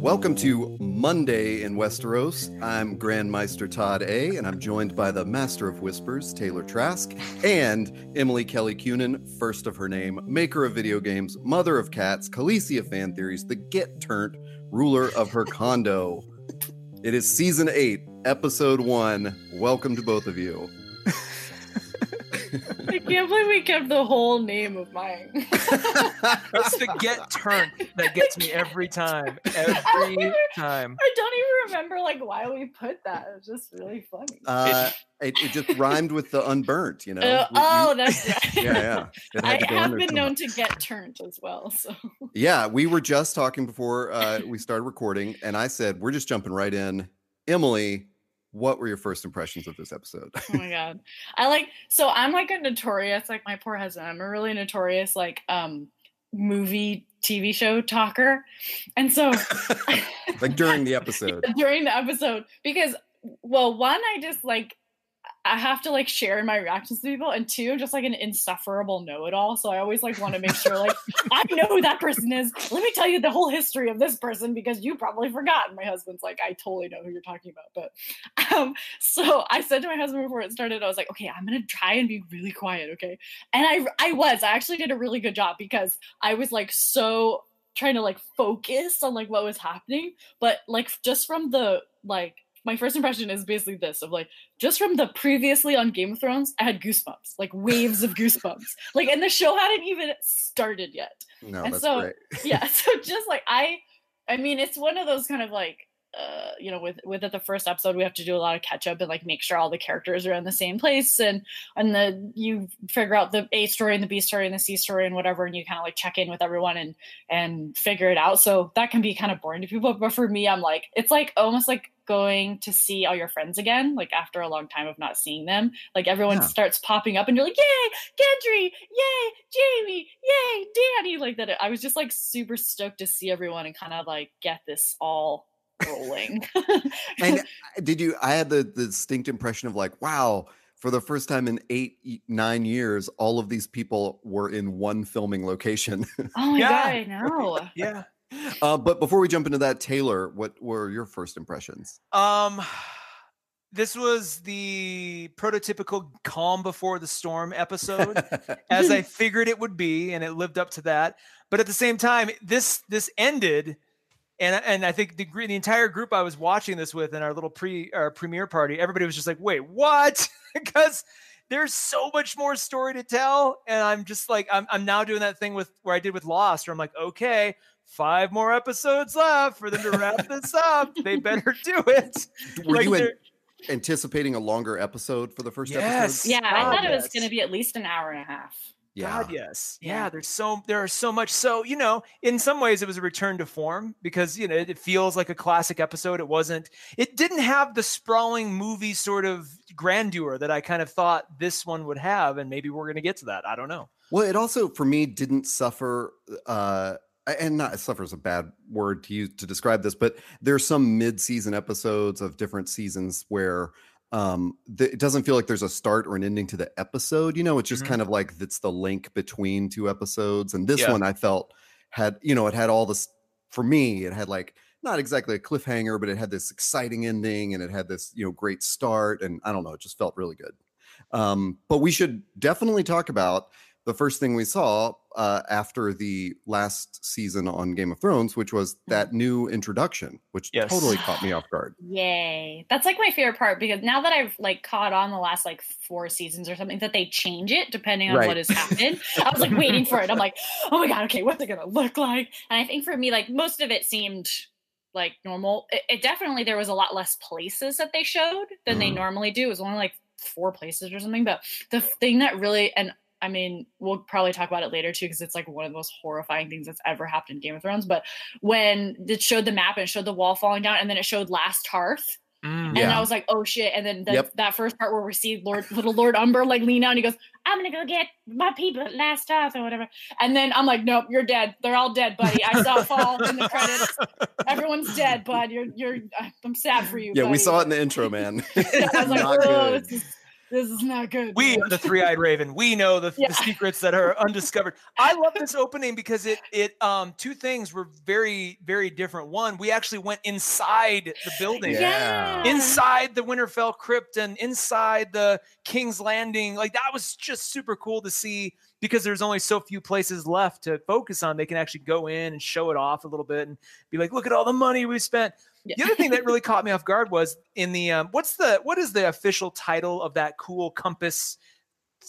Welcome 0.00 0.34
to 0.34 0.76
Monday 0.80 1.62
in 1.62 1.76
Westeros. 1.76 2.62
I'm 2.62 2.98
Grand 2.98 3.32
Meister 3.32 3.66
Todd 3.66 4.02
A, 4.02 4.36
and 4.36 4.46
I'm 4.46 4.58
joined 4.58 4.94
by 4.94 5.10
the 5.10 5.24
Master 5.24 5.66
of 5.66 5.80
Whispers, 5.80 6.34
Taylor 6.34 6.62
Trask, 6.62 7.14
and 7.42 8.10
Emily 8.14 8.44
Kelly 8.44 8.74
Cunin, 8.74 9.26
first 9.38 9.66
of 9.66 9.74
her 9.76 9.88
name, 9.88 10.20
maker 10.26 10.66
of 10.66 10.74
video 10.74 11.00
games, 11.00 11.38
mother 11.40 11.78
of 11.78 11.90
cats, 11.90 12.28
Khaleesi 12.28 12.86
fan 12.86 13.14
theories, 13.14 13.46
the 13.46 13.56
get 13.56 13.98
turned 13.98 14.36
ruler 14.70 15.08
of 15.16 15.30
her 15.30 15.46
condo. 15.46 16.20
It 17.02 17.14
is 17.14 17.34
season 17.34 17.70
eight, 17.72 18.04
episode 18.26 18.80
one. 18.80 19.34
Welcome 19.54 19.96
to 19.96 20.02
both 20.02 20.26
of 20.26 20.36
you. 20.36 20.68
I 22.88 22.98
can't 22.98 23.28
believe 23.28 23.46
we 23.48 23.62
kept 23.62 23.88
the 23.88 24.04
whole 24.04 24.40
name 24.40 24.76
of 24.76 24.92
mine. 24.92 25.30
It's 25.34 26.76
the 26.78 26.94
get 26.98 27.30
turned 27.30 27.72
that 27.96 28.14
gets 28.14 28.36
me 28.38 28.50
every 28.52 28.88
time. 28.88 29.38
Every 29.56 30.32
time. 30.54 30.96
I 31.00 31.10
don't 31.16 31.34
even 31.34 31.72
remember 31.78 31.98
like 32.00 32.24
why 32.24 32.48
we 32.48 32.66
put 32.66 33.02
that. 33.04 33.28
It 33.30 33.36
was 33.36 33.46
just 33.46 33.72
really 33.72 34.00
funny. 34.10 34.40
Uh, 34.46 34.90
it, 35.20 35.34
it 35.42 35.50
just 35.52 35.68
rhymed 35.78 36.12
with 36.12 36.30
the 36.30 36.48
unburnt, 36.48 37.06
you 37.06 37.14
know? 37.14 37.20
Uh, 37.22 37.46
We- 37.50 37.58
oh, 37.60 37.90
you- 37.90 37.96
that's 37.96 38.28
right. 38.28 38.54
yeah, 38.64 39.06
yeah. 39.34 39.40
I 39.42 39.46
had 39.52 39.60
to 39.60 39.66
go 39.66 39.74
in 39.76 39.82
have 39.82 39.90
been 39.98 40.08
somehow. 40.08 40.24
known 40.26 40.34
to 40.36 40.46
get 40.48 40.80
turned 40.80 41.18
as 41.26 41.38
well. 41.42 41.70
So 41.70 41.94
Yeah, 42.34 42.66
we 42.66 42.86
were 42.86 43.00
just 43.00 43.34
talking 43.34 43.66
before 43.66 44.12
uh, 44.12 44.40
we 44.46 44.58
started 44.58 44.82
recording, 44.82 45.34
and 45.42 45.56
I 45.56 45.66
said 45.68 46.00
we're 46.00 46.12
just 46.12 46.28
jumping 46.28 46.52
right 46.52 46.72
in. 46.72 47.08
Emily, 47.46 48.06
what 48.58 48.78
were 48.78 48.88
your 48.88 48.96
first 48.96 49.24
impressions 49.24 49.66
of 49.66 49.76
this 49.76 49.92
episode? 49.92 50.30
oh 50.34 50.56
my 50.56 50.68
god 50.70 51.00
i 51.36 51.46
like 51.46 51.68
so 51.88 52.08
i'm 52.10 52.32
like 52.32 52.50
a 52.50 52.58
notorious 52.58 53.28
like 53.28 53.42
my 53.46 53.56
poor 53.56 53.76
husband 53.76 54.06
i'm 54.06 54.20
a 54.20 54.28
really 54.28 54.52
notorious 54.52 55.14
like 55.16 55.40
um 55.48 55.88
movie 56.32 57.06
tv 57.22 57.54
show 57.54 57.80
talker 57.80 58.44
and 58.96 59.12
so 59.12 59.32
like 60.40 60.56
during 60.56 60.84
the 60.84 60.94
episode. 60.96 61.44
during 61.56 61.84
the 61.84 61.96
episode 61.96 62.44
because 62.62 62.94
well 63.42 63.76
one 63.76 64.00
i 64.14 64.20
just 64.20 64.44
like 64.44 64.76
i 65.44 65.56
have 65.56 65.80
to 65.82 65.90
like 65.90 66.08
share 66.08 66.38
in 66.38 66.46
my 66.46 66.56
reactions 66.56 67.00
to 67.00 67.08
people 67.08 67.30
and 67.30 67.48
two 67.48 67.76
just 67.76 67.92
like 67.92 68.04
an 68.04 68.14
insufferable 68.14 69.00
know-it-all 69.00 69.56
so 69.56 69.70
i 69.70 69.78
always 69.78 70.02
like 70.02 70.18
want 70.18 70.34
to 70.34 70.40
make 70.40 70.54
sure 70.54 70.78
like 70.78 70.96
i 71.32 71.44
know 71.50 71.66
who 71.68 71.80
that 71.80 72.00
person 72.00 72.32
is. 72.32 72.52
Let 72.70 72.82
me 72.82 72.92
tell 72.92 73.06
you 73.06 73.20
the 73.20 73.30
whole 73.30 73.48
history 73.48 73.90
of 73.90 73.98
this 73.98 74.16
person 74.16 74.54
because 74.54 74.80
you 74.80 74.96
probably 74.96 75.30
forgot. 75.30 75.68
And 75.68 75.76
my 75.76 75.84
husband's 75.84 76.22
like 76.22 76.38
i 76.44 76.52
totally 76.52 76.88
know 76.88 77.02
who 77.02 77.10
you're 77.10 77.22
talking 77.22 77.52
about 77.52 77.90
but 78.38 78.56
um 78.56 78.74
so 79.00 79.44
i 79.50 79.60
said 79.60 79.82
to 79.82 79.88
my 79.88 79.96
husband 79.96 80.24
before 80.24 80.40
it 80.40 80.52
started 80.52 80.82
i 80.82 80.86
was 80.86 80.96
like 80.96 81.10
okay 81.10 81.30
i'm 81.34 81.44
gonna 81.44 81.62
try 81.62 81.94
and 81.94 82.08
be 82.08 82.22
really 82.30 82.52
quiet 82.52 82.90
okay? 82.92 83.18
And 83.52 83.66
i 83.66 84.08
i 84.08 84.12
was. 84.12 84.42
I 84.42 84.48
actually 84.48 84.78
did 84.78 84.90
a 84.90 84.96
really 84.96 85.20
good 85.20 85.34
job 85.34 85.56
because 85.58 85.98
i 86.22 86.34
was 86.34 86.52
like 86.52 86.72
so 86.72 87.44
trying 87.74 87.94
to 87.94 88.02
like 88.02 88.18
focus 88.36 89.02
on 89.02 89.14
like 89.14 89.30
what 89.30 89.44
was 89.44 89.56
happening 89.56 90.12
but 90.40 90.58
like 90.66 90.90
just 91.02 91.26
from 91.26 91.50
the 91.50 91.80
like 92.04 92.34
my 92.64 92.76
first 92.76 92.96
impression 92.96 93.30
is 93.30 93.44
basically 93.44 93.76
this 93.76 94.02
of 94.02 94.10
like 94.10 94.28
just 94.58 94.78
from 94.78 94.96
the 94.96 95.06
previously 95.14 95.76
on 95.76 95.90
game 95.90 96.12
of 96.12 96.20
thrones 96.20 96.54
i 96.58 96.64
had 96.64 96.80
goosebumps 96.80 97.34
like 97.38 97.50
waves 97.54 98.02
of 98.02 98.14
goosebumps. 98.14 98.64
Like 98.94 99.08
and 99.08 99.22
the 99.22 99.28
show 99.28 99.56
hadn't 99.56 99.84
even 99.86 100.10
started 100.22 100.90
yet. 100.94 101.24
No, 101.42 101.62
And 101.64 101.74
that's 101.74 101.82
so- 101.82 102.00
great. 102.00 102.14
yeah 102.44 102.66
so 102.66 102.90
just 103.02 103.28
like 103.28 103.42
i 103.46 103.78
i 104.28 104.36
mean 104.36 104.58
it's 104.58 104.76
one 104.76 104.96
of 104.98 105.06
those 105.06 105.26
kind 105.26 105.42
of 105.42 105.50
like 105.50 105.86
uh 106.18 106.52
you 106.58 106.70
know 106.70 106.80
with 106.80 106.98
with 107.04 107.20
the 107.20 107.38
first 107.38 107.68
episode 107.68 107.94
we 107.94 108.02
have 108.02 108.14
to 108.14 108.24
do 108.24 108.34
a 108.34 108.38
lot 108.38 108.56
of 108.56 108.62
catch 108.62 108.86
up 108.86 108.98
and 108.98 109.10
like 109.10 109.26
make 109.26 109.42
sure 109.42 109.58
all 109.58 109.68
the 109.68 109.76
characters 109.76 110.26
are 110.26 110.32
in 110.32 110.42
the 110.44 110.50
same 110.50 110.78
place 110.78 111.20
and 111.20 111.42
and 111.76 111.94
the 111.94 112.32
you 112.34 112.66
figure 112.88 113.14
out 113.14 113.30
the 113.30 113.46
a 113.52 113.66
story 113.66 113.94
and 113.94 114.02
the 114.02 114.08
b 114.08 114.18
story 114.18 114.46
and 114.46 114.54
the 114.54 114.58
c 114.58 114.74
story 114.74 115.04
and 115.04 115.14
whatever 115.14 115.44
and 115.44 115.54
you 115.54 115.64
kind 115.66 115.78
of 115.78 115.84
like 115.84 115.96
check 115.96 116.16
in 116.16 116.30
with 116.30 116.40
everyone 116.40 116.78
and 116.78 116.94
and 117.28 117.76
figure 117.76 118.10
it 118.10 118.16
out. 118.16 118.40
So 118.40 118.72
that 118.74 118.90
can 118.90 119.02
be 119.02 119.14
kind 119.14 119.30
of 119.30 119.42
boring 119.42 119.60
to 119.60 119.68
people 119.68 119.92
but 119.92 120.14
for 120.14 120.26
me 120.26 120.48
i'm 120.48 120.62
like 120.62 120.84
it's 120.96 121.10
like 121.10 121.34
almost 121.36 121.68
like 121.68 121.92
going 122.08 122.58
to 122.60 122.72
see 122.72 123.04
all 123.06 123.14
your 123.14 123.28
friends 123.28 123.58
again 123.58 123.94
like 123.94 124.12
after 124.12 124.40
a 124.40 124.48
long 124.48 124.66
time 124.66 124.86
of 124.88 124.98
not 124.98 125.16
seeing 125.18 125.44
them 125.44 125.70
like 125.94 126.08
everyone 126.08 126.38
Yeah. 126.38 126.46
starts 126.46 126.78
popping 126.78 127.16
up 127.18 127.28
and 127.28 127.36
you're 127.36 127.46
like 127.46 127.56
yay 127.58 127.90
Gendry, 128.18 128.64
yay 128.72 129.32
jamie 129.54 130.08
yay 130.24 130.66
danny 130.74 131.16
like 131.18 131.36
that 131.36 131.62
i 131.62 131.68
was 131.68 131.80
just 131.82 131.94
like 131.96 132.10
super 132.10 132.56
stoked 132.56 132.98
to 132.98 133.06
see 133.06 133.30
everyone 133.30 133.66
and 133.66 133.76
kind 133.76 133.92
of 133.92 134.06
like 134.06 134.30
get 134.42 134.60
this 134.66 134.96
all 135.00 135.46
rolling 135.86 136.42
And 137.22 137.40
uh, 137.40 137.42
did 137.82 138.00
you? 138.00 138.14
I 138.22 138.32
had 138.32 138.48
the, 138.50 138.62
the 138.62 138.86
distinct 138.86 139.28
impression 139.28 139.68
of 139.68 139.74
like, 139.76 140.00
wow, 140.00 140.46
for 140.76 140.90
the 140.90 141.00
first 141.00 141.28
time 141.28 141.46
in 141.48 141.60
eight, 141.70 141.98
nine 142.28 142.64
years, 142.64 143.08
all 143.18 143.38
of 143.38 143.48
these 143.48 143.66
people 143.66 144.20
were 144.24 144.48
in 144.48 144.78
one 144.78 145.04
filming 145.04 145.44
location. 145.46 146.06
oh 146.36 146.52
my 146.52 146.58
Yeah. 146.58 146.68
god 146.68 146.86
i 146.86 147.04
know 147.04 147.68
Yeah. 147.76 148.02
Uh, 148.62 148.76
but 148.76 149.00
before 149.00 149.20
we 149.20 149.28
jump 149.28 149.46
into 149.46 149.58
that, 149.58 149.80
Taylor, 149.80 150.28
what 150.28 150.60
were 150.62 150.90
your 150.90 151.06
first 151.06 151.36
impressions? 151.36 152.00
Um 152.12 152.60
this 153.72 153.94
was 153.94 154.40
the 154.40 155.30
prototypical 155.36 156.10
calm 156.24 156.62
before 156.62 156.98
the 156.98 157.06
storm 157.06 157.52
episode 157.54 158.22
as 158.70 158.90
I 158.90 159.02
figured 159.02 159.48
it 159.48 159.58
would 159.58 159.76
be 159.76 160.14
and 160.14 160.24
it 160.24 160.32
lived 160.32 160.58
up 160.58 160.70
to 160.70 160.82
that. 160.82 161.16
But 161.50 161.60
at 161.60 161.66
the 161.66 161.72
same 161.72 161.96
time 161.96 162.30
this 162.42 162.82
this 162.88 163.10
ended 163.18 163.76
and 164.40 164.62
and 164.64 164.86
I 164.86 164.92
think 164.92 165.16
the 165.16 165.26
the 165.34 165.54
entire 165.54 165.88
group 165.88 166.12
I 166.12 166.22
was 166.22 166.38
watching 166.38 166.76
this 166.76 166.94
with 166.94 167.14
in 167.14 167.22
our 167.22 167.34
little 167.34 167.50
pre 167.50 167.90
our 167.92 168.10
premiere 168.10 168.46
party 168.46 168.80
everybody 168.80 169.04
was 169.04 169.14
just 169.14 169.26
like, 169.26 169.40
"Wait, 169.40 169.60
what?" 169.68 170.28
because 170.54 171.04
there's 171.50 171.74
so 171.74 172.10
much 172.12 172.36
more 172.36 172.56
story 172.56 172.94
to 172.94 173.02
tell 173.02 173.58
and 173.66 173.82
I'm 173.82 174.04
just 174.04 174.30
like 174.30 174.48
I'm 174.50 174.66
I'm 174.70 174.84
now 174.84 175.04
doing 175.04 175.20
that 175.20 175.38
thing 175.38 175.54
with 175.54 175.70
where 175.82 175.94
I 175.94 176.00
did 176.00 176.14
with 176.14 176.24
Lost 176.24 176.66
where 176.66 176.72
I'm 176.72 176.78
like, 176.78 176.96
"Okay, 176.98 177.56
five 177.88 178.30
more 178.32 178.52
episodes 178.52 179.16
left 179.16 179.58
for 179.58 179.70
them 179.70 179.82
to 179.82 179.98
wrap 179.98 180.28
this 180.28 180.54
up. 180.54 180.94
They 181.02 181.16
better 181.28 181.54
do 181.64 181.82
it." 181.86 182.26
Were 182.64 182.76
Like, 182.76 182.84
you 182.84 182.94
an- 182.94 183.10
anticipating 183.68 184.34
a 184.34 184.38
longer 184.38 184.78
episode 184.78 185.34
for 185.34 185.42
the 185.42 185.50
first 185.50 185.72
Yes. 185.72 186.24
episode? 186.24 186.30
yeah 186.30 186.40
i 186.44 186.62
God, 186.62 186.76
thought 186.76 186.84
it 186.84 186.90
was 186.94 187.04
yes. 187.04 187.12
going 187.12 187.24
to 187.24 187.30
be 187.30 187.40
at 187.40 187.50
least 187.50 187.74
an 187.76 187.86
hour 187.86 188.10
and 188.12 188.20
a 188.22 188.24
half 188.24 188.56
Yeah. 188.94 189.22
God, 189.22 189.32
yes. 189.32 189.78
Yeah. 189.80 190.04
Yeah. 190.04 190.08
there's 190.10 190.28
so 190.28 190.62
there 190.68 190.78
are 190.82 190.88
so 190.88 191.10
much. 191.12 191.30
So, 191.30 191.64
you 191.64 191.76
know, 191.76 192.02
in 192.22 192.38
some 192.38 192.60
ways 192.60 192.82
it 192.82 192.86
was 192.88 192.98
a 192.98 193.00
return 193.00 193.38
to 193.38 193.46
form 193.46 193.94
because, 194.02 194.38
you 194.38 194.46
know, 194.48 194.56
it 194.56 194.78
feels 194.78 195.16
like 195.16 195.28
a 195.28 195.34
classic 195.34 195.78
episode. 195.80 196.18
It 196.20 196.28
wasn't 196.28 196.68
it 196.96 197.16
didn't 197.16 197.40
have 197.40 197.74
the 197.74 197.82
sprawling 197.82 198.52
movie 198.54 198.94
sort 198.94 199.24
of 199.24 199.48
grandeur 199.76 200.38
that 200.38 200.50
I 200.52 200.60
kind 200.60 200.80
of 200.82 200.90
thought 200.90 201.26
this 201.38 201.64
one 201.66 201.84
would 201.86 201.98
have 201.98 202.38
and 202.38 202.48
maybe 202.50 202.70
we're 202.70 202.86
going 202.86 202.96
to 202.96 203.02
get 203.02 203.16
to 203.18 203.26
that. 203.26 203.46
I 203.46 203.54
don't 203.56 203.68
know. 203.68 203.88
Well, 204.10 204.24
it 204.28 204.36
also 204.36 204.68
for 204.68 204.84
me 204.84 205.04
didn't 205.06 205.46
suffer 205.46 206.12
uh 206.46 206.94
and 207.32 207.56
not 207.56 207.78
suffer 207.78 208.02
is 208.02 208.12
a 208.12 208.16
bad 208.16 208.52
word 208.70 209.02
to 209.04 209.14
use 209.14 209.34
to 209.36 209.46
describe 209.46 209.82
this, 209.82 209.94
but 209.94 210.16
there's 210.40 210.66
some 210.66 210.98
mid-season 210.98 211.54
episodes 211.54 212.20
of 212.20 212.36
different 212.36 212.68
seasons 212.68 213.24
where 213.28 213.70
um 214.12 214.56
th- 214.78 214.90
it 214.92 214.98
doesn't 214.98 215.24
feel 215.24 215.34
like 215.34 215.46
there's 215.46 215.62
a 215.62 215.68
start 215.68 216.06
or 216.06 216.16
an 216.16 216.24
ending 216.24 216.46
to 216.46 216.56
the 216.56 216.70
episode. 216.78 217.36
You 217.36 217.42
know, 217.44 217.58
it's 217.58 217.68
just 217.68 217.84
Mhm. 217.84 217.88
kind 217.88 218.00
of 218.02 218.08
like 218.08 218.32
it's 218.40 218.60
the 218.60 218.72
link 218.72 219.12
between 219.14 219.68
two 219.68 219.88
episodes. 219.90 220.54
And 220.54 220.66
this 220.66 220.86
Yeah. 220.86 220.88
one 220.88 221.02
I 221.02 221.12
felt 221.12 221.52
had, 221.90 222.16
you 222.22 222.34
know, 222.34 222.46
it 222.46 222.54
had 222.54 222.70
all 222.70 222.86
this 222.86 223.08
for 223.50 223.62
me, 223.64 224.04
it 224.04 224.12
had 224.12 224.28
like 224.28 224.54
not 224.82 224.98
exactly 224.98 225.34
a 225.34 225.38
cliffhanger, 225.38 225.98
but 226.00 226.08
it 226.08 226.16
had 226.18 226.30
this 226.30 226.50
exciting 226.50 227.04
ending 227.06 227.52
and 227.54 227.62
it 227.62 227.70
had 227.70 227.88
this, 227.88 228.12
you 228.14 228.24
know, 228.24 228.30
great 228.32 228.62
start. 228.62 229.22
And 229.22 229.40
I 229.44 229.52
don't 229.52 229.64
know, 229.64 229.72
it 229.74 229.80
just 229.80 229.98
felt 229.98 230.16
really 230.16 230.36
good. 230.36 230.54
Um, 231.12 231.58
but 231.68 231.78
we 231.78 231.90
should 231.90 232.22
definitely 232.38 232.84
talk 232.84 233.08
about 233.08 233.48
the 233.88 233.94
first 233.94 234.20
thing 234.20 234.34
we 234.34 234.44
saw 234.44 234.92
uh, 235.16 235.40
after 235.48 235.94
the 235.94 236.34
last 236.46 237.02
season 237.04 237.48
on 237.48 237.74
Game 237.74 237.90
of 237.90 237.98
Thrones, 238.00 238.36
which 238.36 238.52
was 238.52 238.76
that 238.86 239.14
new 239.14 239.48
introduction, 239.48 240.20
which 240.32 240.50
Yes. 240.52 240.68
totally 240.70 240.98
caught 240.98 241.22
me 241.22 241.32
off 241.32 241.48
guard. 241.50 241.74
Yay. 241.88 242.66
That's 242.68 242.84
like 242.84 242.98
my 242.98 243.10
favorite 243.10 243.38
part 243.38 243.58
because 243.58 243.80
now 243.82 244.02
that 244.02 244.12
I've 244.12 244.34
like 244.38 244.62
caught 244.62 244.92
on 244.92 245.10
the 245.10 245.16
last 245.18 245.46
like 245.46 245.62
four 245.62 246.10
seasons 246.10 246.50
or 246.50 246.54
something 246.56 246.80
that 246.80 246.92
they 246.92 247.06
change 247.06 247.50
it 247.50 247.70
depending 247.70 248.10
on 248.10 248.16
Right. 248.16 248.26
what 248.26 248.36
has 248.36 248.50
happened. 248.50 249.00
I 249.24 249.30
was 249.32 249.40
like 249.40 249.56
waiting 249.56 249.86
for 249.86 250.02
it. 250.02 250.10
I'm 250.10 250.18
like, 250.18 250.36
oh 250.70 250.78
my 250.78 250.86
god, 250.86 251.04
okay, 251.04 251.22
what's 251.22 251.42
it 251.42 251.46
gonna 251.46 251.66
look 251.66 251.96
like? 251.96 252.28
And 252.50 252.60
I 252.60 252.66
think 252.66 252.84
for 252.84 252.94
me, 252.94 253.10
like 253.10 253.30
most 253.30 253.62
of 253.62 253.70
it 253.70 253.86
seemed 253.86 254.28
like 254.92 255.14
normal. 255.24 255.66
It, 255.70 255.82
it 255.88 256.02
definitely 256.02 256.44
there 256.44 256.58
was 256.58 256.68
a 256.68 256.74
lot 256.74 256.94
less 256.94 257.16
places 257.16 257.78
that 257.78 257.92
they 257.94 258.02
showed 258.02 258.48
than 258.66 258.78
they 258.78 258.90
Mhm. 258.90 258.96
normally 258.96 259.30
do. 259.30 259.46
It 259.46 259.48
was 259.48 259.60
only 259.60 259.76
like 259.78 259.94
four 260.18 260.52
places 260.52 260.92
or 260.92 261.00
something. 261.00 261.24
But 261.24 261.42
the 261.70 261.80
thing 261.80 262.18
that 262.18 262.38
really 262.38 262.74
and 262.76 262.92
I 263.20 263.28
mean, 263.28 263.66
we'll 263.78 263.98
probably 263.98 264.32
talk 264.32 264.48
about 264.48 264.62
it 264.62 264.72
later 264.72 264.92
too, 264.92 265.06
because 265.06 265.20
it's 265.20 265.34
like 265.34 265.48
one 265.48 265.64
of 265.64 265.72
the 265.72 265.76
most 265.76 265.92
horrifying 266.00 266.48
things 266.48 266.66
that's 266.66 266.80
ever 266.86 267.04
happened 267.06 267.36
in 267.36 267.40
Game 267.40 267.54
of 267.56 267.62
Thrones. 267.62 267.84
But 267.86 268.04
when 268.40 268.96
it 269.08 269.22
showed 269.22 269.44
the 269.44 269.52
map 269.52 269.76
and 269.76 269.84
it 269.84 269.88
showed 269.88 270.04
the 270.04 270.12
wall 270.12 270.34
falling 270.34 270.62
down, 270.62 270.76
and 270.80 270.88
then 270.88 270.96
it 270.96 271.04
showed 271.04 271.30
Last 271.30 271.66
Hearth, 271.68 272.18
Mm. 272.44 272.68
and 272.68 272.76
Yeah. 272.78 272.96
I 272.96 273.00
was 273.00 273.10
like, 273.10 273.24
oh 273.28 273.42
shit. 273.42 273.72
And 273.74 273.84
then 273.84 274.04
the, 274.04 274.12
Yep. 274.12 274.30
that 274.36 274.54
first 274.54 274.78
part 274.78 274.92
where 274.92 275.02
we 275.02 275.12
see 275.12 275.42
Lord 275.44 275.68
little 275.72 275.92
Lord 275.92 276.14
Umber 276.14 276.46
like 276.46 276.62
lean 276.62 276.84
out 276.84 276.90
and 276.90 276.98
he 276.98 277.02
goes, 277.02 277.16
I'm 277.44 277.58
gonna 277.58 277.72
go 277.72 277.84
get 277.84 278.06
my 278.28 278.52
people 278.56 278.82
at 278.82 278.94
last 278.94 279.28
Hearth 279.28 279.56
or 279.56 279.62
whatever. 279.64 279.88
And 280.20 280.36
then 280.36 280.52
I'm 280.52 280.64
like, 280.64 280.84
nope, 280.84 281.06
you're 281.10 281.24
dead. 281.24 281.56
They're 281.64 281.74
all 281.74 281.92
dead, 281.94 282.16
buddy. 282.16 282.44
I 282.44 282.62
saw 282.62 282.78
it 282.78 282.84
fall 282.86 283.20
in 283.24 283.34
the 283.38 283.48
credits. 283.48 283.96
Everyone's 284.46 284.94
dead, 284.94 285.24
bud. 285.24 285.50
You're 285.50 285.66
you're 285.74 285.96
I'm 286.44 286.54
sad 286.54 286.86
for 286.86 286.98
you. 286.98 287.12
Yeah, 287.16 287.24
we 287.24 287.38
saw 287.38 287.58
it 287.58 287.64
in 287.64 287.70
the 287.70 287.80
intro, 287.82 288.08
man. 288.08 288.44
I 288.56 288.60
was 288.94 289.08
like, 289.08 289.20
Not 289.20 289.38
oh, 289.42 289.70
good. 289.72 289.84
this 289.86 289.92
is 290.04 290.14
this 290.50 290.70
is 290.70 290.82
not 290.82 291.10
good. 291.10 291.34
We 291.36 291.58
are 291.58 291.68
the 291.68 291.78
three-eyed 291.78 292.18
raven. 292.18 292.54
We 292.54 292.74
know 292.76 293.00
the, 293.00 293.12
Yeah. 293.16 293.28
the 293.28 293.34
secrets 293.34 293.80
that 293.80 293.94
are 293.94 294.18
undiscovered. 294.18 294.74
I 294.98 295.14
love 295.14 295.34
this 295.34 295.54
opening 295.54 295.94
because 295.94 296.26
it 296.26 296.38
it 296.52 296.80
um 296.82 297.14
two 297.16 297.34
things 297.34 297.72
were 297.72 297.88
very 298.04 298.58
very 298.64 298.90
different. 298.90 299.28
One, 299.28 299.56
we 299.58 299.70
actually 299.70 299.98
went 299.98 300.20
inside 300.24 301.12
the 301.24 301.30
building. 301.38 301.72
Yeah. 301.72 302.44
Inside 302.44 303.14
the 303.14 303.22
Winterfell 303.22 303.76
crypt 303.76 304.16
and 304.16 304.36
inside 304.38 305.12
the 305.12 305.40
King's 305.64 306.00
Landing, 306.00 306.54
like 306.54 306.72
that 306.72 306.90
was 306.92 307.14
just 307.16 307.52
super 307.52 307.76
cool 307.76 308.00
to 308.02 308.10
see 308.10 308.54
because 308.80 309.02
there's 309.02 309.22
only 309.22 309.40
so 309.40 309.58
few 309.60 309.80
places 309.80 310.26
left 310.26 310.62
to 310.64 310.78
focus 310.86 311.22
on. 311.22 311.36
They 311.36 311.46
can 311.46 311.56
actually 311.56 311.80
go 311.80 312.06
in 312.06 312.32
and 312.34 312.42
show 312.42 312.70
it 312.70 312.76
off 312.76 313.04
a 313.04 313.08
little 313.08 313.24
bit 313.24 313.48
and 313.48 313.58
be 313.90 313.98
like, 313.98 314.12
"Look 314.12 314.26
at 314.26 314.32
all 314.32 314.44
the 314.44 314.52
money 314.52 314.86
we 314.86 314.98
spent." 314.98 315.34
Yeah. 315.68 315.74
The 315.78 315.84
other 315.84 315.94
thing 315.94 316.10
that 316.10 316.24
really 316.24 316.40
caught 316.40 316.64
me 316.64 316.70
off 316.70 316.84
guard 316.84 317.10
was 317.10 317.36
in 317.54 317.72
the 317.72 317.92
um, 317.92 318.08
what's 318.12 318.36
the 318.36 318.60
what 318.62 318.78
is 318.78 318.92
the 318.92 319.08
official 319.08 319.50
title 319.50 320.02
of 320.02 320.14
that 320.14 320.38
cool 320.38 320.70
compass 320.70 321.38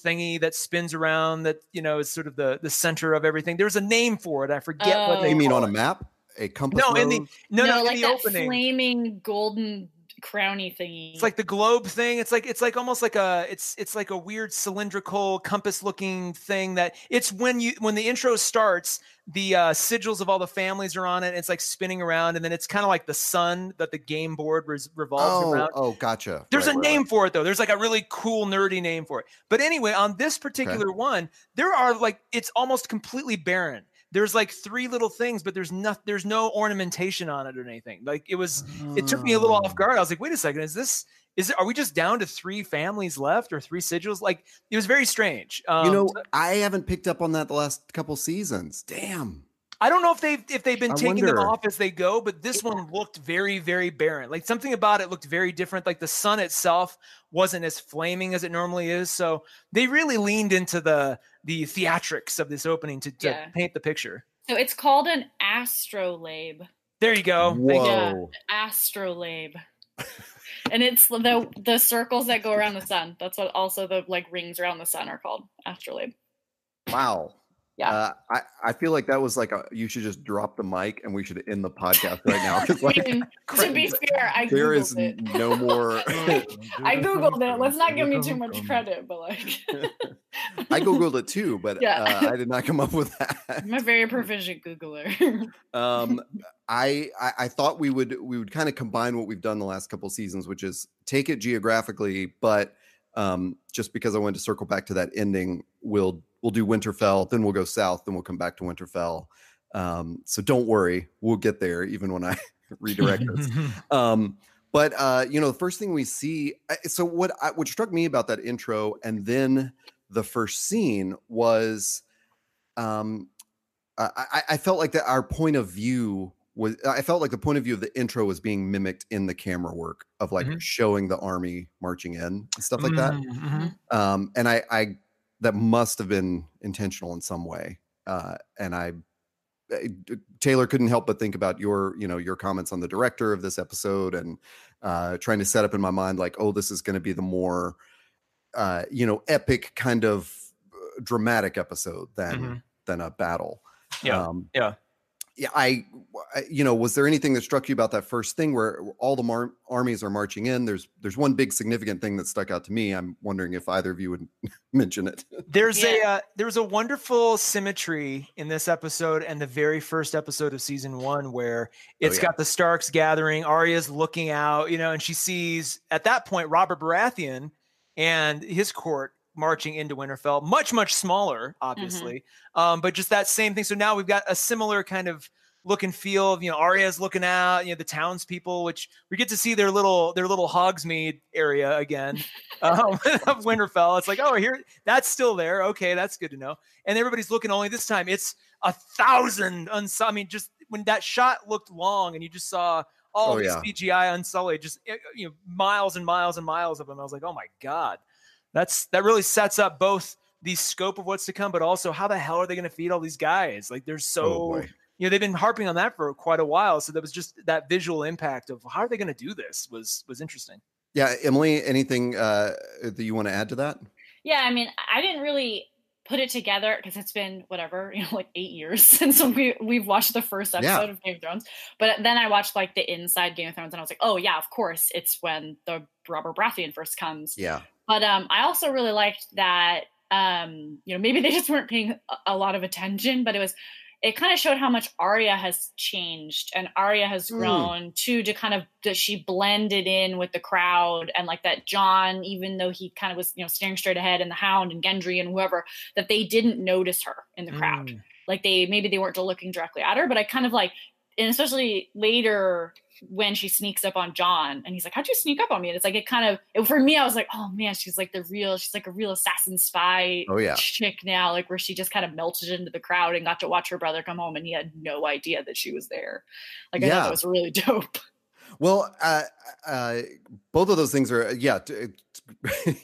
thingy 0.03 0.39
that 0.39 0.55
spins 0.55 0.93
around 0.93 1.43
that 1.43 1.57
you 1.73 1.81
know 1.81 1.99
is 1.99 2.09
sort 2.09 2.27
of 2.27 2.35
the 2.35 2.59
the 2.61 2.69
center 2.69 3.13
of 3.13 3.25
everything. 3.25 3.57
There's 3.57 3.75
a 3.75 3.81
name 3.81 4.17
for 4.17 4.45
it. 4.45 4.51
I 4.51 4.59
forget 4.59 5.07
what 5.09 5.19
Oh. 5.19 5.21
they 5.21 5.29
You 5.31 5.35
mean 5.35 5.49
call 5.49 5.63
on 5.63 5.69
a 5.69 5.71
map? 5.71 6.05
A 6.37 6.47
compass? 6.47 6.79
No, 6.79 6.93
in 6.95 7.09
the 7.09 7.19
rose? 7.19 7.29
no, 7.49 7.65
no, 7.65 7.79
in 7.79 7.85
like 7.85 7.95
the 7.97 8.01
that 8.03 8.11
opening. 8.11 8.47
flaming 8.47 9.19
golden 9.21 9.89
crowny 10.19 10.75
thingy. 10.75 11.13
It's 11.13 11.23
like 11.23 11.35
the 11.35 11.43
globe 11.43 11.85
thing. 11.87 12.19
It's 12.19 12.31
like 12.31 12.45
it's 12.45 12.61
like 12.61 12.77
almost 12.77 13.01
like 13.01 13.15
a 13.15 13.45
it's 13.49 13.75
it's 13.77 13.95
like 13.95 14.09
a 14.09 14.17
weird 14.17 14.53
cylindrical 14.53 15.39
compass 15.39 15.83
looking 15.83 16.33
thing 16.33 16.75
that 16.75 16.95
it's 17.09 17.31
when 17.31 17.59
you 17.59 17.73
when 17.79 17.95
the 17.95 18.07
intro 18.07 18.35
starts, 18.35 18.99
the 19.27 19.55
uh, 19.55 19.69
sigils 19.71 20.21
of 20.21 20.29
all 20.29 20.39
the 20.39 20.47
families 20.47 20.95
are 20.95 21.05
on 21.05 21.23
it. 21.23 21.29
And 21.29 21.37
it's 21.37 21.49
like 21.49 21.61
spinning 21.61 22.01
around, 22.01 22.35
and 22.35 22.43
then 22.43 22.51
it's 22.51 22.67
kind 22.67 22.83
of 22.83 22.89
like 22.89 23.05
the 23.05 23.13
sun 23.13 23.73
that 23.77 23.91
the 23.91 23.97
game 23.97 24.35
board 24.35 24.63
res- 24.67 24.89
revolves 24.95 25.45
Oh, 25.47 25.51
around. 25.51 25.69
oh, 25.75 25.91
gotcha. 25.93 26.45
There's 26.51 26.65
Right, 26.67 26.75
a 26.75 26.77
right, 26.79 26.83
name 26.83 27.01
right. 27.01 27.09
for 27.09 27.25
it 27.27 27.33
though. 27.33 27.43
There's 27.43 27.59
like 27.59 27.69
a 27.69 27.77
really 27.77 28.05
cool 28.09 28.45
nerdy 28.47 28.81
name 28.81 29.05
for 29.05 29.19
it. 29.19 29.25
But 29.49 29.61
anyway, 29.61 29.93
on 29.93 30.17
this 30.17 30.37
particular 30.37 30.91
one, 30.91 31.29
there 31.55 31.73
are 31.73 31.97
like 31.97 32.19
it's 32.31 32.51
almost 32.55 32.89
completely 32.89 33.35
barren. 33.35 33.83
There's 34.11 34.33
like 34.33 34.51
three 34.51 34.87
little 34.87 35.09
things, 35.09 35.43
but 35.43 35.53
there's 35.53 35.71
not 35.71 36.05
there's 36.05 36.25
no 36.25 36.49
ornamentation 36.51 37.29
on 37.29 37.45
it 37.47 37.57
or 37.57 37.67
anything. 37.67 38.01
Like 38.03 38.25
it 38.27 38.35
was 38.35 38.63
it 38.95 39.07
took 39.07 39.21
me 39.21 39.33
a 39.33 39.39
little 39.39 39.55
Oh. 39.55 39.65
off 39.65 39.75
guard. 39.75 39.97
I 39.97 39.99
was 39.99 40.09
like, 40.09 40.19
wait 40.19 40.31
a 40.31 40.37
second, 40.37 40.61
is 40.61 40.73
this 40.73 41.05
is 41.37 41.49
it 41.51 41.55
are 41.59 41.65
we 41.65 41.73
just 41.73 41.93
down 41.93 42.19
to 42.19 42.25
three 42.25 42.63
families 42.63 43.17
left 43.17 43.53
or 43.53 43.61
three 43.61 43.81
sigils? 43.81 44.19
Like 44.21 44.43
it 44.71 44.75
was 44.75 44.87
very 44.87 45.05
strange. 45.05 45.61
Um, 45.67 45.85
You 45.85 45.91
know, 45.91 46.09
I 46.33 46.55
haven't 46.55 46.87
picked 46.87 47.07
up 47.07 47.21
on 47.21 47.33
that 47.33 47.47
the 47.49 47.53
last 47.53 47.93
couple 47.93 48.15
seasons. 48.15 48.83
Damn. 48.83 49.43
I 49.81 49.89
don't 49.89 50.01
know 50.01 50.11
if 50.11 50.19
they've 50.19 50.43
if 50.49 50.63
they've 50.63 50.79
been 50.79 50.91
I 50.91 50.95
taking 50.95 51.25
them 51.25 51.37
off 51.37 51.65
as 51.65 51.77
they 51.77 51.89
go, 51.89 52.19
but 52.19 52.41
this 52.41 52.61
one 52.63 52.91
looked 52.91 53.17
very, 53.17 53.59
very 53.59 53.89
barren. 53.89 54.29
Like 54.29 54.45
something 54.45 54.73
about 54.73 54.99
it 54.99 55.09
looked 55.09 55.25
very 55.25 55.51
different. 55.53 55.85
Like 55.85 55.99
the 55.99 56.07
sun 56.07 56.39
itself 56.39 56.97
wasn't 57.31 57.63
as 57.63 57.79
flaming 57.79 58.33
as 58.33 58.43
it 58.43 58.51
normally 58.51 58.89
is. 58.89 59.09
So 59.09 59.43
they 59.71 59.87
really 59.87 60.17
leaned 60.17 60.51
into 60.51 60.81
the 60.81 61.17
the 61.45 61.63
theatrics 61.63 62.39
of 62.39 62.49
this 62.49 62.65
opening 62.65 62.99
to, 63.01 63.11
to 63.11 63.27
Yeah. 63.29 63.45
paint 63.55 63.73
the 63.73 63.79
picture. 63.79 64.25
so 64.49 64.55
it's 64.57 64.73
called 64.73 65.07
an 65.07 65.25
astrolabe. 65.41 66.61
There 66.99 67.13
you 67.13 67.23
go. 67.23 67.51
Thank 67.51 67.61
you. 67.61 67.75
Whoa. 67.77 68.31
Astrolabe. 68.51 69.55
and 70.71 70.83
it's 70.83 71.07
the 71.07 71.47
the 71.57 71.77
circles 71.77 72.27
that 72.27 72.43
go 72.43 72.51
around 72.51 72.73
the 72.73 72.85
sun. 72.85 73.15
That's 73.19 73.37
what 73.37 73.51
also 73.55 73.87
the 73.87 74.03
like 74.09 74.27
rings 74.31 74.59
around 74.59 74.79
the 74.79 74.85
sun 74.85 75.07
are 75.07 75.17
called. 75.19 75.43
Astrolabe. 75.65 76.11
Wow. 76.91 77.35
Yeah. 77.79 77.91
Uh, 77.91 78.13
I, 78.29 78.41
I 78.61 78.73
feel 78.73 78.91
like 78.91 79.07
that 79.07 79.21
was 79.21 79.37
like 79.37 79.53
a, 79.53 79.63
you 79.71 79.87
should 79.87 80.03
just 80.03 80.23
drop 80.25 80.57
the 80.57 80.63
mic 80.63 80.99
and 81.05 81.13
we 81.13 81.23
should 81.23 81.41
end 81.47 81.63
the 81.63 81.69
podcast 81.69 82.19
right 82.25 82.43
now. 82.43 82.59
'cause, 82.65 82.83
I 82.83 82.87
like, 82.87 83.07
mean, 83.07 83.23
to 83.55 83.71
be 83.73 83.87
fair, 83.87 84.31
I 84.35 84.47
there 84.47 84.73
is 84.73 84.93
googled 84.93 85.29
it. 85.29 85.37
no 85.37 85.55
more. 85.55 85.93
I 86.83 86.97
googled 86.97 87.41
it. 87.41 87.57
Let's 87.59 87.77
not 87.77 87.95
give 87.95 88.09
me 88.09 88.21
too 88.21 88.35
much 88.35 88.65
credit, 88.65 89.07
but 89.07 89.19
like, 89.21 89.39
I 90.69 90.79
googled 90.81 91.15
it 91.15 91.27
too, 91.27 91.57
but 91.59 91.81
Yeah. 91.81 92.03
uh, 92.03 92.29
I 92.31 92.35
did 92.35 92.49
not 92.49 92.65
come 92.65 92.79
up 92.81 92.91
with 92.91 93.17
that. 93.17 93.37
I'm 93.49 93.73
a 93.73 93.79
very 93.79 94.07
proficient 94.07 94.61
Googler. 94.63 95.47
um 95.73 96.19
I, 96.67 97.09
I 97.19 97.31
i 97.39 97.47
thought 97.47 97.79
we 97.79 97.89
would 97.89 98.19
we 98.21 98.37
would 98.37 98.51
kind 98.51 98.67
of 98.69 98.75
combine 98.75 99.17
what 99.17 99.25
we've 99.27 99.41
done 99.41 99.57
the 99.59 99.65
last 99.65 99.89
couple 99.89 100.09
seasons 100.09 100.47
which 100.47 100.63
is 100.63 100.87
take 101.05 101.29
it 101.29 101.37
geographically 101.37 102.33
but 102.41 102.75
um 103.15 103.55
just 103.71 103.91
because 103.93 104.15
i 104.15 104.19
wanted 104.19 104.35
to 104.35 104.39
circle 104.41 104.65
back 104.67 104.85
to 104.87 104.93
that 104.95 105.09
ending 105.15 105.63
we'll 105.81 106.21
we'll 106.41 106.51
do 106.51 106.65
winterfell 106.65 107.29
then 107.29 107.43
we'll 107.43 107.53
go 107.53 107.65
south 107.65 108.03
then 108.05 108.13
we'll 108.13 108.23
come 108.23 108.37
back 108.37 108.57
to 108.57 108.63
winterfell 108.63 109.27
um 109.75 110.21
so 110.25 110.41
don't 110.41 110.67
worry 110.67 111.07
we'll 111.21 111.37
get 111.37 111.59
there 111.59 111.83
even 111.83 112.11
when 112.11 112.23
i 112.23 112.35
redirect 112.79 113.27
us 113.29 113.49
um 113.91 114.37
but 114.71 114.93
uh 114.97 115.25
you 115.29 115.39
know 115.39 115.47
the 115.51 115.57
first 115.57 115.79
thing 115.79 115.93
we 115.93 116.03
see 116.03 116.55
so 116.83 117.03
what 117.05 117.31
I, 117.41 117.51
what 117.51 117.67
struck 117.67 117.91
me 117.91 118.05
about 118.05 118.27
that 118.27 118.39
intro 118.39 118.95
and 119.03 119.25
then 119.25 119.73
the 120.09 120.23
first 120.23 120.61
scene 120.63 121.15
was 121.27 122.03
um 122.77 123.29
I, 123.97 124.11
I- 124.17 124.43
I 124.51 124.57
felt 124.57 124.79
like 124.79 124.91
that 124.93 125.07
our 125.09 125.23
point 125.23 125.55
of 125.55 125.69
view 125.69 126.33
was 126.55 126.77
I 126.85 127.01
felt 127.01 127.21
like 127.21 127.31
the 127.31 127.37
point 127.37 127.57
of 127.57 127.63
view 127.63 127.73
of 127.73 127.81
the 127.81 127.97
intro 127.99 128.25
was 128.25 128.39
being 128.39 128.71
mimicked 128.71 129.05
in 129.11 129.27
the 129.27 129.35
camera 129.35 129.73
work 129.75 130.05
of 130.19 130.31
like 130.31 130.47
Mhm. 130.47 130.59
showing 130.59 131.07
the 131.07 131.17
army 131.19 131.69
marching 131.81 132.15
in 132.15 132.49
and 132.55 132.63
stuff 132.63 132.83
like 132.83 132.95
that. 132.95 133.15
Mhm, 133.15 133.39
mhm. 133.43 133.79
Um, 133.91 134.31
and 134.35 134.47
I, 134.49 134.63
I 134.71 134.97
that 135.41 135.55
must 135.55 135.97
have 135.99 136.09
been 136.09 136.45
intentional 136.61 137.13
in 137.13 137.21
some 137.21 137.45
way. 137.45 137.79
Uh, 138.07 138.35
and 138.57 138.75
I, 138.75 138.93
Taylor 140.39 140.65
couldn't 140.67 140.87
help 140.87 141.05
but 141.05 141.19
think 141.19 141.35
about 141.35 141.59
your, 141.59 141.95
you 141.97 142.07
know, 142.07 142.17
your 142.17 142.35
comments 142.35 142.71
on 142.71 142.79
the 142.79 142.87
director 142.87 143.33
of 143.33 143.41
this 143.41 143.59
episode 143.59 144.15
and 144.15 144.37
uh, 144.81 145.17
trying 145.17 145.39
to 145.39 145.45
set 145.45 145.63
up 145.63 145.73
in 145.73 145.81
my 145.81 145.91
mind 145.91 146.17
like, 146.19 146.35
oh, 146.39 146.51
this 146.51 146.71
is 146.71 146.81
going 146.81 146.95
to 146.95 146.99
be 146.99 147.13
the 147.13 147.21
more, 147.21 147.75
uh, 148.55 148.83
you 148.89 149.05
know, 149.05 149.21
epic 149.27 149.71
kind 149.75 150.03
of 150.05 150.33
uh, 150.73 151.01
dramatic 151.03 151.57
episode 151.57 152.09
than 152.15 152.39
Mhm. 152.39 152.63
than 152.85 153.01
a 153.01 153.11
battle. 153.11 153.61
Yeah, 154.03 154.27
Um, 154.27 154.49
yeah. 154.55 154.73
Yeah. 155.39 155.49
I, 155.55 155.85
I- 156.35 156.43
you 156.49 156.63
know, 156.63 156.75
was 156.75 156.95
there 156.95 157.07
anything 157.07 157.33
that 157.33 157.41
struck 157.41 157.69
you 157.69 157.73
about 157.73 157.91
that 157.91 158.03
first 158.03 158.35
thing 158.35 158.53
where 158.53 158.81
all 158.99 159.15
the 159.15 159.23
mar- 159.23 159.51
armies 159.69 160.03
are 160.03 160.09
marching 160.09 160.47
in? 160.47 160.65
There's 160.65 160.87
there's 161.01 161.17
one 161.17 161.33
big 161.33 161.53
significant 161.53 162.01
thing 162.01 162.17
that 162.17 162.27
stuck 162.27 162.51
out 162.51 162.63
to 162.65 162.73
me. 162.73 162.91
I'm 162.91 163.15
wondering 163.21 163.53
if 163.53 163.67
either 163.69 163.89
of 163.91 163.99
you 163.99 164.11
would 164.11 164.27
mention 164.73 165.07
it. 165.07 165.25
There's 165.47 165.83
a 165.83 165.97
Yeah. 165.99 166.09
uh, 166.09 166.19
there's 166.35 166.57
a 166.57 166.63
wonderful 166.63 167.37
symmetry 167.37 168.29
in 168.35 168.47
this 168.47 168.67
episode 168.67 169.23
and 169.23 169.41
the 169.41 169.47
very 169.47 169.79
first 169.79 170.13
episode 170.15 170.53
of 170.53 170.61
season 170.61 170.97
one 170.97 171.31
where 171.31 171.69
it's 171.99 172.17
yeah. 172.17 172.23
got 172.23 172.37
the 172.37 172.45
Starks 172.45 172.89
gathering. 172.89 173.43
Arya's 173.45 173.89
looking 173.89 174.29
out, 174.29 174.69
you 174.71 174.77
know, 174.77 174.91
and 174.91 175.01
she 175.01 175.13
sees 175.13 175.79
at 175.89 176.03
that 176.03 176.25
point 176.25 176.49
Robert 176.49 176.79
Baratheon 176.79 177.51
and 177.97 178.43
his 178.43 178.71
court 178.71 179.13
marching 179.35 179.75
into 179.75 179.95
Winterfell, 179.95 180.43
much 180.43 180.73
much 180.73 180.93
smaller, 180.93 181.55
obviously, 181.61 182.23
um, 182.55 182.81
but 182.81 182.93
just 182.93 183.09
that 183.09 183.27
same 183.27 183.53
thing. 183.55 183.63
So 183.63 183.75
now 183.75 183.95
we've 183.95 184.07
got 184.07 184.23
a 184.27 184.35
similar 184.35 184.83
kind 184.83 185.07
of 185.07 185.29
look 185.65 185.83
and 185.83 185.93
feel 185.93 186.33
of 186.33 186.41
you 186.41 186.49
know 186.49 186.57
Arya's 186.57 186.99
looking 186.99 187.23
out, 187.23 187.65
you 187.65 187.71
know 187.73 187.77
the 187.77 187.83
townspeople, 187.83 188.63
which 188.63 188.89
we 189.11 189.17
get 189.17 189.29
to 189.29 189.37
see 189.37 189.53
their 189.53 189.71
little 189.71 190.13
their 190.13 190.27
little 190.27 190.47
Hogsmeade 190.47 191.19
area 191.33 191.77
again 191.77 192.17
um, 192.61 192.93
of 193.27 193.43
Winterfell. 193.45 193.97
It's 193.97 194.07
like, 194.07 194.19
oh, 194.21 194.35
here 194.35 194.59
that's 194.85 195.07
still 195.07 195.35
there. 195.35 195.63
Okay, 195.65 195.93
that's 195.93 196.17
good 196.17 196.31
to 196.31 196.37
know. 196.37 196.55
And 196.85 196.97
everybody's 196.97 197.29
looking. 197.31 197.51
Only 197.51 197.69
this 197.69 197.85
time, 197.87 198.07
it's 198.09 198.35
a 198.63 198.73
thousand. 198.73 199.69
Uns- 199.69 200.01
I 200.01 200.11
mean, 200.11 200.27
just 200.27 200.49
when 200.69 200.83
that 200.85 201.03
shot 201.03 201.47
looked 201.47 201.71
long, 201.71 202.15
and 202.15 202.23
you 202.23 202.29
just 202.29 202.49
saw 202.49 202.83
all 203.13 203.33
Oh, 203.33 203.39
these 203.39 203.47
yeah. 203.47 203.61
CGI 203.91 204.13
unsullied, 204.13 204.61
just 204.61 204.79
eh, 204.87 204.95
you 205.15 205.27
know, 205.27 205.33
miles 205.47 205.95
and 205.95 206.05
miles 206.05 206.37
and 206.37 206.45
miles 206.45 206.79
of 206.79 206.87
them. 206.87 206.99
I 206.99 207.03
was 207.03 207.11
like, 207.11 207.23
oh 207.23 207.33
my 207.33 207.45
god, 207.61 207.97
that's 208.53 208.85
that 208.87 209.03
really 209.03 209.21
sets 209.21 209.59
up 209.59 209.79
both 209.79 210.15
the 210.41 210.55
scope 210.55 210.97
of 210.99 211.05
what's 211.05 211.25
to 211.25 211.33
come, 211.33 211.51
but 211.51 211.61
also 211.61 211.91
how 211.91 212.07
the 212.07 212.17
hell 212.17 212.37
are 212.37 212.47
they 212.47 212.55
going 212.55 212.63
to 212.63 212.69
feed 212.69 212.91
all 212.91 212.99
these 212.99 213.17
guys? 213.17 213.69
Like, 213.69 213.85
they're 213.85 213.99
so 213.99 214.53
Oh, 214.55 214.61
you 214.97 215.05
know 215.05 215.09
they've 215.09 215.19
been 215.19 215.33
harping 215.33 215.67
on 215.67 215.75
that 215.75 215.95
for 215.95 216.13
quite 216.13 216.39
a 216.39 216.45
while. 216.45 216.81
So 216.81 216.91
that 216.93 217.01
was 217.01 217.11
just 217.11 217.35
that 217.45 217.69
visual 217.69 218.03
impact 218.03 218.49
of 218.49 218.61
how 218.69 218.81
are 218.81 218.87
they 218.89 218.97
going 218.97 219.07
to 219.07 219.13
do 219.13 219.33
this 219.33 219.67
was 219.71 220.03
was 220.07 220.21
interesting. 220.21 220.59
Yeah, 220.93 221.13
Emily, 221.23 221.63
anything 221.63 222.15
uh, 222.15 222.53
that 222.83 223.03
you 223.03 223.13
want 223.15 223.27
to 223.27 223.33
add 223.33 223.49
to 223.49 223.55
that? 223.55 223.79
yeah, 224.23 224.41
I 224.43 224.51
mean, 224.51 224.67
I 224.93 225.01
didn't 225.01 225.21
really 225.21 225.65
put 226.07 226.19
it 226.19 226.29
together 226.31 226.75
because 226.75 226.97
it's 226.97 227.11
been 227.11 227.43
whatever, 227.47 227.93
you 227.95 228.01
know, 228.01 228.09
like 228.11 228.27
eight 228.35 228.51
years 228.51 228.83
since 228.99 229.21
we 229.23 229.55
we've 229.61 229.85
watched 229.87 230.13
the 230.13 230.21
first 230.21 230.53
Yeah. 230.53 230.75
episode 230.75 230.89
of 230.89 231.01
Game 231.01 231.15
of 231.15 231.21
Thrones. 231.21 231.45
But 231.79 232.01
then 232.03 232.17
I 232.17 232.27
watched 232.27 232.55
like 232.55 232.75
the 232.75 232.91
inside 232.91 233.35
Game 233.35 233.47
of 233.49 233.55
Thrones, 233.55 233.73
and 233.73 233.79
I 233.79 233.83
was 233.83 233.89
like, 233.91 233.99
oh 234.01 234.17
yeah, 234.17 234.37
of 234.37 234.49
course, 234.49 234.89
it's 234.95 235.17
when 235.21 235.57
the 235.65 235.85
Robert 236.09 236.35
Baratheon 236.35 236.73
first 236.73 236.97
comes. 236.97 237.35
Yeah, 237.37 237.61
But 237.89 238.03
um, 238.03 238.27
I 238.29 238.43
also 238.43 238.71
really 238.71 238.93
liked 238.93 239.25
that. 239.35 239.85
Um, 240.11 240.79
you 240.85 240.95
know, 240.95 241.01
maybe 241.01 241.19
they 241.21 241.31
just 241.31 241.49
weren't 241.49 241.69
paying 241.69 241.99
a, 242.25 242.37
lot 242.37 242.55
of 242.55 242.63
attention, 242.63 243.25
but 243.25 243.35
it 243.35 243.39
was. 243.39 243.53
It 244.01 244.15
kind 244.15 244.31
of 244.31 244.39
showed 244.39 244.57
how 244.57 244.69
much 244.69 244.89
Arya 244.97 245.35
has 245.35 245.71
changed, 245.75 246.51
and 246.55 246.69
Arya 246.77 247.05
has 247.07 247.29
Mm. 247.29 247.37
grown 247.37 247.91
too. 247.95 248.23
To 248.23 248.33
kind 248.33 248.53
of 248.53 248.63
that 248.85 248.95
she 248.95 249.23
blended 249.27 249.87
in 249.87 250.17
with 250.17 250.31
the 250.31 250.39
crowd, 250.39 251.11
and 251.17 251.27
like 251.27 251.43
that 251.43 251.65
Jon, 251.65 252.23
even 252.23 252.57
though 252.57 252.69
he 252.71 252.91
kind 252.91 253.11
of 253.11 253.17
was 253.17 253.33
you 253.35 253.43
know 253.43 253.49
staring 253.49 253.75
straight 253.75 253.97
ahead, 253.97 254.21
and 254.21 254.31
the 254.31 254.35
Hound 254.35 254.71
and 254.71 254.81
Gendry 254.83 255.19
and 255.19 255.29
whoever, 255.29 255.65
that 255.97 256.07
they 256.07 256.23
didn't 256.23 256.63
notice 256.63 257.03
her 257.03 257.25
in 257.35 257.45
the 257.45 257.51
crowd 257.51 257.87
Mm. 257.87 258.01
like 258.27 258.43
they 258.43 258.67
maybe 258.67 258.87
they 258.87 258.99
weren't 258.99 259.17
looking 259.17 259.51
directly 259.51 259.81
at 259.81 259.97
her 259.97 260.07
but 260.07 260.17
i 260.17 260.23
kind 260.23 260.45
of 260.45 260.53
like 260.53 260.71
and 261.19 261.29
especially 261.29 261.89
later 261.93 262.73
when 263.07 263.33
she 263.35 263.47
sneaks 263.47 263.85
up 263.85 263.95
on 263.95 264.13
Jon 264.13 264.61
and 264.65 264.73
he's 264.73 264.83
like, 264.83 264.93
How'd 264.93 265.07
you 265.07 265.15
sneak 265.15 265.39
up 265.39 265.51
on 265.51 265.61
me? 265.61 265.69
And 265.69 265.75
it's 265.75 265.85
like, 265.85 265.95
it 265.95 266.05
kind 266.05 266.25
of, 266.33 266.39
it, 266.53 266.67
for 266.67 266.79
me, 266.79 266.97
I 266.97 267.05
was 267.05 267.15
like, 267.15 267.27
Oh 267.33 267.49
man, 267.53 267.73
she's 267.73 267.97
like 267.97 268.11
the 268.11 268.23
real, 268.23 268.57
she's 268.57 268.73
like 268.73 268.87
a 268.87 268.91
real 268.91 269.11
assassin 269.11 269.57
spy 269.57 270.25
Oh, 270.27 270.37
yeah. 270.37 270.55
chick 270.55 270.97
now, 271.05 271.31
like 271.31 271.49
where 271.49 271.59
she 271.59 271.73
just 271.75 271.91
kind 271.91 272.03
of 272.05 272.13
melted 272.13 272.49
into 272.49 272.71
the 272.71 272.79
crowd 272.79 273.15
and 273.15 273.23
got 273.25 273.39
to 273.41 273.47
watch 273.47 273.69
her 273.69 273.77
brother 273.77 274.03
come 274.03 274.17
home 274.17 274.35
and 274.35 274.45
he 274.45 274.51
had 274.53 274.71
no 274.81 275.05
idea 275.05 275.43
that 275.45 275.55
she 275.55 275.71
was 275.71 275.87
there. 275.87 276.23
Like, 276.73 276.83
I 276.83 276.89
thought 276.89 276.95
Yeah. 276.95 277.03
that 277.03 277.11
was 277.11 277.23
really 277.23 277.51
dope. 277.67 277.99
Well, 278.59 278.93
uh, 279.01 279.21
uh, 279.65 280.01
both 280.51 280.69
of 280.69 280.75
those 280.75 280.91
things 280.91 281.11
are 281.11 281.33
yeah. 281.35 281.59
t- 281.59 281.73
it- 281.73 282.01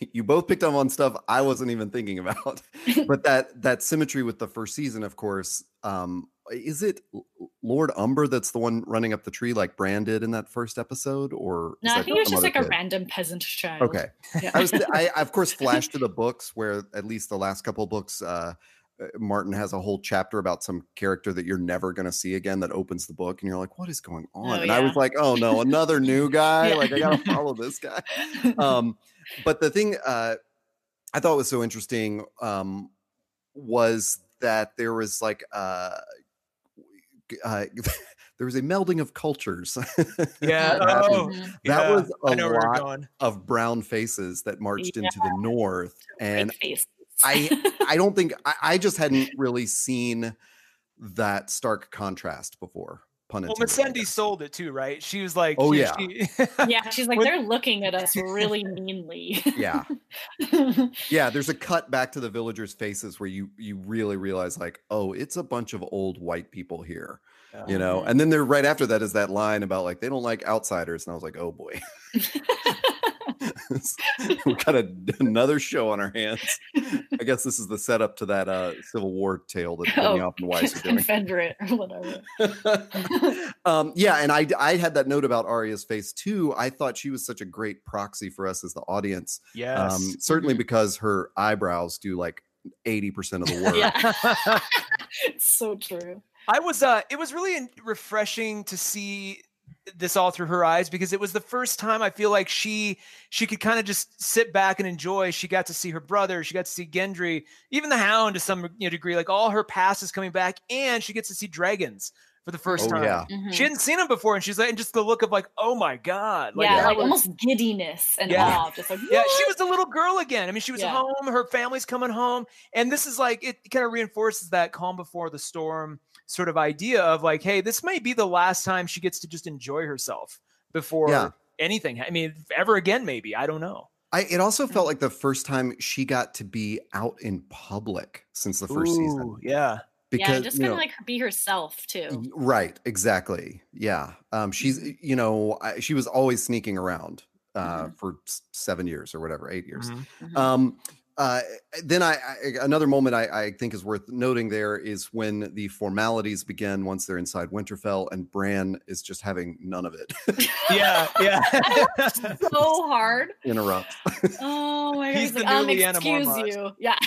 you 0.14 0.24
both 0.24 0.48
picked 0.48 0.64
up 0.64 0.74
on 0.74 0.90
stuff 0.90 1.16
I 1.28 1.42
wasn't 1.42 1.70
even 1.72 1.90
thinking 1.90 2.20
about, 2.20 2.62
but 3.08 3.24
that 3.24 3.62
that 3.62 3.84
symmetry 3.84 4.24
with 4.24 4.40
the 4.40 4.48
first 4.48 4.74
season, 4.76 5.04
of 5.04 5.16
course. 5.16 5.64
Um, 5.84 6.30
is 6.52 6.82
it 6.84 7.02
Lord 7.66 7.92
Umber 7.98 8.28
that's 8.28 8.52
the 8.52 8.60
one 8.60 8.84
running 8.86 9.12
up 9.12 9.24
the 9.24 9.32
tree 9.32 9.54
like 9.54 9.76
Bran 9.76 10.04
did 10.04 10.22
in 10.24 10.32
that 10.32 10.48
first 10.50 10.78
episode, 10.78 11.34
or 11.34 11.78
No, 11.82 11.94
I 11.96 12.04
think 12.04 12.18
it 12.18 12.20
was 12.20 12.30
just 12.30 12.44
like 12.44 12.56
a 12.56 12.64
random 12.64 13.06
peasant 13.08 13.42
child. 13.42 13.82
Okay, 13.82 14.06
Yeah. 14.42 14.52
I 14.54 14.60
was 14.62 14.72
I, 14.74 15.10
I 15.16 15.22
of 15.22 15.32
course 15.32 15.52
flashed 15.62 15.94
to 15.94 15.98
the 15.98 16.10
books 16.10 16.52
where 16.56 16.84
at 16.94 17.06
least 17.06 17.30
the 17.30 17.38
last 17.38 17.64
couple 17.64 17.84
of 17.84 17.90
books. 17.90 18.22
Uh, 18.22 18.54
uh, 19.02 19.08
Martin 19.20 19.52
has 19.52 19.74
a 19.74 19.82
whole 19.82 20.00
chapter 20.00 20.38
about 20.40 20.64
some 20.64 20.86
character 20.96 21.34
that 21.34 21.46
you're 21.46 21.58
never 21.58 21.92
going 21.92 22.06
to 22.06 22.14
see 22.14 22.36
again 22.36 22.62
that 22.62 22.72
opens 22.72 23.08
the 23.08 23.14
book 23.14 23.42
and 23.42 23.50
you're 23.50 23.58
like 23.58 23.78
what 23.78 23.90
is 23.90 24.00
going 24.00 24.26
on 24.34 24.60
Oh, 24.60 24.62
and 24.62 24.72
i 24.72 24.80
was 24.80 24.96
like 24.96 25.12
oh 25.18 25.36
no 25.36 25.60
another 25.60 26.00
new 26.00 26.30
guy 26.42 26.70
Yeah. 26.70 26.76
like 26.76 26.94
i 26.94 27.00
gotta 27.00 27.18
follow 27.18 27.54
this 27.62 27.78
guy 27.78 28.02
um 28.58 28.98
but 29.44 29.60
the 29.60 29.70
thing 29.70 29.98
uh 30.06 30.36
i 31.14 31.20
thought 31.20 31.36
was 31.36 31.50
so 31.50 31.62
interesting 31.62 32.24
um 32.42 32.90
was 33.54 34.20
that 34.40 34.78
there 34.78 34.94
was 34.94 35.22
like 35.22 35.44
uh, 35.52 35.98
uh 37.44 37.66
there 38.38 38.46
was 38.46 38.56
a 38.56 38.62
melding 38.62 39.02
of 39.02 39.14
cultures 39.14 39.74
Yeah. 40.42 40.80
that, 40.80 40.82
happened. 40.90 41.16
Oh, 41.16 41.30
Mhm. 41.30 41.54
that 41.66 41.88
was 41.88 42.14
I 42.28 42.34
a 42.34 42.36
know 42.36 42.50
where 42.52 42.70
you're 42.74 42.86
lot 42.86 43.02
of 43.20 43.46
brown 43.46 43.82
faces 43.82 44.44
that 44.44 44.60
marched 44.62 44.98
into 44.98 45.20
the 45.20 45.32
north 45.32 45.96
and 46.20 46.52
I 47.24 47.52
I 47.88 47.98
don't 47.98 48.16
think 48.16 48.34
I, 48.46 48.56
I 48.62 48.78
just 48.78 48.98
hadn't 48.98 49.32
really 49.38 49.66
seen 49.68 50.36
that 51.00 51.50
stark 51.50 51.92
contrast 51.92 52.60
before. 52.60 53.04
Pun 53.36 53.44
Well, 53.44 53.56
intended. 53.60 53.96
Missandei 54.04 54.08
sold 54.08 54.42
it 54.42 54.54
too, 54.54 54.72
right? 54.72 55.04
She 55.04 55.22
was 55.22 55.36
like, 55.36 55.58
Oh, 55.60 55.74
she- 55.74 55.80
yeah. 55.80 55.96
she- 55.98 56.28
yeah, 56.68 56.90
she's 56.90 57.08
like 57.08 57.20
they're 57.24 57.42
looking 57.42 57.84
at 57.84 57.94
us 57.94 58.16
really 58.16 58.64
meanly. 58.80 59.42
Yeah, 59.58 59.84
yeah. 61.10 61.30
There's 61.30 61.50
a 61.50 61.54
cut 61.54 61.92
back 61.92 62.12
to 62.14 62.20
the 62.20 62.30
villagers' 62.30 62.74
faces 62.74 63.20
where 63.20 63.28
you 63.28 63.50
you 63.58 63.76
really 63.86 64.16
realize 64.18 64.58
like, 64.58 64.82
oh, 64.90 65.14
it's 65.14 65.36
a 65.38 65.44
bunch 65.44 65.74
of 65.74 65.84
old 65.92 66.20
white 66.22 66.52
people 66.52 66.82
here, 66.82 67.20
you 67.68 67.78
know. 67.78 68.04
And 68.04 68.20
then 68.20 68.30
there 68.30 68.44
right 68.46 68.66
after 68.66 68.86
that 68.88 69.02
is 69.02 69.14
that 69.14 69.30
line 69.30 69.64
about 69.64 69.84
like 69.84 70.00
they 70.00 70.10
don't 70.10 70.24
like 70.24 70.46
outsiders, 70.46 71.06
and 71.06 71.12
I 71.12 71.16
was 71.16 71.24
like, 71.24 71.38
oh 71.38 71.52
boy, 71.52 71.82
we 74.46 74.54
got 74.56 74.76
a, 74.76 74.90
another 75.20 75.60
show 75.60 75.90
on 75.90 76.00
our 76.00 76.12
hands. 76.14 76.60
I 76.76 77.24
guess 77.24 77.44
this 77.44 77.60
is 77.60 77.68
the 77.68 77.78
setup 77.78 78.16
to 78.18 78.26
that 78.28 78.48
uh 78.50 78.82
Civil 78.84 79.14
War 79.14 79.40
tale 79.48 79.76
that 79.78 79.98
Oh, 79.98 80.02
Benioff 80.16 80.34
and 80.40 80.48
Weiss 80.50 80.76
are 80.78 80.82
doing. 80.84 80.96
Confederate 80.98 81.56
or 81.60 81.78
whatever. 81.78 82.22
um, 83.66 83.94
yeah, 83.96 84.18
and 84.18 84.32
I 84.32 84.48
I 84.60 84.76
had 84.78 84.94
that 84.96 85.08
note 85.08 85.26
about 85.26 85.46
Arya's 85.46 85.84
face 85.84 86.14
too. 86.14 86.54
I 86.58 86.70
thought 86.70 86.98
she 86.98 87.10
was 87.10 87.26
such 87.26 87.42
a 87.42 87.46
great 87.46 87.84
proxy 87.86 88.30
for 88.30 88.48
us 88.48 88.64
as 88.64 88.74
the 88.74 88.82
audience. 88.82 89.40
yes. 89.54 89.94
Um, 89.96 90.16
certainly 90.20 90.54
because 90.54 90.98
her 90.98 91.30
eyebrows 91.38 91.98
do 91.98 92.18
like 92.18 92.42
eighty 92.86 93.12
percent 93.12 93.44
of 93.44 93.50
the 93.50 93.64
work. 93.64 93.76
Yeah. 93.76 94.60
it's 95.28 95.46
so 95.46 95.76
true. 95.76 96.22
I 96.48 96.60
was 96.60 96.84
uh 96.84 97.02
it 97.10 97.18
was 97.18 97.34
really 97.34 97.70
refreshing 97.84 98.64
to 98.66 98.78
see 98.78 99.42
this 99.96 100.16
all 100.16 100.32
through 100.32 100.48
her 100.48 100.66
eyes 100.66 100.90
because 100.90 101.14
it 101.14 101.20
was 101.20 101.34
the 101.34 101.40
first 101.40 101.80
time 101.80 102.02
I 102.02 102.10
feel 102.10 102.32
like 102.32 102.50
she 102.50 102.98
she 103.30 103.46
could 103.46 103.60
kind 103.60 103.80
of 103.80 103.86
just 103.86 104.22
sit 104.22 104.52
back 104.52 104.80
and 104.80 104.88
enjoy. 104.88 105.32
She 105.32 105.48
got 105.48 105.68
to 105.68 105.74
see 105.74 105.92
her 105.92 106.00
brother, 106.00 106.44
she 106.44 106.54
got 106.54 106.66
to 106.66 106.72
see 106.72 106.86
Gendry, 106.86 107.44
even 107.72 107.90
the 107.90 107.98
Hound 107.98 108.34
to 108.34 108.40
some 108.40 108.70
you 108.78 108.88
know, 108.88 108.90
degree. 108.90 109.16
Like 109.16 109.30
all 109.30 109.52
her 109.52 109.64
past 109.64 110.04
is 110.04 110.12
coming 110.12 110.32
back, 110.32 110.60
and 110.70 111.04
she 111.04 111.14
gets 111.14 111.30
to 111.30 111.36
see 111.36 111.48
dragons 111.48 112.12
for 112.46 112.52
the 112.52 112.58
first 112.60 112.86
Oh 112.86 112.90
time. 112.90 113.04
yeah. 113.04 113.26
Mhm. 113.30 113.52
She 113.54 113.64
hadn't 113.64 113.80
seen 113.80 114.00
him 114.00 114.08
before, 114.08 114.36
and 114.36 114.44
she's 114.44 114.58
like, 114.60 114.70
and 114.70 114.78
just 114.78 114.94
the 114.94 115.02
look 115.02 115.24
of 115.24 115.32
like, 115.32 115.48
oh 115.58 115.74
my 115.76 115.98
god, 115.98 116.56
like, 116.56 116.70
yeah, 116.70 116.78
that 116.82 116.86
like 116.90 116.98
was- 116.98 117.04
almost 117.04 117.36
giddiness 117.38 118.16
and 118.20 118.30
Yeah. 118.32 118.46
awe. 118.58 118.72
Just 118.72 118.90
like 118.92 119.00
yeah, 119.12 119.24
she 119.38 119.44
was 119.48 119.60
a 119.60 119.66
little 119.66 119.88
girl 119.88 120.20
again. 120.20 120.48
I 120.48 120.52
mean, 120.52 120.62
she 120.62 120.72
was 120.72 120.82
Yeah. 120.82 120.92
home, 120.94 121.28
her 121.28 121.48
family's 121.48 121.86
coming 121.86 122.12
home, 122.12 122.46
and 122.74 122.92
this 122.92 123.06
is 123.08 123.18
like 123.20 123.44
it 123.44 123.70
kind 123.72 123.84
of 123.84 123.92
reinforces 123.92 124.52
that 124.52 124.72
calm 124.72 124.96
before 124.96 125.30
the 125.30 125.40
storm 125.40 126.00
sort 126.28 126.48
of 126.50 126.58
idea 126.58 127.02
of 127.04 127.24
like, 127.24 127.42
hey, 127.44 127.62
this 127.62 127.84
may 127.84 128.00
be 128.00 128.14
the 128.14 128.28
last 128.28 128.64
time 128.64 128.86
she 128.88 129.00
gets 129.00 129.20
to 129.20 129.28
just 129.28 129.48
enjoy 129.48 129.86
herself 129.86 130.40
before 130.72 131.10
Yeah. 131.10 131.32
anything. 131.60 132.02
I 132.02 132.10
mean, 132.12 132.34
ever 132.56 132.76
again, 132.76 133.06
maybe. 133.06 133.36
I 133.36 133.48
don't 133.48 133.62
know. 133.62 133.90
I 134.12 134.22
it 134.22 134.40
also 134.40 134.66
Mm-hmm. 134.66 134.74
felt 134.74 134.86
like 134.86 135.00
the 135.00 135.10
first 135.10 135.46
time 135.48 135.76
she 135.80 136.06
got 136.06 136.36
to 136.36 136.44
be 136.44 136.80
out 136.94 137.16
in 137.22 137.42
public 137.50 138.26
since 138.34 138.60
the 138.60 138.68
first 138.68 138.96
season. 138.96 139.20
Ooh, 139.22 139.40
yeah. 139.42 139.52
yeah, 139.52 139.78
Because 140.18 140.44
just 140.44 140.58
you 140.58 140.64
kind 140.64 140.70
know, 140.72 140.74
of 140.74 140.80
like 140.80 140.92
be 141.06 141.18
herself 141.20 141.86
too. 141.88 142.32
right, 142.36 142.80
exactly. 142.86 143.62
Yeah. 143.74 144.14
Um, 144.32 144.52
she's 144.52 144.80
you 145.02 145.16
know, 145.16 145.58
I, 145.62 145.80
she 145.80 145.94
was 145.94 146.08
always 146.08 146.44
sneaking 146.44 146.78
around 146.78 147.24
uh 147.56 147.86
Mhm. 147.86 147.98
for 147.98 148.16
seven 148.52 148.86
years 148.88 149.16
or 149.16 149.20
whatever, 149.22 149.50
eight 149.50 149.66
years. 149.66 149.90
Mhm. 149.90 150.06
Mhm. 150.24 150.38
Um, 150.38 150.78
uh, 151.18 151.40
then 151.86 152.04
I, 152.04 152.16
I 152.16 152.36
another 152.62 152.88
moment 152.88 153.16
I, 153.16 153.46
I 153.46 153.52
think 153.52 153.74
is 153.74 153.86
worth 153.86 154.10
noting 154.10 154.50
there 154.50 154.76
is 154.76 155.06
when 155.14 155.50
the 155.56 155.70
formalities 155.70 156.44
begin 156.44 156.84
once 156.84 157.06
they're 157.06 157.18
inside 157.18 157.52
Winterfell 157.52 158.10
and 158.12 158.30
Bran 158.30 158.82
is 158.88 159.02
just 159.02 159.22
having 159.22 159.58
none 159.62 159.86
of 159.86 159.94
it. 159.94 160.12
Yeah, 160.70 161.08
yeah. 161.22 161.40
so 162.10 162.88
hard. 162.90 163.30
Interrupt. 163.46 163.96
Oh 164.42 164.94
my 164.96 165.14
god. 165.14 165.20
He's 165.20 165.30
He's 165.30 165.34
the 165.36 165.40
like, 165.44 165.50
um, 165.56 165.68
new 165.68 165.76
Lyanna 165.78 165.90
excuse 165.96 166.28
Mormont. 166.28 166.48
you. 166.48 166.72
Yeah. 166.80 166.98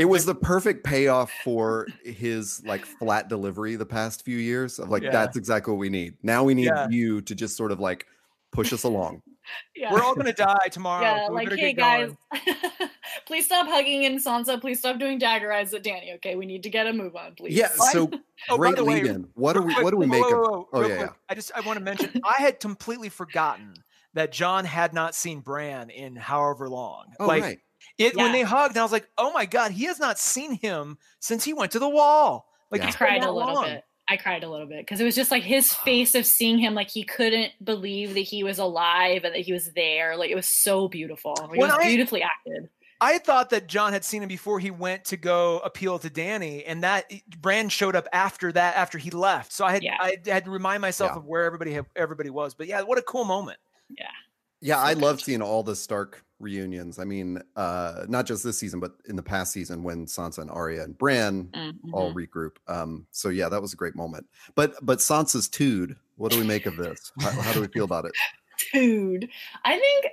It 0.00 0.06
was 0.06 0.24
the 0.24 0.34
perfect 0.34 0.82
payoff 0.84 1.30
for 1.44 1.86
his 2.02 2.62
like 2.64 2.86
flat 2.86 3.28
delivery 3.28 3.76
the 3.76 3.84
past 3.86 4.24
few 4.24 4.38
years 4.38 4.78
of 4.78 4.88
like 4.88 5.02
Yeah. 5.02 5.10
that's 5.10 5.36
exactly 5.36 5.72
what 5.72 5.78
we 5.78 5.90
need. 5.90 6.14
Now 6.22 6.42
we 6.42 6.54
need 6.54 6.66
Yeah. 6.66 6.88
you 6.88 7.20
to 7.22 7.34
just 7.34 7.56
sort 7.56 7.70
of 7.70 7.80
like 7.80 8.06
push 8.50 8.72
us 8.72 8.84
along. 8.84 9.22
yeah. 9.76 9.92
We're 9.92 10.02
all 10.02 10.14
gonna 10.14 10.32
die 10.32 10.68
tomorrow. 10.70 11.02
yeah, 11.02 11.26
so 11.26 11.32
we 11.34 11.46
like, 11.46 11.58
hey 11.58 11.72
guys, 11.74 12.12
please 13.26 13.44
stop 13.44 13.66
hugging 13.68 14.04
in 14.04 14.16
Sansa. 14.16 14.60
Please 14.60 14.78
stop 14.78 14.98
doing 14.98 15.18
dagger 15.18 15.52
eyes 15.52 15.74
at 15.74 15.82
Danny. 15.82 16.12
Okay, 16.14 16.34
we 16.34 16.46
need 16.46 16.62
to 16.62 16.70
get 16.70 16.86
a 16.86 16.92
move 16.92 17.14
on, 17.16 17.34
please. 17.34 17.54
Yeah, 17.54 17.68
so 17.68 18.10
Oh, 18.48 18.56
by 18.56 18.56
great 18.56 18.76
the 18.76 18.84
way, 18.84 18.94
lead 19.02 19.06
in. 19.06 19.28
What 19.34 19.52
do 19.52 19.60
we 19.62 19.74
quick, 19.74 19.84
what 19.84 19.90
do 19.90 19.96
we 19.98 20.06
whoa, 20.06 20.10
make 20.12 20.24
whoa, 20.24 20.42
of 20.44 20.50
whoa, 20.50 20.68
Oh 20.72 20.80
yeah, 20.80 20.86
quick, 20.96 21.00
yeah. 21.00 21.12
I 21.28 21.34
just 21.34 21.52
I 21.54 21.60
want 21.60 21.78
to 21.78 21.84
mention 21.84 22.20
I 22.24 22.40
had 22.40 22.58
completely 22.58 23.10
forgotten 23.10 23.74
that 24.14 24.32
Jon 24.32 24.64
had 24.64 24.92
not 24.94 25.14
seen 25.14 25.40
Bran 25.40 25.90
in 25.90 26.16
however 26.16 26.68
long. 26.68 27.12
Oh 27.20 27.26
like 27.26 27.42
right. 27.42 27.58
It 28.00 28.16
when 28.16 28.32
they 28.32 28.42
hugged, 28.42 28.76
I 28.76 28.82
was 28.82 28.92
like, 28.92 29.08
oh 29.18 29.32
my 29.32 29.46
god, 29.46 29.72
he 29.72 29.84
has 29.84 29.98
not 30.00 30.18
seen 30.18 30.52
him 30.52 30.98
since 31.20 31.44
he 31.44 31.52
went 31.52 31.72
to 31.72 31.78
the 31.78 31.88
wall. 31.88 32.46
Like 32.70 32.80
Yeah. 32.82 32.88
I 32.88 32.92
cried 32.92 33.22
a 33.22 33.30
little 33.30 33.54
long. 33.54 33.64
bit. 33.66 33.84
I 34.08 34.16
cried 34.16 34.42
a 34.42 34.48
little 34.50 34.66
bit 34.66 34.80
because 34.80 35.00
it 35.00 35.04
was 35.04 35.14
just 35.14 35.30
like 35.30 35.44
his 35.44 35.72
face 35.72 36.14
of 36.16 36.26
seeing 36.26 36.58
him, 36.58 36.74
like 36.74 36.90
he 36.90 37.04
couldn't 37.04 37.52
believe 37.62 38.14
that 38.14 38.20
he 38.20 38.42
was 38.42 38.58
alive 38.58 39.22
and 39.24 39.34
that 39.34 39.42
he 39.42 39.52
was 39.52 39.70
there. 39.74 40.16
Like 40.16 40.30
it 40.30 40.34
was 40.34 40.46
so 40.48 40.88
beautiful. 40.88 41.36
Like, 41.40 41.52
it 41.58 41.58
was 41.58 41.70
I- 41.70 41.86
beautifully 41.86 42.22
acted. 42.22 42.68
I 43.02 43.16
thought 43.16 43.48
that 43.50 43.66
Jon 43.66 43.94
had 43.94 44.04
seen 44.04 44.22
him 44.22 44.28
before 44.28 44.58
he 44.60 44.70
went 44.70 45.06
to 45.06 45.16
go 45.16 45.60
appeal 45.60 45.98
to 46.00 46.10
Danny, 46.10 46.66
and 46.66 46.82
that 46.82 47.06
eh, 47.10 47.20
Bran 47.40 47.70
showed 47.70 47.96
up 47.96 48.06
after 48.12 48.52
that, 48.52 48.76
after 48.76 48.98
he 48.98 49.08
left. 49.10 49.52
So 49.52 49.64
I 49.64 49.72
had 49.72 49.82
Yeah. 49.82 49.96
I 49.98 50.18
had 50.26 50.44
to 50.44 50.50
remind 50.50 50.82
myself 50.82 51.12
Yeah. 51.14 51.18
of 51.18 51.24
where 51.24 51.44
everybody 51.44 51.72
had, 51.72 51.86
everybody 51.96 52.28
was. 52.28 52.52
But 52.52 52.66
yeah, 52.66 52.82
what 52.82 52.98
a 52.98 53.02
cool 53.02 53.24
moment. 53.24 53.58
Yeah, 54.60 54.76
So 54.76 54.82
I 54.82 54.92
good. 54.94 55.02
love 55.02 55.20
seeing 55.22 55.40
all 55.40 55.62
the 55.62 55.74
Stark 55.74 56.22
reunions. 56.40 56.98
I 56.98 57.04
mean, 57.04 57.42
uh 57.56 58.06
not 58.08 58.26
just 58.26 58.42
this 58.44 58.58
season, 58.58 58.80
but 58.80 58.92
in 59.08 59.16
the 59.16 59.22
past 59.22 59.52
season 59.52 59.82
when 59.82 60.06
Sansa 60.06 60.38
and 60.38 60.50
Arya 60.50 60.82
and 60.84 60.96
Bran 60.98 61.54
all 61.92 62.12
Mhm. 62.12 62.14
regroup. 62.14 62.56
Um, 62.66 63.06
so 63.10 63.28
yeah, 63.28 63.48
that 63.48 63.60
was 63.62 63.72
a 63.72 63.76
great 63.76 63.94
moment. 63.96 64.26
But 64.54 64.74
but 64.82 64.98
Sansa's 64.98 65.48
tood, 65.48 65.96
what 66.16 66.32
do 66.32 66.38
we 66.38 66.44
make 66.44 66.66
of 66.66 66.76
this? 66.76 67.12
How, 67.20 67.30
how 67.42 67.52
do 67.52 67.60
we 67.60 67.68
feel 67.68 67.84
about 67.84 68.06
it? 68.06 68.12
Dude, 68.72 69.28
I 69.64 69.78
think 69.78 70.06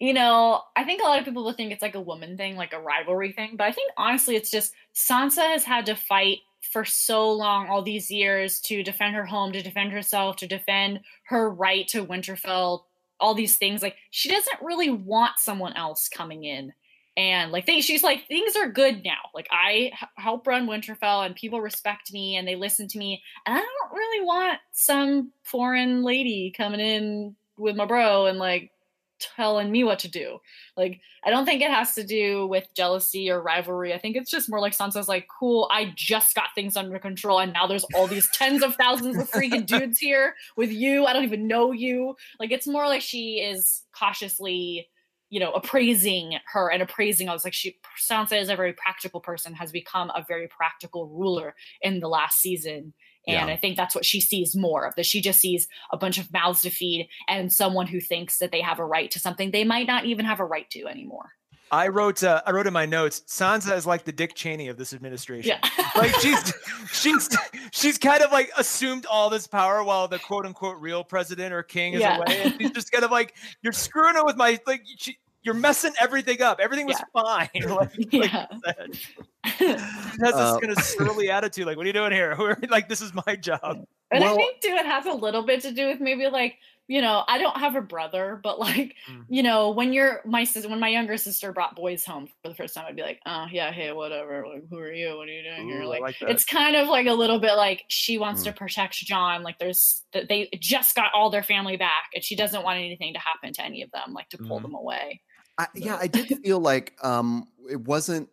you 0.00 0.12
know, 0.14 0.62
I 0.76 0.84
think 0.84 1.02
a 1.02 1.04
lot 1.04 1.18
of 1.18 1.24
people 1.24 1.44
will 1.44 1.52
think 1.52 1.72
it's 1.72 1.82
like 1.82 1.96
a 1.96 2.00
woman 2.00 2.36
thing, 2.36 2.56
like 2.56 2.72
a 2.72 2.80
rivalry 2.80 3.32
thing, 3.32 3.56
but 3.56 3.64
I 3.66 3.72
think 3.72 3.90
honestly 3.96 4.36
it's 4.36 4.50
just 4.50 4.72
Sansa 4.94 5.44
has 5.48 5.64
had 5.64 5.86
to 5.86 5.96
fight 5.96 6.38
for 6.72 6.84
so 6.84 7.30
long, 7.32 7.68
all 7.68 7.82
these 7.82 8.10
years, 8.10 8.60
to 8.62 8.82
defend 8.82 9.14
her 9.16 9.24
home, 9.24 9.52
to 9.52 9.62
defend 9.62 9.92
herself, 9.92 10.36
to 10.36 10.46
defend 10.46 11.00
her 11.24 11.50
right 11.50 11.86
to 11.88 12.04
Winterfell, 12.04 12.84
all 13.20 13.34
these 13.34 13.56
things. 13.56 13.82
Like 13.82 13.96
she 14.10 14.28
doesn't 14.28 14.62
really 14.62 14.90
want 14.90 15.38
someone 15.38 15.74
else 15.74 16.08
coming 16.08 16.44
in. 16.44 16.72
And 17.16 17.50
like 17.50 17.66
they, 17.66 17.80
she's 17.80 18.04
like 18.04 18.28
things 18.28 18.54
are 18.54 18.70
good 18.70 19.02
now. 19.04 19.18
Like 19.34 19.48
I 19.50 19.90
h- 19.92 20.08
help 20.16 20.46
run 20.46 20.68
Winterfell, 20.68 21.26
and 21.26 21.34
people 21.34 21.60
respect 21.60 22.12
me, 22.12 22.36
and 22.36 22.46
they 22.46 22.54
listen 22.54 22.86
to 22.88 22.98
me. 22.98 23.22
And 23.44 23.56
I 23.56 23.58
don't 23.58 23.98
really 23.98 24.24
want 24.24 24.58
some 24.72 25.32
foreign 25.42 26.04
lady 26.04 26.52
coming 26.56 26.80
in 26.80 27.34
with 27.56 27.74
my 27.74 27.86
bro 27.86 28.26
and 28.26 28.38
like 28.38 28.70
telling 29.18 29.70
me 29.70 29.84
what 29.84 29.98
to 30.00 30.08
do. 30.08 30.38
Like, 30.76 31.00
I 31.24 31.30
don't 31.30 31.44
think 31.44 31.62
it 31.62 31.70
has 31.70 31.94
to 31.94 32.04
do 32.04 32.46
with 32.46 32.68
jealousy 32.74 33.30
or 33.30 33.42
rivalry. 33.42 33.92
I 33.92 33.98
think 33.98 34.16
it's 34.16 34.30
just 34.30 34.48
more 34.48 34.60
like 34.60 34.76
Sansa's 34.76 35.08
like, 35.08 35.26
cool, 35.38 35.68
I 35.70 35.92
just 35.94 36.34
got 36.34 36.54
things 36.54 36.76
under 36.76 36.98
control, 36.98 37.38
and 37.40 37.52
now 37.52 37.66
there's 37.66 37.84
all 37.94 38.06
these 38.06 38.28
tens 38.32 38.62
of 38.62 38.76
thousands 38.76 39.16
of 39.16 39.30
freaking 39.30 39.66
dudes 39.66 39.98
here 39.98 40.34
with 40.56 40.72
you. 40.72 41.06
I 41.06 41.12
don't 41.12 41.24
even 41.24 41.46
know 41.46 41.72
you. 41.72 42.16
Like, 42.38 42.52
it's 42.52 42.66
more 42.66 42.86
like 42.86 43.02
she 43.02 43.40
is 43.40 43.82
cautiously, 43.92 44.88
you 45.30 45.40
know, 45.40 45.52
appraising 45.52 46.38
her 46.52 46.70
and 46.70 46.82
appraising. 46.82 47.28
I 47.28 47.32
was 47.32 47.44
like, 47.44 47.54
she 47.54 47.76
Sansa 47.98 48.40
is 48.40 48.48
a 48.48 48.56
very 48.56 48.72
practical 48.72 49.20
person, 49.20 49.54
has 49.54 49.72
become 49.72 50.10
a 50.10 50.24
very 50.26 50.48
practical 50.48 51.08
ruler 51.08 51.54
in 51.82 52.00
the 52.00 52.08
last 52.08 52.40
season. 52.40 52.94
And 53.28 53.48
Yeah. 53.48 53.54
I 53.54 53.56
think 53.56 53.76
that's 53.76 53.94
what 53.94 54.04
she 54.04 54.20
sees 54.20 54.56
more 54.56 54.86
of. 54.86 54.94
That 54.96 55.06
she 55.06 55.20
just 55.20 55.38
sees 55.40 55.68
a 55.92 55.96
bunch 55.96 56.18
of 56.18 56.32
mouths 56.32 56.62
to 56.62 56.70
feed 56.70 57.08
and 57.28 57.52
someone 57.52 57.86
who 57.86 58.00
thinks 58.00 58.38
that 58.38 58.50
they 58.50 58.60
have 58.62 58.78
a 58.80 58.84
right 58.84 59.10
to 59.12 59.20
something 59.20 59.50
they 59.50 59.64
might 59.64 59.86
not 59.86 60.06
even 60.06 60.24
have 60.24 60.40
a 60.40 60.44
right 60.44 60.68
to 60.70 60.86
anymore. 60.86 61.32
I 61.70 61.88
wrote 61.88 62.24
uh, 62.24 62.40
I 62.46 62.52
wrote 62.52 62.66
in 62.66 62.72
my 62.72 62.86
notes, 62.86 63.20
Sansa 63.28 63.76
is 63.76 63.86
like 63.86 64.04
the 64.04 64.12
Dick 64.12 64.34
Cheney 64.34 64.68
of 64.68 64.78
this 64.78 64.94
administration. 64.94 65.50
Yeah. 65.62 65.68
like 65.96 66.14
she's 66.20 66.54
she's 66.90 67.28
she's 67.72 67.98
kind 67.98 68.22
of 68.22 68.32
like 68.32 68.50
assumed 68.56 69.04
all 69.04 69.28
this 69.28 69.46
power 69.46 69.84
while 69.84 70.08
the 70.08 70.18
quote 70.18 70.46
unquote 70.46 70.78
real 70.80 71.04
president 71.04 71.52
or 71.52 71.62
king 71.62 71.92
is 71.92 72.00
Yeah. 72.00 72.16
away. 72.16 72.40
And 72.44 72.54
she's 72.58 72.70
just 72.70 72.90
kind 72.90 73.04
of 73.04 73.10
like, 73.10 73.34
you're 73.60 73.74
screwing 73.74 74.16
it 74.16 74.24
with 74.24 74.36
my 74.36 74.58
like 74.66 74.82
she, 74.96 75.18
you're 75.48 75.54
messing 75.54 75.92
everything 75.98 76.42
up. 76.42 76.60
Everything 76.60 76.86
was 76.86 77.00
fine. 77.12 77.48
Like, 77.54 77.96
like 77.96 78.12
yeah. 78.12 78.46
you 78.52 78.60
said. 78.66 78.98
She 79.58 79.64
has 79.64 79.80
this 80.20 80.34
Uh, 80.34 80.58
kind 80.60 80.72
of 80.72 80.78
surly 80.84 81.30
attitude, 81.38 81.66
like, 81.66 81.76
what 81.78 81.84
are 81.84 81.86
you 81.86 81.92
doing 81.94 82.12
here? 82.12 82.36
We're- 82.38 82.56
like, 82.68 82.88
this 82.88 83.00
is 83.00 83.12
my 83.26 83.34
job. 83.36 83.84
And 84.10 84.22
I 84.24 84.34
think 84.36 84.60
too, 84.60 84.70
it 84.70 84.84
has 84.86 85.06
a 85.06 85.12
little 85.12 85.42
bit 85.42 85.60
to 85.62 85.70
do 85.72 85.86
with 85.88 86.00
maybe 86.00 86.26
like 86.28 86.56
you 86.86 87.02
know 87.02 87.22
I 87.28 87.36
don't 87.36 87.58
have 87.58 87.76
a 87.76 87.82
brother, 87.82 88.40
but 88.42 88.58
like 88.58 88.94
Mm. 89.10 89.24
you 89.28 89.42
know 89.42 89.70
when 89.70 89.92
you're 89.92 90.22
my 90.24 90.44
sister, 90.44 90.68
when 90.70 90.80
my 90.80 90.88
younger 90.88 91.18
sister 91.18 91.52
brought 91.52 91.76
boys 91.76 92.04
home 92.06 92.26
for 92.42 92.48
the 92.48 92.54
first 92.54 92.74
time, 92.74 92.86
I'd 92.88 92.96
be 92.96 93.02
like, 93.02 93.20
oh 93.26 93.44
yeah, 93.50 93.70
hey, 93.70 93.92
whatever. 93.92 94.46
Like, 94.46 94.64
who 94.70 94.78
are 94.78 94.90
you? 94.92 95.14
What 95.16 95.28
are 95.28 95.32
you 95.32 95.42
doing 95.42 95.68
here? 95.68 95.82
Ooh, 95.82 95.92
I 95.92 95.98
Like, 95.98 96.16
like 96.22 96.30
it's 96.30 96.44
kind 96.46 96.74
of 96.76 96.88
like 96.88 97.06
a 97.06 97.12
little 97.12 97.38
bit 97.38 97.52
like 97.56 97.84
she 97.88 98.16
wants 98.16 98.40
Mm. 98.40 98.44
to 98.44 98.52
protect 98.52 98.94
Jon. 98.94 99.42
Like 99.42 99.58
there's 99.58 100.04
that 100.14 100.28
they 100.30 100.48
just 100.58 100.94
got 100.96 101.12
all 101.14 101.28
their 101.28 101.42
family 101.42 101.76
back, 101.76 102.08
and 102.14 102.24
she 102.24 102.34
doesn't 102.34 102.64
want 102.64 102.78
anything 102.78 103.12
to 103.12 103.20
happen 103.20 103.52
to 103.54 103.62
any 103.62 103.82
of 103.82 103.90
them, 103.90 104.14
like 104.14 104.30
to 104.30 104.38
pull 104.38 104.58
Mhm. 104.58 104.62
them 104.62 104.74
away. 104.74 105.20
I, 105.58 105.66
yeah, 105.74 105.96
I 106.00 106.06
did 106.06 106.32
feel 106.42 106.60
like 106.60 106.96
um 107.04 107.48
it 107.70 107.80
wasn't. 107.82 108.30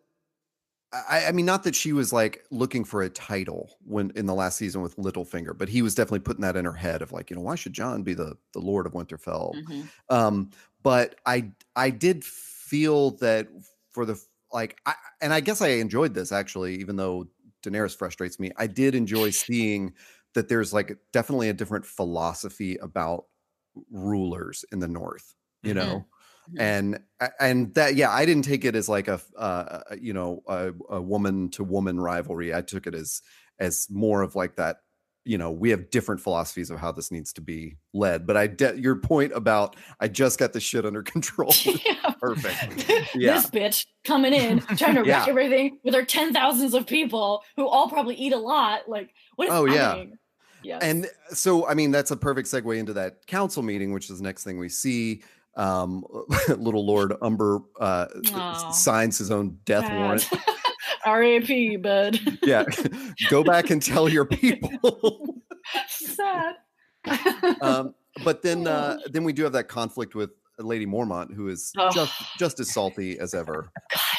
I, 0.92 1.26
I 1.26 1.32
mean, 1.32 1.46
not 1.46 1.64
that 1.64 1.74
she 1.74 1.92
was 1.92 2.12
like 2.12 2.46
looking 2.50 2.84
for 2.84 3.02
a 3.02 3.10
title 3.10 3.76
when 3.84 4.12
in 4.16 4.26
the 4.26 4.34
last 4.34 4.56
season 4.56 4.82
with 4.82 4.96
Littlefinger, 4.96 5.56
but 5.56 5.68
he 5.68 5.82
was 5.82 5.94
definitely 5.94 6.20
putting 6.20 6.42
that 6.42 6.56
in 6.56 6.64
her 6.64 6.72
head 6.72 7.02
of 7.02 7.12
like, 7.12 7.28
you 7.28 7.36
know, 7.36 7.42
why 7.42 7.56
should 7.56 7.72
Jon 7.72 8.02
be 8.02 8.14
the 8.14 8.36
the 8.52 8.60
Lord 8.60 8.86
of 8.86 8.92
Winterfell? 8.92 9.56
Mhm. 9.56 9.90
Um, 10.08 10.50
but 10.82 11.20
I 11.26 11.52
I 11.74 11.90
did 11.90 12.24
feel 12.24 13.12
that 13.18 13.48
for 13.90 14.06
the 14.06 14.22
like, 14.52 14.78
I, 14.86 14.94
and 15.20 15.32
I 15.34 15.40
guess 15.40 15.60
I 15.60 15.68
enjoyed 15.68 16.14
this 16.14 16.32
actually, 16.32 16.76
even 16.76 16.96
though 16.96 17.28
Daenerys 17.62 17.96
frustrates 17.96 18.38
me. 18.38 18.52
I 18.56 18.68
did 18.68 18.94
enjoy 18.94 19.30
seeing 19.30 19.94
that 20.34 20.48
there's 20.48 20.72
like 20.72 20.96
definitely 21.12 21.48
a 21.48 21.54
different 21.54 21.84
philosophy 21.84 22.76
about 22.76 23.26
rulers 23.90 24.64
in 24.72 24.78
the 24.78 24.88
North. 24.88 25.34
You 25.62 25.74
Mhm. 25.74 25.74
know. 25.74 26.08
And 26.58 26.98
and 27.40 27.74
that 27.74 27.94
yeah 27.96 28.10
i 28.10 28.24
didn't 28.26 28.44
take 28.44 28.64
it 28.64 28.74
as 28.76 28.88
like 28.88 29.08
a 29.08 29.20
uh 29.38 29.80
you 30.00 30.12
know 30.12 30.42
a, 30.48 30.72
a 30.90 31.00
woman 31.02 31.48
to 31.50 31.64
woman 31.64 31.98
rivalry 31.98 32.54
i 32.54 32.60
took 32.60 32.86
it 32.86 32.94
as 32.94 33.20
as 33.58 33.86
more 33.90 34.22
of 34.22 34.34
like 34.36 34.56
that 34.56 34.76
you 35.24 35.36
know 35.38 35.50
we 35.50 35.70
have 35.70 35.90
different 35.90 36.20
philosophies 36.20 36.70
of 36.70 36.78
how 36.78 36.92
this 36.92 37.10
needs 37.10 37.32
to 37.32 37.40
be 37.40 37.76
led 37.92 38.26
but 38.26 38.36
i 38.36 38.46
de- 38.46 38.78
your 38.78 38.94
point 38.96 39.32
about 39.32 39.74
i 39.98 40.06
just 40.06 40.38
got 40.38 40.52
the 40.52 40.60
shit 40.60 40.86
under 40.86 41.02
control 41.14 41.52
Yeah. 41.64 42.12
perfect 42.20 42.88
Yeah. 43.14 43.34
This 43.34 43.50
bitch 43.50 43.86
coming 44.04 44.32
in, 44.34 44.60
trying 44.76 44.94
to 44.96 45.04
Yeah. 45.04 45.18
wreck 45.20 45.28
everything 45.28 45.78
with 45.84 45.94
her 45.94 46.04
ten 46.04 46.32
thousands 46.32 46.74
of 46.74 46.86
people 46.86 47.42
who 47.56 47.66
all 47.66 47.88
probably 47.88 48.14
eat 48.14 48.32
a 48.34 48.38
lot. 48.38 48.88
Like, 48.88 49.10
what 49.36 49.48
is 49.48 49.54
Oh, 49.54 49.64
yeah. 49.64 49.74
happening? 49.88 50.18
Yes. 50.62 50.82
and 50.82 51.06
so 51.30 51.66
i 51.68 51.74
mean 51.74 51.92
that's 51.92 52.10
a 52.10 52.16
perfect 52.16 52.48
segue 52.48 52.76
into 52.76 52.92
that 52.94 53.24
council 53.28 53.62
meeting 53.62 53.92
which 53.92 54.10
is 54.10 54.18
the 54.18 54.24
next 54.24 54.42
thing 54.42 54.58
we 54.58 54.68
see 54.68 55.22
um 55.56 56.04
little 56.48 56.84
lord 56.84 57.14
umber 57.22 57.60
uh 57.80 58.06
signs 58.72 59.18
his 59.18 59.30
own 59.30 59.58
death 59.64 59.84
Sad. 59.86 59.98
warrant 59.98 60.30
R.A.P. 61.06 61.76
Bud. 61.76 62.18
yeah 62.42 62.64
go 63.30 63.42
back 63.44 63.70
and 63.70 63.80
tell 63.82 64.08
your 64.08 64.24
people 64.24 65.40
Sad. 65.88 66.56
um, 67.60 67.94
but 68.24 68.42
then 68.42 68.66
uh, 68.66 68.98
then 69.10 69.22
we 69.24 69.32
do 69.32 69.44
have 69.44 69.52
that 69.52 69.68
conflict 69.68 70.14
with 70.14 70.30
Lady 70.58 70.86
Mormont, 70.86 71.32
who 71.34 71.48
is 71.48 71.70
Oh. 71.76 71.90
just 71.90 72.12
just 72.38 72.60
as 72.60 72.72
salty 72.72 73.18
as 73.18 73.34
ever. 73.34 73.70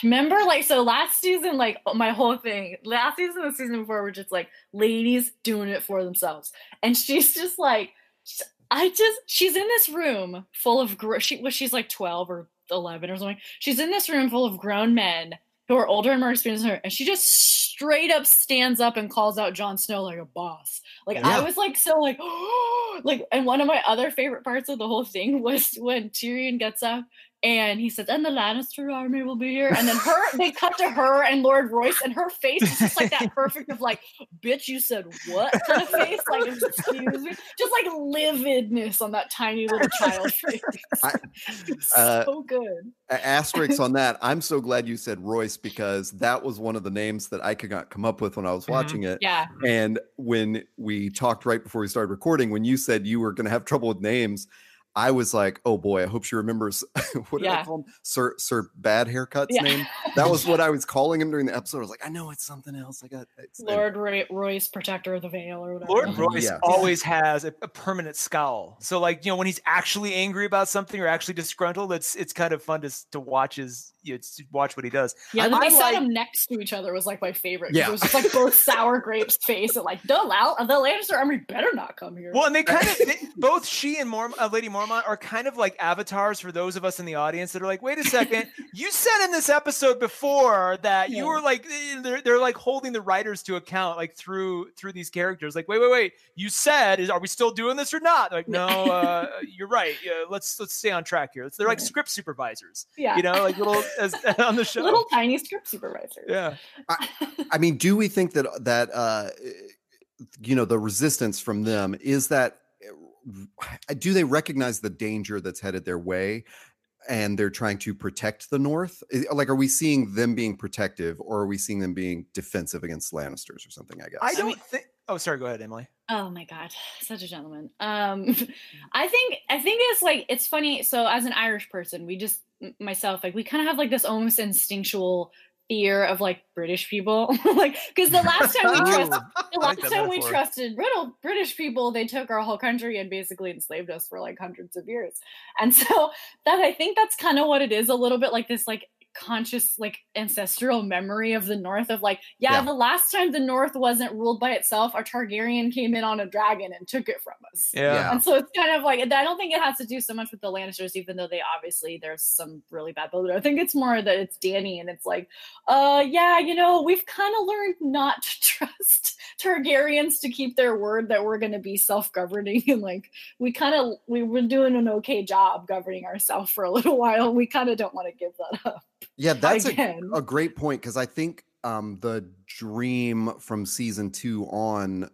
Remember, 0.04 0.38
like, 0.46 0.64
so 0.64 0.84
last 0.84 1.20
season, 1.20 1.58
like, 1.58 1.80
my 1.96 2.12
whole 2.12 2.38
thing, 2.38 2.78
last 2.86 3.18
season, 3.18 3.42
the 3.44 3.52
season 3.52 3.80
before, 3.82 4.02
were 4.04 4.12
just 4.12 4.32
like 4.32 4.48
ladies 4.72 5.32
doing 5.44 5.68
it 5.70 5.84
for 5.84 6.04
themselves, 6.04 6.52
and 6.84 6.96
she's 6.96 7.34
just 7.34 7.58
like, 7.60 7.90
I 8.72 8.90
just, 8.90 9.22
she's 9.28 9.56
in 9.56 9.68
this 9.68 9.90
room 9.90 10.46
full 10.54 10.82
of, 10.82 10.98
gr- 10.98 11.20
she, 11.20 11.42
well, 11.42 11.52
she's 11.52 11.74
like 11.74 11.90
twelve 11.90 12.30
or 12.30 12.48
eleven 12.70 13.10
or 13.10 13.18
something. 13.18 13.38
She's 13.60 13.80
in 13.80 13.92
this 13.92 14.10
room 14.10 14.30
full 14.30 14.46
of 14.46 14.58
grown 14.58 14.94
men 14.94 15.36
who 15.68 15.76
are 15.76 15.88
older 15.88 16.12
and 16.12 16.20
more 16.20 16.32
experienced 16.32 16.64
than 16.64 16.76
her, 16.76 16.82
and 16.84 16.94
she 16.94 17.06
just 17.06 17.28
straight 17.28 18.12
up 18.12 18.26
stands 18.26 18.80
up 18.80 18.98
and 18.98 19.10
calls 19.10 19.38
out 19.38 19.54
Jon 19.54 19.78
Snow 19.78 20.04
like 20.04 20.18
a 20.18 20.26
boss. 20.26 20.82
Like 21.06 21.18
I 21.18 21.42
was 21.42 21.58
like 21.58 21.78
so 21.78 22.00
like 22.00 22.20
like 23.04 23.26
and 23.32 23.46
one 23.46 23.62
of 23.62 23.68
my 23.68 23.82
other 23.86 24.10
favorite 24.10 24.44
parts 24.44 24.70
of 24.70 24.80
the 24.80 24.88
whole 24.88 25.06
thing 25.06 25.42
was 25.42 25.74
when 25.78 26.10
Tyrion 26.10 26.58
gets 26.58 26.84
up 26.84 27.06
and 27.44 27.80
he 27.80 27.90
says, 27.90 28.08
and 28.10 28.26
the 28.26 28.30
Lannister 28.30 28.92
army 28.92 29.22
will 29.24 29.36
be 29.36 29.50
here. 29.52 29.70
And 29.76 29.88
then 29.88 29.96
her, 29.96 30.38
they 30.38 30.52
cut 30.52 30.78
to 30.80 30.90
her 30.90 31.24
and 31.24 31.44
Lord 31.44 31.72
Royce, 31.72 32.02
and 32.04 32.14
her 32.14 32.30
face 32.30 32.64
is 32.64 32.80
just 32.80 33.00
like 33.00 33.12
that 33.12 33.32
perfect 33.36 33.70
of 33.72 33.80
like, 33.80 34.00
bitch, 34.42 34.68
you 34.68 34.80
said 34.80 35.06
what 35.30 35.54
kind 35.68 35.82
of 35.84 35.90
face? 35.90 36.20
Like, 36.30 36.48
excuse 36.48 37.22
me. 37.24 37.32
Just 37.60 37.72
like 37.72 37.86
lividness 37.94 39.02
on 39.02 39.12
that 39.12 39.30
tiny 39.32 39.68
little 39.68 39.88
child 40.00 40.34
face. 40.34 40.62
I- 41.04 41.14
uh, 41.96 42.26
so 42.26 42.42
good. 42.44 42.92
A- 43.10 43.26
Asterisks 43.26 43.80
on 43.80 43.94
that. 43.94 44.18
I'm 44.22 44.42
so 44.42 44.60
glad 44.60 44.88
you 44.88 44.98
said 44.98 45.20
Royce 45.24 45.58
because 45.58 46.12
that 46.14 46.42
was 46.44 46.60
one 46.60 46.76
of 46.76 46.84
the 46.84 46.90
names 46.92 47.28
that 47.30 47.44
I 47.46 47.54
could 47.56 47.70
not 47.70 47.90
come 47.90 48.04
up 48.06 48.20
with 48.22 48.36
when 48.38 48.46
I 48.46 48.52
was 48.54 48.66
Mhm. 48.66 48.70
watching 48.72 49.04
it. 49.04 49.20
Yeah. 49.22 49.46
And 49.66 50.00
when 50.18 50.64
we 50.78 51.10
talked 51.10 51.46
right 51.46 51.64
before 51.64 51.82
we 51.82 51.88
started 51.88 52.10
recording, 52.10 52.50
when 52.50 52.64
you 52.66 52.78
said 52.78 53.06
you 53.06 53.20
were 53.20 53.32
going 53.32 53.46
to 53.46 53.52
have 53.52 53.64
trouble 53.66 53.88
with 53.90 54.02
names, 54.02 54.48
I 54.98 55.12
was 55.12 55.32
like, 55.32 55.62
"Oh 55.64 55.78
boy, 55.78 56.02
I 56.04 56.06
hope 56.08 56.24
she 56.24 56.36
remembers 56.36 56.84
what 57.30 57.42
did 57.44 57.48
I 57.48 57.54
Yeah. 57.60 57.64
call 57.66 57.76
him? 57.80 57.86
Sir 58.02 58.34
Sir 58.40 58.70
Bad 58.76 59.08
Haircuts 59.08 59.48
Yeah. 59.52 59.62
name." 59.62 59.86
That 60.16 60.28
was 60.30 60.48
what 60.48 60.60
I 60.60 60.72
was 60.72 60.86
calling 60.86 61.22
him 61.22 61.30
during 61.30 61.46
the 61.46 61.56
episode. 61.56 61.78
I 61.78 61.82
was 61.82 61.90
like, 61.92 62.04
"I 62.04 62.10
know 62.10 62.32
it's 62.32 62.44
something 62.44 62.76
else. 62.76 63.04
I 63.04 63.08
got 63.08 63.28
it's, 63.38 63.60
and- 63.60 63.70
Lord 63.70 63.96
Roy- 63.96 64.26
Royce, 64.32 64.68
protector 64.68 65.14
of 65.14 65.22
the 65.22 65.30
Vale, 65.30 65.64
or 65.64 65.74
whatever. 65.76 65.92
Lord 65.92 66.10
uh-huh. 66.10 66.22
Royce 66.24 66.46
Yeah. 66.46 66.58
always 66.64 67.04
has 67.04 67.46
a, 67.46 67.54
a 67.62 67.68
permanent 67.68 68.16
scowl. 68.16 68.78
So 68.82 69.00
like, 69.00 69.24
you 69.24 69.32
know, 69.32 69.36
when 69.36 69.46
he's 69.48 69.62
actually 69.68 70.16
angry 70.16 70.46
about 70.46 70.68
something 70.68 71.00
or 71.00 71.06
actually 71.08 71.36
disgruntled, 71.36 71.94
it's 71.94 72.16
it's 72.16 72.34
kind 72.34 72.52
of 72.52 72.64
fun 72.64 72.82
to 72.82 73.12
to 73.12 73.20
watch 73.20 73.58
his 73.58 73.94
you 74.08 74.14
know, 74.16 74.46
watch 74.52 74.76
what 74.78 74.84
he 74.84 74.90
does. 74.90 75.14
Yeah, 75.34 75.46
I- 75.46 75.58
I 75.58 75.70
they 75.70 75.70
sat 75.70 75.80
like- 75.80 75.94
them 75.96 76.10
next 76.10 76.48
to 76.48 76.60
each 76.60 76.74
other 76.74 76.94
was 76.94 77.06
like 77.06 77.22
my 77.22 77.34
favorite. 77.34 77.76
Yeah. 77.76 77.88
It 77.88 77.92
was 77.92 78.02
just 78.02 78.14
like 78.14 78.32
both 78.32 78.54
sour 78.70 79.00
grapes 79.00 79.38
face 79.46 79.76
and 79.76 79.86
like 79.86 80.02
the 80.04 80.16
Lal- 80.16 80.56
the 80.60 80.74
Lannister 80.74 81.14
army 81.18 81.38
better 81.38 81.74
not 81.74 81.96
come 81.98 82.18
here. 82.18 82.32
Well, 82.34 82.46
and 82.46 82.56
they 82.56 82.64
kind 82.64 82.88
of 82.88 82.98
they, 83.06 83.18
both 83.36 83.66
she 83.68 83.98
and 84.00 84.10
Morm, 84.10 84.32
uh, 84.40 84.50
Lady 84.52 84.70
Mormont 84.70 85.04
are 85.08 85.18
kind 85.18 85.48
of 85.48 85.58
like 85.58 85.76
avatars 85.80 86.40
for 86.40 86.52
those 86.52 86.76
of 86.76 86.84
us 86.86 87.00
in 87.00 87.06
the 87.06 87.16
audience 87.16 87.52
that 87.54 87.62
are 87.62 87.68
like, 87.68 87.82
wait 87.82 87.98
a 88.00 88.04
second, 88.04 88.48
you 88.74 88.92
said 88.92 89.26
in 89.26 89.32
this 89.32 89.50
episode 89.50 90.00
before 90.00 90.78
that 90.82 91.10
you 91.10 91.26
were 91.28 91.42
like 91.42 91.66
eh, 91.66 92.02
they're, 92.02 92.22
they're 92.22 92.40
like 92.40 92.56
holding 92.56 92.94
the 92.94 93.02
writers 93.02 93.44
to 93.44 93.56
account 93.56 93.98
like 93.98 94.16
through 94.16 94.70
through 94.78 94.94
these 94.94 95.10
characters. 95.10 95.56
Like, 95.56 95.68
wait, 95.68 95.80
wait, 95.82 95.92
wait, 95.92 96.14
you 96.36 96.50
said 96.50 97.00
is 97.00 97.10
are 97.10 97.20
we 97.20 97.28
still 97.28 97.52
doing 97.52 97.76
this 97.78 97.94
or 97.94 98.00
not? 98.00 98.30
They're 98.32 98.40
like, 98.40 98.48
no, 98.48 98.68
uh, 98.68 99.28
you're 99.56 99.68
right. 99.68 99.96
Yeah, 100.04 100.24
let's 100.30 100.60
let's 100.60 100.74
stay 100.74 100.92
on 100.92 101.04
track 101.04 101.32
here. 101.34 101.50
They're 101.58 101.68
like 101.68 101.78
Right. 101.80 101.86
script 101.88 102.10
supervisors, 102.10 102.86
yeah, 102.98 103.16
you 103.18 103.24
know, 103.24 103.34
like 103.44 103.58
little 103.58 103.84
as, 103.98 104.14
on 104.40 104.56
the 104.56 104.66
show. 104.66 104.82
little 104.82 105.06
tiny 105.06 105.38
script 105.38 105.68
supervisor. 105.68 106.24
yeah. 106.28 106.56
I 107.52 107.58
mean, 107.58 107.78
do 107.78 107.96
we 107.96 108.08
think 108.08 108.34
that 108.34 108.46
that 108.62 108.90
uh 108.94 109.30
you 110.42 110.56
know 110.56 110.66
the 110.66 110.80
resistance 110.80 111.40
from 111.40 111.64
them 111.64 111.96
is 112.02 112.28
that 112.30 112.58
uh, 112.88 113.94
do 114.00 114.14
they 114.14 114.24
recognize 114.24 114.80
the 114.80 114.90
danger 114.90 115.40
that's 115.40 115.60
headed 115.60 115.86
their 115.86 116.00
way 116.00 116.44
and 117.08 117.38
they're 117.38 117.50
trying 117.52 117.78
to 117.78 117.94
protect 117.94 118.50
the 118.50 118.58
north 118.58 119.04
like 119.32 119.48
are 119.48 119.56
we 119.56 119.68
seeing 119.68 120.14
them 120.16 120.34
being 120.34 120.58
protective 120.58 121.22
or 121.22 121.42
are 121.42 121.46
we 121.46 121.58
seeing 121.58 121.80
them 121.80 121.94
being 121.94 122.26
defensive 122.34 122.84
against 122.84 123.14
lannisters 123.14 123.66
or 123.68 123.70
something 123.70 124.02
i 124.02 124.10
guess 124.10 124.20
I 124.22 124.34
don't 124.34 124.60
think. 124.60 124.88
Oh, 125.10 125.18
sorry. 125.18 125.38
Go 125.38 125.46
ahead, 125.46 125.62
Emily. 125.62 125.88
Oh 126.10 126.30
my 126.30 126.46
god, 126.46 126.72
such 127.02 127.24
a 127.24 127.28
gentleman. 127.28 127.70
Um, 127.80 128.36
I 128.94 129.08
think 129.08 129.36
I 129.50 129.60
think 129.60 129.82
it's 129.92 130.02
like 130.02 130.26
it's 130.30 130.48
funny. 130.48 130.84
So 130.84 131.06
as 131.08 131.26
an 131.26 131.34
Irish 131.34 131.70
person, 131.70 132.06
we 132.06 132.18
just 132.18 132.42
myself 132.80 133.24
like 133.24 133.36
we 133.36 133.44
kind 133.44 133.62
of 133.62 133.68
have 133.68 133.78
like 133.78 133.90
this 133.90 134.06
almost 134.06 134.40
instinctual 134.40 135.32
fear 135.68 136.06
of 136.06 136.22
like 136.22 136.42
British 136.56 136.90
people. 136.90 137.36
like, 137.56 137.78
because 137.94 138.10
the 138.10 138.22
last 138.22 138.56
time 138.56 138.72
we 138.72 138.80
trust, 138.80 139.12
the 139.54 139.60
last 139.60 139.82
that 139.82 139.92
time 139.92 140.10
we 140.10 140.20
trusted 140.22 140.76
Brit- 140.76 140.88
British 141.22 141.58
people, 141.58 141.92
they 141.92 142.08
took 142.08 142.30
our 142.30 142.42
whole 142.42 142.58
country 142.58 142.98
and 143.00 143.10
basically 143.10 143.52
enslaved 143.52 143.90
us 143.90 144.08
for 144.08 144.20
like 144.20 144.38
hundreds 144.40 144.76
of 144.76 144.88
years. 144.88 145.20
And 145.60 145.74
so 145.74 146.12
that 146.46 146.60
I 146.60 146.74
think 146.74 146.98
that's 146.98 147.16
kind 147.16 147.40
of 147.40 147.48
what 147.48 147.62
it 147.62 147.72
is 147.72 147.90
a 147.90 147.96
little 147.96 148.18
bit 148.18 148.32
like 148.32 148.48
this, 148.48 148.68
like 148.68 148.88
conscious 149.20 149.80
like 149.80 149.98
ancestral 150.16 150.84
memory 150.84 151.34
of 151.34 151.46
the 151.48 151.56
north 151.56 151.90
of 151.90 152.02
like 152.02 152.20
yeah, 152.40 152.54
Yeah. 152.54 152.62
the 152.62 152.74
last 152.74 153.12
time 153.12 153.32
the 153.32 153.40
north 153.40 153.76
wasn't 153.76 154.12
ruled 154.14 154.40
by 154.40 154.52
itself 154.52 154.94
a 154.96 155.04
targaryen 155.04 155.74
came 155.74 155.96
in 155.96 156.04
on 156.04 156.20
a 156.20 156.26
dragon 156.26 156.72
and 156.78 156.88
took 156.88 157.10
it 157.10 157.22
from 157.22 157.34
us 157.54 157.72
Yeah. 157.74 157.94
Yeah. 157.94 158.12
and 158.12 158.24
so 158.24 158.36
it's 158.36 158.52
kind 158.56 158.76
of 158.76 158.84
like 158.84 159.00
I 159.00 159.06
don't 159.24 159.38
think 159.38 159.54
it 159.54 159.62
has 159.62 159.78
to 159.78 159.86
do 159.86 160.00
so 160.02 160.14
much 160.14 160.32
with 160.32 160.42
the 160.42 160.52
Lannisters, 160.52 160.96
even 160.96 161.18
though 161.18 161.28
they 161.28 161.42
obviously 161.56 161.98
there's 162.02 162.22
some 162.24 162.62
really 162.70 162.92
bad 162.92 163.12
blood. 163.12 163.32
I 163.32 163.40
think 163.40 163.60
it's 163.60 163.74
more 163.76 164.02
that 164.02 164.18
it's 164.20 164.38
Danny 164.38 164.80
and 164.80 164.90
it's 164.90 165.06
like, 165.06 165.28
uh 165.68 166.04
yeah, 166.08 166.40
you 166.40 166.54
know, 166.56 166.82
we've 166.82 167.06
kind 167.06 167.34
of 167.40 167.48
learned 167.48 167.76
not 167.82 168.22
to 168.22 168.40
trust 168.42 169.20
Targaryens 169.42 170.20
to 170.22 170.30
keep 170.30 170.56
their 170.56 170.76
word 170.78 171.10
that 171.10 171.24
we're 171.24 171.38
gonna 171.38 171.60
be 171.60 171.78
self-governing 171.78 172.64
and 172.68 172.82
like 172.82 173.10
we 173.40 173.52
kind 173.52 173.76
of 173.76 173.98
we 174.08 174.24
were 174.24 174.42
doing 174.42 174.76
an 174.76 174.88
okay 174.88 175.24
job 175.24 175.68
governing 175.68 176.06
ourselves 176.06 176.52
for 176.52 176.64
a 176.64 176.72
little 176.72 176.98
while. 177.04 177.34
We 177.34 177.48
kind 177.48 177.70
of 177.70 177.78
don't 177.78 177.94
want 177.94 178.08
to 178.08 178.14
give 178.14 178.32
that 178.38 178.60
up 178.66 178.84
Yeah, 179.18 179.34
that's 179.40 179.66
a, 179.66 180.00
a 180.14 180.22
great 180.22 180.56
point 180.56 180.82
because 180.82 180.98
I 180.98 181.06
think 181.06 181.44
um, 181.64 181.98
the 182.02 182.28
dream 182.46 183.32
from 183.40 183.66
season 183.66 184.12
two 184.12 184.46
on 184.46 185.10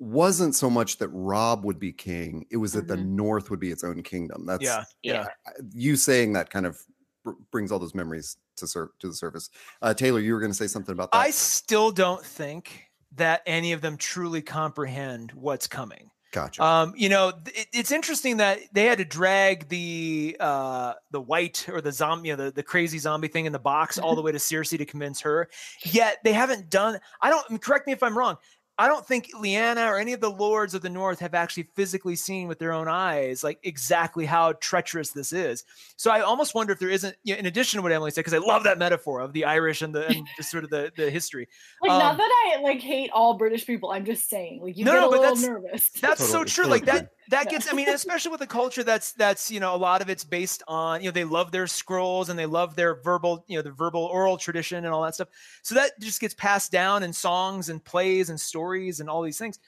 wasn't 0.00 0.54
so 0.56 0.68
much 0.68 0.98
that 0.98 1.08
Robb 1.08 1.64
would 1.64 1.78
be 1.78 1.92
king; 1.92 2.46
it 2.50 2.56
was 2.56 2.72
that 2.72 2.88
the 2.88 2.96
Mhm. 2.96 3.06
North 3.10 3.50
would 3.50 3.60
be 3.60 3.70
its 3.70 3.84
own 3.84 4.02
kingdom. 4.02 4.44
That's 4.46 4.62
Yeah. 4.64 4.84
Yeah. 5.02 5.26
you 5.72 5.96
saying 5.96 6.32
that 6.32 6.50
kind 6.50 6.66
of 6.66 6.82
br- 7.24 7.32
brings 7.52 7.70
all 7.70 7.78
those 7.78 7.94
memories 7.94 8.36
to 8.56 8.66
sur- 8.66 8.90
to 8.98 9.08
the 9.08 9.14
surface. 9.14 9.50
Uh, 9.82 9.94
Taylor, 9.94 10.18
you 10.20 10.34
were 10.34 10.40
going 10.40 10.50
to 10.50 10.56
say 10.58 10.66
something 10.66 10.92
about 10.92 11.12
that. 11.12 11.18
I 11.18 11.30
still 11.30 11.92
don't 11.92 12.24
think 12.24 12.86
that 13.12 13.42
any 13.46 13.72
of 13.72 13.80
them 13.80 13.96
truly 13.96 14.42
comprehend 14.42 15.30
what's 15.32 15.66
coming. 15.68 16.10
Gotcha. 16.32 16.62
Um, 16.62 16.92
you 16.96 17.08
know, 17.08 17.32
it, 17.46 17.66
it's 17.72 17.92
interesting 17.92 18.38
that 18.38 18.60
they 18.72 18.84
had 18.84 18.98
to 18.98 19.04
drag 19.04 19.68
the 19.68 20.36
uh, 20.40 20.94
the 21.10 21.20
white 21.20 21.68
or 21.68 21.80
the 21.80 21.92
zombie, 21.92 22.28
you 22.28 22.36
know, 22.36 22.46
the, 22.46 22.50
the 22.52 22.62
crazy 22.62 22.98
zombie 22.98 23.28
thing 23.28 23.46
in 23.46 23.52
the 23.52 23.58
box 23.58 23.98
all 23.98 24.14
the 24.14 24.22
way 24.28 24.32
to 24.32 24.38
Cersei 24.38 24.78
to 24.78 24.84
convince 24.84 25.20
her. 25.20 25.48
Yet 25.82 26.18
they 26.24 26.32
haven't 26.32 26.70
done. 26.70 26.98
I 27.20 27.30
don't. 27.30 27.60
Correct 27.60 27.86
me 27.86 27.92
if 27.92 28.02
I'm 28.02 28.16
wrong. 28.16 28.36
I 28.80 28.86
don't 28.86 29.04
think 29.04 29.30
Lyanna 29.34 29.88
or 29.88 29.98
any 29.98 30.12
of 30.12 30.20
the 30.20 30.30
lords 30.30 30.72
of 30.72 30.82
the 30.82 30.88
North 30.88 31.18
have 31.18 31.34
actually 31.34 31.64
physically 31.74 32.14
seen 32.14 32.46
with 32.46 32.60
their 32.60 32.72
own 32.72 32.86
eyes, 32.86 33.42
like 33.42 33.58
exactly 33.64 34.24
how 34.24 34.52
treacherous 34.60 35.10
this 35.10 35.32
is. 35.32 35.64
So 35.96 36.12
I 36.12 36.20
almost 36.20 36.54
wonder 36.54 36.72
if 36.72 36.78
there 36.78 36.88
isn't, 36.88 37.16
you 37.24 37.34
know, 37.34 37.40
in 37.40 37.46
addition 37.46 37.78
to 37.78 37.82
what 37.82 37.90
Emily 37.90 38.12
said, 38.12 38.20
because 38.20 38.34
I 38.34 38.38
love 38.38 38.62
that 38.64 38.78
metaphor 38.78 39.20
of 39.20 39.32
the 39.32 39.44
Irish 39.46 39.82
and 39.82 39.92
the 39.92 40.06
and 40.06 40.26
just 40.36 40.50
sort 40.50 40.62
of 40.62 40.70
the 40.70 40.92
the 40.96 41.10
history. 41.10 41.48
Like 41.82 41.90
Um, 41.90 41.98
not 41.98 42.16
that 42.18 42.30
I 42.56 42.60
like 42.62 42.80
hate 42.80 43.10
all 43.12 43.34
British 43.34 43.66
people. 43.66 43.90
I'm 43.90 44.04
just 44.04 44.28
saying, 44.28 44.62
like 44.62 44.76
you 44.76 44.84
No, 44.84 44.92
get 44.92 45.00
no, 45.00 45.06
a 45.08 45.10
but 45.10 45.20
little 45.20 45.34
that's- 45.34 45.48
nervous. 45.48 45.88
That's 46.00 46.20
Totally, 46.20 46.28
so 46.28 46.44
true. 46.44 46.64
totally 46.64 46.78
Like 46.80 46.84
that 46.86 47.10
that 47.28 47.50
gets 47.50 47.70
I 47.70 47.76
mean, 47.76 47.88
especially 47.94 48.30
with 48.30 48.40
a 48.40 48.46
culture 48.46 48.82
that's 48.82 49.12
that's, 49.12 49.50
you 49.50 49.60
know, 49.60 49.74
a 49.74 49.76
lot 49.76 50.02
of 50.02 50.08
it's 50.08 50.24
based 50.24 50.62
on, 50.68 51.00
you 51.00 51.08
know, 51.08 51.12
they 51.12 51.24
love 51.24 51.52
their 51.52 51.66
scrolls 51.66 52.28
and 52.28 52.38
they 52.38 52.46
love 52.46 52.76
their 52.76 52.94
verbal, 53.02 53.44
you 53.48 53.56
know, 53.56 53.62
the 53.62 53.70
verbal 53.70 54.04
oral 54.04 54.36
tradition 54.36 54.84
and 54.84 54.94
all 54.94 55.02
that 55.02 55.14
stuff. 55.14 55.28
So 55.62 55.74
that 55.74 55.92
just 56.00 56.20
gets 56.20 56.34
passed 56.34 56.72
down 56.72 57.02
in 57.02 57.12
songs 57.12 57.68
and 57.68 57.84
plays 57.84 58.30
and 58.30 58.40
stories 58.40 59.00
and 59.00 59.08
all 59.08 59.22
these 59.22 59.38
things. 59.38 59.58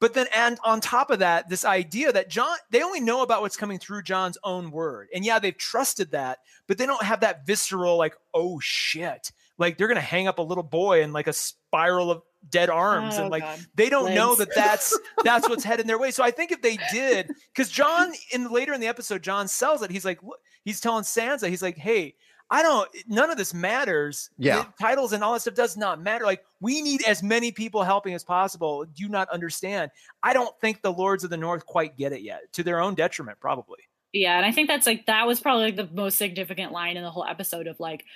But 0.00 0.14
then 0.14 0.26
and 0.34 0.58
on 0.64 0.80
top 0.80 1.10
of 1.10 1.18
that, 1.18 1.48
this 1.48 1.64
idea 1.64 2.12
that 2.12 2.30
Jon 2.30 2.56
they 2.70 2.82
only 2.82 3.00
know 3.00 3.22
about 3.22 3.42
what's 3.42 3.56
coming 3.56 3.78
through 3.78 4.02
Jon's 4.02 4.38
own 4.44 4.70
word. 4.70 5.08
And 5.14 5.24
yeah, 5.24 5.38
they've 5.38 5.56
trusted 5.56 6.12
that, 6.12 6.38
but 6.66 6.78
they 6.78 6.86
don't 6.86 7.02
have 7.02 7.20
that 7.20 7.46
visceral 7.46 7.96
like, 7.96 8.16
oh 8.32 8.60
shit. 8.60 9.32
Like 9.58 9.76
they're 9.76 9.88
gonna 9.88 10.00
hang 10.00 10.28
up 10.28 10.38
a 10.38 10.42
little 10.42 10.62
boy 10.62 11.02
in 11.02 11.12
like 11.12 11.26
a 11.26 11.32
spiral 11.32 12.12
of 12.12 12.22
dead 12.50 12.70
arms 12.70 13.16
Oh, 13.18 13.22
and 13.22 13.30
like 13.30 13.42
God. 13.42 13.58
they 13.74 13.88
don't 13.90 14.14
know 14.14 14.34
that 14.36 14.54
that's 14.54 14.98
that's 15.24 15.48
what's 15.48 15.64
heading 15.70 15.86
their 15.86 15.98
way. 15.98 16.10
So 16.10 16.22
I 16.24 16.30
think 16.30 16.52
if 16.52 16.62
they 16.62 16.78
did, 16.92 17.30
because 17.54 17.70
Jon 17.70 18.12
in 18.32 18.50
later 18.50 18.72
in 18.72 18.80
the 18.80 18.86
episode, 18.86 19.22
Jon 19.22 19.48
sells 19.48 19.82
it. 19.82 19.90
He's 19.90 20.04
like, 20.04 20.20
he's 20.64 20.80
telling 20.80 21.04
Sansa, 21.04 21.48
he's 21.48 21.62
like, 21.62 21.76
hey, 21.76 22.14
I 22.50 22.62
don't. 22.62 22.88
None 23.06 23.28
of 23.30 23.36
this 23.36 23.52
matters. 23.52 24.30
Yeah. 24.38 24.62
The 24.62 24.68
titles 24.80 25.12
and 25.12 25.22
all 25.22 25.34
that 25.34 25.40
stuff 25.40 25.54
does 25.54 25.76
not 25.76 26.00
matter. 26.00 26.24
Like 26.24 26.42
we 26.60 26.80
need 26.80 27.02
as 27.04 27.22
many 27.22 27.52
people 27.52 27.82
helping 27.82 28.14
as 28.14 28.24
possible. 28.24 28.84
Do 28.86 29.02
you 29.02 29.10
not 29.10 29.28
understand? 29.28 29.90
I 30.22 30.32
don't 30.32 30.58
think 30.60 30.80
the 30.80 30.92
Lords 30.92 31.24
of 31.24 31.30
the 31.30 31.36
North 31.36 31.66
quite 31.66 31.96
get 31.98 32.12
it 32.12 32.22
yet, 32.22 32.50
to 32.54 32.62
their 32.62 32.80
own 32.80 32.94
detriment, 32.94 33.38
probably. 33.40 33.80
Yeah, 34.14 34.38
and 34.38 34.46
I 34.46 34.52
think 34.52 34.68
that's 34.68 34.86
like 34.86 35.04
that 35.04 35.26
was 35.26 35.38
probably 35.38 35.64
like 35.64 35.76
the 35.76 35.90
most 35.92 36.16
significant 36.16 36.72
line 36.72 36.96
in 36.96 37.02
the 37.02 37.10
whole 37.10 37.26
episode 37.26 37.66
of 37.66 37.78
like 37.78 38.06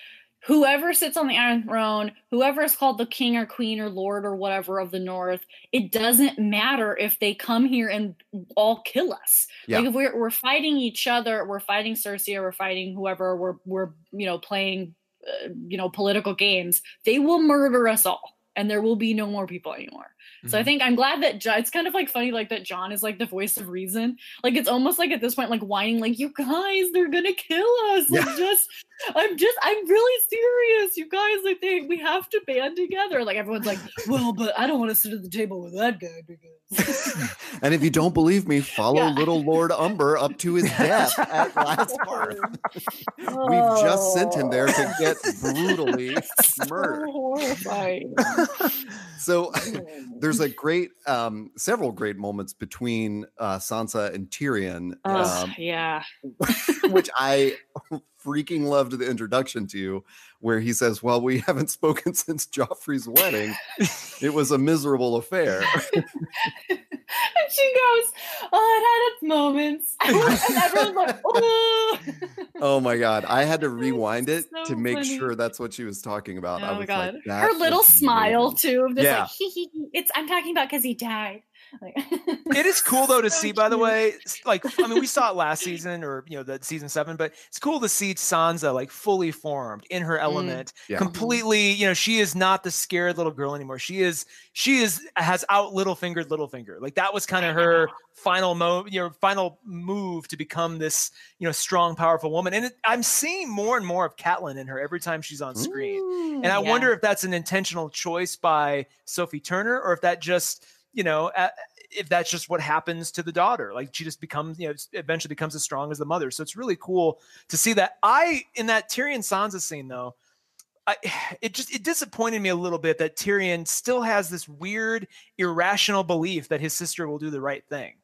whoever 0.45 0.93
sits 0.93 1.17
on 1.17 1.29
the 1.29 1.37
Iron 1.37 1.63
Throne, 1.63 2.13
whoever 2.31 2.63
is 2.63 2.77
called 2.77 2.99
the 2.99 3.07
king 3.07 3.37
or 3.37 3.47
queen 3.47 3.81
or 3.81 3.89
lord 3.89 4.25
or 4.25 4.35
whatever 4.35 4.79
of 4.79 4.91
the 4.91 4.99
North, 4.99 5.45
it 5.73 5.93
doesn't 5.93 6.39
matter 6.39 6.97
if 6.97 7.19
they 7.21 7.35
come 7.35 7.65
here 7.65 7.89
and 7.89 8.15
all 8.57 8.81
kill 8.83 9.13
us. 9.13 9.47
Yeah. 9.67 9.79
Like 9.79 9.89
if 9.89 9.95
we're 9.95 10.17
we're 10.17 10.31
fighting 10.31 10.77
each 10.77 11.07
other, 11.07 11.45
we're 11.45 11.61
fighting 11.61 11.95
Cersei 11.95 12.37
or 12.37 12.43
we're 12.43 12.53
fighting 12.53 12.95
whoever, 12.95 13.37
we're 13.37 13.57
we're 13.65 13.91
you 14.13 14.27
know 14.27 14.39
playing 14.39 14.95
uh, 15.27 15.49
you 15.69 15.79
know 15.79 15.89
political 15.89 16.35
games, 16.35 16.83
they 17.05 17.19
will 17.19 17.41
murder 17.41 17.89
us 17.89 18.07
all. 18.07 18.37
And 18.55 18.71
there 18.71 18.83
will 18.83 18.97
be 18.97 19.15
no 19.15 19.27
more 19.27 19.47
people 19.47 19.73
anymore. 19.73 20.13
So 20.47 20.59
I 20.59 20.65
think 20.65 20.83
I'm 20.83 20.95
glad 20.95 21.23
that 21.23 21.39
Jon, 21.39 21.59
it's 21.59 21.71
kind 21.71 21.87
of 21.87 21.95
like 21.95 22.11
funny, 22.11 22.33
like 22.33 22.49
that 22.49 22.65
Jon 22.65 22.91
is 22.91 23.03
like 23.03 23.19
the 23.19 23.27
voice 23.27 23.57
of 23.57 23.69
reason. 23.69 24.19
Like 24.43 24.57
it's 24.57 24.69
almost 24.69 24.99
like 24.99 25.11
at 25.11 25.21
this 25.21 25.37
point, 25.37 25.51
like 25.51 25.63
whining, 25.63 26.01
like 26.01 26.19
you 26.19 26.31
guys, 26.37 26.91
they're 26.93 27.09
gonna 27.11 27.33
kill 27.33 27.73
us. 27.93 28.11
Like 28.11 28.37
just, 28.37 28.69
I'm 29.15 29.37
just, 29.37 29.59
I'm 29.63 29.89
really 29.89 30.23
serious, 30.29 30.97
you 30.97 31.09
guys. 31.09 31.39
Like 31.45 31.61
they, 31.61 31.81
we 31.83 31.99
have 31.99 32.29
to 32.31 32.41
band 32.47 32.77
together. 32.77 33.25
Like 33.25 33.37
everyone's 33.37 33.67
like, 33.67 33.79
well, 34.09 34.33
but 34.33 34.59
I 34.59 34.67
don't 34.67 34.79
want 34.79 34.91
to 34.91 34.95
sit 34.95 35.13
at 35.13 35.23
the 35.23 35.29
table 35.29 35.61
with 35.63 35.75
that 35.77 36.01
guy 36.01 36.23
because. 36.27 36.49
and 37.63 37.75
if 37.75 37.83
you 37.83 37.91
don't 37.91 38.15
believe 38.15 38.49
me, 38.49 38.61
follow 38.61 38.97
Yeah. 39.03 39.11
little 39.13 39.43
Lord 39.43 39.73
Umber 39.73 40.17
up 40.17 40.39
to 40.39 40.55
his 40.55 40.65
death 40.79 41.19
at 41.19 41.55
last 41.55 41.97
Hearth. 42.05 42.39
We've 43.19 43.81
just 43.83 44.15
sent 44.15 44.35
him 44.35 44.49
there 44.51 44.67
to 44.67 44.95
get 44.99 45.17
brutally 45.41 46.17
so 46.43 46.65
murdered. 46.71 47.09
horrifying. 47.11 48.15
So 49.19 49.53
there's 50.19 50.41
a 50.41 50.49
great, 50.49 50.91
um, 51.07 51.51
several 51.57 51.93
great 51.93 52.17
moments 52.17 52.53
between 52.55 53.27
uh, 53.39 53.59
Sansa 53.59 54.13
and 54.15 54.29
Tyrion, 54.31 54.93
um, 55.05 55.55
yeah. 55.59 56.03
which 56.85 57.11
I 57.17 57.57
freaking 58.25 58.65
loved 58.65 58.99
the 58.99 59.09
introduction 59.09 59.67
to, 59.69 59.79
you 59.79 60.05
where 60.41 60.59
he 60.61 60.73
says, 60.73 61.03
"Well, 61.03 61.21
we 61.21 61.39
haven't 61.47 61.71
spoken 61.71 62.15
since 62.15 62.47
Joffrey's 62.47 63.09
wedding. 63.09 63.55
It 64.21 64.35
was 64.35 64.51
a 64.51 64.59
miserable 64.59 65.17
affair." 65.17 65.63
and 65.95 66.79
she 67.51 67.73
goes, 67.75 68.13
"Oh, 68.53 68.79
it 68.79 68.85
had 68.89 69.13
its 69.15 69.23
moments," 69.23 69.97
and 70.05 70.57
everyone's 70.65 70.97
like, 70.97 71.21
"Oh." 71.25 71.99
Oh 72.65 72.81
my 72.81 72.97
god, 72.97 73.25
I 73.25 73.45
had 73.45 73.61
to 73.63 73.69
rewind 73.69 74.29
it 74.29 74.47
so 74.55 74.65
to 74.67 74.77
make 74.77 74.95
funny. 74.99 75.19
sure 75.19 75.35
that's 75.35 75.59
what 75.59 75.73
she 75.73 75.83
was 75.85 76.01
talking 76.01 76.39
about. 76.39 76.63
I 76.63 76.71
Oh 76.71 76.73
my 76.75 76.79
was 76.79 76.87
god, 76.87 77.15
like, 77.27 77.41
her 77.43 77.53
little 77.59 77.83
smile 77.83 78.49
amazing." 78.49 78.71
too 78.71 78.85
of 78.89 78.95
this 78.95 79.05
Yeah. 79.05 79.21
like 79.23 79.31
hee 79.31 79.49
hee 79.51 79.69
hee. 79.73 79.89
It's 79.93 80.11
I'm 80.15 80.29
talking 80.29 80.53
about 80.53 80.69
because 80.71 80.85
he 80.85 80.95
died. 80.95 81.43
Like, 81.81 81.95
it 82.55 82.67
is 82.67 82.81
cool 82.83 83.07
though 83.07 83.21
to 83.23 83.31
So 83.31 83.37
see 83.39 83.53
by 83.53 83.69
the 83.69 83.79
way 83.79 84.15
like 84.45 84.63
i 84.83 84.87
mean 84.87 84.99
we 84.99 85.07
saw 85.07 85.31
it 85.31 85.37
last 85.37 85.63
season 85.63 86.05
or 86.05 86.25
you 86.29 86.37
know 86.37 86.43
the 86.43 86.59
season 86.63 86.89
seven 86.89 87.17
but 87.17 87.33
it's 87.49 87.59
cool 87.59 87.81
to 87.81 87.89
see 87.89 88.15
sansa 88.15 88.75
like 88.75 88.91
fully 88.91 89.31
formed 89.31 89.87
in 89.91 90.03
her 90.03 90.19
element 90.19 90.73
Yeah. 90.89 90.99
completely 90.99 91.73
you 91.73 91.87
know 91.87 91.95
she 91.95 92.19
is 92.19 92.35
not 92.35 92.63
the 92.63 92.71
scared 92.71 93.17
little 93.17 93.33
girl 93.33 93.55
anymore. 93.55 93.79
She 93.79 94.03
is 94.03 94.27
she 94.53 94.79
is 94.79 95.01
has 95.17 95.45
out 95.49 95.73
little 95.73 95.95
fingered 95.95 96.29
Littlefinger. 96.29 96.81
Like 96.81 96.95
that 96.97 97.15
was 97.15 97.25
kind 97.27 97.47
of 97.47 97.55
her 97.55 97.95
final 98.13 98.55
mo 98.55 98.85
you 98.87 99.01
know 99.01 99.11
final 99.11 99.59
move 99.65 100.29
to 100.29 100.37
become 100.37 100.79
this 100.79 101.11
you 101.39 101.49
know 101.49 101.53
strong 101.53 101.97
powerful 101.97 102.31
woman. 102.31 102.53
And 102.55 102.67
it, 102.67 102.75
i'm 102.85 103.03
seeing 103.03 103.49
more 103.49 103.77
and 103.79 103.87
more 103.87 104.05
of 104.05 104.17
Catelyn 104.17 104.59
in 104.59 104.67
her 104.67 104.79
every 104.79 105.01
time 105.01 105.23
she's 105.23 105.41
on 105.41 105.55
screen. 105.55 106.01
And 106.43 106.53
I 106.53 106.59
Yeah. 106.61 106.71
wonder 106.71 106.93
if 106.93 107.01
that's 107.01 107.25
an 107.25 107.33
intentional 107.33 107.89
choice 107.89 108.37
by 108.37 108.87
Sophie 109.07 109.41
Turner 109.41 109.81
or 109.81 109.93
if 109.93 110.01
that 110.03 110.21
just, 110.21 110.67
you 110.93 111.05
know, 111.05 111.31
if 111.91 112.09
that's 112.09 112.31
just 112.31 112.49
what 112.49 112.61
happens 112.61 113.11
to 113.13 113.23
the 113.23 113.33
daughter. 113.33 113.73
Like 113.75 113.95
she 113.95 114.05
just 114.05 114.21
becomes, 114.21 114.59
you 114.59 114.69
know, 114.69 114.75
eventually 114.93 115.29
becomes 115.29 115.55
as 115.55 115.63
strong 115.63 115.91
as 115.91 115.99
the 115.99 116.05
mother. 116.05 116.31
So 116.31 116.43
it's 116.43 116.57
really 116.57 116.77
cool 116.77 117.21
to 117.49 117.57
see 117.57 117.73
that. 117.75 117.99
I, 118.03 118.45
in 118.55 118.67
that 118.67 118.91
Tyrion 118.91 119.19
Sansa 119.19 119.61
scene 119.61 119.89
though, 119.89 120.15
I, 120.87 120.97
it 121.41 121.55
just 121.55 121.75
it 121.75 121.83
disappointed 121.83 122.41
me 122.41 122.51
a 122.51 122.57
little 122.57 122.79
bit 122.79 122.99
that 122.99 123.17
Tyrion 123.17 123.67
still 123.67 124.03
has 124.03 124.29
this 124.29 124.49
weird 124.49 125.07
irrational 125.39 126.05
belief 126.05 126.49
that 126.49 126.61
his 126.61 126.73
sister 126.73 127.09
will 127.09 127.19
do 127.19 127.31
the 127.31 127.41
right 127.41 127.65
thing. 127.69 127.95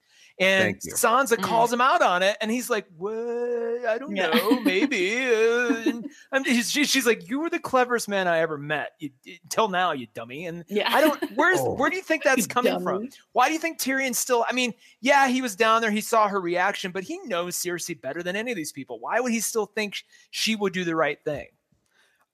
And 0.40 0.80
Thank. 0.80 0.94
Sansa 0.94 1.36
Mm. 1.36 1.42
calls 1.42 1.72
him 1.72 1.80
out 1.80 2.00
on 2.00 2.22
it, 2.22 2.36
and 2.40 2.48
he's 2.50 2.70
like, 2.70 2.86
"What? 2.96 3.12
I 3.12 3.96
don't 3.98 4.14
Yeah. 4.14 4.28
know. 4.28 4.60
Maybe." 4.60 5.16
Uh, 5.26 6.02
and 6.32 6.46
he's, 6.46 6.70
she- 6.70 6.84
she's 6.84 7.06
like, 7.06 7.28
"You 7.28 7.40
were 7.40 7.50
the 7.50 7.58
cleverest 7.58 8.08
man 8.08 8.28
I 8.28 8.38
ever 8.38 8.56
met 8.56 8.92
you, 9.00 9.10
until 9.42 9.68
now, 9.68 9.90
you 9.92 10.06
dummy." 10.14 10.46
And 10.46 10.64
yeah. 10.68 10.94
I 10.94 11.00
don't. 11.00 11.22
Where's 11.34 11.58
Oh. 11.60 11.74
where 11.74 11.90
do 11.90 11.96
you 11.96 12.02
think 12.02 12.22
that's 12.22 12.46
coming 12.46 12.80
from? 12.82 13.08
Why 13.32 13.48
do 13.48 13.52
you 13.54 13.58
think 13.58 13.80
Tyrion 13.80 14.14
still? 14.14 14.44
I 14.48 14.52
mean, 14.52 14.74
yeah, 15.00 15.26
he 15.28 15.42
was 15.42 15.56
down 15.56 15.82
there. 15.82 15.90
He 15.90 16.00
saw 16.00 16.28
her 16.28 16.40
reaction, 16.40 16.92
but 16.92 17.02
he 17.02 17.18
knows 17.24 17.56
Cersei 17.56 18.00
better 18.00 18.22
than 18.22 18.36
any 18.36 18.52
of 18.52 18.56
these 18.56 18.70
people. 18.72 19.00
Why 19.00 19.18
would 19.20 19.32
he 19.32 19.40
still 19.40 19.66
think 19.66 20.04
she 20.30 20.54
would 20.54 20.72
do 20.72 20.84
the 20.84 20.94
right 20.94 21.18
thing? 21.24 21.48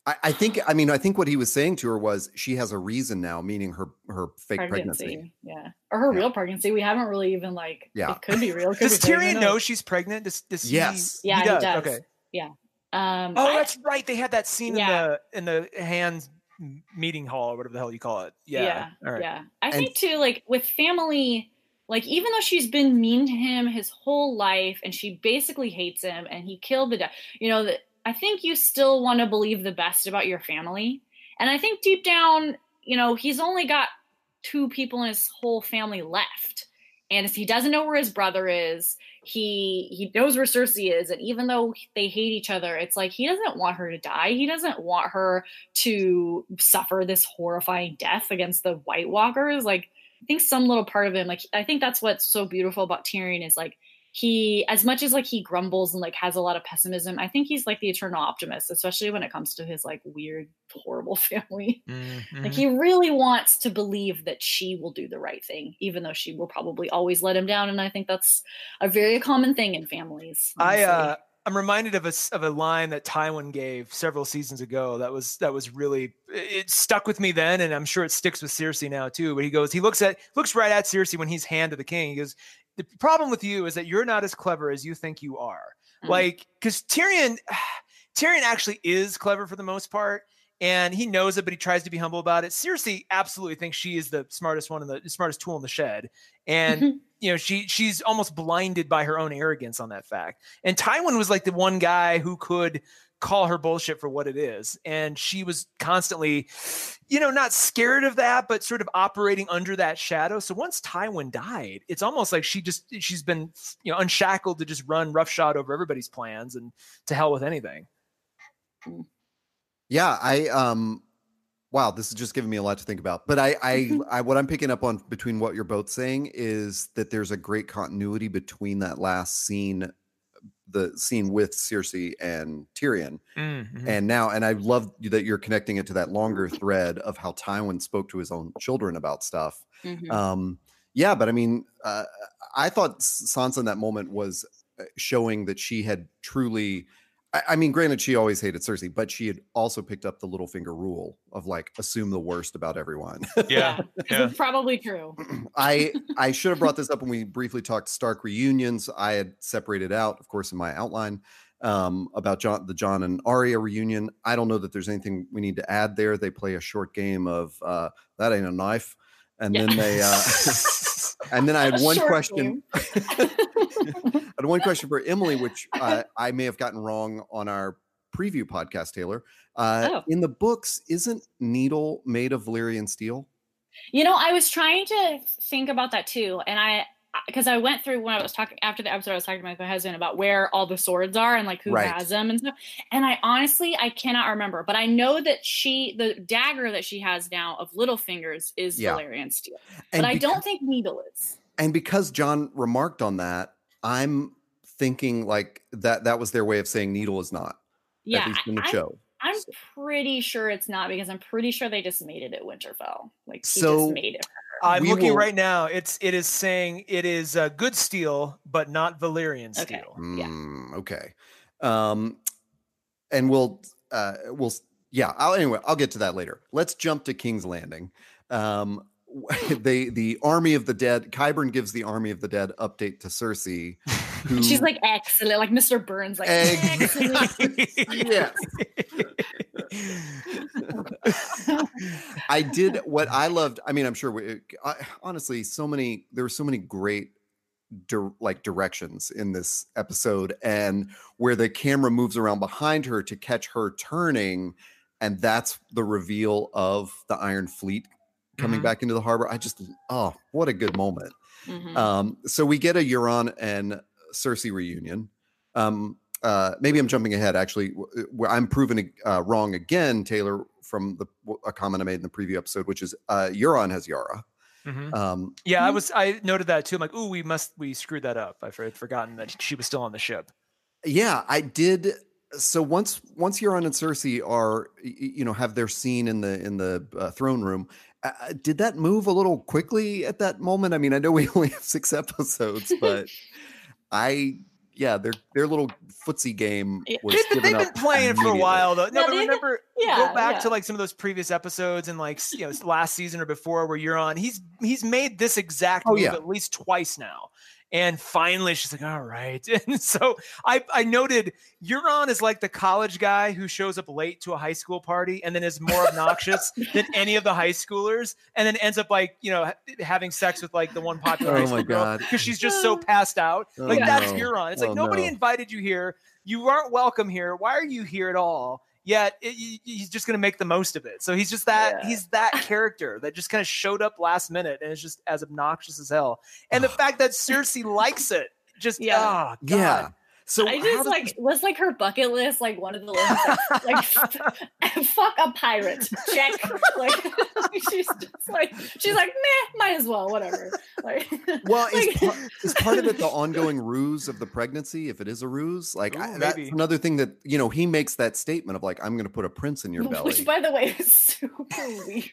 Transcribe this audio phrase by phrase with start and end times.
[0.07, 2.57] I, I think I mean I think what he was saying to her was she
[2.57, 5.05] has a reason now, meaning her her fake pregnancy.
[5.07, 5.33] pregnancy.
[5.43, 5.69] Yeah.
[5.90, 6.19] Or her Yeah.
[6.19, 6.71] real pregnancy.
[6.73, 8.12] We haven't really even like Yeah.
[8.12, 8.71] it could be real.
[8.75, 9.43] could Does be Tyrion knows?
[9.43, 10.25] know she's pregnant?
[10.25, 11.21] Does, does he- Yes.
[11.25, 11.64] Yeah, he does.
[11.79, 11.99] Okay.
[12.93, 14.07] Um Oh, I- that's right.
[14.07, 15.17] They had that scene Yeah.
[15.33, 16.31] in the in the hands
[16.97, 18.35] meeting hall or whatever the hell you call it.
[18.47, 18.62] Yeah.
[18.62, 18.88] yeah.
[19.05, 19.23] All right.
[19.23, 19.43] Yeah.
[19.61, 21.51] I And- think too, like with family,
[21.88, 26.03] like even though she's been mean to him his whole life and she basically hates
[26.03, 29.27] him and he killed the dad, you know, that I think you still want to
[29.27, 31.03] believe the best about your family.
[31.38, 33.88] And I think deep down, you know, he's only got
[34.43, 36.67] two people in his whole family left.
[37.11, 38.97] And if he doesn't know where his brother is.
[39.27, 43.11] He he knows where Cersei is, and even though they hate each other, it's like
[43.11, 44.33] he doesn't want her to die.
[44.33, 49.64] He doesn't want her to suffer this horrifying death against the White Walkers.
[49.64, 49.88] Like
[50.23, 53.07] I think some little part of him, like I think that's what's so beautiful about
[53.07, 53.79] Tyrion is like
[54.16, 57.27] he, as much as like he grumbles and like has a lot of pessimism, I
[57.27, 61.16] think he's like the eternal optimist, especially when it comes to his like weird, horrible
[61.31, 61.83] family.
[61.88, 62.44] Mhm.
[62.44, 66.12] Like he really wants to believe that she will do the right thing, even though
[66.12, 67.68] she will probably always let him down.
[67.68, 68.44] And I think that's
[68.81, 70.55] a very common thing in families.
[70.59, 74.96] I uh I'm reminded of a of a line that Tywin gave several seasons ago.
[74.98, 78.40] That was that was really it stuck with me then, and I'm sure it sticks
[78.40, 79.35] with Cersei now too.
[79.35, 81.85] But he goes, he looks at looks right at Cersei when he's hand to the
[81.85, 82.11] king.
[82.11, 82.37] He goes,
[82.76, 85.64] the problem with you is that you're not as clever as you think you are.
[86.04, 86.08] Mm.
[86.08, 87.37] Like because Tyrion
[88.16, 90.22] Tyrion actually is clever for the most part.
[90.60, 92.52] And he knows it, but he tries to be humble about it.
[92.52, 96.08] Cersei absolutely thinks she is the smartest one in the smartest tool in the shed.
[96.46, 100.76] And you know she she's almost blinded by her own arrogance on that fact and
[100.76, 102.82] tywin was like the one guy who could
[103.24, 106.46] call her bullshit for what it is and she was constantly
[107.08, 110.78] you know not scared of that but sort of operating under that shadow so once
[110.82, 113.50] tywin died it's almost like she just she's been
[113.82, 116.70] you know unshackled to just run roughshod over everybody's plans and
[117.06, 117.87] to hell with anything
[119.88, 121.02] Yeah, I um
[121.70, 123.26] wow, this is just giving me a lot to think about.
[123.26, 124.06] But I I, Mhm.
[124.10, 127.37] I what I'm picking up on between what you're both saying is that there's a
[127.37, 129.90] great continuity between that last scene
[130.68, 133.20] the scene with Cersei and Tyrion.
[133.37, 133.87] Mhm.
[133.87, 137.33] And now and I love that you're connecting it to that longer thread of how
[137.33, 139.64] Tywin spoke to his own children about stuff.
[139.85, 140.11] Mhm.
[140.11, 140.59] Um,
[140.94, 142.05] yeah, but I mean, uh,
[142.57, 144.44] I thought Sansa in that moment was
[144.81, 146.87] uh, showing that she had truly.
[147.35, 150.29] I, I mean, granted, she always hated Cersei, but she had also picked up the
[150.29, 153.20] Littlefinger rule of like assume the worst about everyone.
[153.49, 153.79] yeah
[154.11, 155.14] yeah It's probably true.
[155.57, 158.88] I I should have brought this up when we briefly talked Stark reunions.
[158.97, 161.23] I had separated out, of course, in my outline
[161.61, 164.11] um, about Jon the Jon and Arya reunion.
[164.25, 166.16] I don't know that there's anything we need to add there.
[166.16, 168.97] They play a short game of uh, that ain't a knife,
[169.40, 169.66] and Yeah.
[169.66, 170.20] then they uh,
[171.32, 172.62] and then I had one short question.
[172.74, 177.76] I had one question for Emily, which uh, I may have gotten wrong on our
[178.16, 179.22] preview podcast, Taylor.
[179.56, 180.02] Uh, Oh.
[180.08, 183.28] In the books, isn't Needle made of Valyrian steel?
[183.92, 186.87] You know, I was trying to think about that too, and I
[187.27, 189.57] because I went through when I was talking after the episode, I was talking to
[189.59, 191.90] my husband about where all the swords are and like who Right.
[191.90, 192.55] has them and stuff.
[192.92, 197.00] And I honestly I cannot remember, but I know that she the dagger that she
[197.00, 198.96] has now of Littlefingers is Yeah.
[198.96, 199.57] Valyrian steel,
[199.92, 201.38] And but I don't think Needle is.
[201.59, 204.33] and because Jon remarked on that, I'm
[204.66, 207.59] thinking like that that was their way of saying needle is not,
[208.05, 208.98] Yeah, at least in the I, show.
[209.20, 209.37] I'm
[209.74, 213.11] pretty sure it's not because I'm pretty sure they just made it at Winterfell.
[213.27, 214.27] Like he So- just made it.
[214.64, 218.38] I'm We looking will- right now it's it is saying it is uh, good steel
[218.44, 219.79] but not valyrian Okay.
[219.79, 220.27] steel Yeah.
[220.27, 221.12] Mm, okay.
[221.61, 222.16] Um,
[223.11, 223.61] and we'll
[223.92, 224.53] uh, we'll
[224.90, 225.12] yeah.
[225.18, 226.40] I'll, anyway, I'll get to that later.
[226.53, 227.90] Let's jump to King's Landing.
[228.31, 228.85] Um,
[229.48, 231.12] they the army of the dead.
[231.12, 233.77] Qyburn gives the army of the dead update to Cersei.
[234.27, 235.85] Who, she's like excellent, like Mr.
[235.85, 237.50] Burns, like excellent.
[238.09, 238.33] yes.
[242.28, 243.60] I did what I loved.
[243.66, 247.12] I mean, I'm sure we, I, honestly, so many, there were so many great
[247.87, 253.16] dir- like directions in this episode and where the camera moves around behind her to
[253.16, 254.54] catch her turning.
[255.00, 257.87] And that's the reveal of the Iron Fleet
[258.38, 258.64] coming Mhm.
[258.64, 259.28] back into the harbor.
[259.30, 259.60] I just,
[259.90, 261.12] oh, what a good moment.
[261.46, 261.76] Mhm.
[261.76, 263.80] Um, so we get a Euron and
[264.12, 265.08] Cersei reunion.
[265.54, 267.37] Um, uh, maybe I'm jumping ahead.
[267.37, 267.68] Actually,
[268.10, 271.06] where I'm proven uh, wrong again, Taylor, from the
[271.46, 274.24] a comment I made in the preview episode, which is uh, Euron has Yara.
[274.66, 274.94] Mhm.
[274.96, 275.92] Um, Yeah, I was.
[275.94, 276.76] I noted that too.
[276.76, 277.52] I'm like, ooh, we must.
[277.58, 278.38] We screwed that up.
[278.42, 280.32] I had forgotten that she was still on the ship.
[280.84, 281.92] yeah, I did.
[282.32, 286.56] So once once Euron and Cersei are you know have their scene in the in
[286.56, 287.68] the uh, throne room,
[288.02, 290.72] uh, uh, did that move a little quickly at that moment?
[290.74, 293.08] I mean, I know we only have six episodes, but
[293.92, 294.38] I
[294.76, 295.70] yeah, their their little
[296.06, 296.98] footsie game Yeah.
[297.02, 298.88] was They've, been- given they've been up playing for a while though.
[298.88, 300.40] No, Yeah, but they've been- remember, Yeah, go back yeah.
[300.40, 303.66] to like some of those previous episodes and like you know last season or before
[303.66, 304.16] where Euron.
[304.16, 306.12] He's he's made this exact Oh, move yeah.
[306.12, 307.30] at least twice now.
[307.72, 311.33] And finally, she's like, "All right." And so I, I noted
[311.64, 315.24] Euron is like the college guy who shows up late to a high school party
[315.24, 318.90] and then is more obnoxious than any of the high schoolers, and then ends up
[318.90, 321.57] like you know ha- having sex with like the one oh popular high Oh school
[321.59, 321.98] my girl God.
[322.00, 322.77] because she's just so oh.
[322.77, 323.48] passed out.
[323.59, 324.18] Oh, like that's no.
[324.18, 324.53] Euron.
[324.53, 325.09] It's oh, like Oh, nobody no.
[325.09, 325.96] invited you here.
[326.24, 327.35] You aren't welcome here.
[327.37, 328.62] Why are you here at all?
[328.85, 331.03] Yet it, he's just going to make the most of it.
[331.03, 331.88] So he's just that Yeah.
[331.88, 335.23] he's that character that just kind of showed up last minute and is just as
[335.23, 336.20] obnoxious as hell.
[336.51, 338.29] And the fact that Cersei likes it,
[338.61, 338.97] just Yeah.
[338.99, 339.88] Ah, yeah, Yeah.
[340.26, 343.64] So I just like this- was like her bucket list, like one of the lists,
[343.66, 346.32] like, like fuck a pirate, check.
[346.78, 346.94] Like
[347.70, 350.50] she's just like she's like meh, might as well, whatever.
[350.82, 351.06] Like,
[351.44, 354.88] well, is, like- part, is part of it the ongoing ruse of the pregnancy?
[354.88, 356.48] If it is a ruse, like I, that's maybe.
[356.48, 359.26] another thing that you know he makes that statement of like, "I'm going to put
[359.26, 361.44] a prince in your belly." which by the way is super
[361.87, 362.10] weird.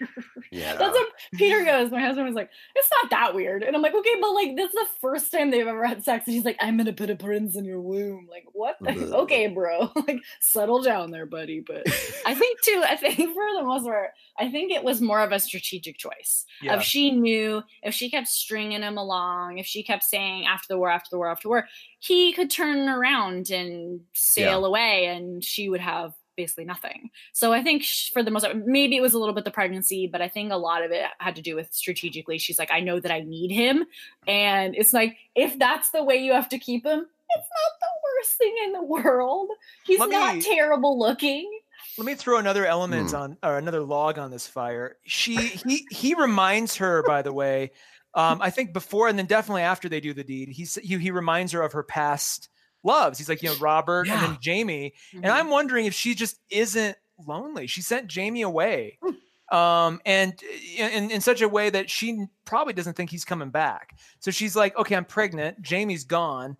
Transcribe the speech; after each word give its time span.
yeah, 0.51 0.75
That's 0.75 0.93
what 0.93 1.07
Peter 1.35 1.63
goes. 1.63 1.91
My 1.91 2.01
husband 2.01 2.27
was 2.27 2.35
like, 2.35 2.49
"It's 2.75 2.89
not 3.01 3.09
that 3.11 3.33
weird," 3.35 3.63
and 3.63 3.73
I'm 3.73 3.81
like, 3.81 3.95
"Okay, 3.95 4.15
but 4.19 4.31
like, 4.31 4.57
this 4.57 4.67
is 4.67 4.73
the 4.75 4.87
first 4.99 5.31
time 5.31 5.49
they've 5.49 5.65
ever 5.65 5.85
had 5.85 6.03
sex." 6.03 6.27
And 6.27 6.35
he's 6.35 6.43
like, 6.43 6.57
"I'm 6.59 6.75
gonna 6.75 6.91
put 6.91 7.09
a 7.09 7.15
prince 7.15 7.55
in 7.55 7.63
your 7.63 7.79
womb." 7.79 8.00
Like, 8.29 8.45
what? 8.53 8.77
the- 8.81 9.15
okay, 9.21 9.47
bro. 9.47 9.91
like, 10.07 10.21
settle 10.39 10.81
down 10.81 11.11
there, 11.11 11.25
buddy. 11.25 11.59
But 11.59 11.83
I 12.25 12.33
think 12.33 12.61
too. 12.61 12.83
I 12.87 12.95
think 12.95 13.15
for 13.33 13.45
the 13.57 13.63
most 13.63 13.85
part, 13.85 14.11
I 14.37 14.49
think 14.49 14.71
it 14.71 14.83
was 14.83 15.01
more 15.01 15.21
of 15.21 15.31
a 15.31 15.39
strategic 15.39 15.97
choice. 15.97 16.45
Yeah. 16.61 16.75
If 16.75 16.83
she 16.83 17.11
knew, 17.11 17.63
if 17.83 17.93
she 17.93 18.09
kept 18.09 18.27
stringing 18.27 18.81
him 18.81 18.97
along, 18.97 19.57
if 19.57 19.65
she 19.65 19.83
kept 19.83 20.03
saying 20.03 20.45
after 20.45 20.67
the 20.69 20.77
war, 20.77 20.89
after 20.89 21.09
the 21.11 21.17
war, 21.17 21.29
after 21.29 21.43
the 21.43 21.49
war, 21.49 21.67
he 21.99 22.33
could 22.33 22.49
turn 22.49 22.89
around 22.89 23.49
and 23.49 24.01
sail 24.13 24.65
away, 24.65 25.05
and 25.07 25.43
she 25.43 25.69
would 25.69 25.81
have 25.81 26.13
basically 26.35 26.65
nothing. 26.65 27.09
So 27.33 27.53
I 27.53 27.61
think 27.61 27.85
for 28.13 28.23
the 28.23 28.31
most, 28.31 28.43
part, 28.43 28.55
maybe 28.65 28.97
it 28.97 29.01
was 29.01 29.13
a 29.13 29.19
little 29.19 29.35
bit 29.35 29.43
the 29.45 29.51
pregnancy, 29.51 30.07
but 30.07 30.21
I 30.21 30.27
think 30.27 30.51
a 30.51 30.57
lot 30.57 30.83
of 30.83 30.91
it 30.91 31.03
had 31.19 31.35
to 31.35 31.41
do 31.41 31.55
with 31.55 31.73
strategically. 31.73 32.37
She's 32.37 32.57
like, 32.57 32.71
I 32.71 32.79
know 32.79 32.99
that 32.99 33.11
I 33.11 33.19
need 33.21 33.51
him, 33.51 33.85
and 34.27 34.75
it's 34.75 34.93
like 34.93 35.17
if 35.35 35.57
that's 35.59 35.91
the 35.91 36.03
way 36.03 36.17
you 36.17 36.33
have 36.33 36.49
to 36.49 36.59
keep 36.59 36.85
him, 36.85 37.05
it's 37.35 37.49
not 37.49 37.73
the 37.79 37.80
worst 38.21 38.37
thing 38.37 38.55
in 38.65 38.71
the 38.73 38.83
world. 38.83 39.49
He's 39.85 39.99
Let 39.99 40.09
not 40.09 40.35
me- 40.35 40.41
terrible 40.41 40.97
looking. 40.99 41.49
Let 41.97 42.05
me 42.05 42.15
throw 42.15 42.37
another 42.37 42.65
element 42.65 43.09
Hmm. 43.11 43.15
on 43.15 43.37
or 43.43 43.57
another 43.57 43.81
log 43.81 44.17
on 44.17 44.31
this 44.31 44.47
fire. 44.47 44.97
She 45.03 45.35
he 45.35 45.85
he 45.91 46.13
reminds 46.13 46.75
her, 46.77 47.03
by 47.03 47.21
the 47.21 47.33
way, 47.33 47.71
um, 48.13 48.41
I 48.41 48.49
think 48.49 48.71
before 48.71 49.07
and 49.07 49.17
then 49.17 49.25
definitely 49.25 49.63
after 49.63 49.89
they 49.89 49.99
do 49.99 50.13
the 50.13 50.23
deed, 50.23 50.49
he 50.49 50.63
he, 50.83 50.97
he 50.97 51.11
reminds 51.11 51.51
her 51.53 51.61
of 51.61 51.73
her 51.73 51.83
past 51.83 52.49
loves. 52.83 53.17
He's 53.17 53.27
like, 53.29 53.41
you 53.43 53.49
know, 53.49 53.55
Robert 53.59 54.07
and 54.07 54.21
then 54.21 54.37
Jaime. 54.43 54.93
Mm-hmm. 55.13 55.23
And 55.23 55.31
I'm 55.33 55.49
wondering 55.49 55.85
if 55.85 55.93
she 55.93 56.15
just 56.15 56.39
isn't 56.49 56.97
lonely. 57.27 57.67
She 57.67 57.81
sent 57.81 58.11
Jaime 58.13 58.41
away. 58.43 58.97
Hmm. 59.03 59.55
Um, 59.55 60.01
and 60.05 60.41
in, 60.77 61.11
in 61.11 61.19
such 61.19 61.41
a 61.41 61.49
way 61.49 61.69
that 61.69 61.89
she 61.89 62.25
probably 62.45 62.71
doesn't 62.73 62.93
think 62.95 63.09
he's 63.09 63.25
coming 63.25 63.49
back. 63.49 63.97
So 64.19 64.31
she's 64.31 64.55
like, 64.55 64.77
okay, 64.77 64.95
I'm 64.95 65.03
pregnant. 65.03 65.57
Jaime's 65.67 66.05
gone. 66.05 66.55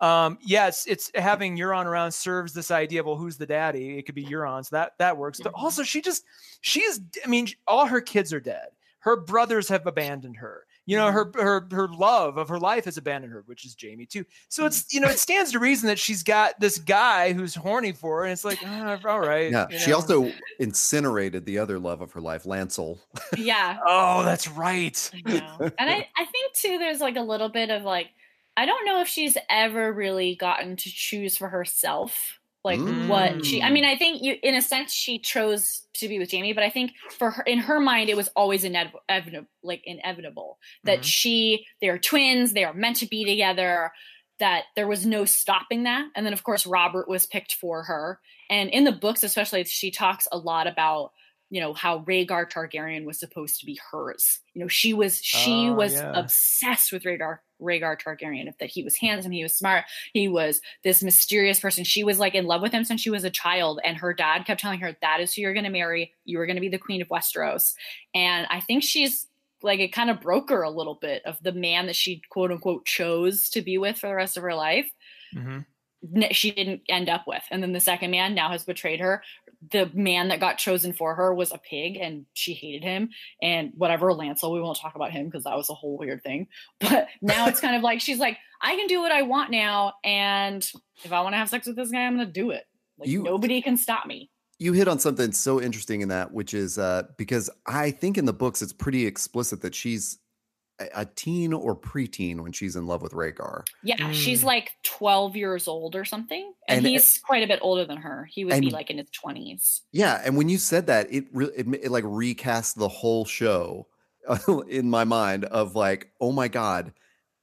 Um, 0.00 0.38
yes, 0.42 0.86
it's 0.86 1.10
having 1.14 1.56
Euron 1.56 1.84
around 1.86 2.12
serves 2.12 2.52
this 2.52 2.70
idea 2.70 3.00
of 3.00 3.06
well, 3.06 3.16
who's 3.16 3.36
the 3.38 3.46
daddy? 3.46 3.96
It 3.98 4.06
could 4.06 4.14
be 4.14 4.24
Euron, 4.24 4.64
so 4.66 4.76
that 4.76 4.92
that 4.98 5.16
works. 5.16 5.40
But 5.40 5.52
Mhm. 5.52 5.62
also, 5.62 5.82
she 5.82 6.00
just 6.02 6.24
she 6.60 6.80
is. 6.80 7.00
I 7.24 7.28
mean, 7.28 7.48
all 7.66 7.86
her 7.86 8.00
kids 8.00 8.32
are 8.32 8.40
dead. 8.40 8.68
Her 9.00 9.16
brothers 9.16 9.68
have 9.68 9.86
abandoned 9.86 10.36
her. 10.38 10.66
You 10.86 10.98
know, 10.98 11.10
her 11.10 11.30
her 11.36 11.66
her 11.70 11.88
love 11.88 12.36
of 12.36 12.48
her 12.50 12.58
life 12.58 12.84
has 12.84 12.98
abandoned 12.98 13.32
her, 13.32 13.42
which 13.46 13.64
is 13.64 13.74
Jaime 13.80 14.04
too. 14.04 14.24
So 14.48 14.66
it's 14.66 14.92
you 14.92 15.00
know, 15.00 15.08
it 15.08 15.18
stands 15.18 15.52
to 15.52 15.58
reason 15.58 15.86
that 15.88 15.98
she's 15.98 16.22
got 16.22 16.60
this 16.60 16.76
guy 16.76 17.32
who's 17.32 17.54
horny 17.54 17.92
for 17.92 18.18
her, 18.18 18.24
and 18.24 18.32
it's 18.32 18.44
like, 18.44 18.58
ah, 18.64 18.98
all 19.06 19.20
right. 19.20 19.50
yeah. 19.50 19.66
you 19.70 19.78
She 19.78 19.92
also 19.94 20.30
incinerated 20.58 21.46
the 21.46 21.58
other 21.58 21.78
love 21.78 22.00
of 22.02 22.12
her 22.12 22.20
life, 22.20 22.44
Lancel. 22.44 22.98
yeah, 23.38 23.78
Oh, 23.86 24.22
that's 24.24 24.48
right. 24.48 25.10
I 25.14 25.30
know. 25.30 25.70
And 25.78 25.88
I, 25.90 26.06
I 26.16 26.24
think 26.26 26.52
too, 26.54 26.78
there's 26.78 27.00
like 27.00 27.16
a 27.16 27.22
little 27.22 27.48
bit 27.48 27.70
of 27.70 27.82
like, 27.82 28.10
I 28.56 28.66
don't 28.66 28.84
know 28.86 29.00
if 29.00 29.08
she's 29.08 29.36
ever 29.50 29.92
really 29.92 30.36
gotten 30.36 30.76
to 30.76 30.90
choose 30.90 31.36
for 31.36 31.48
herself, 31.48 32.38
like 32.64 32.82
what 32.86 33.44
she. 33.44 33.62
I 33.62 33.70
Mm. 33.70 33.72
mean, 33.72 33.84
I 33.84 33.96
think 33.96 34.22
you, 34.22 34.36
in 34.42 34.54
a 34.54 34.62
sense, 34.62 34.92
she 34.92 35.18
chose 35.18 35.82
to 35.94 36.08
be 36.08 36.18
with 36.18 36.30
Jaime, 36.30 36.52
but 36.52 36.62
I 36.64 36.70
think 36.70 36.92
for 37.18 37.30
her, 37.32 37.42
in 37.44 37.58
her 37.58 37.80
mind, 37.80 38.10
it 38.10 38.16
was 38.16 38.28
always 38.36 38.64
inevitable, 38.64 39.00
like 39.62 39.82
inevitable 39.84 40.58
that 40.84 41.00
Mhm. 41.00 41.04
she, 41.04 41.66
they 41.80 41.88
are 41.88 41.98
twins, 41.98 42.52
they 42.52 42.64
are 42.64 42.74
meant 42.74 42.96
to 42.98 43.06
be 43.06 43.24
together. 43.24 43.92
That 44.40 44.64
there 44.74 44.88
was 44.88 45.06
no 45.06 45.24
stopping 45.24 45.84
that, 45.84 46.10
and 46.16 46.26
then 46.26 46.32
of 46.32 46.42
course 46.42 46.66
Robert 46.66 47.08
was 47.08 47.24
picked 47.24 47.54
for 47.54 47.84
her. 47.84 48.20
And 48.50 48.68
in 48.70 48.82
the 48.82 48.90
books, 48.90 49.22
especially, 49.22 49.62
she 49.64 49.92
talks 49.92 50.26
a 50.32 50.38
lot 50.38 50.66
about 50.66 51.12
you 51.50 51.60
know 51.60 51.72
how 51.72 52.00
Rhaegar 52.00 52.50
Targaryen 52.50 53.04
was 53.04 53.18
supposed 53.20 53.60
to 53.60 53.66
be 53.66 53.78
hers. 53.92 54.40
You 54.52 54.62
know, 54.62 54.68
she 54.68 54.92
was 54.92 55.22
she 55.22 55.70
Oh, 55.70 55.74
was 55.76 55.92
yeah. 55.92 56.10
obsessed 56.14 56.90
with 56.90 57.04
Rhaegar 57.04 57.38
Rhaegar 57.64 58.00
Targaryen. 58.00 58.52
That 58.58 58.70
he 58.70 58.82
was 58.84 58.96
handsome, 58.96 59.32
he 59.32 59.42
was 59.42 59.54
smart, 59.54 59.84
he 60.12 60.28
was 60.28 60.60
this 60.84 61.02
mysterious 61.02 61.58
person. 61.60 61.84
She 61.84 62.04
was 62.04 62.18
like 62.18 62.34
in 62.34 62.46
love 62.46 62.62
with 62.62 62.72
him 62.72 62.84
since 62.84 63.00
she 63.00 63.10
was 63.10 63.24
a 63.24 63.30
child, 63.30 63.80
and 63.84 63.96
her 63.96 64.12
dad 64.14 64.44
kept 64.44 64.60
telling 64.60 64.80
her 64.80 64.96
that 65.00 65.20
is 65.20 65.34
who 65.34 65.42
you're 65.42 65.54
going 65.54 65.64
to 65.64 65.70
marry. 65.70 66.12
You 66.24 66.38
are 66.40 66.46
going 66.46 66.56
to 66.56 66.60
be 66.60 66.68
the 66.68 66.78
queen 66.78 67.02
of 67.02 67.08
Westeros. 67.08 67.74
And 68.14 68.46
I 68.50 68.60
think 68.60 68.82
she's 68.82 69.26
like 69.62 69.80
it 69.80 69.92
kind 69.94 70.10
of 70.10 70.20
broke 70.20 70.50
her 70.50 70.62
a 70.62 70.70
little 70.70 70.96
bit 71.00 71.22
of 71.24 71.42
the 71.42 71.52
man 71.52 71.86
that 71.86 71.96
she 71.96 72.20
quote 72.28 72.52
unquote 72.52 72.84
chose 72.84 73.48
to 73.50 73.62
be 73.62 73.78
with 73.78 73.98
for 73.98 74.08
the 74.08 74.14
rest 74.14 74.36
of 74.36 74.42
her 74.42 74.54
life 74.54 74.90
Mhm. 75.34 75.64
she 76.32 76.50
didn't 76.50 76.82
end 76.88 77.08
up 77.08 77.26
with. 77.26 77.42
And 77.50 77.62
then 77.62 77.72
the 77.72 77.80
second 77.80 78.10
man 78.10 78.34
now 78.34 78.50
has 78.50 78.62
betrayed 78.64 79.00
her. 79.00 79.22
The 79.70 79.90
man 79.94 80.28
that 80.28 80.40
got 80.40 80.58
chosen 80.58 80.92
for 80.92 81.14
her 81.14 81.32
was 81.34 81.52
a 81.52 81.58
pig 81.58 81.96
and 81.96 82.26
she 82.34 82.54
hated 82.54 82.82
him. 82.82 83.10
And 83.40 83.72
whatever, 83.76 84.12
Lancel, 84.12 84.52
we 84.52 84.60
won't 84.60 84.78
talk 84.78 84.94
about 84.94 85.12
him 85.12 85.26
because 85.26 85.44
that 85.44 85.56
was 85.56 85.70
a 85.70 85.74
whole 85.74 85.96
weird 85.96 86.22
thing. 86.22 86.48
But 86.80 87.08
now 87.22 87.46
it's 87.48 87.60
kind 87.60 87.76
of 87.76 87.82
like 87.82 88.00
she's 88.00 88.18
like, 88.18 88.36
I 88.60 88.76
can 88.76 88.86
do 88.86 89.00
what 89.00 89.12
I 89.12 89.22
want 89.22 89.50
now. 89.50 89.94
And 90.04 90.66
if 91.04 91.12
I 91.12 91.20
want 91.22 91.34
to 91.34 91.38
have 91.38 91.48
sex 91.48 91.66
with 91.66 91.76
this 91.76 91.90
guy, 91.90 92.00
I'm 92.06 92.14
going 92.16 92.26
to 92.26 92.32
do 92.32 92.50
it. 92.50 92.64
Like, 92.98 93.08
You- 93.08 93.22
nobody 93.22 93.62
can 93.62 93.76
stop 93.76 94.06
me. 94.06 94.30
You 94.58 94.72
hit 94.72 94.86
on 94.86 95.00
something 95.00 95.32
so 95.32 95.60
interesting 95.60 96.00
in 96.00 96.08
that, 96.08 96.32
which 96.32 96.54
is 96.54 96.78
uh, 96.78 97.02
because 97.18 97.50
I 97.66 97.90
think 97.90 98.16
in 98.16 98.24
the 98.24 98.32
books 98.32 98.62
it's 98.62 98.72
pretty 98.72 99.04
explicit 99.04 99.62
that 99.62 99.74
she's 99.74 100.18
a, 100.80 100.88
a 101.02 101.04
teen 101.06 101.52
or 101.52 101.76
preteen 101.76 102.40
when 102.40 102.52
she's 102.52 102.76
in 102.76 102.86
love 102.86 103.02
with 103.02 103.12
Rhaegar. 103.12 103.64
Yeah, 103.82 104.10
she's 104.12 104.42
Mm. 104.42 104.46
like 104.46 104.72
12 104.82 105.36
years 105.36 105.68
old 105.68 105.94
or 105.94 106.04
something. 106.04 106.52
And, 106.68 106.78
And 106.78 106.86
it- 106.86 106.90
he's 106.90 107.18
quite 107.18 107.42
a 107.42 107.46
bit 107.46 107.58
older 107.62 107.84
than 107.84 107.98
her. 107.98 108.24
He 108.30 108.44
would 108.44 108.60
be 108.60 108.70
like 108.70 108.90
in 108.90 108.98
his 108.98 109.08
20s. 109.10 109.82
Yeah, 109.92 110.20
and 110.24 110.36
when 110.36 110.48
you 110.48 110.58
said 110.58 110.86
that, 110.88 111.12
it 111.12 111.26
really 111.32 111.52
it, 111.56 111.66
it 111.84 111.90
like 111.90 112.04
recast 112.06 112.76
the 112.78 112.88
whole 112.88 113.24
show 113.24 113.86
in 114.68 114.88
my 114.90 115.04
mind 115.04 115.44
of 115.44 115.74
like, 115.76 116.10
oh 116.20 116.32
my 116.32 116.48
god, 116.48 116.92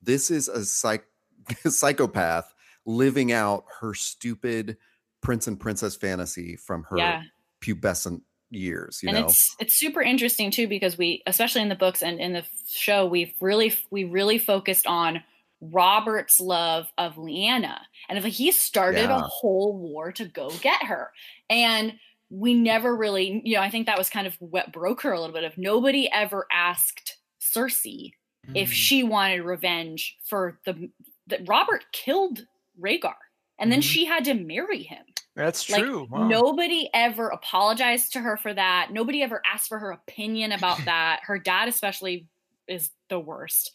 this 0.01 0.31
is 0.31 0.47
a 0.47 0.65
psych- 0.65 1.05
psychopath 1.67 2.53
living 2.85 3.31
out 3.31 3.65
her 3.79 3.93
stupid 3.93 4.77
prince 5.21 5.47
and 5.47 5.59
princess 5.59 5.95
fantasy 5.95 6.55
from 6.55 6.83
her 6.83 6.97
Yeah. 6.97 7.21
pubescent 7.61 8.21
years. 8.51 8.99
You 9.01 9.09
and 9.09 9.17
know, 9.19 9.25
it's 9.25 9.55
it's 9.59 9.73
super 9.73 10.01
interesting 10.01 10.51
too 10.51 10.67
because 10.67 10.97
we 10.97 11.23
especially 11.25 11.61
in 11.61 11.69
the 11.69 11.75
books 11.75 12.03
and 12.03 12.19
in 12.19 12.33
the 12.33 12.45
show 12.67 13.05
we've 13.07 13.33
really 13.41 13.73
we 13.89 14.03
really 14.03 14.37
focused 14.37 14.85
on 14.87 15.23
robert's 15.61 16.39
love 16.39 16.91
of 16.97 17.15
Lyanna 17.15 17.77
and 18.09 18.17
if 18.17 18.23
he 18.25 18.51
started 18.51 19.09
Yeah. 19.09 19.17
a 19.19 19.21
whole 19.21 19.77
war 19.77 20.11
to 20.13 20.25
go 20.25 20.49
get 20.61 20.83
her 20.83 21.11
and 21.51 21.93
we 22.31 22.53
never 22.55 22.95
really 22.95 23.41
you 23.45 23.55
know 23.55 23.61
i 23.61 23.69
think 23.69 23.85
that 23.85 23.97
was 23.97 24.09
kind 24.09 24.25
of 24.25 24.35
what 24.39 24.71
broke 24.73 25.01
her 25.01 25.11
a 25.11 25.19
little 25.19 25.33
bit 25.35 25.43
of 25.43 25.57
nobody 25.59 26.09
ever 26.11 26.47
asked 26.51 27.17
cersei 27.39 28.11
if 28.55 28.69
Mm. 28.69 28.73
she 28.73 29.03
wanted 29.03 29.43
revenge 29.43 30.17
for 30.25 30.59
the 30.65 30.89
that 31.27 31.47
robert 31.47 31.83
killed 31.91 32.47
Rhaegar 32.81 33.13
and 33.59 33.71
then 33.71 33.81
Mhm. 33.81 33.83
she 33.83 34.05
had 34.05 34.25
to 34.25 34.33
marry 34.33 34.81
him 34.81 35.05
That's 35.35 35.69
like 35.69 35.83
true. 35.83 36.07
Wow. 36.09 36.27
nobody 36.27 36.89
ever 36.93 37.29
apologized 37.29 38.13
to 38.13 38.19
her 38.19 38.37
for 38.37 38.53
that. 38.53 38.89
Nobody 38.91 39.23
ever 39.23 39.41
asked 39.45 39.69
for 39.69 39.79
her 39.79 39.91
opinion 39.91 40.51
about 40.51 40.83
that. 40.85 41.21
Her 41.23 41.39
dad, 41.39 41.69
especially, 41.69 42.27
is 42.67 42.89
the 43.09 43.19
worst. 43.19 43.71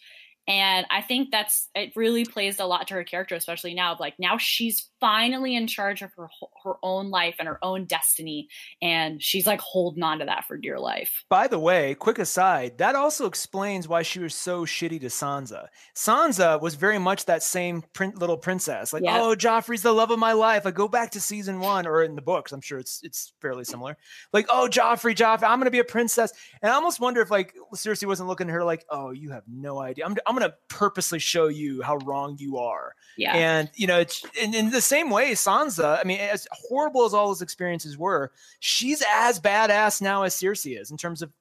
And 0.49 0.87
I 0.91 1.03
think 1.03 1.33
that's 1.33 1.69
it 1.75 1.93
really 1.97 2.25
plays 2.25 2.61
a 2.61 2.67
lot 2.67 2.87
to 2.89 2.95
her 2.95 3.05
character, 3.05 3.35
especially 3.35 3.75
now. 3.75 3.93
Of 3.93 4.01
like 4.01 4.15
now 4.19 4.39
she's 4.39 4.89
finally 5.01 5.57
in 5.57 5.67
charge 5.67 6.03
of 6.03 6.13
her 6.17 6.29
her 6.63 6.75
own 6.83 7.11
life 7.11 7.35
and 7.41 7.49
her 7.49 7.59
own 7.63 7.85
destiny, 7.87 8.49
and 8.81 9.21
she's 9.21 9.47
like 9.47 9.61
holding 9.61 10.05
on 10.05 10.21
to 10.21 10.25
that 10.27 10.45
for 10.45 10.57
dear 10.57 10.79
life. 10.79 11.25
By 11.29 11.49
the 11.49 11.59
way, 11.59 11.95
quick 11.97 12.21
aside, 12.21 12.79
that 12.79 12.95
also 12.95 13.27
explains 13.27 13.89
why 13.89 14.03
she 14.03 14.21
was 14.21 14.37
so 14.37 14.65
shitty 14.65 15.01
to 15.01 15.07
Sansa. 15.07 15.67
Sansa 15.97 16.61
was 16.61 16.77
very 16.77 16.99
much 16.99 17.25
that 17.25 17.43
same 17.43 17.83
little 18.15 18.39
princess, 18.39 18.93
like, 18.93 19.03
yeah. 19.03 19.21
oh, 19.21 19.35
Joffrey's 19.35 19.83
the 19.83 19.93
love 19.93 20.13
of 20.13 20.19
my 20.21 20.33
life. 20.33 20.65
I 20.65 20.71
go 20.71 20.87
back 20.87 21.11
to 21.13 21.21
season 21.21 21.59
one 21.59 21.89
or 21.89 22.05
in 22.05 22.15
the 22.15 22.23
books, 22.23 22.53
I'm 22.53 22.61
sure 22.61 22.79
it's 22.79 23.01
it's 23.03 23.33
fairly 23.41 23.65
similar. 23.65 23.97
Like, 24.33 24.47
oh, 24.49 24.69
Joffrey, 24.71 25.17
Joffrey, 25.17 25.49
I'm 25.49 25.59
gonna 25.59 25.73
be 25.73 25.81
a 25.81 25.85
princess, 25.85 26.33
and 26.63 26.71
I 26.71 26.77
almost 26.77 27.01
wonder 27.01 27.21
if 27.21 27.33
like 27.33 27.53
Cersei 27.75 28.07
wasn't 28.07 28.29
looking 28.29 28.49
at 28.49 28.53
her 28.53 28.63
like, 28.63 28.85
oh, 28.91 29.11
you 29.11 29.31
have 29.31 29.43
no 29.49 29.81
idea. 29.81 30.07
I'm 30.07 30.17
I'm 30.27 30.36
going 30.37 30.51
to 30.51 30.57
purposely 30.69 31.19
show 31.19 31.49
you 31.49 31.83
how 31.83 31.97
wrong 31.99 32.37
you 32.39 32.59
are. 32.59 32.95
Yeah. 33.17 33.35
And, 33.35 33.71
you 33.75 33.87
know, 33.87 33.99
it's 33.99 34.25
in, 34.41 34.55
in 34.55 34.71
the 34.71 34.81
same 34.81 35.11
way, 35.11 35.33
Sansa, 35.33 35.99
I 35.99 36.05
mean, 36.05 36.21
as 36.21 36.47
horrible 36.53 37.05
as 37.05 37.15
all 37.15 37.29
those 37.29 37.43
experiences 37.43 37.97
were, 37.97 38.33
she's 38.61 39.03
as 39.15 39.41
badass 39.41 40.03
now 40.03 40.23
as 40.23 40.35
Cersei 40.37 40.81
is 40.81 40.91
in 40.91 40.97
terms 40.97 41.23
of 41.23 41.33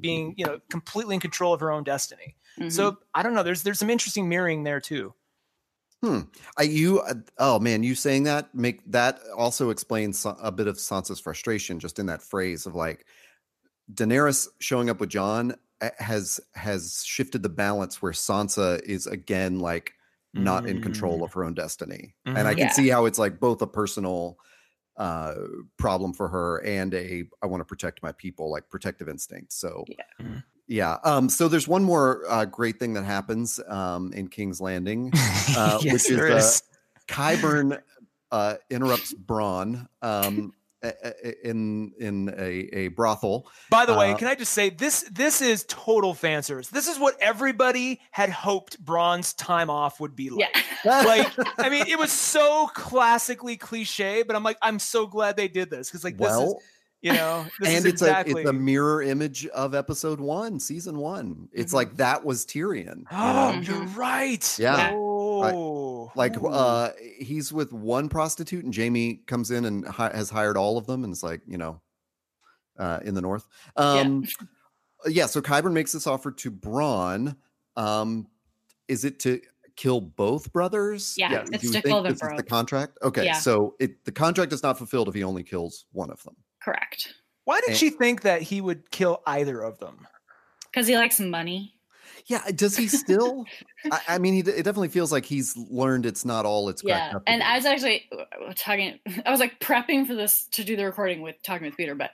being, 0.00 0.34
you 0.36 0.46
know, 0.46 0.60
completely 0.70 1.14
in 1.14 1.20
control 1.20 1.52
of 1.52 1.60
her 1.60 1.70
own 1.70 1.84
destiny. 1.84 2.36
Mm-hmm. 2.58 2.70
So 2.70 2.98
I 3.14 3.22
don't 3.22 3.34
know. 3.34 3.42
There's, 3.42 3.62
there's 3.62 3.78
some 3.78 3.90
interesting 3.90 4.28
mirroring 4.28 4.64
there 4.64 4.80
too. 4.80 5.14
Hmm. 6.02 6.20
I, 6.58 6.64
you, 6.64 7.00
uh, 7.00 7.14
oh 7.38 7.58
man, 7.58 7.82
you 7.82 7.94
saying 7.94 8.24
that 8.24 8.54
make 8.54 8.82
that 8.92 9.18
also 9.36 9.70
explains 9.70 10.26
a 10.42 10.52
bit 10.52 10.66
of 10.66 10.76
Sansa's 10.76 11.18
frustration 11.18 11.80
just 11.80 11.98
in 11.98 12.06
that 12.06 12.22
phrase 12.22 12.66
of 12.66 12.74
like 12.74 13.06
Daenerys 13.92 14.46
showing 14.60 14.90
up 14.90 15.00
with 15.00 15.08
Jon 15.08 15.54
has 15.98 16.40
has 16.54 17.02
shifted 17.04 17.42
the 17.42 17.48
balance 17.48 18.00
where 18.00 18.12
Sansa 18.12 18.82
is 18.82 19.06
again 19.06 19.58
like 19.58 19.92
not 20.34 20.64
mm. 20.64 20.68
in 20.68 20.82
control 20.82 21.20
mm. 21.20 21.24
of 21.24 21.32
her 21.32 21.44
own 21.44 21.54
destiny. 21.54 22.14
Mm-hmm. 22.26 22.36
And 22.36 22.48
I 22.48 22.54
can 22.54 22.64
yeah. 22.64 22.72
see 22.72 22.88
how 22.88 23.06
it's 23.06 23.18
like 23.18 23.40
both 23.40 23.62
a 23.62 23.66
personal 23.66 24.38
uh 24.96 25.34
problem 25.76 26.14
for 26.14 26.28
her 26.28 26.64
and 26.64 26.94
a 26.94 27.24
I 27.42 27.46
want 27.46 27.60
to 27.60 27.66
protect 27.66 28.02
my 28.02 28.12
people 28.12 28.50
like 28.50 28.68
protective 28.70 29.08
instinct. 29.08 29.52
So 29.52 29.84
yeah. 29.88 30.04
Mm-hmm. 30.20 30.38
Yeah. 30.68 30.98
Um, 31.04 31.28
so 31.28 31.48
there's 31.48 31.68
one 31.68 31.84
more 31.84 32.24
uh, 32.28 32.44
great 32.44 32.78
thing 32.78 32.94
that 32.94 33.04
happens 33.04 33.60
um, 33.68 34.12
in 34.12 34.26
King's 34.28 34.60
Landing, 34.60 35.12
uh, 35.56 35.78
yes, 35.80 35.92
which 35.92 36.10
is, 36.10 36.18
uh, 36.18 36.36
is. 36.36 36.62
Uh, 36.62 37.12
Qyburn 37.12 37.80
uh, 38.32 38.54
interrupts 38.68 39.14
Bronn 39.14 39.86
um, 40.02 40.52
in 41.42 41.92
in 41.98 42.34
a, 42.36 42.50
a 42.76 42.88
brothel. 42.88 43.50
By 43.70 43.86
the 43.86 43.94
way, 43.94 44.12
uh, 44.12 44.16
can 44.16 44.28
I 44.28 44.34
just 44.34 44.52
say 44.52 44.70
this 44.70 45.02
this 45.12 45.42
is 45.42 45.64
total 45.68 46.14
fan 46.14 46.42
service. 46.42 46.68
This 46.68 46.88
is 46.88 46.98
what 46.98 47.16
everybody 47.20 48.00
had 48.10 48.30
hoped 48.30 48.82
Bronn's 48.84 49.32
time 49.34 49.70
off 49.70 50.00
would 50.00 50.16
be 50.16 50.30
like. 50.30 50.54
Yeah. 50.84 51.00
like 51.02 51.32
I 51.58 51.68
mean, 51.68 51.86
it 51.88 51.98
was 51.98 52.12
so 52.12 52.68
classically 52.74 53.56
cliche, 53.56 54.22
but 54.22 54.36
I'm 54.36 54.42
like, 54.42 54.58
I'm 54.62 54.78
so 54.78 55.06
glad 55.06 55.36
they 55.36 55.48
did 55.48 55.70
this 55.70 55.88
because 55.88 56.04
like 56.04 56.16
this 56.18 56.28
well, 56.28 56.56
is 56.58 56.64
you 57.02 57.12
know 57.12 57.46
and 57.64 57.86
it's 57.86 58.02
exactly... 58.02 58.34
a 58.34 58.36
it's 58.38 58.48
a 58.48 58.52
mirror 58.52 59.02
image 59.02 59.46
of 59.48 59.74
episode 59.74 60.20
one 60.20 60.58
season 60.58 60.96
one 60.98 61.48
it's 61.52 61.68
mm-hmm. 61.68 61.76
like 61.76 61.96
that 61.96 62.24
was 62.24 62.44
tyrion 62.44 63.04
oh 63.12 63.52
you 63.60 63.74
are 63.74 63.86
right 63.88 64.58
yeah 64.58 64.90
oh. 64.92 65.42
I, 65.42 65.52
like 66.14 66.36
uh 66.42 66.90
he's 67.18 67.52
with 67.52 67.72
one 67.72 68.08
prostitute 68.08 68.64
and 68.64 68.74
Jaime 68.74 69.22
comes 69.26 69.50
in 69.50 69.64
and 69.64 69.86
hi- 69.86 70.14
has 70.14 70.30
hired 70.30 70.56
all 70.56 70.78
of 70.78 70.86
them 70.86 71.04
and 71.04 71.12
it's 71.12 71.22
like 71.22 71.40
you 71.46 71.58
know 71.58 71.80
uh 72.78 73.00
in 73.04 73.14
the 73.14 73.20
north 73.20 73.46
um 73.76 74.24
yeah, 74.24 74.46
yeah 75.08 75.26
so 75.26 75.40
Qyburn 75.40 75.72
makes 75.72 75.92
this 75.92 76.06
offer 76.06 76.30
to 76.30 76.50
Bronn 76.50 77.36
um 77.76 78.26
is 78.88 79.04
it 79.04 79.18
to 79.20 79.40
kill 79.76 80.00
both 80.00 80.52
brothers 80.52 81.14
yeah, 81.16 81.32
yeah 81.32 81.44
it's 81.52 81.70
to 81.70 81.82
kill 81.82 82.02
them 82.02 82.14
both 82.14 82.36
the 82.36 82.42
contract 82.42 82.96
okay 83.02 83.24
yeah. 83.24 83.34
so 83.34 83.74
it 83.78 84.04
the 84.04 84.12
contract 84.12 84.52
is 84.52 84.62
not 84.62 84.78
fulfilled 84.78 85.08
if 85.08 85.14
he 85.14 85.22
only 85.22 85.42
kills 85.42 85.84
one 85.92 86.10
of 86.10 86.22
them 86.22 86.34
Correct. 86.66 87.14
Why 87.44 87.60
did 87.60 87.70
and, 87.70 87.78
she 87.78 87.90
think 87.90 88.22
that 88.22 88.42
he 88.42 88.60
would 88.60 88.90
kill 88.90 89.22
either 89.24 89.62
of 89.62 89.78
them? 89.78 90.04
Because 90.64 90.88
he 90.88 90.96
likes 90.96 91.20
money. 91.20 91.74
Yeah, 92.26 92.42
does 92.54 92.76
he 92.76 92.88
still? 92.88 93.44
I, 93.92 94.00
I, 94.08 94.18
mean, 94.18 94.34
he, 94.34 94.40
it 94.40 94.64
definitely 94.64 94.88
feels 94.88 95.12
like 95.12 95.24
he's 95.24 95.56
learned 95.56 96.06
it's 96.06 96.24
not 96.24 96.44
all 96.44 96.68
it's 96.68 96.82
yeah. 96.84 97.18
And 97.26 97.42
I 97.42 97.56
was 97.56 97.66
actually 97.66 98.04
uh, 98.12 98.52
talking. 98.56 98.98
I 99.26 99.30
was 99.30 99.38
like 99.38 99.60
prepping 99.60 100.06
for 100.06 100.14
this 100.14 100.46
to 100.52 100.64
do 100.64 100.76
the 100.76 100.84
recording 100.84 101.22
with 101.22 101.40
talking 101.42 101.66
with 101.66 101.76
Peter, 101.76 101.94
but 101.94 102.10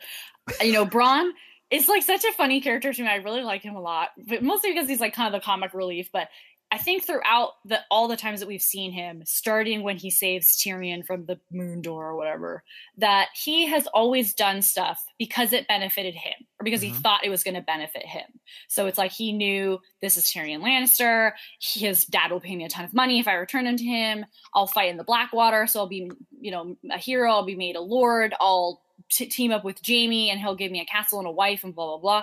you 0.61 0.73
know, 0.73 0.85
Bronn 0.85 1.31
is 1.71 1.89
like 1.89 2.03
such 2.03 2.25
a 2.25 2.33
funny 2.33 2.61
character 2.61 2.93
to 2.93 3.03
me. 3.03 3.09
I 3.09 3.17
really 3.17 3.43
like 3.43 3.63
him 3.63 3.75
a 3.75 3.81
lot, 3.81 4.11
but 4.29 4.43
mostly 4.43 4.73
because 4.73 4.89
he's 4.89 5.01
like 5.01 5.15
kind 5.15 5.35
of 5.35 5.41
the 5.41 5.45
comic 5.45 5.73
relief. 5.73 6.11
But 6.13 6.29
I 6.73 6.79
think 6.79 7.05
throughout 7.05 7.51
the 7.67 7.81
all 7.91 8.09
the 8.09 8.17
times 8.17 8.41
that 8.41 8.49
we've 8.49 8.63
seen 8.63 8.93
him, 8.93 9.23
starting 9.27 9.83
when 9.83 9.99
he 9.99 10.11
saves 10.11 10.57
Tyrion 10.57 11.05
from 11.05 11.27
the 11.27 11.39
moon 11.53 11.83
door 11.83 12.07
or 12.07 12.17
whatever, 12.17 12.65
that 12.97 13.29
he 13.35 13.67
has 13.67 13.87
always 13.89 14.33
done 14.33 14.63
stuff 14.63 15.05
because 15.19 15.53
it 15.53 15.69
benefited 15.69 16.15
him 16.15 16.33
or 16.59 16.65
because 16.65 16.81
mm-hmm. 16.81 16.95
he 16.95 17.01
thought 17.03 17.27
it 17.27 17.29
was 17.29 17.45
going 17.45 17.57
to 17.57 17.61
benefit 17.61 18.07
him. 18.07 18.25
So 18.69 18.87
it's 18.87 18.97
like 18.97 19.13
he 19.13 19.33
knew 19.35 19.81
this 20.01 20.17
is 20.17 20.25
Tyrion 20.25 20.63
Lannister. 20.63 21.33
His 21.61 22.07
dad 22.07 22.31
will 22.31 22.41
pay 22.41 22.57
me 22.57 22.65
a 22.65 22.71
ton 22.71 22.87
of 22.87 22.95
money 22.95 23.21
if 23.21 23.29
I 23.29 23.35
return 23.35 23.67
him 23.67 23.77
to 23.77 23.85
him. 23.85 24.25
I'll 24.55 24.67
fight 24.67 24.89
in 24.89 24.97
the 24.97 25.05
Blackwater, 25.05 25.67
so 25.67 25.81
I'll 25.81 25.89
be, 25.89 26.11
you 26.41 26.51
know, 26.51 26.79
a 26.91 26.97
hero. 26.97 27.33
I'll 27.33 27.45
be 27.45 27.55
made 27.55 27.77
a 27.77 27.83
lord. 27.83 28.33
I'll 28.41 28.81
t- 29.11 29.27
team 29.27 29.53
up 29.53 29.63
with 29.63 29.83
Jaime, 29.87 30.31
and 30.31 30.41
he'll 30.41 30.57
give 30.57 30.73
me 30.73 30.81
a 30.81 30.87
castle 30.87 31.19
and 31.19 31.29
a 31.29 31.33
wife, 31.33 31.65
and 31.65 31.75
blah 31.75 31.99
blah 31.99 31.99
blah. 31.99 32.23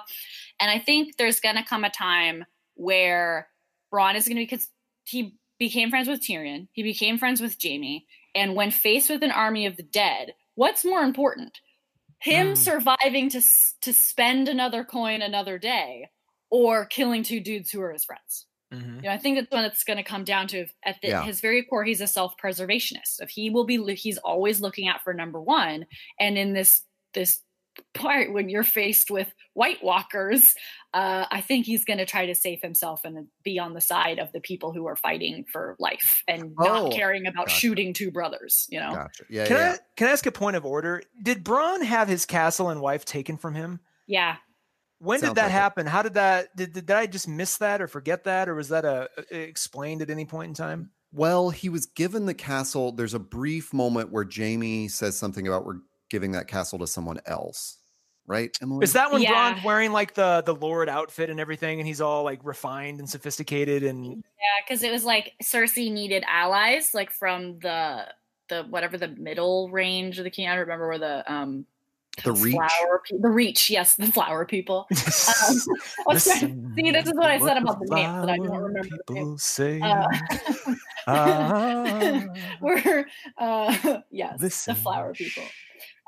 And 0.60 0.72
I 0.72 0.80
think 0.80 1.18
there's 1.18 1.40
going 1.40 1.58
to 1.58 1.64
come 1.64 1.84
a 1.84 1.92
time 1.92 2.46
where 2.74 3.48
Bronn 3.94 4.16
is 4.16 4.28
going 4.28 4.38
to 4.38 4.42
be 4.42 4.46
because 4.46 4.70
he 5.04 5.36
became 5.58 5.90
friends 5.90 6.08
with 6.08 6.22
Tyrion, 6.22 6.68
he 6.72 6.84
became 6.84 7.18
friends 7.18 7.42
with 7.42 7.58
Jaime, 7.62 8.06
and 8.36 8.56
when 8.56 8.72
faced 8.72 9.10
with 9.10 9.24
an 9.24 9.32
army 9.32 9.66
of 9.66 9.78
the 9.78 9.84
dead, 9.84 10.34
what's 10.56 10.86
more 10.86 11.02
important? 11.02 11.58
Him 12.20 12.54
mm. 12.54 12.58
surviving 12.58 13.30
to 13.30 13.42
to 13.82 13.94
spend 13.94 14.50
another 14.50 14.84
coin 14.84 15.22
another 15.22 15.58
day, 15.58 16.10
or 16.50 16.86
killing 16.86 17.24
two 17.24 17.40
dudes 17.40 17.72
who 17.72 17.82
are 17.82 17.94
his 17.94 18.06
friends. 18.06 18.46
Mm-hmm. 18.74 18.96
You 18.98 19.02
know, 19.04 19.12
I 19.12 19.18
think 19.18 19.38
that's 19.38 19.52
what 19.52 19.66
it's 19.66 19.84
going 19.84 19.98
to 19.98 20.04
come 20.04 20.24
down 20.24 20.48
to. 20.50 20.68
At 20.86 20.98
the, 21.02 21.08
yeah. 21.08 21.24
his 21.24 21.42
very 21.42 21.64
core, 21.64 21.84
he's 21.84 22.02
a 22.02 22.08
self-preservationist. 22.08 23.20
If 23.20 23.30
he 23.30 23.50
will 23.50 23.66
be, 23.66 23.78
he's 23.96 24.20
always 24.20 24.62
looking 24.62 24.88
out 24.88 25.02
for 25.04 25.14
number 25.14 25.42
one. 25.42 25.86
And 26.20 26.38
in 26.38 26.54
this 26.54 26.84
this 27.14 27.42
part 27.94 28.34
when 28.34 28.50
you're 28.50 28.64
faced 28.64 29.12
with 29.12 29.32
White 29.54 29.84
Walkers, 29.84 30.54
uh, 30.94 31.26
I 31.30 31.42
think 31.42 31.66
he's 31.66 31.86
going 31.86 32.00
to 32.00 32.06
try 32.06 32.26
to 32.26 32.36
save 32.36 32.62
himself 32.62 33.02
and 33.04 33.28
be 33.44 33.60
on 33.60 33.74
the 33.74 33.82
side 33.82 34.20
of 34.20 34.32
the 34.32 34.40
people 34.40 34.74
who 34.74 34.86
are 34.88 34.96
fighting 34.96 35.46
for 35.52 35.76
life 35.80 36.24
and 36.28 36.54
oh, 36.58 36.64
not 36.64 36.94
caring 36.94 37.28
about 37.28 37.48
gotcha. 37.48 37.60
shooting 37.60 37.94
two 37.94 38.12
brothers. 38.12 38.68
You 38.70 38.80
know. 38.80 38.94
Gotcha. 38.94 39.24
Yeah. 39.30 39.46
Can 39.46 39.58
yeah. 39.58 39.72
I 39.72 39.78
can 39.96 40.08
I 40.08 40.12
ask 40.12 40.26
a 40.26 40.32
point 40.32 40.56
of 40.56 40.66
order? 40.66 41.04
Did 41.22 41.44
Bronn 41.44 41.84
have 41.84 42.08
his 42.08 42.26
castle 42.26 42.70
and 42.70 42.82
wife 42.82 43.06
taken 43.06 43.38
from 43.38 43.56
him? 43.56 43.80
Yeah. 44.08 44.38
When 45.00 45.20
Sounds 45.20 45.32
did 45.32 45.38
that 45.38 45.44
like 45.44 45.52
happen? 45.52 45.88
It. 45.88 45.90
How 45.90 46.02
did 46.02 46.16
that? 46.16 46.56
Did, 46.56 46.74
did 46.74 46.92
I 46.92 47.06
just 47.06 47.28
miss 47.28 47.58
that 47.58 47.82
or 47.82 47.88
forget 47.88 48.26
that, 48.26 48.50
or 48.50 48.56
was 48.56 48.70
that 48.70 48.84
a, 48.86 49.10
a 49.32 49.38
explained 49.38 50.02
at 50.02 50.10
any 50.10 50.26
point 50.26 50.50
in 50.50 50.54
time? 50.54 50.92
Well, 51.12 51.50
he 51.50 51.70
was 51.70 51.86
given 51.88 52.26
the 52.26 52.34
castle. 52.34 52.92
There's 52.92 53.14
a 53.14 53.20
brief 53.20 53.74
moment 53.74 54.12
where 54.12 54.28
Jaime 54.32 54.88
says 54.90 55.18
something 55.18 55.48
about 55.48 55.66
we're 55.66 55.80
giving 56.10 56.32
that 56.34 56.48
castle 56.48 56.80
to 56.80 56.88
someone 56.88 57.20
else 57.26 57.80
right? 58.30 58.56
Emily? 58.62 58.84
Is 58.84 58.94
that 58.94 59.12
when 59.12 59.22
yeah. 59.22 59.32
Bronn's 59.32 59.66
wearing 59.66 59.92
like 59.92 60.14
the 60.14 60.42
the 60.46 60.56
Lord 60.56 60.88
outfit 60.88 61.30
and 61.30 61.40
everything, 61.40 61.80
and 61.80 61.88
he's 61.88 62.00
all 62.00 62.24
like 62.24 62.40
refined 62.44 63.00
and 63.00 63.10
sophisticated 63.10 63.84
and 63.84 64.06
yeah, 64.06 64.64
because 64.66 64.84
it 64.84 64.92
was 64.92 65.04
like 65.04 65.34
Cersei 65.44 65.92
needed 65.92 66.24
allies, 66.28 66.94
like 66.94 67.12
from 67.12 67.60
the 67.60 68.06
the 68.48 68.64
whatever 68.70 68.98
the 68.98 69.10
middle 69.10 69.70
range 69.70 70.20
of 70.20 70.24
the 70.24 70.30
king. 70.30 70.48
I 70.48 70.52
don't 70.52 70.62
remember 70.62 70.88
where 70.88 71.00
the 71.00 71.32
um 71.32 71.66
the 72.24 72.34
reach 72.34 72.56
flower, 72.56 73.02
the 73.12 73.30
reach 73.30 73.70
yes 73.70 73.96
the 73.96 74.08
flower 74.08 74.44
people 74.44 74.88
um, 74.92 75.56
Listen, 76.08 76.74
see 76.76 76.92
this 76.92 77.06
is 77.06 77.14
what 77.14 77.32
i 77.32 77.40
said 77.40 77.56
about 77.56 77.80
the 77.80 77.96
name 77.96 78.12
that 78.20 78.30
i 78.30 78.36
don't 78.36 78.50
remember 78.50 78.90
people 79.08 79.38
say 79.38 79.80
uh, 79.80 80.06
ah, 81.08 82.26
we're 82.60 83.06
uh 83.38 84.02
yes 84.12 84.42
Listen. 84.42 84.74
the 84.74 84.82
flower 84.82 85.14
people 85.14 85.44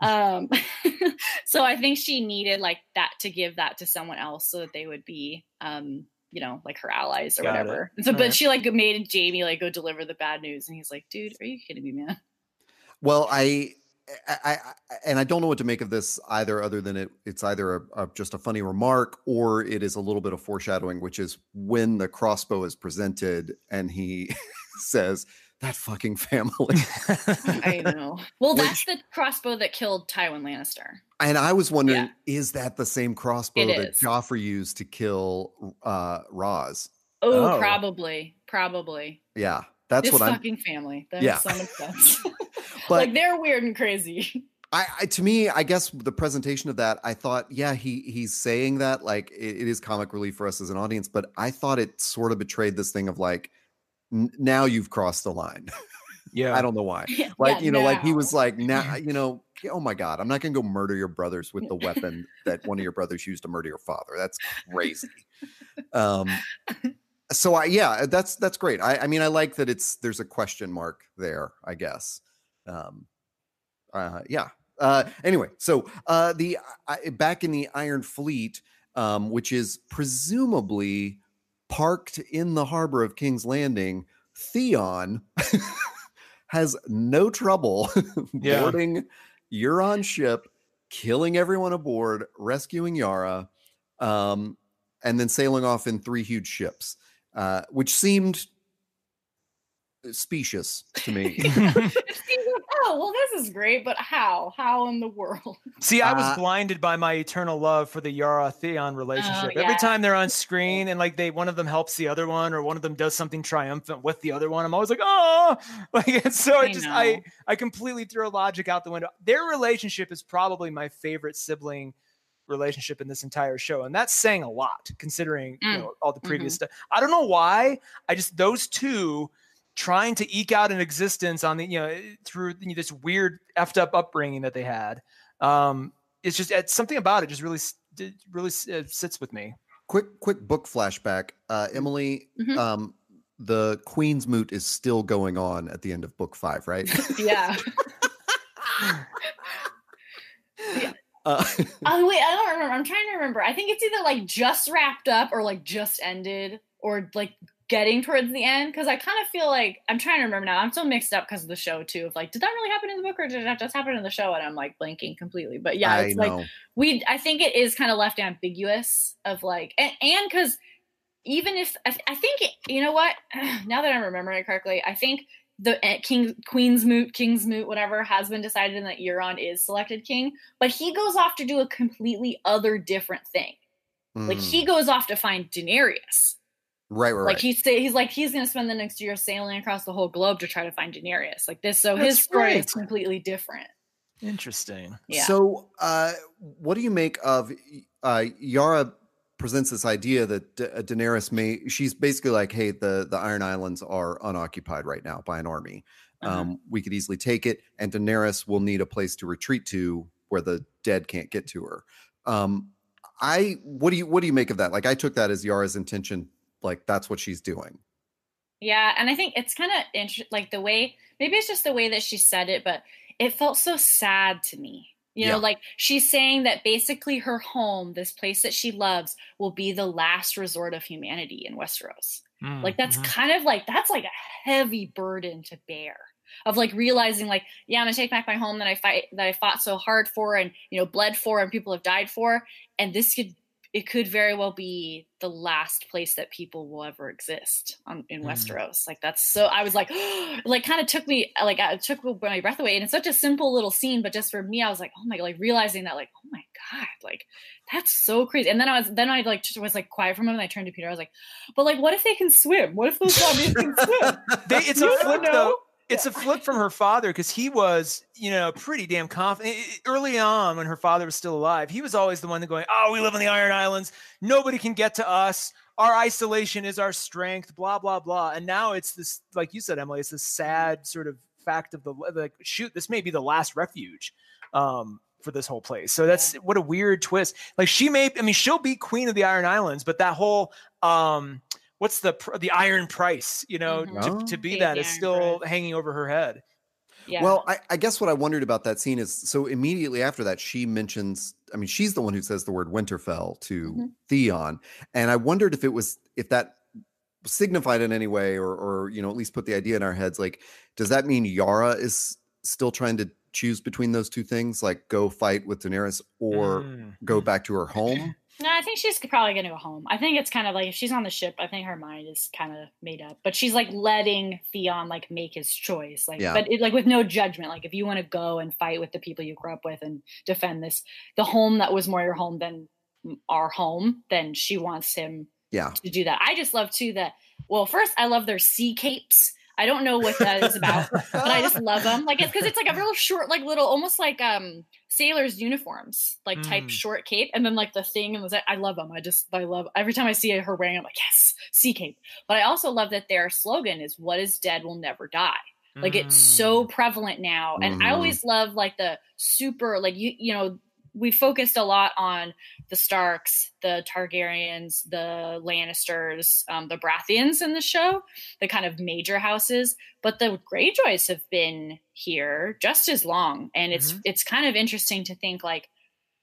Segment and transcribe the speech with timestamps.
[0.01, 0.49] um,
[1.45, 4.73] so I think she needed like that to give that to someone else so that
[4.73, 7.91] they would be, um, you know, like her allies or Got whatever.
[8.01, 8.33] So, but right.
[8.33, 11.45] she like made Jaime like go deliver the bad news, and he's like, "Dude, are
[11.45, 12.17] you kidding me, man?"
[13.01, 13.73] Well, I,
[14.27, 14.57] I,
[14.89, 17.43] I and I don't know what to make of this either, other than it, it's
[17.43, 21.01] either a, a, just a funny remark or it is a little bit of foreshadowing,
[21.01, 24.33] which is when the crossbow is presented and he
[24.77, 25.25] says,
[25.61, 26.75] that fucking family.
[27.63, 28.19] I know.
[28.39, 30.87] Well, Which, that's the crossbow that killed Tywin Lannister.
[31.19, 32.35] And I was wondering, yeah.
[32.39, 33.99] is that the same crossbow it that is.
[33.99, 36.89] Joffrey used to kill uh Ros?
[37.21, 37.59] Oh, Oh.
[37.59, 39.21] probably, probably.
[39.35, 40.33] Yeah, that's this what I'm.
[40.33, 41.07] fucking family.
[41.11, 41.39] That Yeah.
[41.45, 42.23] makes so much sense.
[42.89, 44.43] But like they're weird and crazy.
[44.73, 48.33] I, I to me, I guess the presentation of that, I thought, yeah, he he's
[48.35, 51.51] saying that like it, it is comic relief for us as an audience, but I
[51.51, 53.51] thought it sort of betrayed this thing of like, n-
[54.11, 55.69] now you've crossed the line.
[56.33, 56.55] Yeah.
[56.55, 57.05] I don't know why.
[57.09, 60.19] Yeah, Like yeah, you know, like he was like, now you know, oh my god,
[60.19, 63.27] I'm not gonna go murder your brothers with the weapon that one of your brothers
[63.27, 64.13] used to murder your father.
[64.17, 64.37] That's
[64.71, 65.09] crazy.
[65.93, 66.29] Um,
[67.31, 68.81] so I yeah, that's that's great.
[68.81, 71.51] I I mean, I like that it's there's a question mark there.
[71.65, 72.21] I guess.
[72.65, 73.05] Um,
[73.93, 74.49] uh, yeah.
[74.79, 76.57] Uh, anyway, so uh, the
[76.87, 78.61] I, back in the Iron Fleet,
[78.95, 81.19] um, which is presumably
[81.71, 84.05] parked in the harbor of King's Landing,
[84.37, 85.21] Theon
[86.47, 87.89] has no trouble
[88.33, 88.61] Yeah.
[88.61, 89.05] boarding
[89.51, 90.47] Euron ship,
[90.89, 93.49] killing everyone aboard, rescuing Yara,
[93.99, 94.57] um,
[95.03, 96.97] and then sailing off in three huge ships,
[97.35, 98.45] uh, which seemed
[100.11, 101.39] specious to me.
[102.81, 104.53] It seems like, oh well, this is great, but how?
[104.57, 105.57] How in the world?
[105.81, 109.51] See, I was Uh, blinded by my eternal love for the Yara Theon relationship.
[109.51, 109.75] Every Oh, yeah.
[109.77, 112.61] time they're on screen and like they one of them helps the other one or
[112.61, 115.57] one of them does something triumphant with the other one, I'm always like, oh,
[115.93, 117.21] like and so I it just I know.
[117.47, 119.09] I completely throw logic out the window.
[119.23, 121.93] Their relationship is probably my favorite sibling
[122.47, 125.79] relationship in this entire show, and that's saying a lot considering you Mm.
[125.79, 126.67] know all the previous Mm-hmm.
[126.67, 126.85] stuff.
[126.91, 127.79] I don't know why.
[128.09, 129.29] I just those two
[129.75, 131.95] trying to eke out an existence on the you know
[132.25, 135.01] through this weird effed up upbringing that they had.
[135.39, 135.93] Um,
[136.23, 139.53] it's just it's something about it just really s- d- really uh, sits with me.
[139.87, 142.57] quick quick book flashback uh emily Mhm.
[142.57, 142.93] um
[143.39, 146.87] the queen's moot is still going on at the end of book five right
[147.19, 147.55] Yeah.
[151.25, 151.43] uh,
[151.85, 152.73] Oh wait, I don't remember.
[152.73, 153.41] I'm trying to remember.
[153.41, 157.33] I think it's either like just wrapped up or like just ended or like
[157.71, 160.59] getting towards the end because I kind of feel like I'm trying to remember now.
[160.59, 162.05] I'm still mixed up because of the show too.
[162.05, 164.03] Of like, did that really happen in the book or did that just happen in
[164.03, 164.33] the show?
[164.33, 165.57] And I'm like blanking completely.
[165.57, 167.01] But yeah, i it's know like we.
[167.07, 170.57] I think it is kind of left ambiguous of like and and because
[171.23, 173.15] even if I, I think it, you know what
[173.65, 175.21] now that I'm remembering it correctly, I think
[175.57, 179.63] the uh, king queen's moot king's moot whatever has been decided and that Euron is
[179.63, 183.53] selected king but he goes off to do a completely other different thing.
[184.15, 186.35] Like Mm, he goes off to find Daenerys.
[186.91, 189.57] Right right Like right he's say he's like he's gonna spend the next year sailing
[189.57, 191.47] across the whole globe to try to find Daenerys.
[191.47, 192.57] Like this, so his story right.
[192.65, 193.67] is completely different.
[194.21, 194.95] Interesting.
[195.07, 195.23] Yeah.
[195.23, 197.51] so uh what do you make of
[198.03, 198.93] uh yara
[199.39, 203.41] presents this idea that Da- uh, daenerys may she's basically like hey the the iron
[203.41, 205.83] islands are unoccupied right now by an army
[206.21, 206.41] Uh-huh.
[206.41, 210.05] um we could easily take it and daenerys will need a place to retreat to
[210.29, 211.83] where the dead can't get to her
[212.27, 212.69] um
[213.21, 215.43] i what do you what do you make of that like i took that as
[215.43, 216.27] yara's intention
[216.63, 217.79] like that's what she's doing
[218.59, 221.73] Yeah, and I think it's kind of interesting, like the way maybe it's just the
[221.73, 222.83] way that she said it, but
[223.19, 224.89] it felt so sad to me.
[225.15, 225.39] You know, Yeah.
[225.39, 229.85] like she's saying that basically her home, this place that she loves, will be the
[229.87, 232.21] last resort of humanity in Westeros.
[232.43, 233.03] Mm, Like that's mhm.
[233.03, 235.97] kind of like that's like a heavy burden to bear
[236.45, 239.27] of like realizing like yeah I'm gonna take back my home that I fight that
[239.27, 242.43] I fought so hard for and you know bled for and people have died for
[242.79, 243.35] and this could
[243.73, 248.21] it could very well be the last place that people will ever exist on, in
[248.21, 248.25] Mm.
[248.27, 248.85] Westeros.
[248.87, 249.89] Like that's so I was like
[250.45, 253.13] like kind of took me like it took my breath away and it's such a
[253.13, 255.85] simple little scene but just for me I was like oh my god, like realizing
[255.85, 256.41] that like oh my
[256.71, 257.25] god like
[257.71, 260.21] that's so crazy and then I was then I like just was like quiet for
[260.23, 261.11] a moment and I turned to Peter I was like
[261.55, 264.17] but like what if they can swim what if those zombies can swim
[264.49, 265.31] They, it's a You don't flip know.
[265.31, 265.55] though.
[265.91, 269.57] It's a flip from her father because he was, you know, pretty damn confident.
[269.85, 272.65] Early on, when her father was still alive, he was always the one that going,
[272.69, 273.91] "Oh, we live on the Iron Islands.
[274.21, 275.53] Nobody can get to us.
[275.77, 278.31] Our isolation is our strength." Blah blah blah.
[278.31, 281.83] And now it's this, like you said, Emily, it's this sad sort of fact of
[281.83, 284.13] the like, shoot, this may be the last refuge.
[284.53, 285.91] Um, for this whole place.
[285.91, 287.35] So that's what a weird twist.
[287.57, 290.51] Like she may, I mean, she'll be queen of the Iron Islands, but that whole,
[290.81, 291.41] um,
[291.81, 293.45] what's the the iron price?
[293.49, 294.01] You know, Mhm.
[294.01, 295.41] to, to be Pay that the still price.
[295.45, 296.43] hanging over her head.
[297.05, 300.23] yeah Well, I, I guess what I wondered about that scene is so immediately after
[300.23, 303.95] that, she mentions, I mean, she's the one who says the word Winterfell to Mhm.
[304.09, 304.59] Theon.
[304.93, 306.57] And I wondered if it was, if that
[307.25, 309.93] signified in any way or, or, you know, at least put the idea in our
[309.93, 310.41] heads, like,
[310.77, 315.09] does that mean Yara is still trying to choose between those two things, like go
[315.09, 316.97] fight with Daenerys or Mm.
[317.05, 318.15] go back to her home?
[318.41, 320.75] No I think she's probably gonna go home I think it's kind of like if
[320.75, 323.53] she's on the ship I think her mind is kind of made up but she's
[323.53, 326.33] like letting Theon like make his choice like Yeah.
[326.33, 328.91] but it, like with no judgment like if you want to go and fight with
[328.91, 330.83] the people you grew up with and defend this
[331.17, 332.67] the home that was more your home than
[333.29, 335.71] our home then she wants him Yeah.
[335.83, 336.19] to do that.
[336.21, 337.13] I just love too that.
[337.49, 339.33] Well, first I love their sea capes.
[339.61, 340.87] I don't know what that is about,
[341.23, 342.05] but I just love them.
[342.05, 346.19] Like it's because it's like a real short, like little, almost like um sailors' uniforms,
[346.25, 346.81] like type Mm.
[346.81, 348.91] short cape, and then like the thing and the I love them.
[348.91, 350.75] I just I love every time I see her wearing.
[350.75, 351.97] it, I'm like yes, sea cape.
[352.27, 355.37] But I also love that their slogan is "What is dead will never die."
[355.81, 356.67] Like it's so Mm.
[356.67, 357.91] prevalent now, and I Mhm.
[357.91, 360.59] always love like the super like you you know
[360.93, 362.33] we focused a lot on
[362.69, 368.03] the Starks, the Targaryens, the Lannisters, um, the Baratheons in the show,
[368.39, 369.75] the kind of major houses.
[370.03, 374.01] But the Greyjoys have been here just as long, and it's Mhm.
[374.05, 375.69] it's kind of interesting to think like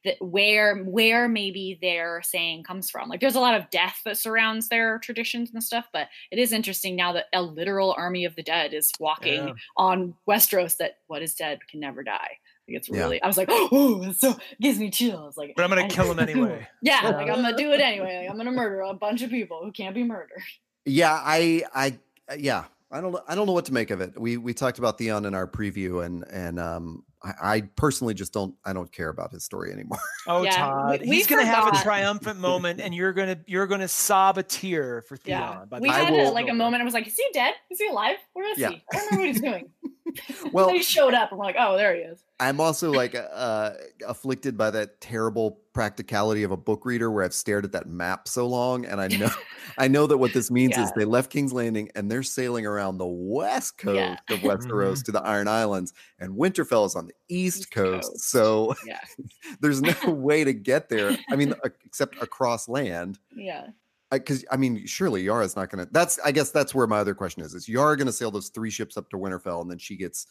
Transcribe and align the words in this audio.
that 0.05 0.17
where 0.21 0.77
where 0.85 1.29
maybe 1.29 1.77
their 1.81 2.23
saying 2.23 2.63
comes 2.63 2.89
from. 2.89 3.09
Like 3.09 3.21
there's 3.21 3.35
a 3.35 3.41
lot 3.41 3.55
of 3.61 3.69
death 3.71 4.01
that 4.05 4.17
surrounds 4.17 4.69
their 4.69 4.99
traditions 5.01 5.51
and 5.53 5.63
stuff, 5.63 5.89
but 5.93 6.09
it 6.31 6.39
is 6.39 6.53
interesting 6.53 6.95
now 6.95 7.13
that 7.15 7.27
a 7.33 7.43
literal 7.43 7.93
army 7.99 8.25
of 8.25 8.37
the 8.37 8.43
dead 8.45 8.73
is 8.75 8.93
walking 9.01 9.49
Yeah. 9.49 9.55
on 9.77 10.15
Westeros. 10.29 10.77
That 10.77 10.99
what 11.09 11.23
is 11.23 11.35
dead 11.35 11.67
can 11.69 11.81
never 11.81 12.05
die. 12.05 12.39
Like 12.69 12.77
it's 12.77 12.89
Yeah. 12.89 12.99
really. 13.01 13.23
I 13.23 13.27
was 13.27 13.37
like, 13.37 13.49
oh, 13.51 14.13
so 14.13 14.31
it 14.33 14.61
gives 14.61 14.79
me 14.79 14.91
chills. 14.91 15.37
Like, 15.37 15.55
But 15.57 15.65
I'm 15.65 15.71
gonna 15.71 15.85
I- 15.85 15.89
kill 15.89 16.11
him 16.13 16.19
anyway. 16.29 16.69
yeah, 16.83 17.01
like 17.05 17.29
I'm 17.29 17.43
gonna 17.43 17.57
do 17.57 17.73
it 17.73 17.81
anyway. 17.81 18.19
Like, 18.21 18.31
I'm 18.31 18.37
gonna 18.37 18.53
murder 18.53 18.81
a 18.83 18.95
bunch 18.95 19.23
of 19.23 19.31
people 19.31 19.61
who 19.65 19.73
can't 19.73 19.95
be 19.95 20.05
murdered. 20.05 20.43
Yeah, 20.85 21.13
I, 21.13 21.63
I, 21.75 21.99
yeah, 22.39 22.65
I 22.91 23.01
don't, 23.01 23.13
know- 23.13 23.23
I 23.27 23.35
don't 23.35 23.47
know 23.47 23.53
what 23.53 23.65
to 23.67 23.73
make 23.75 23.91
of 23.91 24.01
it. 24.01 24.19
We 24.21 24.37
we 24.37 24.55
talked 24.55 24.79
about 24.79 24.99
Theon 24.99 25.25
in 25.27 25.35
our 25.35 25.47
preview, 25.47 26.05
and 26.05 26.25
and 26.31 26.59
um, 26.59 27.05
I, 27.23 27.33
I 27.43 27.61
personally 27.77 28.15
just 28.15 28.33
don't, 28.33 28.55
I 28.65 28.73
don't 28.73 28.91
care 28.91 29.09
about 29.11 29.31
his 29.33 29.45
story 29.45 29.73
anymore. 29.73 29.99
Oh, 30.27 30.43
Yeah, 30.43 30.57
Todd, 30.57 31.01
we- 31.03 31.09
we 31.09 31.17
he's 31.17 31.27
gonna 31.27 31.45
have 31.47 31.69
a 31.75 31.83
triumphant 31.83 32.39
moment, 32.39 32.81
and 32.83 32.95
you're 32.95 33.13
gonna 33.15 33.39
you're 33.47 33.67
gonna 33.67 33.89
sob 33.89 34.37
a 34.39 34.43
tear 34.43 35.03
for 35.09 35.17
Theon. 35.17 35.41
Yeah, 35.41 35.65
by 35.69 35.79
we 35.81 35.89
had 35.89 36.05
time 36.09 36.15
a, 36.15 36.31
like 36.31 36.49
a 36.49 36.55
moment. 36.55 36.83
I 36.83 36.85
was 36.85 36.93
like, 36.95 37.07
is 37.07 37.17
he 37.17 37.25
dead? 37.33 37.55
Is 37.71 37.79
he 37.79 37.89
alive? 37.89 38.17
Where 38.35 38.51
is 38.53 38.59
Yeah. 38.59 38.71
he? 38.71 38.83
I 38.93 38.97
don't 38.99 39.13
know 39.13 39.19
what 39.19 39.29
he's 39.29 39.41
doing. 39.43 39.71
Well- 40.53 40.69
he 40.71 40.83
showed 40.83 41.15
up, 41.15 41.31
and 41.31 41.39
we're 41.39 41.45
like, 41.47 41.57
oh, 41.59 41.77
there 41.77 41.95
he 41.95 42.03
is. 42.03 42.23
I'm 42.41 42.61
also 42.61 42.93
like 42.93 43.17
uh, 43.17 43.73
afflicted 44.07 44.57
by 44.57 44.71
that 44.71 45.01
terrible 45.01 45.59
practicality 45.73 46.45
of 46.45 46.53
a 46.53 46.57
book 46.57 46.85
reader 46.87 47.11
where 47.11 47.25
I've 47.25 47.35
stared 47.35 47.65
at 47.65 47.73
that 47.73 47.89
map 47.89 48.29
so 48.29 48.47
long, 48.47 48.85
and 48.85 49.01
I 49.01 49.09
know, 49.09 49.29
I 49.79 49.89
know 49.89 50.07
that 50.07 50.19
what 50.19 50.33
this 50.33 50.49
means 50.51 50.77
is 50.79 50.91
they 50.93 51.05
left 51.05 51.31
King's 51.33 51.53
Landing 51.53 51.91
and 51.97 52.09
they're 52.09 52.23
sailing 52.23 52.65
around 52.65 52.99
the 52.99 53.07
west 53.09 53.77
coast 53.79 53.97
Yeah. 53.97 54.17
of 54.31 54.41
Westeros 54.41 55.03
to 55.07 55.13
the 55.13 55.21
Iron 55.23 55.49
Islands, 55.49 55.93
and 56.21 56.37
Winterfell 56.37 56.87
is 56.87 56.95
on 56.95 57.09
the 57.09 57.15
east, 57.29 57.59
East 57.59 57.71
coast. 57.73 58.09
coast. 58.13 58.31
So 58.31 58.75
Yeah, 58.87 59.01
there's 59.61 59.83
no 59.83 59.95
way 60.13 60.45
to 60.45 60.53
get 60.53 60.89
there. 60.89 61.17
I 61.31 61.35
mean, 61.37 61.53
uh, 61.65 61.71
except 61.85 62.23
across 62.23 62.69
land. 62.69 63.19
yeah. 63.35 63.67
Because 64.11 64.45
I 64.51 64.57
mean, 64.57 64.87
surely 64.87 65.23
Yara's 65.23 65.57
not 65.57 65.71
going 65.71 65.85
to. 65.85 65.91
That's 65.93 66.19
I 66.25 66.33
guess 66.33 66.51
that's 66.51 66.75
where 66.75 66.87
my 66.87 66.99
other 66.99 67.15
question 67.15 67.43
is: 67.43 67.55
Is 67.55 67.69
Yara 67.69 67.97
going 67.97 68.07
to 68.07 68.13
sail 68.13 68.31
those 68.31 68.49
three 68.49 68.71
ships 68.71 68.97
up 68.97 69.11
to 69.11 69.17
Winterfell, 69.17 69.61
and 69.63 69.71
then 69.71 69.79
she 69.79 69.97
gets 69.97 70.27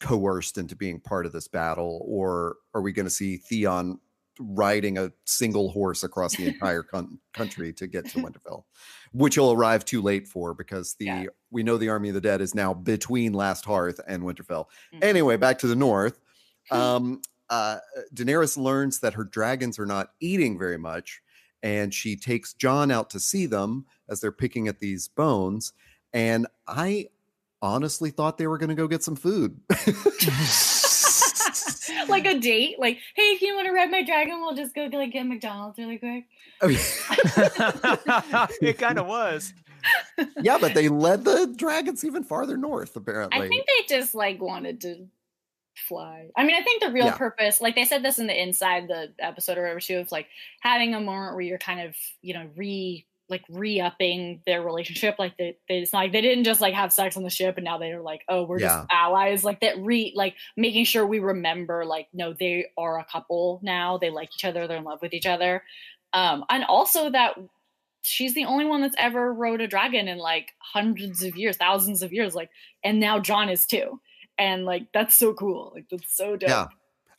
coerced 0.00 0.56
into 0.58 0.74
being 0.76 0.98
part 1.00 1.26
of 1.26 1.32
this 1.32 1.46
battle, 1.48 2.02
or 2.06 2.56
are 2.74 2.80
we 2.82 2.92
going 2.92 3.06
to 3.06 3.10
see 3.10 3.36
Theon 3.36 3.98
riding 4.38 4.96
a 4.96 5.12
single 5.26 5.70
horse 5.70 6.02
across 6.02 6.34
the 6.36 6.46
entire 6.48 6.82
con- 6.82 7.18
country 7.34 7.74
to 7.74 7.86
get 7.86 8.06
to 8.08 8.18
Winterfell, 8.20 8.64
which 9.12 9.36
will 9.36 9.52
arrive 9.52 9.84
too 9.84 10.00
late 10.00 10.26
for 10.26 10.54
because 10.54 10.94
the 10.94 11.04
Yeah. 11.04 11.24
we 11.50 11.62
know 11.62 11.76
the 11.76 11.90
Army 11.90 12.08
of 12.08 12.14
the 12.14 12.22
Dead 12.22 12.40
is 12.40 12.54
now 12.54 12.72
between 12.72 13.34
Last 13.34 13.66
Hearth 13.66 14.00
and 14.06 14.22
Winterfell. 14.22 14.64
Mhm. 14.94 15.04
Anyway, 15.04 15.36
back 15.36 15.58
to 15.58 15.66
the 15.66 15.76
north. 15.76 16.18
Um, 16.70 17.20
uh, 17.48 17.78
Daenerys 18.14 18.56
learns 18.56 19.00
that 19.00 19.14
her 19.14 19.24
dragons 19.24 19.76
are 19.78 19.86
not 19.86 20.12
eating 20.20 20.56
very 20.56 20.78
much, 20.78 21.20
and 21.62 21.92
she 21.92 22.16
takes 22.16 22.54
Jon 22.54 22.90
out 22.90 23.10
to 23.10 23.20
see 23.20 23.46
them 23.46 23.86
as 24.08 24.20
they're 24.20 24.32
picking 24.32 24.68
at 24.68 24.80
these 24.80 25.08
bones. 25.08 25.72
And 26.12 26.46
I 26.66 27.08
honestly 27.62 28.10
thought 28.10 28.38
they 28.38 28.46
were 28.46 28.58
going 28.58 28.70
to 28.70 28.74
go 28.74 28.88
get 28.88 29.02
some 29.02 29.16
food. 29.16 29.60
like 32.08 32.26
a 32.26 32.38
date. 32.38 32.78
Like, 32.78 32.98
hey, 33.14 33.22
if 33.22 33.42
you 33.42 33.54
want 33.54 33.66
to 33.66 33.72
ride 33.72 33.90
my 33.90 34.02
dragon, 34.02 34.40
we'll 34.40 34.54
just 34.54 34.74
go 34.74 34.88
like 34.92 35.12
get 35.12 35.26
McDonald's 35.26 35.78
really 35.78 35.98
quick. 35.98 36.24
Oh, 36.62 36.68
I 36.68 38.48
it 38.60 38.78
kind 38.78 38.98
of 38.98 39.06
was. 39.06 39.54
yeah, 40.42 40.58
but 40.60 40.74
they 40.74 40.88
led 40.88 41.24
the 41.24 41.52
dragons 41.56 42.04
even 42.04 42.24
farther 42.24 42.56
north, 42.56 42.96
apparently. 42.96 43.40
I 43.40 43.48
think 43.48 43.66
they 43.66 43.96
just 43.96 44.14
like 44.14 44.40
wanted 44.40 44.80
to 44.82 45.06
fly. 45.80 46.28
I 46.36 46.44
mean, 46.44 46.54
I 46.56 46.62
think 46.62 46.82
the 46.82 46.90
real 46.92 47.06
Yeah. 47.06 47.16
purpose, 47.16 47.60
like 47.60 47.74
they 47.74 47.84
said 47.84 48.02
this 48.02 48.18
in 48.18 48.26
the 48.26 48.40
inside 48.40 48.88
the 48.88 49.12
episode 49.18 49.58
or 49.58 49.62
whatever 49.62 49.80
too, 49.80 49.98
of 49.98 50.12
like 50.12 50.26
having 50.60 50.94
a 50.94 51.00
moment 51.00 51.34
where 51.34 51.42
you're 51.42 51.58
kind 51.58 51.80
of, 51.80 51.96
you 52.22 52.34
know, 52.34 52.48
re 52.56 53.06
like 53.28 53.44
re-upping 53.48 54.42
their 54.44 54.60
relationship. 54.60 55.14
Like 55.18 55.36
they, 55.38 55.56
they 55.68 55.78
it's 55.78 55.92
not 55.92 56.00
like 56.00 56.12
they 56.12 56.20
didn't 56.20 56.42
just 56.42 56.60
like 56.60 56.74
have 56.74 56.92
sex 56.92 57.16
on 57.16 57.22
the 57.22 57.30
ship 57.30 57.56
and 57.58 57.64
now 57.64 57.78
they're 57.78 58.00
like, 58.02 58.22
oh, 58.28 58.42
we're 58.42 58.58
Yeah. 58.58 58.66
just 58.80 58.86
allies. 58.90 59.44
Like 59.44 59.60
that 59.60 59.78
re 59.78 60.12
like 60.16 60.34
making 60.56 60.84
sure 60.84 61.06
we 61.06 61.20
remember, 61.20 61.84
like, 61.84 62.08
no, 62.12 62.32
they 62.32 62.66
are 62.76 62.98
a 62.98 63.04
couple 63.04 63.60
now. 63.62 63.98
They 63.98 64.10
like 64.10 64.30
each 64.34 64.44
other, 64.44 64.66
they're 64.66 64.78
in 64.78 64.84
love 64.84 65.00
with 65.00 65.14
each 65.14 65.26
other. 65.26 65.62
Um, 66.12 66.44
and 66.50 66.64
also 66.64 67.08
that 67.10 67.36
she's 68.02 68.34
the 68.34 68.46
only 68.46 68.64
one 68.64 68.80
that's 68.80 68.96
ever 68.98 69.32
rode 69.32 69.60
a 69.60 69.68
dragon 69.68 70.08
in 70.08 70.18
like 70.18 70.52
hundreds 70.58 71.22
of 71.22 71.36
years, 71.36 71.56
thousands 71.56 72.02
of 72.02 72.12
years. 72.12 72.34
Like, 72.34 72.50
and 72.82 72.98
now 72.98 73.20
Jon 73.20 73.48
is 73.48 73.64
too. 73.64 74.00
And 74.40 74.64
like 74.64 74.86
that's 74.92 75.14
so 75.14 75.34
cool. 75.34 75.70
Like 75.74 75.86
that's 75.90 76.16
so 76.16 76.34
dope. 76.34 76.48
Yeah. 76.48 76.66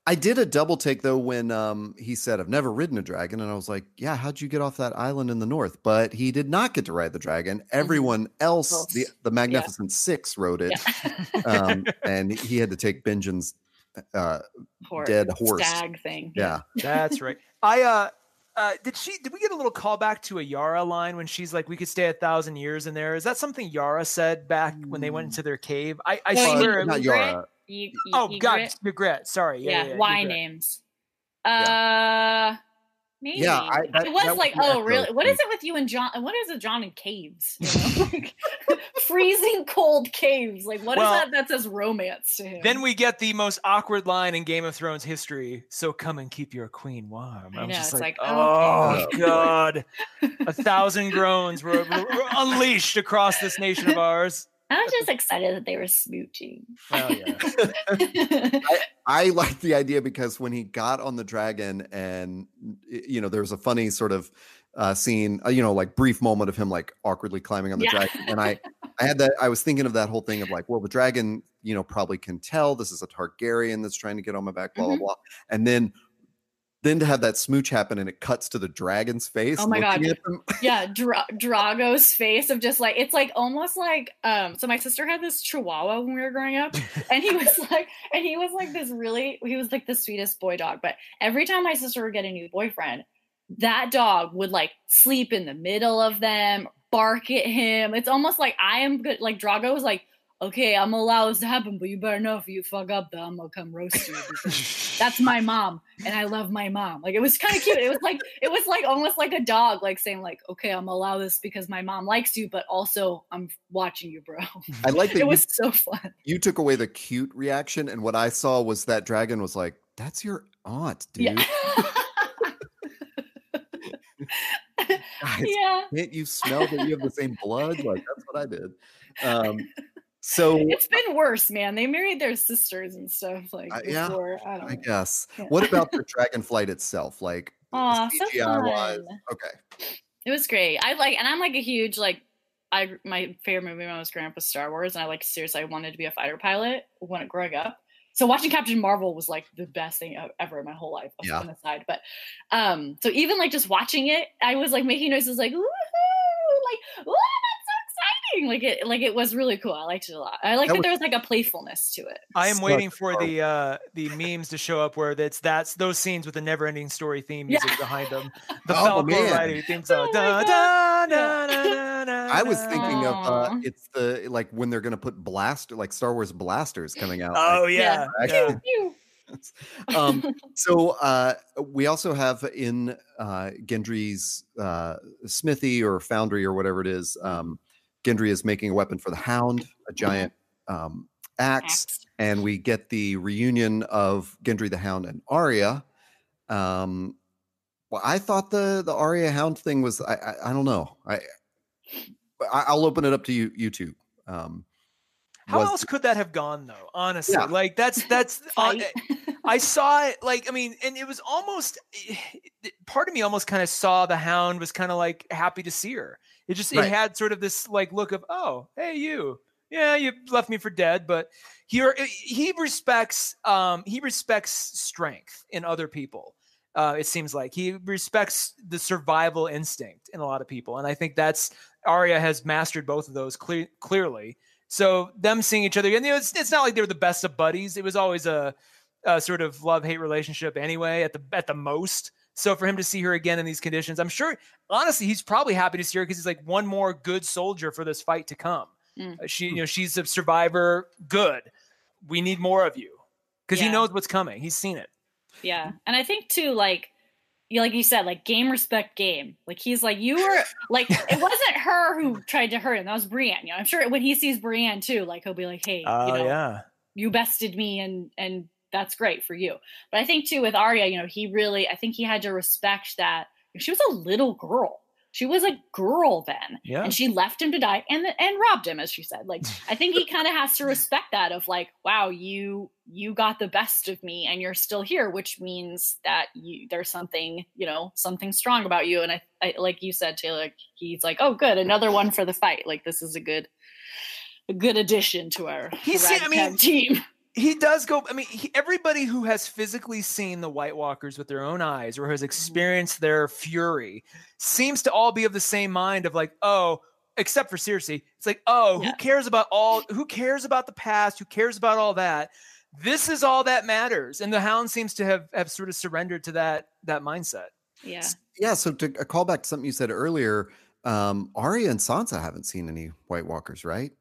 I 0.08 0.16
did 0.16 0.40
a 0.40 0.46
double 0.48 0.78
take 0.78 1.04
though 1.04 1.20
when 1.20 1.52
um, 1.52 1.94
he 1.98 2.16
said, 2.16 2.40
I've 2.40 2.50
never 2.50 2.74
ridden 2.74 2.98
a 2.98 3.04
dragon. 3.04 3.40
And 3.40 3.52
I 3.52 3.54
was 3.54 3.70
like, 3.70 3.86
Yeah, 3.98 4.16
how'd 4.16 4.42
you 4.42 4.48
get 4.48 4.60
off 4.60 4.78
that 4.78 4.98
island 4.98 5.30
in 5.30 5.38
the 5.38 5.46
north? 5.46 5.78
But 5.84 6.12
he 6.12 6.32
did 6.32 6.50
not 6.50 6.74
get 6.74 6.86
to 6.86 6.94
ride 6.94 7.14
the 7.14 7.20
dragon. 7.20 7.62
Everyone 7.72 8.28
else, 8.40 8.74
Else. 8.74 8.92
the, 8.94 9.06
the 9.22 9.30
Magnificent 9.30 9.92
Six, 9.92 10.38
rode 10.40 10.64
it. 10.64 10.74
Yeah. 11.06 11.42
um, 11.46 11.86
and 12.04 12.32
he 12.32 12.58
had 12.58 12.72
to 12.72 12.76
take 12.76 13.04
Benjen's 13.04 13.54
uh, 14.16 14.40
Hor- 14.88 15.06
dead 15.06 15.30
horse. 15.36 15.66
stag 15.66 16.02
thing. 16.02 16.34
Yeah. 16.36 16.62
That's 16.76 17.22
right. 17.22 17.38
I 17.64 17.84
uh 17.84 18.10
uh 18.62 18.74
did 18.84 18.96
she 18.96 19.18
did 19.24 19.34
we 19.34 19.40
get 19.40 19.52
a 19.52 19.56
little 19.56 19.72
callback 19.72 20.22
to 20.22 20.38
a 20.40 20.42
Yara 20.42 20.84
line 20.84 21.16
when 21.16 21.26
she's 21.26 21.54
like 21.54 21.68
we 21.68 21.76
could 21.76 21.88
stay 21.88 22.08
a 22.10 22.14
thousand 22.14 22.58
years 22.58 22.86
in 22.86 22.94
there? 22.94 23.16
Is 23.16 23.24
that 23.24 23.38
something 23.38 23.68
Yara 23.70 24.06
said 24.06 24.48
back 24.48 24.76
when 24.88 25.02
they 25.02 25.10
went 25.10 25.26
into 25.26 25.42
their 25.42 25.58
cave? 25.58 26.00
I, 26.06 26.22
I 26.26 26.34
No, 26.36 26.56
swear 26.56 26.86
not 26.86 26.98
was, 26.98 27.06
Yara. 27.06 27.48
Y- 27.68 27.92
y- 28.06 28.12
Oh 28.14 28.38
god, 28.40 28.70
regret. 28.84 29.28
Sorry. 29.28 29.62
Yeah, 29.62 29.84
Yeah, 29.84 29.90
yeah, 29.90 29.98
Y 29.98 30.24
names. 30.24 30.82
Uh 31.44 32.56
maybe. 33.22 33.40
Yeah, 33.40 33.60
I- 33.60 33.88
that- 33.94 34.08
it 34.08 34.12
was 34.14 34.24
that 34.24 34.38
like, 34.38 34.54
the 34.56 34.62
oh 34.64 34.82
really? 34.82 35.12
What 35.12 35.26
is 35.26 35.40
it 35.40 35.46
with 35.50 35.64
you 35.64 35.76
and 35.76 35.88
Jon? 35.88 36.10
And 36.14 36.24
what 36.24 36.36
is 36.36 36.50
it, 36.50 36.60
Jon 36.60 36.84
in 36.84 36.92
caves? 36.92 37.58
You 37.60 37.68
know? 37.68 38.08
Like, 38.12 38.36
freezing 39.08 39.66
cold 39.66 40.12
caves. 40.12 40.66
Like 40.66 40.82
what 40.82 40.98
is 40.98 41.02
Well, 41.02 41.14
that 41.14 41.32
that 41.32 41.48
says 41.48 41.68
romance 41.68 42.38
to 42.38 42.44
him? 42.44 42.62
Then 42.64 42.82
we 42.82 42.94
get 42.94 43.20
the 43.20 43.34
most 43.34 43.60
awkward 43.64 44.06
line 44.06 44.36
in 44.36 44.44
Game 44.44 44.66
of 44.66 44.76
Thrones 44.76 45.04
history. 45.04 45.64
So 45.70 45.94
come 45.94 46.18
and 46.20 46.30
keep 46.32 46.54
your 46.54 46.68
queen 46.68 47.10
warm. 47.10 47.54
I 47.56 47.62
I'm 47.62 47.70
know, 47.70 47.74
just 47.76 47.94
like, 47.94 48.02
like, 48.02 48.16
oh 48.22 49.06
okay. 49.06 49.18
god, 49.18 49.86
a 50.48 50.54
thousand 50.54 51.12
groans 51.12 51.64
were, 51.64 51.84
were 51.84 52.24
unleashed 52.36 52.98
across 52.98 53.40
this 53.40 53.60
nation 53.60 53.90
of 53.90 53.98
ours. 53.98 54.48
I 54.72 54.84
was 54.84 54.92
just 54.92 55.10
excited 55.10 55.56
that 55.56 55.66
they 55.66 55.78
were 55.78 55.84
smooching. 55.84 56.64
Well, 56.92 57.12
yeah. 57.16 58.60
I 59.08 59.30
like 59.30 59.60
the 59.60 59.74
idea 59.76 60.02
because 60.02 60.40
when 60.40 60.52
he 60.52 60.64
got 60.64 61.00
on 61.02 61.16
the 61.16 61.24
dragon 61.24 61.88
and 61.92 62.48
you 62.88 63.22
know 63.22 63.30
there 63.30 63.42
was 63.42 63.52
a 63.52 63.58
funny 63.58 63.90
sort 63.90 64.12
of 64.12 64.32
uh 64.78 64.94
scene 64.94 65.42
uh, 65.46 65.50
you 65.50 65.62
know 65.62 65.74
like 65.74 65.96
brief 65.96 66.22
moment 66.22 66.48
of 66.50 66.56
him 66.56 66.70
like 66.70 66.94
awkwardly 67.04 67.40
climbing 67.42 67.74
on 67.74 67.80
the 67.80 67.86
Yeah. 67.86 67.92
dragon 67.92 68.30
and 68.30 68.40
I 68.40 68.60
I 69.00 69.06
had 69.06 69.18
that 69.18 69.34
I 69.42 69.50
was 69.50 69.64
thinking 69.64 69.86
of 69.86 69.94
that 69.94 70.08
whole 70.08 70.22
thing 70.22 70.42
of 70.42 70.50
like 70.50 70.70
well 70.70 70.80
the 70.80 70.88
dragon 70.88 71.44
you 71.62 71.74
know 71.76 71.84
probably 71.84 72.18
can 72.18 72.40
tell 72.40 72.76
this 72.76 72.92
is 72.92 73.02
a 73.02 73.08
Targaryen 73.08 73.82
that's 73.82 73.96
trying 73.98 74.16
to 74.16 74.22
get 74.22 74.36
on 74.36 74.44
my 74.46 74.52
back 74.52 74.74
blah 74.76 74.86
Mhm. 74.86 74.98
blah 75.00 75.08
blah 75.08 75.16
and 75.50 75.68
then 75.68 75.92
then 76.84 77.00
to 77.00 77.06
have 77.06 77.22
that 77.22 77.38
smooch 77.38 77.70
happen 77.70 77.98
and 77.98 78.10
it 78.10 78.20
cuts 78.20 78.50
to 78.50 78.60
the 78.60 78.68
dragon's 78.68 79.28
face 79.28 79.58
Oh 79.60 79.68
my 79.68 79.80
God. 79.80 80.02
yeah 80.62 80.86
Dra- 80.86 81.26
Drogon's 81.34 82.14
face 82.14 82.50
of 82.50 82.60
just 82.60 82.80
like 82.80 82.96
it's 82.98 83.14
like 83.14 83.32
almost 83.36 83.78
like 83.78 84.12
um 84.24 84.56
so 84.56 84.68
my 84.68 84.78
sister 84.78 85.08
had 85.08 85.22
this 85.22 85.42
chihuahua 85.42 86.00
when 86.02 86.16
we 86.16 86.22
were 86.22 86.32
growing 86.32 86.58
up 86.58 86.76
and 87.12 87.24
he 87.24 87.36
was 87.36 87.60
like 87.70 87.88
and 88.14 88.26
he 88.26 88.38
was 88.38 88.52
like 88.54 88.74
this 88.74 88.90
really 88.90 89.40
he 89.44 89.56
was 89.56 89.72
like 89.72 89.86
the 89.88 89.96
sweetest 89.96 90.40
boy 90.40 90.58
dog 90.58 90.80
but 90.82 90.96
every 91.20 91.46
time 91.46 91.64
my 91.64 91.74
sister 91.74 92.04
would 92.04 92.14
get 92.14 92.26
a 92.26 92.32
new 92.32 92.50
boyfriend 92.50 93.04
that 93.58 93.90
dog 93.92 94.34
would 94.34 94.52
like 94.52 94.72
sleep 94.88 95.34
in 95.34 95.46
the 95.46 95.54
middle 95.54 96.02
of 96.02 96.20
them 96.20 96.68
bark 96.92 97.30
at 97.32 97.46
him 97.46 97.94
it's 97.94 98.08
almost 98.08 98.40
like 98.40 98.56
i 98.62 98.80
am 98.80 99.02
good 99.02 99.20
like 99.22 99.40
Drogon 99.40 99.74
was 99.74 99.84
like 99.84 100.04
okay, 100.42 100.76
I'm 100.76 100.92
gonna 100.92 101.04
allow 101.04 101.28
this 101.28 101.40
to 101.40 101.48
happen, 101.48 101.78
but 101.78 101.90
you 101.90 101.98
better 101.98 102.20
know 102.20 102.38
if 102.38 102.48
you 102.48 102.64
fuck 102.64 102.90
up, 102.90 103.12
then 103.12 103.22
I'm 103.22 103.38
gonna 103.38 103.50
come 103.50 103.72
roast 103.72 104.08
you. 104.08 104.16
That's 105.00 105.20
my 105.20 105.40
mom, 105.40 105.82
and 106.06 106.16
I 106.16 106.24
love 106.24 106.52
my 106.52 106.70
mom. 106.70 107.02
Like 107.02 107.16
it 107.16 107.22
was 107.22 107.38
kind 107.38 107.56
of 107.56 107.62
cute. 107.62 107.78
It 107.78 107.90
was 107.90 108.02
like 108.02 108.20
it 108.42 108.50
was 108.52 108.66
like 108.68 108.86
almost 108.86 109.18
like 109.18 109.34
a 109.34 109.40
dog, 109.42 109.84
like 109.84 110.00
saying 110.00 110.22
like, 110.22 110.40
okay, 110.50 110.72
I'm 110.72 110.86
gonna 110.86 110.94
allow 110.94 111.18
this 111.18 111.38
because 111.40 111.70
my 111.70 111.82
mom 111.82 112.06
likes 112.06 112.36
you, 112.36 112.50
but 112.50 112.66
also 112.68 113.24
I'm 113.32 113.50
watching 113.72 114.12
you, 114.12 114.22
bro. 114.22 114.40
I 114.84 114.90
like 114.90 115.12
that 115.12 115.18
It 115.22 115.26
you, 115.26 115.28
was 115.28 115.46
so 115.50 115.72
fun. 115.72 116.14
you 116.24 116.40
took 116.40 116.58
away 116.58 116.76
the 116.76 116.88
cute 116.88 117.32
reaction, 117.36 117.90
and 117.90 118.02
what 118.02 118.16
I 118.16 118.30
saw 118.30 118.62
was 118.62 118.86
that 118.86 119.06
dragon 119.06 119.42
was 119.42 119.56
like, 119.56 119.76
"That's 119.98 120.24
your 120.24 120.46
aunt, 120.66 121.08
dude." 121.14 121.40
Yeah. 121.40 121.46
Guys, 125.22 125.46
yeah. 125.46 125.84
Can't 125.96 126.12
you 126.12 126.26
smell 126.26 126.68
that 126.68 126.88
you 126.88 126.92
have 126.92 127.02
the 127.02 127.12
same 127.12 127.38
blood? 127.44 127.80
Like 127.84 128.04
that's 128.08 128.26
what 128.28 128.42
I 128.42 128.46
did. 128.46 128.72
Um, 129.24 129.60
so 130.22 130.58
It's 130.70 130.88
been 130.88 131.16
worse, 131.16 131.50
man. 131.52 131.76
They 131.76 131.88
married 131.88 132.22
their 132.22 132.36
sisters 132.36 132.96
and 132.96 133.10
stuff 133.12 133.52
like 133.52 133.74
Uh, 133.74 133.82
yeah, 133.86 134.08
before. 134.08 134.40
I 134.46 134.60
I 134.60 134.76
guess. 134.76 135.28
Yeah. 135.38 135.46
What 135.46 135.68
about 135.68 135.92
the 135.92 136.04
dragon 136.08 136.42
flight 136.42 136.70
itself? 136.70 137.22
Like 137.22 137.54
Aw, 137.74 138.10
so 138.10 138.26
wise? 138.64 138.98
fun. 138.98 139.22
Okay. 139.32 139.84
It 140.26 140.32
was 140.32 140.46
great. 140.48 140.78
I 140.84 140.94
like, 140.94 141.18
and 141.18 141.28
I'm 141.28 141.40
like 141.40 141.56
a 141.56 141.62
huge 141.62 141.98
like. 141.98 142.22
I 142.74 142.92
my 143.04 143.36
favorite 143.44 143.70
movie 143.70 143.86
when 143.86 143.94
I 143.94 144.00
was 144.00 144.12
growing 144.12 144.28
up 144.30 144.36
was 144.36 144.46
Star 144.46 144.72
Wars, 144.72 144.96
and 144.96 145.04
I 145.04 145.08
like 145.08 145.26
seriously 145.26 145.60
I 145.60 145.66
wanted 145.66 145.92
to 145.92 145.98
be 145.98 146.06
a 146.06 146.12
fighter 146.12 146.38
pilot 146.38 146.84
when 147.00 147.28
growing 147.28 147.54
up. 147.54 147.78
So 148.14 148.26
watching 148.26 148.50
Captain 148.50 148.80
Marvel 148.80 149.14
was 149.14 149.28
like 149.28 149.46
the 149.58 149.66
best 149.66 150.00
thing 150.00 150.18
ever 150.40 150.60
in 150.60 150.66
my 150.66 150.72
whole 150.74 150.94
life. 150.94 151.12
Yeah. 151.22 151.40
On 151.40 151.48
the 151.48 151.56
side, 151.62 151.84
but 151.86 152.00
um, 152.52 152.98
so 153.04 153.10
even 153.10 153.38
like 153.38 153.52
just 153.52 153.68
watching 153.68 154.08
it, 154.08 154.28
I 154.42 154.56
was 154.56 154.72
like 154.72 154.86
making 154.86 155.12
noises 155.12 155.38
like 155.38 155.52
woohoo, 155.52 155.58
like 155.60 157.06
woo, 157.08 157.14
exciting. 158.44 158.48
Like 158.48 158.64
it, 158.64 158.88
like 158.88 159.02
it 159.02 159.14
was 159.16 159.36
really 159.36 159.58
cool. 159.58 159.74
I 159.74 159.84
liked 159.86 160.10
it 160.10 160.14
a 160.14 160.20
lot. 160.20 160.38
I 160.44 160.56
like 160.56 160.68
That 160.68 160.74
that, 160.74 160.78
was- 160.80 160.84
there 160.84 160.92
was 160.92 161.00
like 161.02 161.14
a 161.14 161.20
playfulness 161.20 161.94
to 161.96 162.02
it. 162.04 162.20
I 162.36 162.48
am 162.48 162.60
waiting 162.62 162.90
for 162.90 163.16
the 163.20 163.42
uh 163.42 163.78
the 163.94 164.10
memes 164.10 164.50
to 164.50 164.58
show 164.58 164.82
up 164.82 164.98
where 164.98 165.16
that's 165.16 165.40
that's 165.40 165.76
those 165.76 165.98
scenes 165.98 166.26
with 166.26 166.36
the 166.36 166.42
never 166.42 166.68
ending 166.68 166.90
story 166.90 167.22
theme 167.22 167.50
Yeah. 167.50 167.60
music 167.64 167.80
behind 167.80 168.10
them. 168.10 168.32
The 168.68 168.74
Oh, 168.80 168.86
Falcon 168.86 169.08
man. 169.08 169.32
Rider 169.32 169.62
theme 169.64 169.84
song. 169.84 170.08
Oh 170.10 170.14
Da, 170.14 170.44
da, 170.44 171.06
da, 171.08 171.16
Yeah. 171.16 171.56
da, 171.56 172.06
da, 172.06 172.34
I 172.34 172.44
was 172.44 172.60
thinking 172.66 173.06
of 173.06 173.16
uh, 173.26 173.56
it's 173.64 173.88
the 173.94 174.26
like 174.30 174.50
when 174.52 174.70
they're 174.70 174.82
gonna 174.82 174.98
put 174.98 175.16
blaster 175.24 175.76
like 175.76 175.92
Star 175.94 176.14
Wars 176.14 176.32
blasters 176.32 176.94
coming 176.94 177.22
out. 177.22 177.34
Oh 177.36 177.64
like, 177.64 177.74
yeah. 177.74 178.08
Yeah. 178.28 178.58
yeah. 178.64 178.90
Um, 179.96 180.36
so 180.56 180.90
uh, 181.02 181.36
we 181.58 181.88
also 181.88 182.14
have 182.14 182.44
in 182.54 182.98
uh, 183.18 183.52
Gendry's 183.66 184.44
uh, 184.60 184.96
smithy 185.26 185.82
or 185.82 186.02
foundry 186.02 186.44
or 186.46 186.52
whatever 186.54 186.82
it 186.82 186.88
is. 186.88 187.16
Um, 187.22 187.58
Gendry 188.04 188.30
is 188.30 188.44
making 188.44 188.72
a 188.72 188.74
weapon 188.74 188.98
for 188.98 189.10
the 189.10 189.16
Hound, 189.16 189.68
a 189.88 189.94
giant 189.94 190.34
um, 190.68 191.08
axe, 191.40 191.86
Axe. 191.86 192.00
and 192.20 192.44
we 192.44 192.58
get 192.58 192.90
the 192.90 193.16
reunion 193.18 193.84
of 193.84 194.36
Gendry 194.44 194.70
the 194.70 194.78
Hound 194.78 195.06
and 195.06 195.22
Arya. 195.28 195.84
Um, 196.50 197.16
well, 197.90 198.02
I 198.04 198.20
thought 198.20 198.52
the 198.52 198.82
the 198.86 198.94
Arya 198.94 199.32
Hound 199.32 199.58
thing 199.60 199.82
was 199.82 200.02
I 200.02 200.16
I, 200.16 200.50
I 200.50 200.54
don't 200.54 200.66
know 200.66 200.98
I, 201.06 201.20
I 202.52 202.64
I'll 202.68 202.86
open 202.86 203.06
it 203.06 203.14
up 203.14 203.24
to 203.26 203.34
you 203.34 203.52
you 203.56 203.70
two. 203.70 203.94
Um, 204.28 204.66
How 205.48 205.60
was- 205.60 205.70
else 205.70 205.86
could 205.86 206.04
that 206.04 206.18
have 206.18 206.32
gone 206.32 206.68
though? 206.68 206.90
Honestly, 206.94 207.34
Yeah. 207.38 207.46
like 207.46 207.76
that's 207.76 208.04
that's 208.06 208.42
uh, 208.58 208.76
I 209.46 209.58
saw 209.58 210.08
it 210.08 210.18
like 210.22 210.48
I 210.50 210.52
mean, 210.54 210.76
and 210.84 210.98
it 210.98 211.08
was 211.08 211.22
almost 211.28 211.78
part 212.86 213.08
of 213.08 213.14
me 213.14 213.22
almost 213.22 213.48
kind 213.48 213.62
of 213.62 213.70
saw 213.70 214.06
the 214.06 214.18
hound 214.18 214.60
was 214.60 214.72
kind 214.72 214.92
of 214.92 214.98
like 214.98 215.26
happy 215.32 215.64
to 215.64 215.72
see 215.72 215.94
her. 215.94 216.18
It 216.48 216.56
just 216.56 216.74
Right. 216.76 216.86
it 216.86 216.90
had 216.90 217.18
sort 217.18 217.32
of 217.32 217.40
this 217.40 217.68
like 217.70 217.92
look 217.92 218.12
of 218.12 218.26
oh 218.30 218.68
hey 218.76 218.96
you 218.96 219.40
yeah 219.70 219.96
you 219.96 220.12
left 220.30 220.50
me 220.50 220.58
for 220.58 220.70
dead, 220.70 221.08
but 221.08 221.30
he 221.68 221.82
he 221.98 222.54
respects 222.58 223.36
um 223.46 223.84
he 223.86 224.00
respects 224.00 224.52
strength 224.80 225.46
in 225.50 225.64
other 225.66 225.88
people. 225.88 226.36
Uh, 226.74 226.96
it 226.98 227.06
seems 227.06 227.34
like 227.36 227.54
he 227.54 227.74
respects 227.84 228.54
the 228.70 228.80
survival 228.80 229.48
instinct 229.48 230.10
in 230.14 230.22
a 230.22 230.26
lot 230.26 230.40
of 230.40 230.48
people, 230.48 230.78
and 230.78 230.88
I 230.88 230.94
think 230.94 231.16
that's 231.16 231.52
Arya 231.86 232.18
has 232.20 232.46
mastered 232.46 232.86
both 232.86 233.08
of 233.10 233.14
those 233.14 233.36
cle- 233.36 233.68
clearly. 233.82 234.38
So 234.70 235.12
them 235.18 235.42
seeing 235.42 235.66
each 235.66 235.76
other, 235.76 235.90
and 235.94 236.06
you 236.06 236.12
know, 236.14 236.18
it's, 236.18 236.34
it's 236.34 236.50
not 236.52 236.62
like 236.64 236.76
they 236.76 236.82
were 236.82 236.88
the 236.88 236.96
best 236.96 237.26
of 237.26 237.36
buddies. 237.36 237.76
It 237.76 237.84
was 237.84 237.98
always 237.98 238.26
a, 238.26 238.56
a 239.06 239.20
sort 239.20 239.42
of 239.42 239.62
love 239.64 239.84
hate 239.84 240.00
relationship 240.00 240.56
anyway, 240.56 241.04
at 241.04 241.12
the 241.12 241.22
at 241.34 241.46
the 241.46 241.54
most. 241.54 242.12
So 242.34 242.56
for 242.56 242.66
him 242.66 242.78
to 242.78 242.84
see 242.84 243.02
her 243.02 243.14
again 243.14 243.40
in 243.40 243.46
these 243.46 243.60
conditions, 243.60 244.00
I'm 244.00 244.10
sure, 244.10 244.38
honestly, 244.70 245.06
he's 245.06 245.22
probably 245.22 245.54
happy 245.54 245.78
to 245.78 245.84
see 245.84 245.98
her 246.00 246.06
because 246.06 246.18
he's 246.18 246.26
like 246.26 246.42
one 246.46 246.66
more 246.66 246.94
good 246.94 247.26
soldier 247.26 247.72
for 247.72 247.84
this 247.84 248.02
fight 248.02 248.28
to 248.28 248.36
come. 248.36 248.68
Mm. 248.98 249.20
Uh, 249.22 249.28
She, 249.28 249.48
you 249.48 249.56
know, 249.56 249.66
she's 249.66 249.98
a 249.98 250.06
survivor. 250.06 250.88
Good. 251.08 251.42
We 252.08 252.22
need 252.22 252.40
more 252.40 252.66
of 252.66 252.78
you 252.78 252.98
because 253.48 253.62
he 253.62 253.70
knows 253.70 253.92
what's 253.92 254.08
coming. 254.08 254.42
He's 254.42 254.56
seen 254.56 254.78
it. 254.78 254.90
Yeah, 255.44 255.72
and 255.86 255.96
I 255.96 256.04
think 256.04 256.30
too, 256.30 256.54
like, 256.54 256.90
you 257.50 257.60
like 257.62 257.74
you 257.74 257.84
said, 257.84 258.06
like 258.06 258.24
game 258.26 258.50
respect 258.50 258.96
game. 258.96 259.36
Like 259.46 259.60
he's 259.60 259.84
like 259.84 260.00
you 260.00 260.16
were 260.16 260.44
like 260.70 260.88
it 260.90 261.22
wasn't 261.22 261.58
her 261.58 262.02
who 262.02 262.22
tried 262.22 262.52
to 262.52 262.60
hurt 262.60 262.76
him. 262.80 262.86
That 262.86 262.94
was 262.94 263.06
Brienne. 263.06 263.40
You 263.44 263.50
know, 263.50 263.56
I'm 263.58 263.66
sure 263.66 263.88
when 263.90 264.02
he 264.02 264.16
sees 264.16 264.40
Brienne 264.40 264.80
too, 264.80 265.04
like 265.04 265.24
he'll 265.24 265.34
be 265.34 265.46
like, 265.46 265.62
hey, 265.66 265.84
Oh 265.86 266.08
you 266.08 266.14
know, 266.14 266.26
yeah. 266.26 266.62
you 266.96 267.12
bested 267.12 267.56
me, 267.56 267.80
and 267.82 268.10
and 268.18 268.48
that's 268.72 268.96
great 268.96 269.24
for 269.24 269.34
you. 269.36 269.56
But 269.92 270.00
I 270.02 270.06
think 270.06 270.28
too 270.28 270.42
with 270.42 270.56
Arya, 270.56 270.86
you 270.88 270.98
know, 270.98 271.08
he 271.08 271.28
really, 271.28 271.68
I 271.68 271.76
think 271.76 271.96
he 271.96 272.04
had 272.04 272.22
to 272.24 272.32
respect 272.32 272.98
that 272.98 273.28
she 273.58 273.72
was 273.72 273.82
a 273.90 273.94
little 273.94 274.34
girl. 274.36 274.80
She 275.14 275.26
was 275.26 275.44
a 275.44 275.60
girl 275.74 276.22
then, 276.22 276.60
Yeah. 276.64 276.84
and 276.86 276.94
she 276.94 277.10
left 277.10 277.42
him 277.42 277.52
to 277.52 277.60
die 277.60 277.84
and 277.90 278.06
and 278.18 278.38
robbed 278.50 278.66
him, 278.66 278.80
as 278.80 278.90
she 278.90 279.04
said. 279.04 279.28
Like 279.28 279.42
I 279.70 279.76
think 279.76 279.94
he 279.96 280.06
kind 280.06 280.26
of 280.26 280.32
has 280.32 280.56
to 280.56 280.66
respect 280.66 281.08
that 281.12 281.34
of 281.34 281.50
like, 281.50 281.68
wow, 281.84 282.08
you 282.08 282.72
you 282.90 283.14
got 283.14 283.38
the 283.38 283.50
best 283.50 283.90
of 283.90 284.02
me, 284.04 284.26
and 284.32 284.40
you're 284.42 284.54
still 284.54 284.82
here, 284.84 285.10
which 285.10 285.42
means 285.42 285.98
that 286.06 286.28
you 286.34 286.66
there's 286.70 286.90
something 286.90 287.44
you 287.58 287.66
know 287.66 287.92
something 287.94 288.32
strong 288.32 288.64
about 288.66 288.88
you. 288.88 289.02
And 289.02 289.12
I, 289.12 289.22
I 289.44 289.54
like 289.58 289.84
you 289.84 289.92
said, 289.92 290.16
Taylor, 290.16 290.48
he's 290.76 291.04
like, 291.04 291.18
oh, 291.20 291.34
good, 291.34 291.58
another 291.58 291.92
one 291.92 292.12
for 292.12 292.24
the 292.24 292.32
fight. 292.32 292.64
Like 292.66 292.86
this 292.86 293.02
is 293.02 293.14
a 293.18 293.20
good 293.20 293.50
a 294.48 294.54
good 294.54 294.78
addition 294.78 295.30
to 295.32 295.50
our 295.50 295.72
He's 295.82 296.08
seen- 296.08 296.22
I 296.24 296.30
mean, 296.30 296.56
team. 296.56 297.04
He 297.34 297.56
does 297.56 297.86
go 297.86 298.04
i 298.10 298.14
mean 298.14 298.26
he, 298.28 298.52
everybody 298.54 299.06
who 299.06 299.24
has 299.24 299.48
physically 299.48 300.02
seen 300.02 300.42
the 300.42 300.50
white 300.50 300.76
walkers 300.76 301.18
with 301.18 301.28
their 301.28 301.44
own 301.44 301.62
eyes 301.62 301.98
or 301.98 302.10
has 302.10 302.24
experienced 302.24 303.00
their 303.00 303.28
fury 303.28 304.04
seems 304.38 304.84
to 304.84 304.92
all 304.92 305.12
be 305.12 305.24
of 305.24 305.34
the 305.34 305.40
same 305.40 305.72
mind 305.72 306.06
of 306.06 306.14
like 306.14 306.32
oh 306.42 306.80
except 307.18 307.50
for 307.50 307.58
Cersei 307.58 308.02
it's 308.18 308.26
like 308.26 308.42
oh 308.48 308.82
Yeah. 308.82 308.92
who 308.92 308.96
cares 308.98 309.28
about 309.28 309.48
all 309.52 309.84
who 309.90 310.06
cares 310.06 310.44
about 310.46 310.66
the 310.66 310.74
past 310.74 311.20
who 311.20 311.26
cares 311.26 311.58
about 311.58 311.78
all 311.78 311.94
that 311.94 312.32
this 312.82 313.10
is 313.10 313.24
all 313.24 313.44
that 313.46 313.66
matters 313.66 314.22
and 314.22 314.32
the 314.34 314.40
hound 314.42 314.70
seems 314.72 314.94
to 314.96 315.06
have 315.06 315.28
have 315.34 315.50
sort 315.52 315.70
of 315.70 315.76
surrendered 315.76 316.24
to 316.26 316.32
that 316.34 316.68
that 316.84 317.02
mindset 317.02 317.48
Yeah. 317.84 318.04
Yeah, 318.40 318.54
so 318.56 318.72
to 318.72 318.86
a 319.00 319.06
call 319.06 319.26
back 319.26 319.44
to 319.44 319.48
something 319.50 319.66
you 319.66 319.72
said 319.74 319.92
earlier, 319.92 320.48
um, 320.86 321.30
Arya 321.36 321.70
and 321.70 321.80
Sansa 321.80 322.20
haven't 322.20 322.46
seen 322.46 322.70
any 322.70 322.92
White 323.08 323.26
Walkers, 323.26 323.66
right? 323.66 323.92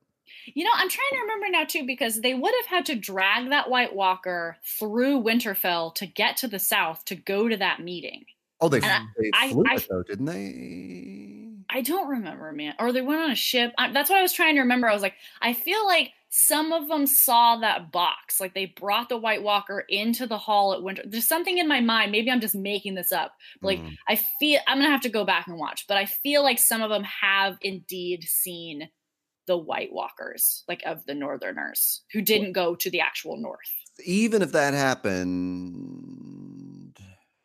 You 0.46 0.64
know, 0.64 0.70
I'm 0.74 0.88
trying 0.88 1.10
to 1.12 1.20
remember 1.20 1.46
now 1.50 1.64
too 1.64 1.86
because 1.86 2.20
they 2.20 2.34
would 2.34 2.54
have 2.60 2.66
had 2.66 2.86
to 2.86 2.94
drag 2.96 3.50
that 3.50 3.70
White 3.70 3.94
Walker 3.94 4.56
through 4.64 5.22
Winterfell 5.22 5.94
to 5.96 6.06
get 6.06 6.36
to 6.38 6.48
the 6.48 6.58
south 6.58 7.04
to 7.06 7.14
go 7.14 7.48
to 7.48 7.56
that 7.56 7.80
meeting. 7.80 8.24
Oh, 8.60 8.68
they, 8.68 8.80
And 8.80 9.08
they 9.18 9.30
I- 9.34 9.50
flew 9.50 9.64
I- 9.68 9.74
it 9.76 9.86
though, 9.88 10.02
didn't 10.02 10.26
they? 10.26 11.46
I 11.72 11.82
don't 11.82 12.08
remember, 12.08 12.50
man. 12.52 12.74
Or 12.80 12.92
they 12.92 13.00
went 13.00 13.20
on 13.20 13.30
a 13.30 13.34
ship. 13.36 13.72
I, 13.78 13.92
that's 13.92 14.10
what 14.10 14.18
I 14.18 14.22
was 14.22 14.32
trying 14.32 14.56
to 14.56 14.62
remember. 14.62 14.88
I 14.88 14.92
was 14.92 15.02
like, 15.02 15.14
I 15.40 15.52
feel 15.52 15.86
like 15.86 16.10
some 16.28 16.72
of 16.72 16.88
them 16.88 17.06
saw 17.06 17.56
that 17.58 17.92
box. 17.92 18.40
Like 18.40 18.54
they 18.54 18.66
brought 18.66 19.08
the 19.08 19.16
White 19.16 19.42
Walker 19.44 19.84
into 19.88 20.26
the 20.26 20.36
hall 20.38 20.72
at 20.74 20.82
Winter. 20.82 21.02
There's 21.06 21.28
something 21.28 21.58
in 21.58 21.68
my 21.68 21.80
mind. 21.80 22.10
Maybe 22.10 22.28
I'm 22.30 22.40
just 22.40 22.56
making 22.56 22.96
this 22.96 23.12
up. 23.12 23.34
Like 23.62 23.78
Mm. 23.78 23.96
I 24.08 24.16
feel 24.40 24.60
I'm 24.66 24.78
gonna 24.78 24.90
have 24.90 25.00
to 25.02 25.08
go 25.08 25.24
back 25.24 25.46
and 25.46 25.58
watch, 25.58 25.86
but 25.86 25.96
I 25.96 26.06
feel 26.06 26.42
like 26.42 26.58
some 26.58 26.82
of 26.82 26.90
them 26.90 27.04
have 27.04 27.56
indeed 27.62 28.24
seen 28.24 28.88
the 29.50 29.56
White 29.56 29.92
Walkers, 29.92 30.62
like 30.68 30.80
of 30.86 31.04
the 31.06 31.14
Northerners 31.14 32.02
who 32.12 32.22
didn't 32.22 32.52
go 32.52 32.76
to 32.76 32.88
the 32.88 33.00
actual 33.00 33.36
North. 33.36 33.58
even 34.06 34.42
if 34.42 34.52
that 34.52 34.74
happened, 34.74 36.96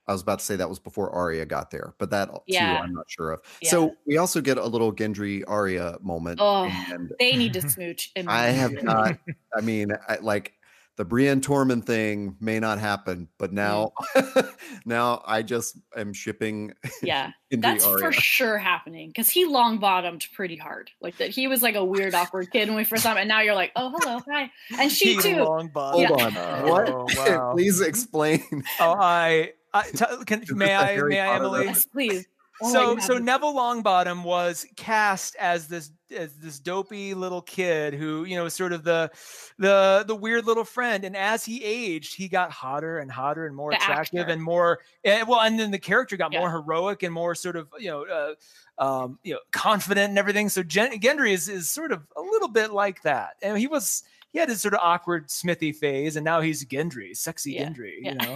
I 0.08 0.14
was 0.14 0.22
about 0.22 0.38
to 0.38 0.45
say 0.45 0.56
that 0.56 0.70
was 0.70 0.78
before 0.78 1.10
Arya 1.10 1.47
got 1.47 1.72
there, 1.72 1.95
but 1.97 2.12
that 2.12 2.30
too 2.30 2.58
I'm 2.58 2.93
not 2.93 3.10
sure 3.10 3.32
of. 3.32 3.41
Yeah. 3.60 3.72
So 3.72 3.95
we 4.06 4.18
also 4.18 4.39
get 4.39 4.60
a 4.60 4.66
little 4.66 4.93
Gendry 4.93 5.43
Arya 5.47 5.97
moment, 5.99 6.38
Oh, 6.39 6.66
and 6.66 7.12
They 7.18 7.36
need 7.36 7.53
to 7.53 7.68
smooch. 7.68 8.12
I 8.28 8.49
have 8.49 8.84
not. 8.84 9.18
I 9.58 9.62
mean, 9.62 9.89
I, 10.08 10.18
like 10.18 10.53
the 10.97 11.05
Brienne 11.05 11.41
Tormund 11.41 11.85
thing 11.85 12.37
may 12.39 12.59
not 12.59 12.79
happen, 12.79 13.27
but 13.37 13.51
now, 13.51 13.91
mm. 14.15 14.53
now 14.85 15.21
I 15.25 15.41
just 15.41 15.77
am 15.95 16.13
shipping 16.13 16.73
Yeah, 17.03 17.31
that's 17.51 17.85
Arya. 17.85 17.99
for 18.05 18.11
sure 18.13 18.57
happening 18.57 19.09
because 19.09 19.29
he 19.29 19.45
long 19.45 19.77
bottomed 19.79 20.25
pretty 20.33 20.55
hard. 20.55 20.91
Like 21.01 21.17
that, 21.17 21.29
he 21.29 21.47
was 21.47 21.61
like 21.61 21.75
a 21.75 21.83
weird, 21.83 22.15
awkward 22.15 22.49
kid 22.51 22.67
when 22.69 22.77
we 22.77 22.83
first 22.85 23.03
saw 23.03 23.11
him, 23.11 23.17
and 23.17 23.27
now 23.27 23.41
you're 23.41 23.55
like, 23.55 23.71
oh, 23.75 23.93
hello, 23.97 24.21
hi, 24.29 24.49
and 24.79 24.91
she 24.91 25.15
He 25.15 25.21
too. 25.21 25.43
long 25.43 25.67
bottom. 25.67 26.05
Hold 26.05 26.19
Yeah. 26.21 26.25
on, 26.27 26.65
Oh, 26.65 26.69
what? 26.69 27.17
wow. 27.29 27.51
Please 27.55 27.81
explain. 27.81 28.43
oh 28.79 28.95
i 28.97 29.51
I, 29.73 29.83
t- 29.89 30.05
can, 30.25 30.39
may 30.53 30.67
this 30.67 30.69
a 30.69 30.75
i 30.77 30.85
Harry 30.93 31.09
may 31.09 31.19
i 31.21 31.25
Potter 31.25 31.43
emily 31.43 31.59
reference? 31.59 31.77
Yes, 31.79 31.85
please. 31.91 32.27
Oh, 32.62 32.72
so 32.72 32.97
so 32.99 33.18
Neville 33.18 33.53
Longbottom 33.53 34.24
was 34.24 34.66
cast 34.78 35.36
as 35.36 35.68
this 35.68 35.91
as 36.16 36.38
this 36.38 36.58
dopey 36.60 37.14
little 37.14 37.41
kid 37.41 37.93
who 37.93 38.24
you 38.24 38.36
know 38.38 38.43
was 38.45 38.53
sort 38.53 38.72
of 38.72 38.84
the 38.84 39.12
the 39.58 40.06
the 40.08 40.16
weird 40.16 40.45
little 40.45 40.64
friend 40.64 41.03
and 41.03 41.18
as 41.18 41.43
he 41.43 41.62
aged 41.64 42.16
he 42.16 42.30
got 42.30 42.51
hotter 42.51 42.99
and 42.99 43.12
hotter 43.12 43.45
and 43.45 43.56
more 43.56 43.72
The 43.72 43.78
attractive 43.78 44.22
actor. 44.22 44.32
and 44.34 44.41
more 44.41 44.80
and 45.03 45.28
well 45.28 45.41
and 45.41 45.60
then 45.60 45.72
the 45.72 45.80
character 45.80 46.16
got 46.16 46.32
Yeah. 46.32 46.39
more 46.39 46.51
heroic 46.51 47.03
and 47.03 47.14
more 47.14 47.36
sort 47.36 47.58
of 47.58 47.68
you 47.78 47.89
know 47.89 48.06
uh, 48.06 48.82
um 48.82 49.20
you 49.24 49.34
know 49.34 49.39
confident 49.51 50.10
and 50.10 50.18
everything 50.20 50.47
so 50.47 50.64
Gen- 50.64 50.99
Gendry 51.01 51.32
is 51.34 51.49
is 51.49 51.70
sort 51.70 51.91
of 51.91 52.03
a 52.16 52.22
little 52.22 52.47
bit 52.49 52.72
like 52.72 53.01
that 53.01 53.32
and 53.41 53.58
he 53.58 53.68
was 53.68 54.03
he 54.32 54.39
had 54.39 54.47
his 54.47 54.62
sort 54.62 54.74
of 54.76 54.80
awkward 54.82 55.30
Smithy 55.30 55.72
phase 55.74 56.16
and 56.16 56.24
now 56.24 56.39
he's 56.39 56.64
Gendry 56.64 57.18
sexy 57.18 57.53
Yeah. 57.53 57.68
Gendry 57.70 57.93
Yeah. 58.01 58.12
you 58.12 58.18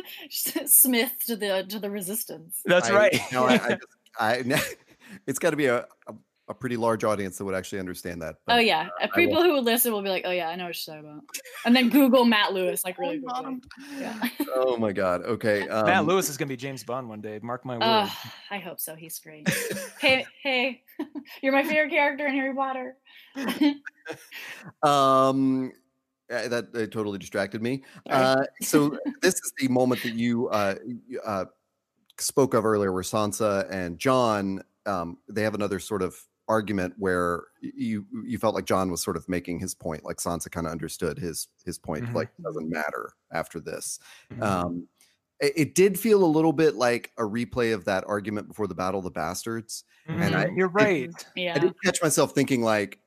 Smith 0.30 1.12
to 1.26 1.36
the 1.36 1.64
to 1.68 1.78
the 1.78 1.90
resistance. 1.90 2.60
that's 2.64 2.90
I- 2.90 2.94
right 2.94 3.20
No, 3.32 3.44
I, 3.44 3.54
I, 3.54 3.58
just, 3.68 3.86
I 4.18 4.62
it's 5.26 5.38
got 5.38 5.50
to 5.50 5.56
be 5.56 5.66
a, 5.66 5.86
a, 6.06 6.14
a 6.48 6.54
pretty 6.54 6.76
large 6.76 7.04
audience 7.04 7.38
that 7.38 7.44
would 7.44 7.54
actually 7.54 7.78
understand 7.78 8.20
that. 8.22 8.36
Oh 8.48 8.58
yeah, 8.58 8.88
Uh, 9.00 9.04
I 9.04 9.06
will- 9.06 9.12
people 9.14 9.42
who 9.42 9.52
would 9.54 9.64
listen 9.64 9.92
will 9.92 10.02
be 10.02 10.08
like, 10.08 10.24
"Oh 10.26 10.30
yeah, 10.32 10.48
I 10.48 10.56
know 10.56 10.64
what 10.66 10.86
you're 10.86 10.94
talking 10.96 11.08
about," 11.10 11.24
and 11.64 11.74
then 11.76 11.88
Google 11.88 12.24
Matt 12.24 12.52
Lewis 12.52 12.84
like 12.84 12.98
really 12.98 13.20
quickly. 13.20 13.60
Yeah. 13.98 14.20
Oh 14.54 14.76
my 14.76 14.92
god. 14.92 15.22
Okay. 15.24 15.68
Um, 15.68 15.86
Matt 15.86 16.04
Lewis 16.06 16.28
is 16.28 16.36
gonna 16.36 16.48
be 16.48 16.56
James 16.56 16.82
Bond 16.84 17.08
one 17.08 17.20
day 17.20 17.38
mark 17.42 17.64
my 17.64 17.74
word 17.76 17.82
Uh, 17.84 18.08
I 18.50 18.58
hope 18.58 18.80
so. 18.80 18.94
He's 18.96 19.18
great. 19.20 19.48
hey, 20.00 20.26
hey, 20.42 20.82
you're 21.42 21.52
my 21.52 21.62
favorite 21.62 21.90
character 21.90 22.26
in 22.26 22.34
Harry 22.34 22.54
Potter. 22.54 22.96
Um, 24.82 25.72
uh, 26.32 26.48
that 26.48 26.66
uh, 26.74 26.86
totally 26.86 27.18
distracted 27.18 27.62
me. 27.62 27.84
Uh, 28.10 28.44
so 28.60 28.98
this 29.20 29.34
is 29.34 29.52
the 29.58 29.68
moment 29.68 30.02
that 30.02 30.12
you 30.12 30.48
uh, 30.48 30.76
uh, 31.24 31.44
spoke 32.18 32.54
of 32.54 32.64
earlier, 32.64 32.92
where 32.92 33.02
Sansa 33.02 33.68
and 33.70 33.98
Jon 33.98 34.62
um, 34.86 35.18
they 35.28 35.42
have 35.42 35.54
another 35.54 35.78
sort 35.80 36.02
of 36.02 36.28
argument 36.48 36.94
where 36.98 37.44
you 37.60 38.06
you 38.24 38.38
felt 38.38 38.54
like 38.54 38.66
Jon 38.66 38.90
was 38.90 39.02
sort 39.02 39.16
of 39.16 39.28
making 39.28 39.60
his 39.60 39.74
point, 39.74 40.04
like 40.04 40.18
Sansa 40.18 40.50
kind 40.50 40.66
of 40.66 40.72
understood 40.72 41.18
his 41.18 41.48
his 41.64 41.78
point, 41.78 42.06
Mhm. 42.06 42.14
like 42.14 42.28
it 42.38 42.42
doesn't 42.42 42.68
matter 42.70 43.12
after 43.32 43.60
this. 43.60 43.98
Mhm. 44.30 44.62
Um, 44.64 44.88
it, 45.40 45.52
it 45.56 45.74
did 45.74 45.98
feel 46.00 46.24
a 46.24 46.26
little 46.26 46.52
bit 46.52 46.74
like 46.76 47.12
a 47.18 47.22
replay 47.22 47.74
of 47.74 47.84
that 47.86 48.04
argument 48.06 48.48
before 48.48 48.66
the 48.68 48.74
Battle 48.74 48.98
of 49.00 49.04
the 49.04 49.10
Bastards. 49.10 49.84
and 50.20 50.36
I- 50.36 50.46
Mhm, 50.46 50.56
you're 50.56 50.68
right 50.68 51.10
Yeah. 51.34 51.56
I 51.56 51.60
did 51.60 51.74
catch 51.84 52.02
myself 52.02 52.34
thinking 52.34 52.62
like, 52.62 53.00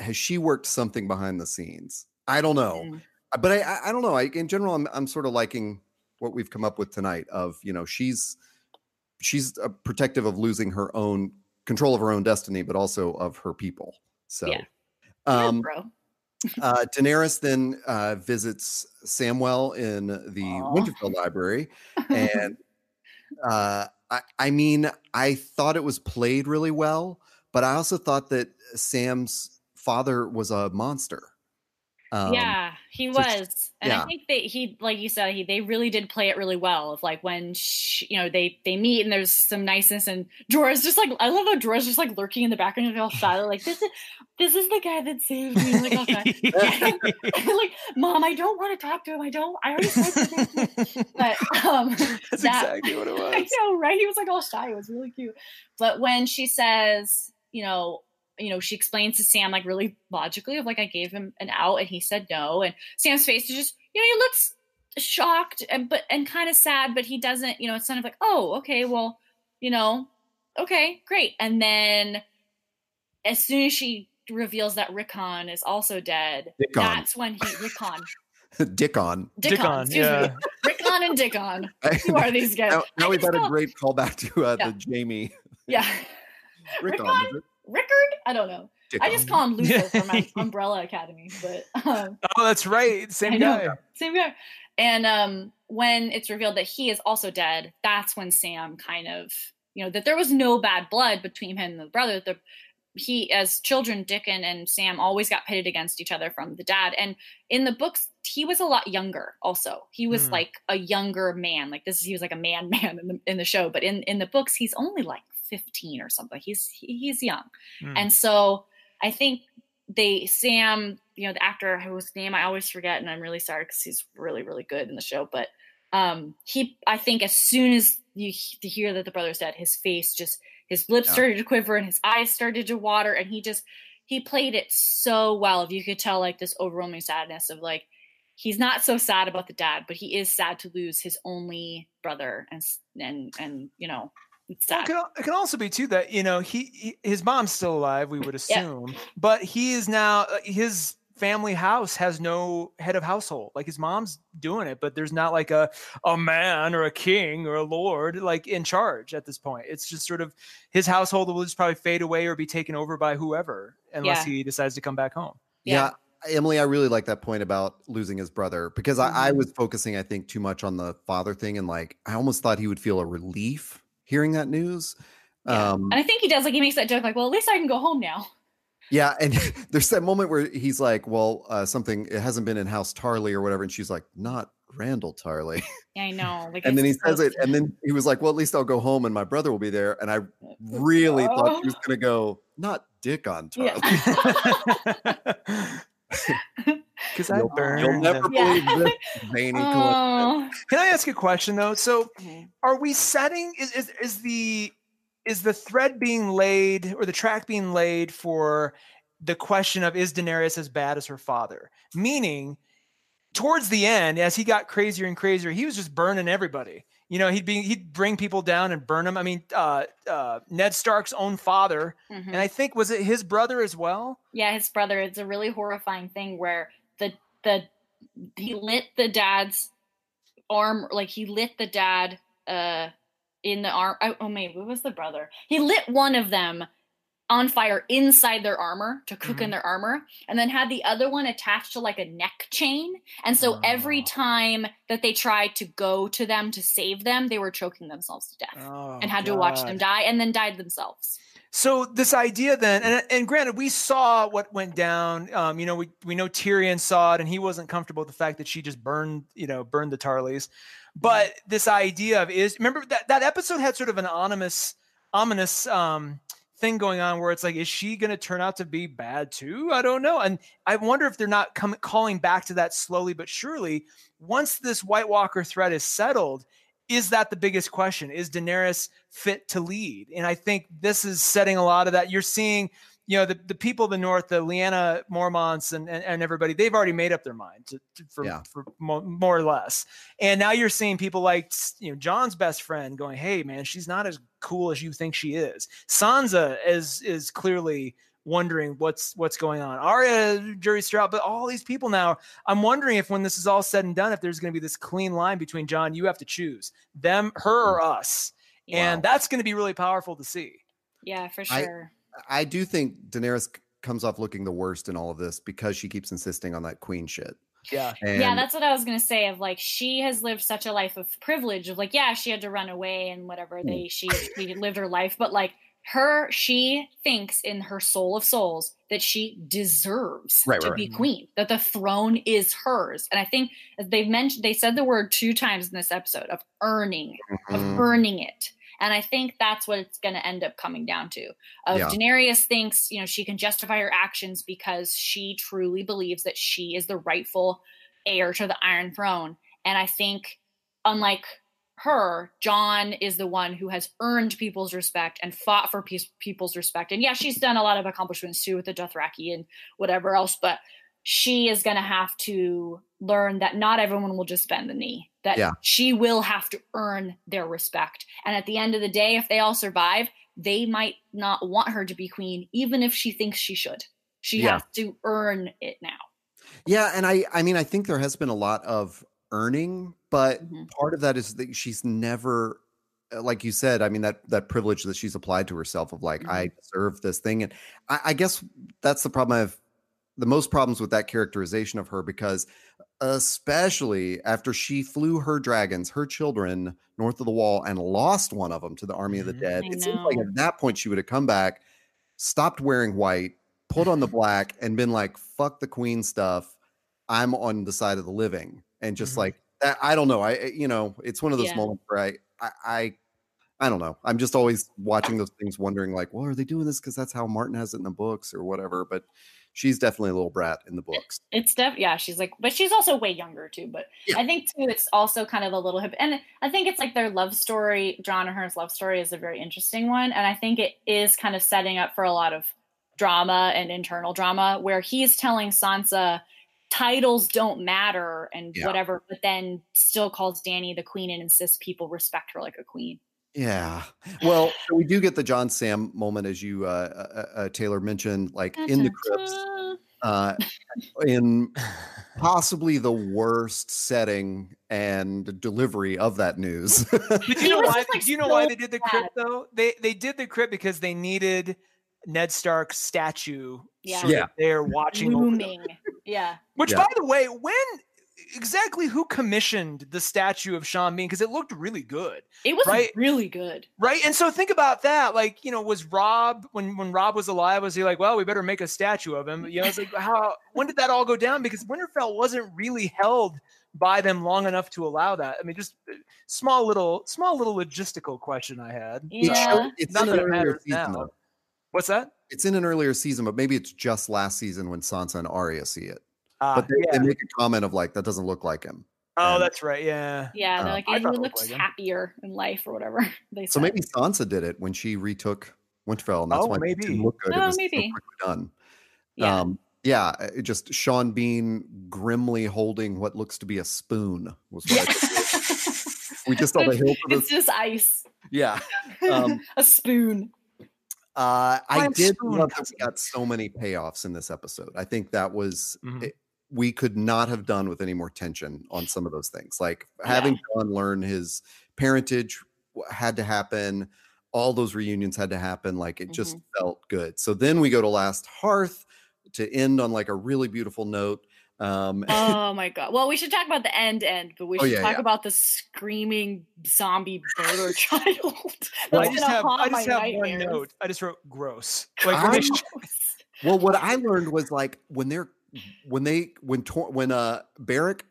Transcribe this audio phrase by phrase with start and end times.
[0.00, 2.07] has she worked something behind the scenes?
[2.28, 3.02] I don't know, Mm.
[3.32, 4.14] Uh, but I I, don't know.
[4.14, 5.80] I, in general, I'm I'm sort of liking
[6.20, 7.26] what we've come up with tonight.
[7.30, 8.36] Of you know, she's
[9.20, 11.32] she's uh, protective of losing her own
[11.66, 13.96] control of her own destiny, but also of her people.
[14.28, 14.60] So, Yeah.
[15.26, 15.84] Yeah, um, bro.
[16.62, 20.74] uh, Daenerys then uh, visits Samwell in the Aw.
[20.74, 21.68] Winterfell Library,
[22.08, 22.56] and
[23.44, 27.20] uh, I, I mean, I thought it was played really well,
[27.52, 31.22] but I also thought that Sam's father was a monster.
[32.10, 35.60] Um, yeah, he so was, and I think that he, like you said, he they
[35.60, 36.92] really did play it really well.
[36.92, 40.82] Of like when sh you know they they meet and there's some niceness, and Jorah's
[40.82, 43.40] just like I love how Jorah's just like lurking in the background of all shy,
[43.42, 43.90] like this is
[44.38, 45.80] this is the guy that saved me.
[45.80, 46.34] Like, okay.
[47.46, 49.20] like, mom, I don't want to talk to him.
[49.20, 49.56] I don't.
[49.64, 51.06] I already to him.
[51.16, 51.88] But um,
[52.30, 53.34] That's that- exactly what it was.
[53.34, 53.98] I know, right?
[53.98, 54.70] He was like all shy.
[54.70, 55.34] It was really cute.
[55.78, 58.00] But when she says, you know,
[58.38, 61.50] you know, she explains to Sam like really logically of like I gave him an
[61.50, 64.54] out and he said no, and Sam's face is just, you know, he looks
[64.98, 68.04] shocked and but and kind of sad, but he doesn't, you know, it's kind of
[68.04, 69.18] like, oh, okay, well,
[69.60, 70.06] you know,
[70.58, 71.34] okay, great.
[71.40, 72.22] And then
[73.24, 76.82] as soon as she reveals that Rickon is also dead, Dickon.
[76.82, 78.00] that's when he Rickon,
[78.74, 78.74] Dickon.
[78.74, 80.22] Dickon, Dickon, excuse yeah.
[80.22, 80.28] me,
[80.64, 81.70] Rickon and Dickon.
[82.06, 82.72] Who are these guys?
[82.72, 84.70] now, now we've just had a great callback to uh, Yeah.
[84.72, 85.30] the Jaime
[85.66, 85.86] Yeah.
[86.82, 87.06] Rickon.
[87.06, 87.42] Rickon?
[87.68, 87.88] Rickard?
[88.26, 88.70] I don't know.
[89.00, 93.12] I just call him Luther from my Umbrella Academy, but um, Oh, that's right.
[93.12, 93.68] Same guy.
[93.94, 94.34] same guy.
[94.78, 99.30] And um, when it's revealed that he is also dead, that's when Sam kind of,
[99.74, 102.20] you know, that there was no bad blood between him and the brother.
[102.24, 102.36] The
[102.94, 106.94] he, as children, Dickon and Sam always got pitted against each other from the dad.
[106.98, 107.14] And
[107.50, 109.34] in the books, he was a lot younger.
[109.42, 110.32] Also, he was Hmm.
[110.32, 111.70] like a younger man.
[111.70, 113.68] Like this, he was like a man, man in the in the show.
[113.68, 116.40] But in in the books, he's only like fifteen or something.
[116.42, 117.44] He's he's young.
[117.80, 117.94] Hmm.
[117.96, 118.66] And so
[119.02, 119.42] I think
[119.88, 123.64] they Sam, you know, the actor whose name I always forget, and I'm really sorry
[123.64, 125.28] because he's really, really good in the show.
[125.30, 125.48] But
[125.92, 129.76] um he I think as soon as you to hear that the brother's dead, his
[129.76, 130.38] face just
[130.68, 133.64] his lips started to quiver and his eyes started to water, and he just
[134.04, 135.62] he played it so well.
[135.62, 137.84] If you could tell like this overwhelming sadness of like
[138.34, 141.88] he's not so sad about the dad, but he is sad to lose his only
[142.02, 142.62] brother and
[143.00, 144.12] and and you know
[144.48, 147.24] it's Well, it, can, it can also be too that you know he, he his
[147.24, 148.10] mom's still alive.
[148.10, 153.02] We would assume, but he is now uh, his family house has no head of
[153.02, 153.50] household.
[153.56, 155.68] Like his mom's doing it, but there's not like a
[156.04, 159.66] a man or a king or a lord like in charge at this point.
[159.68, 160.34] It's just sort of
[160.70, 164.32] his household will just probably fade away or be taken over by whoever unless Yeah.
[164.32, 165.34] he decides to come back home.
[165.64, 165.90] Yeah.
[166.28, 169.36] Emily, I really like that point about losing his brother because I, I Mhm.
[169.36, 172.58] was focusing, I think, too much on the father thing, and like I almost thought
[172.58, 174.96] he would feel a relief hearing that news.
[175.46, 175.72] Yeah.
[175.72, 177.48] Um, and I think he does like he makes that joke like, well, at least
[177.48, 178.26] I can go home now.
[178.90, 179.32] yeah, and
[179.70, 183.32] there's that moment where he's like, "Well, uh, something it hasn't been in House Tarley
[183.34, 185.62] or whatever," and she's like, "Not Randall Tarley,"
[185.94, 186.50] Yeah, I know.
[186.52, 188.64] Like, and then he says it, and then he was like, "Well, at least I'll
[188.64, 190.20] go home and my brother will be there," and I
[190.60, 193.80] really thought he was gonna go, "Not Dickon Tarley."
[196.66, 196.78] Yeah.
[197.18, 198.60] Because I You'll, you'll never Yeah.
[198.60, 199.58] believe this zany.
[199.60, 200.48] Oh.
[200.70, 201.74] Can I ask a question though?
[201.74, 202.10] So
[202.62, 204.72] are we setting is, is is the
[205.24, 208.74] is the thread being laid or the track being laid for
[209.20, 211.70] the question of is Daenerys as bad as her father?
[211.94, 212.56] Meaning
[213.34, 216.84] towards the end, as he got crazier and crazier, he was just burning everybody.
[217.10, 219.16] You know, he'd be he'd bring people down and burn them.
[219.16, 222.26] I mean, uh, uh, Ned Stark's own father, Mhm.
[222.28, 224.20] and I think was it his brother as well.
[224.32, 225.00] Yeah, his brother.
[225.00, 227.12] It's a really horrifying thing where the
[227.44, 227.64] the
[228.36, 229.70] he lit the dad's
[230.50, 232.88] arm, like he lit the dad uh
[233.42, 233.96] in the arm.
[234.02, 235.30] Oh, oh maybe it was the brother.
[235.48, 236.64] He lit one of them
[237.30, 241.10] on fire inside their armor to cook in their armor, and then had the other
[241.10, 242.94] one attached to like a neck chain.
[243.22, 244.04] And so every Oh.
[244.04, 248.28] time that they tried to go to them to save them, they were choking themselves
[248.28, 251.18] to death Oh, and had to watch them die, and then died themselves.
[251.50, 255.32] So this idea then, and, and granted, we saw what went down.
[255.32, 258.14] Um, you know, we we know Tyrion saw it, and he wasn't comfortable with the
[258.14, 260.48] fact that she just burned, you know, burned the Tarleys.
[260.94, 264.74] But this idea of is remember that that episode had sort of an ominous,
[265.12, 266.20] ominous um,
[266.58, 269.32] thing going on where it's like, is she going to turn out to be bad
[269.32, 269.70] too?
[269.72, 273.14] I don't know, and I wonder if they're not coming calling back to that slowly
[273.14, 273.86] but surely.
[274.20, 276.44] Once this White Walker threat is settled,
[276.88, 278.10] is that the biggest question?
[278.10, 280.08] Is Daenerys fit to lead?
[280.16, 282.10] And I think this is setting a lot of that.
[282.10, 282.70] You're seeing,
[283.06, 286.52] you know, the, the people of the North, the Lyanna Mormonts and, and, and everybody,
[286.54, 288.42] they've already made up their mind to, to- for, Yeah.
[288.52, 289.86] for mo- more or less.
[290.20, 293.88] And now you're seeing people like, you know, Jon's best friend going, Hey man, she's
[293.88, 295.68] not as cool as you think she is.
[295.88, 297.94] Sansa is, is clearly
[298.24, 299.78] wondering what's, what's going on.
[299.78, 303.62] Arya, Jury Stroud, but all these people now I'm wondering if when this is all
[303.62, 306.18] said and done, if there's going to be this clean line between Jon, you have
[306.18, 308.32] to choose them, her, or us.
[308.70, 309.12] And Wow.
[309.12, 310.52] that's going to be really powerful to see.
[311.02, 311.92] Yeah, for sure.
[312.28, 313.48] I do think Daenerys
[313.82, 316.80] comes off looking the worst in all of this because she keeps insisting on that
[316.80, 317.36] queen shit.
[317.72, 317.94] Yeah.
[318.02, 319.28] And yeah, that's what I was gonna say.
[319.28, 321.68] Of like, she has lived such a life of privilege.
[321.68, 323.58] Of like, yeah, she had to run away and whatever.
[323.60, 323.66] Hmm.
[323.68, 325.52] They she she lived her life, but like
[325.92, 330.88] her, she thinks in her soul of souls that she deserves Right, to right, be
[330.88, 330.96] right.
[330.96, 331.28] queen.
[331.36, 333.08] That the throne is hers.
[333.10, 333.50] And I think
[333.82, 337.16] they've mentioned they said the word two times in this episode of earning
[337.48, 337.78] of Mhm.
[337.78, 338.52] earning it.
[338.80, 341.30] And I think that's what it's going to end up coming down to.
[341.66, 341.88] Of Yeah.
[341.88, 346.76] Daenerys thinks, you know, she can justify her actions because she truly believes that she
[346.76, 347.62] is the rightful
[348.06, 349.36] heir to the Iron Throne.
[349.64, 350.38] And I think,
[350.84, 351.24] unlike
[351.82, 356.56] her, Jon is the one who has earned people's respect and fought for peace, people's
[356.56, 356.92] respect.
[356.92, 359.44] And yeah, she's done a lot of accomplishments too with the Dothraki and
[359.76, 360.58] whatever else, but
[361.04, 365.10] she is going to have to learn that not everyone will just bend the knee
[365.22, 365.52] that Yeah.
[365.62, 369.28] she will have to earn their respect and at the end of the day if
[369.28, 373.38] they all survive they might not want her to be queen even if she thinks
[373.38, 373.84] she should
[374.20, 374.54] she Yeah.
[374.54, 375.96] has to earn it now
[376.66, 380.40] Yeah, and I I mean I think there has been a lot of earning, but
[380.40, 380.68] Mhm.
[380.78, 382.60] part of that is that she's never
[383.14, 386.02] uh, like you said, I mean that that privilege that she's applied to herself of
[386.02, 387.54] like I deserve this thing, and
[387.88, 388.44] I, I guess
[388.82, 389.36] that's the problem.
[389.36, 389.58] I have
[390.18, 392.46] the most problems with that characterization of her because,
[393.00, 398.52] especially after she flew her dragons, her children north of the wall, and lost one
[398.52, 399.44] of them to the army of the Mhm.
[399.44, 399.64] dead.
[399.64, 401.62] I It seems like at that point she would have come back,
[402.16, 403.32] stopped wearing white,
[403.68, 406.56] put on the black, and been like, "Fuck the queen stuff."
[407.08, 409.18] I'm on the side of the living, and just Mhm.
[409.18, 409.78] like that.
[409.82, 410.20] I don't know.
[410.20, 411.56] I I- you know, it's one of those Yeah.
[411.56, 412.92] moments where I, I I
[413.60, 413.96] I don't know.
[414.04, 417.12] I'm just always watching those things, wondering like, well, are they doing this because that's
[417.12, 418.84] how Martin has it in the books or whatever?
[418.84, 419.02] But
[419.54, 421.20] she's definitely a little brat in the books.
[421.32, 424.18] it's def yeah she's like but she's also way younger too but Yeah.
[424.18, 426.94] i think too it's also kind of a little hip and i think it's like
[426.94, 430.34] their love story jon and her's love story is a very interesting one and i
[430.34, 432.44] think it is kind of setting up for a lot of
[432.98, 436.20] drama and internal drama where he's telling sansa
[436.70, 438.66] titles don't matter and Yeah.
[438.66, 442.64] whatever but then still calls dany the queen and insists people respect her like a
[442.64, 443.00] queen
[443.34, 443.82] Yeah.
[444.22, 446.68] Well, so we do get the Jon Sam moment, as you uh,
[447.14, 449.32] uh, uh, Taylor mentioned, like in the crypts,
[450.02, 450.34] uh,
[451.06, 451.52] in
[452.16, 456.84] possibly the worst setting and delivery of that news.
[457.08, 457.84] But you know why?
[457.92, 459.46] like, do you know why they did the crypt though?
[459.52, 461.56] They they did the crypt because they needed
[462.06, 463.58] Ned Stark's statue.
[463.84, 464.00] Yeah.
[464.00, 464.26] sort of Yeah.
[464.38, 465.32] there watching over them.
[465.38, 465.60] looming
[466.08, 466.78] yeah Which, Yeah.
[466.78, 467.54] by the way, when
[468.34, 471.06] exactly who commissioned the statue of Sean Bean?
[471.06, 472.90] Because it looked really good, it was Right.
[472.96, 474.04] really good right?
[474.04, 475.14] And so think about that.
[475.14, 477.62] Like, you know, was Robb when when Robb was alive?
[477.62, 479.46] Was he like, well, we better make a statue of him?
[479.46, 481.42] You know, it's like how when did that all go down?
[481.42, 483.38] Because Winterfell wasn't really held
[483.74, 485.36] by them long enough to allow that.
[485.40, 485.94] I mean, just uh,
[486.26, 489.02] small little small little logistical question I had.
[489.10, 490.88] It yeah showed- it's Not in that an it matters now.
[490.92, 491.12] though.
[491.72, 492.12] What's that?
[492.30, 495.64] It's in an earlier season, but maybe it's just last season when Sansa and Arya
[495.66, 495.98] see it.
[496.40, 496.98] Ah, But they, yeah.
[496.98, 498.84] they make a comment of like that doesn't look like him.
[499.16, 499.82] oh, and- that's right.
[499.84, 500.30] Yeah.
[500.34, 501.58] Yeah, they're Uh, like I he thought it looked looks like him.
[501.60, 503.00] happier in life or whatever.
[503.32, 503.62] They So said.
[503.62, 505.54] maybe Sansa did it when she retook
[505.88, 506.80] Winterfell, and that's Oh, why it maybe.
[506.82, 507.34] didn't look good.
[507.34, 507.90] it Oh, was so maybe.
[507.90, 508.50] quickly done.
[509.16, 509.40] yeah.
[509.40, 514.64] Um, Yeah, uh, just Sean Bean grimly holding what looks to be a spoon was
[514.66, 514.92] what I
[516.28, 518.04] we just saw the hilt of It's the just ice.
[518.30, 518.58] yeah.
[519.10, 520.30] Um, a spoon.
[521.18, 524.70] Uh, I did love that we got so many payoffs in this episode.
[524.76, 526.04] I think that was Mhm.
[526.04, 526.16] it-
[526.50, 529.60] we could not have done with any more tension on some of those things.
[529.60, 531.42] Like having Jon learn his
[531.76, 532.40] parentage
[532.90, 533.88] had to happen.
[534.32, 535.76] All those reunions had to happen.
[535.76, 536.58] Like it just Mm-hmm.
[536.64, 537.18] felt good.
[537.18, 538.86] So then we go to Last Hearth
[539.34, 541.26] to end on like a really beautiful note.
[541.60, 542.92] Um, Oh my god.
[542.92, 545.00] Well, we should talk about the end end, but we Oh, should yeah, talk yeah.
[545.00, 548.34] about the screaming zombie murder child.
[548.92, 550.72] Well, I just have I just my have one note.
[550.80, 551.86] I just wrote gross.
[552.06, 552.86] Like when I-
[553.44, 555.30] Well, what I learned was like when they're
[555.86, 558.04] when they when Tor- when uh Beric,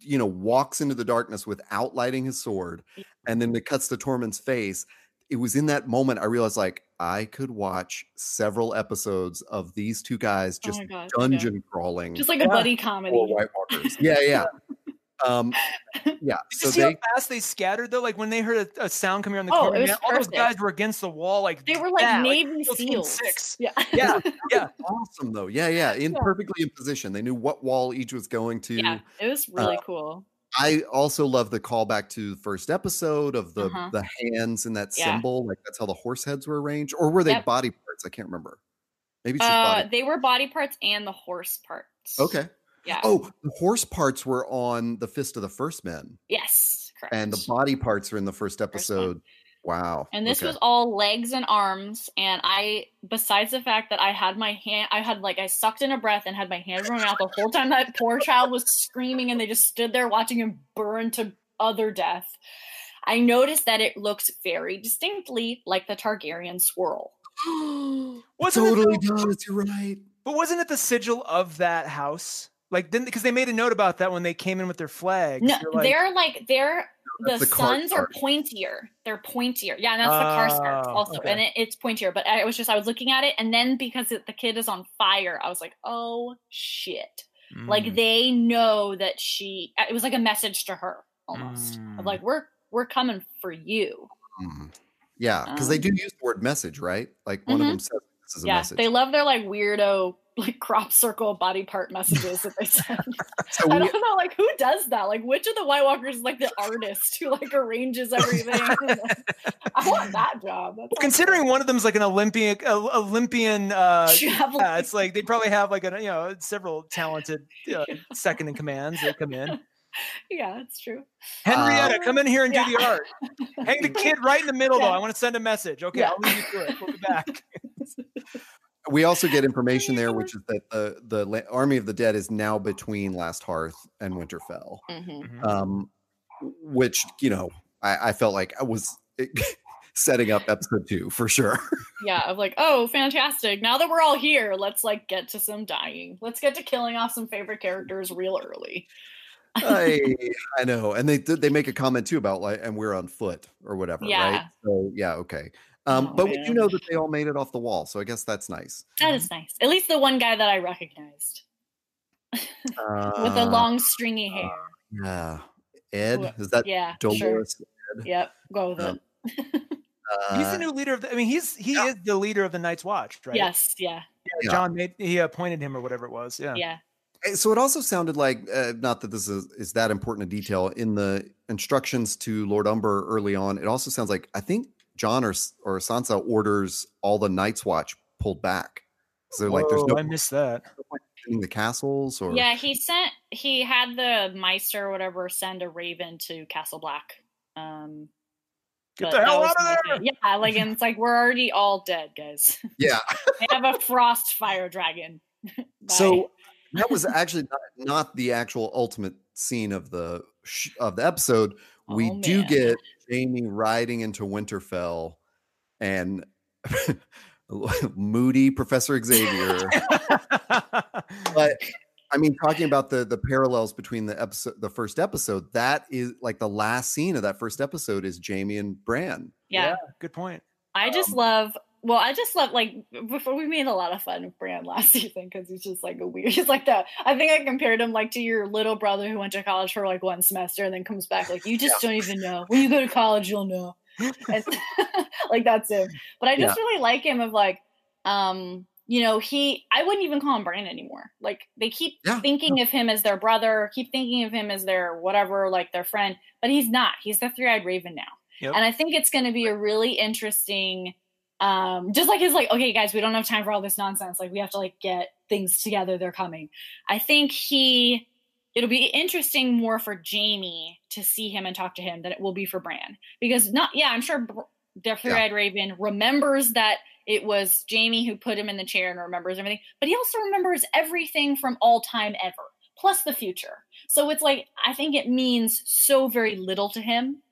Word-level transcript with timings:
you 0.00 0.18
know, 0.18 0.26
walks 0.26 0.80
into 0.80 0.94
the 0.94 1.04
darkness 1.04 1.46
without 1.46 1.94
lighting 1.94 2.24
his 2.24 2.42
sword, 2.42 2.82
and 3.26 3.40
then 3.40 3.54
it 3.54 3.64
cuts 3.66 3.88
to 3.88 3.96
Tormund's 3.96 4.38
face. 4.38 4.86
It 5.30 5.36
was 5.36 5.54
in 5.56 5.66
that 5.66 5.88
moment 5.88 6.18
I 6.18 6.24
realized 6.26 6.56
like 6.56 6.82
I 6.98 7.24
could 7.24 7.50
watch 7.50 8.04
several 8.16 8.74
episodes 8.74 9.42
of 9.42 9.72
these 9.74 10.02
two 10.02 10.18
guys 10.18 10.58
Oh 10.62 10.66
just 10.66 10.80
my 10.80 10.86
God, 10.86 11.10
okay. 11.14 11.28
dungeon 11.36 11.62
crawling 11.70 12.14
Just 12.14 12.28
like 12.28 12.40
a 12.40 12.42
Yeah. 12.42 12.48
buddy 12.48 12.76
for 12.76 12.82
comedy. 12.82 13.16
White 13.16 13.48
Walkers. 13.56 13.96
Yeah, 14.00 14.16
yeah. 14.20 14.44
Um, 15.26 15.52
yeah. 16.04 16.10
Did 16.14 16.16
you 16.22 16.36
So 16.50 16.70
see 16.70 16.80
they 16.80 16.86
how 16.92 17.14
fast 17.14 17.28
they 17.28 17.40
scattered 17.40 17.90
though? 17.90 18.00
Like 18.02 18.16
when 18.18 18.30
they 18.30 18.40
heard 18.40 18.68
a, 18.78 18.84
a 18.84 18.88
sound 18.88 19.22
coming 19.22 19.38
on 19.38 19.46
the 19.46 19.52
Oh, 19.54 19.68
corner, 19.70 19.86
man, 19.86 19.96
all 20.04 20.14
those 20.14 20.26
guys 20.28 20.58
were 20.58 20.68
against 20.68 21.00
the 21.02 21.10
wall, 21.10 21.42
like 21.42 21.64
They 21.66 21.76
were 21.76 21.90
like 21.90 22.00
that, 22.02 22.22
Navy 22.22 22.64
Steel 22.64 22.74
Team 22.74 22.88
SEAls. 23.02 23.06
Six. 23.06 23.56
Yeah. 23.60 23.72
Yeah, 23.92 24.18
yeah. 24.50 24.68
awesome 24.84 25.32
though. 25.32 25.46
Yeah, 25.46 25.68
yeah. 25.68 25.92
In 25.92 26.12
Yeah. 26.12 26.18
perfectly 26.22 26.62
in 26.64 26.70
position. 26.70 27.12
They 27.12 27.22
knew 27.22 27.34
what 27.34 27.62
wall 27.62 27.92
each 27.94 28.12
was 28.12 28.26
going 28.28 28.60
to. 28.62 28.74
yeah. 28.74 28.98
It 29.20 29.28
was 29.28 29.48
really 29.48 29.76
Uh, 29.76 29.80
cool. 29.82 30.24
I 30.58 30.80
also 30.92 31.26
love 31.26 31.50
the 31.50 31.60
callback 31.60 32.08
to 32.10 32.30
the 32.34 32.36
first 32.40 32.70
episode 32.70 33.34
of 33.36 33.54
the 33.54 33.66
Uh-huh. 33.66 33.90
the 33.92 34.04
hands 34.34 34.66
and 34.66 34.76
that 34.76 34.90
Yeah. 34.96 35.04
symbol. 35.14 35.46
Like 35.46 35.58
that's 35.64 35.78
how 35.78 35.86
the 35.86 35.94
horse 35.94 36.24
heads 36.24 36.46
were 36.46 36.60
arranged, 36.60 36.94
or 36.98 37.10
were 37.10 37.22
they 37.24 37.32
Yep. 37.32 37.44
body 37.44 37.70
parts? 37.70 38.04
I 38.04 38.08
can't 38.08 38.28
remember. 38.28 38.58
Maybe 39.24 39.36
it's 39.36 39.44
Uh, 39.46 39.86
they 39.90 40.02
were 40.02 40.16
body 40.18 40.48
parts 40.48 40.76
and 40.82 41.06
the 41.06 41.12
horse 41.12 41.58
parts. 41.58 42.18
Okay. 42.18 42.48
Yeah. 42.86 43.00
Oh, 43.04 43.30
the 43.42 43.50
horse 43.58 43.84
parts 43.84 44.24
were 44.24 44.46
on 44.48 44.98
the 44.98 45.06
Fist 45.06 45.36
of 45.36 45.42
the 45.42 45.48
First 45.50 45.84
Men, 45.84 46.18
Yes. 46.28 46.90
Correct. 46.98 47.14
and 47.14 47.30
the 47.32 47.44
body 47.46 47.76
parts 47.76 48.10
are 48.12 48.16
in 48.16 48.24
the 48.24 48.32
first 48.32 48.62
episode. 48.62 49.20
Wow. 49.62 50.08
And 50.12 50.26
this 50.26 50.38
okay. 50.38 50.46
was 50.46 50.58
all 50.62 50.96
legs 50.96 51.32
and 51.32 51.44
arms. 51.48 52.08
And 52.16 52.40
I, 52.42 52.86
besides 53.06 53.50
the 53.50 53.60
fact 53.60 53.90
that 53.90 54.00
I 54.00 54.12
had 54.12 54.38
my 54.38 54.58
hand, 54.64 54.88
I 54.90 55.00
had 55.00 55.20
like, 55.20 55.38
I 55.38 55.46
sucked 55.46 55.82
in 55.82 55.92
a 55.92 55.98
breath 55.98 56.22
and 56.26 56.34
had 56.34 56.48
my 56.48 56.60
hand 56.60 56.88
running 56.88 57.06
out 57.06 57.18
the 57.18 57.28
whole 57.34 57.50
time 57.50 57.70
that 57.70 57.96
poor 57.96 58.18
child 58.20 58.50
was 58.50 58.64
screaming 58.66 59.30
and 59.30 59.40
they 59.40 59.46
just 59.46 59.64
stood 59.64 59.92
there 59.92 60.08
watching 60.08 60.38
him 60.38 60.60
burn 60.74 61.10
to 61.12 61.32
other 61.58 61.90
death. 61.90 62.26
I 63.04 63.20
noticed 63.20 63.66
that 63.66 63.80
it 63.80 63.96
looks 63.96 64.30
very 64.42 64.78
distinctly 64.78 65.62
like 65.66 65.86
the 65.86 65.96
Targaryen 65.96 66.60
swirl. 66.60 67.12
Wasn't 68.38 68.66
it 68.66 68.70
totally 68.70 68.98
the- 69.00 69.14
does. 69.16 69.44
You're 69.46 69.56
right. 69.56 69.98
But 70.22 70.34
wasn't 70.34 70.60
it 70.60 70.68
the 70.68 70.76
sigil 70.76 71.24
of 71.26 71.56
that 71.58 71.86
house? 71.86 72.50
Like, 72.70 72.90
didn't 72.90 73.06
because 73.06 73.22
they 73.22 73.32
made 73.32 73.48
a 73.48 73.52
note 73.52 73.72
about 73.72 73.98
that 73.98 74.12
when 74.12 74.22
they 74.22 74.34
came 74.34 74.60
in 74.60 74.68
with 74.68 74.76
their 74.76 74.86
flags. 74.86 75.42
No, 75.42 75.56
They're 75.58 75.72
like, 75.72 75.82
they're 75.82 76.14
like, 76.14 76.44
they're, 76.46 76.90
the, 77.18 77.36
the 77.38 77.46
suns 77.46 77.92
are 77.92 78.08
pointier. 78.16 78.88
They're 79.04 79.18
pointier. 79.18 79.76
Yeah, 79.78 79.92
and 79.94 80.00
that's 80.00 80.10
the 80.10 80.64
Karstark 80.64 80.86
Oh, 80.86 80.94
also. 80.94 81.18
okay. 81.18 81.30
And 81.32 81.40
it, 81.40 81.52
it's 81.56 81.76
pointier. 81.76 82.14
But 82.14 82.26
I 82.26 82.44
was 82.44 82.56
just, 82.56 82.70
I 82.70 82.76
was 82.76 82.86
looking 82.86 83.10
at 83.10 83.24
it. 83.24 83.34
And 83.38 83.52
then 83.52 83.76
because 83.76 84.10
it, 84.12 84.26
the 84.26 84.32
kid 84.32 84.56
is 84.56 84.68
on 84.68 84.86
fire, 84.96 85.38
I 85.42 85.48
was 85.48 85.60
like, 85.60 85.74
oh 85.84 86.36
shit. 86.48 87.24
like 87.66 87.84
mm, 87.84 87.94
they 87.96 88.30
know 88.30 88.94
that 88.94 89.18
she 89.18 89.72
it 89.76 89.92
was 89.92 90.04
like 90.04 90.14
a 90.14 90.18
message 90.20 90.64
to 90.66 90.74
her 90.76 90.98
almost 91.26 91.80
Mm. 91.80 92.04
like 92.04 92.22
we're 92.22 92.44
we're 92.70 92.86
coming 92.86 93.24
for 93.40 93.50
you 93.50 94.06
Mhm. 94.40 94.70
Yeah, 95.18 95.44
because 95.46 95.68
they 95.68 95.74
Um, 95.74 95.80
do 95.82 95.88
use 95.88 96.12
the 96.12 96.24
word 96.24 96.42
message, 96.44 96.78
right? 96.78 97.08
Like 97.26 97.44
one 97.48 97.60
of 97.60 97.66
Mhm. 97.66 97.70
them 97.70 97.78
says 97.80 98.00
this 98.24 98.36
is 98.36 98.44
a 98.44 98.46
yeah 98.46 98.54
message. 98.58 98.76
they 98.78 98.86
love 98.86 99.10
their 99.10 99.24
like 99.24 99.44
weirdo 99.46 100.14
like 100.40 100.58
crop 100.58 100.90
circle 100.92 101.34
body 101.34 101.62
part 101.62 101.92
messages 101.92 102.42
that 102.42 102.52
they 102.58 102.64
send 102.66 102.98
so 103.50 103.64
i 103.70 103.78
don't 103.78 103.92
know 103.92 104.16
like 104.16 104.34
who 104.36 104.48
does 104.58 104.86
that 104.88 105.04
like 105.04 105.22
which 105.22 105.46
of 105.46 105.54
the 105.54 105.64
white 105.64 105.84
walkers 105.84 106.16
is 106.16 106.22
like 106.22 106.38
the 106.38 106.50
artist 106.58 107.16
who 107.20 107.30
like 107.30 107.52
arranges 107.54 108.12
everything 108.12 108.54
i 109.74 109.88
want 109.88 110.10
that 110.12 110.34
job 110.42 110.76
Well, 110.76 110.88
sounds 110.88 111.00
considering 111.00 111.46
one 111.46 111.60
of 111.60 111.66
them's 111.66 111.84
like 111.84 111.94
an 111.96 112.02
Olympian, 112.02 112.56
uh, 112.66 112.76
Olympian. 112.94 113.72
Uh, 113.72 114.10
yeah, 114.20 114.78
it's 114.78 114.92
like 114.94 115.14
they 115.14 115.22
probably 115.22 115.48
have 115.48 115.70
like 115.70 115.84
a 115.84 115.90
you 116.00 116.06
know 116.08 116.34
several 116.40 116.82
talented 116.84 117.46
uh, 117.74 117.84
second 118.12 118.48
in 118.48 118.54
commands 118.54 119.00
that 119.02 119.18
come 119.18 119.32
in. 119.32 119.60
yeah 120.30 120.54
that's 120.58 120.78
true 120.80 121.02
Henrietta, 121.44 121.96
Uh, 121.96 122.04
come 122.04 122.16
in 122.18 122.26
here 122.26 122.44
and 122.44 122.52
do 122.54 122.60
yeah. 122.60 122.66
the 122.70 122.84
art. 122.86 123.02
Hang 123.66 123.82
the 123.82 123.88
kid 123.88 124.18
right 124.22 124.40
in 124.40 124.46
the 124.46 124.52
middle 124.52 124.78
though. 124.78 124.86
I 124.86 124.98
want 124.98 125.12
to 125.12 125.18
send 125.18 125.34
a 125.36 125.40
message. 125.40 125.82
Okay, 125.82 126.00
Yeah. 126.00 126.10
I'll 126.10 126.18
leave 126.20 126.36
you 126.36 126.60
to 126.60 126.68
it. 126.68 126.80
We'll 126.80 126.92
be 126.92 126.98
back. 126.98 127.26
We 128.90 129.04
also 129.04 129.28
get 129.28 129.44
information 129.44 129.94
there, 129.94 130.12
which 130.12 130.34
is 130.34 130.40
that 130.48 130.62
the 130.70 131.00
the 131.06 131.44
Army 131.50 131.76
of 131.76 131.86
the 131.86 131.92
Dead 131.92 132.14
is 132.14 132.30
now 132.30 132.58
between 132.58 133.12
Last 133.12 133.42
Hearth 133.42 133.76
and 134.00 134.14
Winterfell. 134.14 134.78
Mhm. 134.90 135.44
um, 135.44 135.90
which 136.62 137.04
you 137.20 137.30
know 137.30 137.50
I, 137.82 138.08
I 138.08 138.12
felt 138.12 138.32
like 138.34 138.54
I 138.58 138.64
was 138.64 138.96
setting 139.94 140.30
up 140.30 140.42
episode 140.48 140.86
two 140.88 141.10
for 141.10 141.28
sure. 141.28 141.58
yeah 142.06 142.22
of 142.30 142.38
like 142.38 142.54
oh 142.56 142.86
fantastic 142.86 143.60
now 143.60 143.76
that 143.76 143.90
we're 143.90 144.00
all 144.00 144.18
here 144.18 144.54
let's 144.54 144.82
like 144.82 145.06
get 145.06 145.28
to 145.28 145.38
some 145.38 145.66
dying 145.66 146.16
let's 146.22 146.40
get 146.40 146.54
to 146.54 146.62
killing 146.62 146.96
off 146.96 147.12
some 147.12 147.26
favorite 147.28 147.60
characters 147.60 148.10
real 148.10 148.40
early 148.42 148.86
I 149.56 150.00
I 150.58 150.64
know, 150.64 150.92
and 150.92 151.08
they 151.08 151.18
they 151.18 151.50
make 151.50 151.68
a 151.68 151.72
comment 151.72 152.06
too 152.06 152.18
about 152.18 152.40
like, 152.40 152.60
and 152.62 152.76
we're 152.76 152.94
on 152.94 153.08
foot 153.08 153.48
or 153.64 153.76
whatever, 153.76 154.04
right? 154.04 154.44
So 154.64 154.92
yeah, 154.94 155.14
okay. 155.14 155.50
Um, 155.86 156.08
Oh, 156.08 156.14
but 156.14 156.26
we 156.28 156.42
do 156.44 156.52
know 156.54 156.68
that 156.68 156.82
they 156.88 156.96
all 156.96 157.08
made 157.08 157.26
it 157.26 157.36
off 157.36 157.52
the 157.52 157.58
wall, 157.58 157.86
so 157.86 158.00
I 158.00 158.04
guess 158.04 158.22
that's 158.24 158.48
nice. 158.48 158.84
That 159.00 159.14
is 159.14 159.30
nice. 159.30 159.54
At 159.60 159.68
least 159.68 159.88
the 159.88 159.98
one 159.98 160.18
guy 160.18 160.36
that 160.36 160.48
I 160.48 160.58
recognized 160.58 161.42
with 162.32 162.44
the 162.74 163.42
Uh, 163.42 163.46
long 163.50 163.78
stringy 163.78 164.28
hair. 164.28 164.50
yeah, 165.04 165.38
Ed 165.92 166.34
is 166.38 166.50
that 166.50 166.66
Yeah, 166.66 166.96
sure. 167.02 167.10
Dolorous? 167.18 167.60
Yep, 168.04 168.30
go 168.52 168.68
with 168.70 168.80
Um, 168.80 169.00
it. 169.24 169.32
He's 170.34 170.46
Uh, 170.46 170.52
the 170.52 170.58
new 170.58 170.72
leader 170.72 170.92
of 170.92 171.02
the. 171.02 171.12
I 171.12 171.14
mean, 171.14 171.28
he's 171.28 171.54
he 171.56 171.74
is 171.74 171.94
the 172.02 172.16
leader 172.16 172.42
of 172.44 172.50
the 172.50 172.58
Night's 172.58 172.84
Watch, 172.84 173.20
right? 173.26 173.36
Yes, 173.36 173.74
yeah, 173.78 174.02
Yeah. 174.42 174.50
Jon 174.50 174.74
made 174.74 174.94
he 174.98 175.18
appointed 175.18 175.60
him 175.62 175.76
or 175.76 175.80
whatever 175.80 176.04
it 176.04 176.10
was. 176.10 176.38
Yeah. 176.40 176.54
yeah. 176.56 176.78
So 177.34 177.52
it 177.52 177.58
also 177.58 177.80
sounded 177.80 178.16
like, 178.16 178.40
uh, 178.52 178.72
not 178.78 179.02
that 179.02 179.10
this 179.12 179.28
is, 179.28 179.46
is 179.52 179.72
that 179.74 179.90
important 179.92 180.24
a 180.26 180.26
detail 180.28 180.68
in 180.68 180.94
the 180.96 181.30
instructions 181.48 182.16
to 182.16 182.44
Lord 182.46 182.66
Umber 182.66 183.04
early 183.06 183.36
on. 183.36 183.56
It 183.58 183.66
also 183.68 183.88
sounds 183.90 184.10
like 184.10 184.28
I 184.34 184.40
think 184.40 184.66
Jon 185.00 185.24
or 185.24 185.32
or 185.64 185.78
Sansa 185.78 186.22
orders 186.28 186.86
all 187.00 187.18
the 187.18 187.30
Night's 187.30 187.64
Watch 187.64 187.96
pulled 188.20 188.42
back. 188.42 188.82
So 189.32 189.48
like, 189.48 189.64
there's 189.70 189.84
no 189.84 189.96
I 189.96 190.02
missed 190.02 190.30
that. 190.32 190.64
point 190.90 191.02
in 191.28 191.40
the 191.40 191.48
castles 191.48 192.20
or 192.20 192.34
Yeah, 192.34 192.54
he 192.54 192.74
sent 192.74 193.10
he 193.30 193.62
had 193.62 193.96
the 193.96 194.38
Maester 194.38 194.88
or 194.88 194.90
whatever 194.90 195.28
send 195.30 195.62
a 195.62 195.70
raven 195.70 196.18
to 196.26 196.44
Castle 196.46 196.78
Black. 196.78 197.22
Um 197.56 198.08
Get 198.98 199.12
the 199.12 199.24
hell 199.24 199.44
out 199.44 199.56
of 199.58 199.64
there! 199.64 199.96
thing. 199.96 200.10
Yeah, 200.22 200.36
like 200.36 200.56
and 200.56 200.72
it's 200.72 200.82
like 200.82 200.98
we're 200.98 201.16
already 201.16 201.50
all 201.50 201.82
dead, 201.86 202.10
guys. 202.14 202.58
yeah. 202.78 202.98
they 203.40 203.46
have 203.50 203.64
a 203.64 203.78
frost 203.80 204.34
fire 204.34 204.68
dragon. 204.68 205.20
So 205.88 206.30
that 206.74 206.88
was 206.90 207.04
actually 207.04 207.48
not, 207.50 207.60
not 207.78 208.16
the 208.16 208.32
actual 208.32 208.70
ultimate 208.74 209.14
scene 209.34 209.72
of 209.72 209.90
the 209.90 210.22
sh- 210.44 210.70
of 210.78 210.94
the 210.96 211.04
episode. 211.06 211.54
We 211.94 212.10
Oh, 212.10 212.20
do 212.20 212.44
get 212.44 212.76
Jaime 213.10 213.46
riding 213.46 214.00
into 214.00 214.24
Winterfell 214.24 215.16
and 215.80 216.24
moody 217.96 218.50
Professor 218.50 219.02
Xavier. 219.02 219.68
but 221.34 221.52
I 222.12 222.16
mean, 222.18 222.34
talking 222.44 222.64
about 222.64 222.90
the 222.90 223.04
the 223.04 223.18
parallels 223.18 223.72
between 223.72 224.06
the 224.06 224.20
episode, 224.20 224.54
the 224.60 224.70
first 224.70 224.98
episode, 224.98 225.52
that 225.52 225.86
is 225.90 226.12
like 226.20 226.38
the 226.38 226.48
last 226.48 226.92
scene 226.92 227.16
of 227.16 227.22
that 227.22 227.38
first 227.38 227.60
episode 227.60 228.04
is 228.04 228.20
Jaime 228.26 228.58
and 228.58 228.82
Bran. 228.84 229.32
yeah. 229.48 229.76
Good 230.00 230.12
point. 230.12 230.42
I 230.74 230.90
just 230.90 231.10
um 231.10 231.16
love. 231.16 231.58
Well, 231.82 231.98
I 231.98 232.12
just 232.12 232.36
love 232.36 232.52
like 232.52 232.74
before 233.08 233.34
we 233.34 233.46
made 233.46 233.66
a 233.66 233.72
lot 233.74 233.92
of 233.92 234.02
fun 234.02 234.24
of 234.24 234.38
Bran 234.38 234.64
last 234.64 234.90
season 234.92 235.28
because 235.32 235.48
he's 235.48 235.62
just 235.62 235.82
like 235.82 236.00
a 236.00 236.06
weird. 236.06 236.32
He's 236.32 236.48
like 236.48 236.66
that. 236.66 236.86
I 237.04 237.16
think 237.16 237.32
I 237.32 237.44
compared 237.44 237.80
him 237.80 237.92
like 237.92 238.10
to 238.12 238.20
your 238.20 238.46
little 238.46 238.76
brother 238.76 239.08
who 239.08 239.18
went 239.18 239.32
to 239.32 239.42
college 239.42 239.72
for 239.72 239.86
like 239.86 240.02
one 240.02 240.22
semester 240.22 240.64
and 240.64 240.74
then 240.74 240.84
comes 240.84 241.06
back 241.06 241.28
like 241.30 241.46
you 241.46 241.58
just 241.58 241.80
don't 241.80 241.94
even 241.94 242.20
know. 242.20 242.44
When 242.48 242.62
you 242.62 242.68
go 242.68 242.80
to 242.80 242.88
college, 242.88 243.28
you'll 243.28 243.46
know. 243.46 243.76
And, 244.28 244.44
like 245.30 245.44
that's 245.44 245.70
him. 245.70 245.88
But 246.20 246.28
I 246.30 246.36
just 246.36 246.56
really 246.56 246.80
like 246.80 247.02
him 247.02 247.20
of 247.20 247.32
like, 247.32 247.60
um, 248.04 248.66
you 248.86 249.02
know, 249.02 249.18
he 249.20 249.66
I 249.72 249.82
wouldn't 249.84 250.04
even 250.04 250.20
call 250.20 250.36
him 250.36 250.44
Bran 250.44 250.66
anymore. 250.66 251.10
Like 251.20 251.42
they 251.56 251.70
keep 251.70 251.94
Yeah. 252.04 252.20
thinking 252.20 252.60
of 252.60 252.68
him 252.68 252.88
as 252.90 253.02
their 253.02 253.16
brother, 253.16 253.70
keep 253.74 253.92
thinking 253.92 254.24
of 254.24 254.32
him 254.32 254.50
as 254.50 254.64
their 254.64 254.98
whatever, 255.00 255.48
like 255.48 255.72
their 255.72 255.84
friend, 255.84 256.16
but 256.42 256.50
he's 256.50 256.68
not. 256.68 256.94
He's 257.02 257.20
the 257.20 257.30
three-eyed 257.30 257.64
raven 257.64 257.94
now. 257.94 258.02
Yep. 258.40 258.52
And 258.54 258.64
I 258.64 258.72
think 258.72 258.94
it's 258.94 259.10
going 259.10 259.26
to 259.26 259.32
be 259.32 259.46
a 259.46 259.56
really 259.56 259.92
interesting 259.92 260.94
um 261.40 261.92
just 261.92 262.08
like 262.08 262.20
his 262.20 262.34
like 262.34 262.50
okay 262.50 262.72
guys, 262.72 262.92
we 262.92 263.00
don't 263.00 263.14
have 263.14 263.26
time 263.26 263.44
for 263.44 263.52
all 263.52 263.62
this 263.62 263.78
nonsense. 263.78 264.20
Like 264.20 264.32
we 264.32 264.38
have 264.38 264.50
to 264.50 264.58
like 264.58 264.78
get 264.80 265.08
things 265.28 265.62
together. 265.62 265.98
They're 265.98 266.12
coming. 266.12 266.50
I 266.88 266.98
think 266.98 267.32
he 267.32 268.08
it'll 268.54 268.68
be 268.68 268.86
interesting 268.86 269.54
more 269.54 269.78
for 269.78 270.00
Jaime 270.10 270.80
to 270.90 271.04
see 271.04 271.28
him 271.28 271.46
and 271.46 271.54
talk 271.54 271.76
to 271.76 271.82
him 271.82 272.02
than 272.02 272.12
it 272.12 272.20
will 272.20 272.32
be 272.32 272.46
for 272.46 272.60
Bran 272.60 272.98
because 273.20 273.52
not 273.52 273.70
yeah, 273.74 273.90
I'm 273.90 274.00
sure 274.00 274.26
the 274.82 274.96
three-eyed 274.96 275.32
raven 275.32 275.74
remembers 275.78 276.52
that 276.52 276.78
it 277.06 277.24
was 277.24 277.64
Jaime 277.70 278.06
who 278.06 278.16
put 278.16 278.38
him 278.38 278.48
in 278.48 278.56
the 278.56 278.64
chair 278.64 278.90
and 278.90 279.00
remembers 279.00 279.38
everything, 279.38 279.58
but 279.80 279.88
he 279.88 279.96
also 279.96 280.18
remembers 280.18 280.64
everything 280.74 281.36
from 281.36 281.58
all 281.60 281.80
time 281.80 282.14
ever, 282.22 282.34
plus 282.78 283.02
the 283.02 283.12
future. 283.12 283.64
So 283.88 284.10
it's 284.10 284.22
like 284.22 284.46
I 284.64 284.74
think 284.74 284.94
it 284.94 285.08
means 285.08 285.62
so 285.64 286.08
very 286.08 286.36
little 286.36 286.68
to 286.70 286.80
him. 286.80 287.22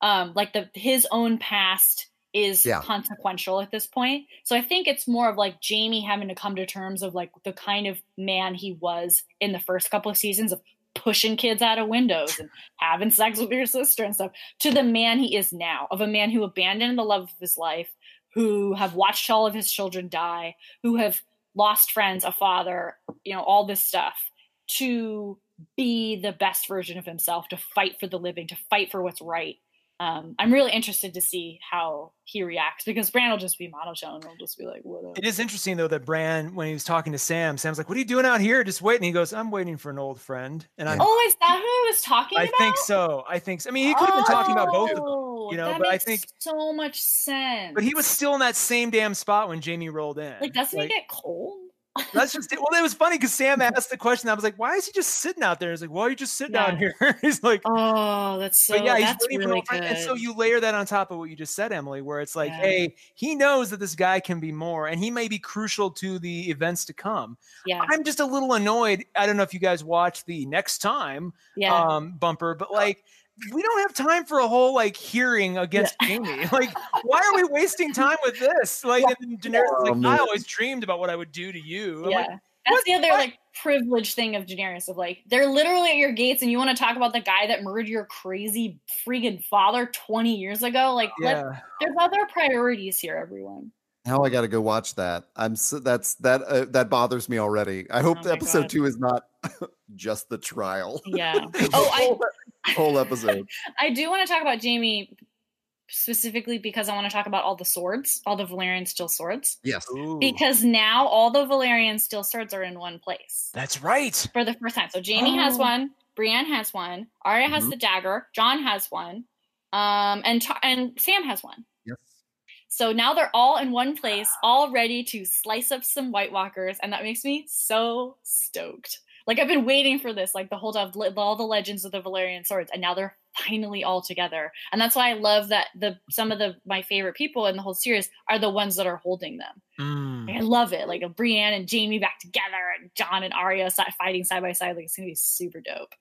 Um, 0.00 0.32
like 0.34 0.52
the 0.52 0.68
his 0.74 1.06
own 1.10 1.38
past 1.38 2.07
is 2.32 2.64
Yeah. 2.66 2.80
consequential 2.82 3.60
at 3.60 3.70
this 3.70 3.86
point. 3.86 4.26
So 4.44 4.54
I 4.56 4.60
think 4.62 4.86
it's 4.86 5.08
more 5.08 5.28
of 5.28 5.36
like 5.36 5.56
Jaime 5.66 6.00
having 6.00 6.28
to 6.28 6.34
come 6.34 6.56
to 6.56 6.66
terms 6.66 7.02
of 7.02 7.14
like 7.14 7.30
the 7.44 7.52
kind 7.52 7.86
of 7.86 8.00
man 8.16 8.54
he 8.54 8.72
was 8.74 9.22
in 9.40 9.52
the 9.52 9.60
first 9.60 9.90
couple 9.90 10.10
of 10.10 10.16
seasons 10.16 10.52
of 10.52 10.60
pushing 10.94 11.36
kids 11.36 11.62
out 11.62 11.78
of 11.78 11.88
windows 11.88 12.38
and 12.40 12.50
having 12.78 13.10
sex 13.10 13.38
with 13.38 13.50
your 13.50 13.66
sister 13.66 14.02
and 14.04 14.14
stuff 14.14 14.32
to 14.58 14.72
the 14.72 14.82
man 14.82 15.18
he 15.20 15.36
is 15.36 15.52
now 15.52 15.86
of 15.90 16.00
a 16.00 16.06
man 16.06 16.30
who 16.30 16.42
abandoned 16.42 16.98
the 16.98 17.04
love 17.04 17.22
of 17.24 17.30
his 17.38 17.56
life 17.56 17.88
who 18.34 18.74
have 18.74 18.94
watched 18.94 19.30
all 19.30 19.46
of 19.46 19.54
his 19.54 19.70
children 19.70 20.08
die 20.08 20.56
who 20.82 20.96
have 20.96 21.20
lost 21.54 21.92
friends 21.92 22.24
a 22.24 22.32
father 22.32 22.96
you 23.24 23.32
know 23.32 23.42
all 23.42 23.64
this 23.64 23.84
stuff 23.84 24.30
to 24.66 25.38
be 25.76 26.20
the 26.20 26.32
best 26.32 26.66
version 26.66 26.98
of 26.98 27.04
himself 27.06 27.46
to 27.48 27.56
fight 27.56 28.00
for 28.00 28.08
the 28.08 28.18
living 28.18 28.48
to 28.48 28.56
fight 28.68 28.90
for 28.90 29.00
what's 29.02 29.20
right 29.20 29.56
um, 30.00 30.34
i'm 30.38 30.52
really 30.52 30.70
interested 30.72 31.14
to 31.14 31.20
see 31.20 31.58
how 31.70 32.12
he 32.24 32.42
reacts 32.42 32.84
because 32.84 33.10
bran 33.10 33.30
will 33.30 33.38
just 33.38 33.58
be 33.58 33.68
monotone 33.68 34.20
he'll 34.22 34.36
just 34.38 34.56
be 34.58 34.64
like 34.66 34.82
whatever 34.82 35.14
It 35.16 35.24
is 35.24 35.38
interesting 35.38 35.76
though 35.76 35.88
that 35.88 36.04
Bran, 36.04 36.54
when 36.54 36.66
he 36.66 36.72
was 36.72 36.84
talking 36.84 37.12
to 37.12 37.18
Sam, 37.18 37.56
Sam's 37.58 37.78
like, 37.78 37.88
"What 37.88 37.96
are 37.96 37.98
you 37.98 38.04
doing 38.04 38.26
out 38.26 38.40
here? 38.40 38.62
Just 38.62 38.82
waiting." 38.82 39.02
He 39.04 39.12
goes, 39.12 39.32
"I'm 39.32 39.50
waiting 39.50 39.76
for 39.78 39.90
an 39.90 39.98
old 39.98 40.20
friend," 40.20 40.64
and 40.76 40.88
I'm. 40.88 40.98
oh 41.00 41.24
is 41.26 41.34
that 41.40 41.56
who 41.56 41.62
he 41.62 41.88
was 41.90 42.02
talking 42.02 42.38
I 42.38 42.44
about 42.44 42.58
think 42.58 42.76
so. 42.76 43.24
I 43.28 43.38
think 43.38 43.62
so. 43.62 43.70
I 43.70 43.72
mean, 43.72 43.86
he 43.88 43.94
could 43.94 44.06
have 44.06 44.14
been 44.14 44.24
talking 44.24 44.52
about 44.52 44.70
both 44.72 44.90
of 44.90 44.96
them, 44.96 45.04
Oh, 45.06 45.50
you 45.50 45.56
know, 45.56 45.68
that 45.68 45.78
but 45.78 45.88
I 45.88 45.98
think- 45.98 46.22
so 46.38 46.72
much 46.72 47.00
sense 47.00 47.72
but 47.74 47.82
he 47.82 47.94
was 47.94 48.06
still 48.06 48.34
in 48.34 48.40
that 48.40 48.56
same 48.56 48.90
damn 48.90 49.14
spot 49.14 49.48
when 49.48 49.60
Jaime 49.62 49.88
rolled 49.88 50.18
in. 50.18 50.34
like 50.40 50.52
doesn't 50.52 50.78
Like, 50.78 50.90
he 50.90 50.94
get 50.94 51.08
cold 51.08 51.67
That's 52.12 52.32
just 52.32 52.52
it. 52.52 52.58
Well, 52.58 52.78
it 52.78 52.82
was 52.82 52.94
funny 52.94 53.16
because 53.16 53.32
Sam 53.32 53.60
asked 53.60 53.90
the 53.90 53.96
question. 53.96 54.28
I 54.28 54.34
was 54.34 54.44
like, 54.44 54.56
"Why 54.56 54.74
is 54.74 54.86
he 54.86 54.92
just 54.92 55.10
sitting 55.10 55.42
out 55.42 55.60
there?" 55.60 55.70
He's 55.70 55.80
like, 55.80 55.90
"Why 55.90 56.02
are 56.02 56.10
you 56.10 56.16
just 56.16 56.34
sitting 56.36 56.56
out 56.56 56.80
Yeah. 56.80 56.90
here?" 57.00 57.18
he's 57.22 57.42
like, 57.42 57.62
oh 57.64 58.38
that's 58.38 58.58
so 58.66 58.74
but 58.76 58.84
yeah, 58.84 58.96
he's 58.98 59.06
that's 59.06 59.26
really 59.30 59.62
friend. 59.66 59.84
And 59.84 59.98
so 59.98 60.14
you 60.14 60.34
layer 60.34 60.60
that 60.60 60.74
on 60.74 60.86
top 60.86 61.10
of 61.10 61.18
what 61.18 61.30
you 61.30 61.36
just 61.36 61.54
said, 61.54 61.72
Emily, 61.72 62.00
where 62.02 62.20
it's 62.20 62.34
like, 62.36 62.50
Yeah. 62.50 62.60
hey, 62.60 62.94
he 63.14 63.34
knows 63.34 63.70
that 63.70 63.80
this 63.80 63.94
guy 63.94 64.20
can 64.20 64.40
be 64.40 64.52
more, 64.52 64.86
and 64.88 64.98
he 65.02 65.10
may 65.10 65.28
be 65.28 65.38
crucial 65.38 65.90
to 65.92 66.18
the 66.18 66.50
events 66.50 66.84
to 66.86 66.92
come. 66.92 67.36
yeah 67.66 67.84
I'm 67.88 68.04
just 68.04 68.20
a 68.20 68.26
little 68.26 68.52
annoyed. 68.54 69.04
I 69.16 69.26
don't 69.26 69.36
know 69.36 69.42
if 69.42 69.52
you 69.54 69.60
guys 69.60 69.82
watch 69.84 70.24
the 70.24 70.46
next 70.46 70.78
time 70.78 71.32
yeah 71.56 71.74
um, 71.74 72.12
bumper, 72.18 72.54
but 72.54 72.72
like. 72.72 73.04
We 73.52 73.62
don't 73.62 73.80
have 73.80 73.94
time 73.94 74.24
for 74.24 74.38
a 74.40 74.48
whole 74.48 74.74
like 74.74 74.96
hearing 74.96 75.58
against 75.58 75.94
Jaime. 76.02 76.46
Like, 76.52 76.70
why 77.02 77.20
are 77.20 77.34
we 77.36 77.44
wasting 77.44 77.92
time 77.92 78.16
with 78.24 78.38
this? 78.38 78.84
Like, 78.84 79.04
and 79.20 79.40
Daenerys 79.40 79.62
is 79.62 79.70
Oh, 79.78 79.82
like, 79.84 79.96
man. 79.96 80.12
I 80.12 80.18
always 80.18 80.44
dreamed 80.44 80.82
about 80.84 80.98
what 80.98 81.10
I 81.10 81.16
would 81.16 81.32
do 81.32 81.52
to 81.52 81.60
you. 81.60 82.04
I'm 82.06 82.10
yeah. 82.10 82.16
like, 82.18 82.28
That's 82.66 82.84
the 82.84 82.94
other 82.94 83.08
what? 83.08 83.18
like 83.18 83.38
privileged 83.62 84.14
thing 84.14 84.36
of 84.36 84.46
Daenerys 84.46 84.88
of 84.88 84.96
like 84.96 85.18
they're 85.26 85.46
literally 85.48 85.90
at 85.90 85.96
your 85.96 86.12
gates 86.12 86.42
and 86.42 86.50
you 86.50 86.58
want 86.58 86.70
to 86.76 86.80
talk 86.80 86.96
about 86.96 87.12
the 87.12 87.20
guy 87.20 87.46
that 87.48 87.62
murdered 87.64 87.88
your 87.88 88.04
crazy 88.04 88.78
freaking 89.06 89.42
father 89.42 89.86
20 89.86 90.36
years 90.36 90.62
ago 90.62 90.94
like 90.94 91.10
let, 91.20 91.38
yeah. 91.38 91.58
there's 91.80 91.96
other 91.98 92.24
priorities 92.32 93.00
here 93.00 93.16
everyone 93.16 93.72
Now 94.06 94.22
I 94.22 94.30
got 94.30 94.42
to 94.42 94.48
go 94.48 94.60
watch 94.60 94.94
that. 94.94 95.24
I'm 95.34 95.56
so, 95.56 95.80
that's 95.80 96.14
that 96.16 96.42
uh, 96.42 96.66
that 96.70 96.88
bothers 96.88 97.28
me 97.28 97.38
already. 97.38 97.90
I 97.90 98.00
hope 98.00 98.18
Oh 98.20 98.22
the 98.22 98.32
episode 98.32 98.62
God. 98.62 98.70
two 98.70 98.84
is 98.86 98.96
not 98.96 99.24
just 99.96 100.28
the 100.28 100.38
trial. 100.38 101.02
yeah 101.04 101.34
oh 101.74 101.90
I 101.92 102.16
whole, 102.74 102.90
whole 102.90 102.98
episode. 102.98 103.48
I 103.80 103.90
do 103.90 104.10
want 104.10 104.26
to 104.26 104.32
talk 104.32 104.42
about 104.42 104.62
Jaime 104.62 105.16
specifically 105.90 106.58
because 106.58 106.88
I 106.88 106.94
want 106.94 107.06
to 107.06 107.12
talk 107.12 107.26
about 107.26 107.44
all 107.44 107.56
the 107.56 107.64
swords 107.64 108.20
all 108.26 108.36
the 108.36 108.44
Valyrian 108.44 108.86
steel 108.86 109.08
swords 109.08 109.56
Yes. 109.64 109.86
Ooh, 109.90 110.18
because 110.20 110.62
now 110.62 111.06
all 111.06 111.30
the 111.30 111.46
Valyrian 111.46 111.98
steel 111.98 112.22
swords 112.22 112.52
are 112.52 112.62
in 112.62 112.78
one 112.78 112.98
place 112.98 113.50
that's 113.54 113.82
right. 113.82 114.14
for 114.34 114.44
the 114.44 114.52
first 114.54 114.74
time. 114.74 114.90
So 114.90 115.00
Jaime 115.04 115.34
has 115.36 115.54
Oh. 115.54 115.60
one, 115.60 115.90
Brienne 116.14 116.44
has 116.44 116.74
one, 116.74 117.06
Arya 117.22 117.48
has 117.48 117.64
Mhm. 117.64 117.70
the 117.70 117.76
dagger, 117.76 118.28
Jon 118.34 118.62
has 118.62 118.90
one, 118.90 119.24
um, 119.72 120.20
and 120.26 120.46
and 120.62 120.92
Sam 121.00 121.22
has 121.24 121.42
one. 121.42 121.64
Yes. 121.86 121.96
So 122.68 122.92
now 122.92 123.14
they're 123.14 123.30
all 123.34 123.56
in 123.56 123.72
one 123.72 123.96
place, 123.96 124.28
all 124.42 124.70
ready 124.70 125.02
to 125.04 125.24
slice 125.24 125.72
up 125.72 125.84
some 125.84 126.12
White 126.12 126.32
Walkers, 126.32 126.76
and 126.82 126.92
that 126.92 127.02
makes 127.02 127.24
me 127.24 127.46
so 127.48 128.18
stoked. 128.24 129.00
Like 129.28 129.38
I've 129.38 129.46
been 129.48 129.66
waiting 129.66 130.00
for 130.00 130.12
this, 130.12 130.34
like 130.34 130.50
the 130.50 130.56
whole 130.56 130.76
of 130.76 131.18
all 131.18 131.36
the 131.36 131.44
legends 131.44 131.84
of 131.84 131.92
the 131.92 132.02
Valyrian 132.02 132.46
swords, 132.46 132.70
and 132.72 132.80
now 132.80 132.94
they're 132.94 133.16
finally 133.46 133.84
all 133.84 134.02
together. 134.02 134.50
And 134.72 134.80
that's 134.80 134.96
why 134.96 135.10
I 135.10 135.12
love 135.12 135.48
that 135.50 135.68
the 135.78 135.98
some 136.10 136.32
of 136.32 136.38
the 136.40 136.56
my 136.66 136.82
favorite 136.82 137.14
people 137.14 137.46
in 137.46 137.54
the 137.56 137.62
whole 137.62 137.74
series 137.74 138.10
are 138.30 138.38
the 138.40 138.50
ones 138.50 138.74
that 138.76 138.86
are 138.86 138.96
holding 138.96 139.36
them. 139.38 139.62
Mm. 139.78 140.26
Like, 140.28 140.36
I 140.38 140.40
love 140.40 140.72
it. 140.72 140.88
Like 140.88 141.02
a 141.02 141.08
Brienne 141.10 141.52
and 141.52 141.70
Jaime 141.70 141.98
back 142.00 142.18
together, 142.20 142.72
and 142.80 142.90
Jon 142.96 143.22
and 143.22 143.34
Arya 143.34 143.70
fighting 143.98 144.24
side 144.24 144.42
by 144.42 144.52
side. 144.52 144.76
Like 144.76 144.86
it's 144.86 144.96
gonna 144.96 145.06
be 145.08 145.14
super 145.14 145.60
dope. 145.60 145.94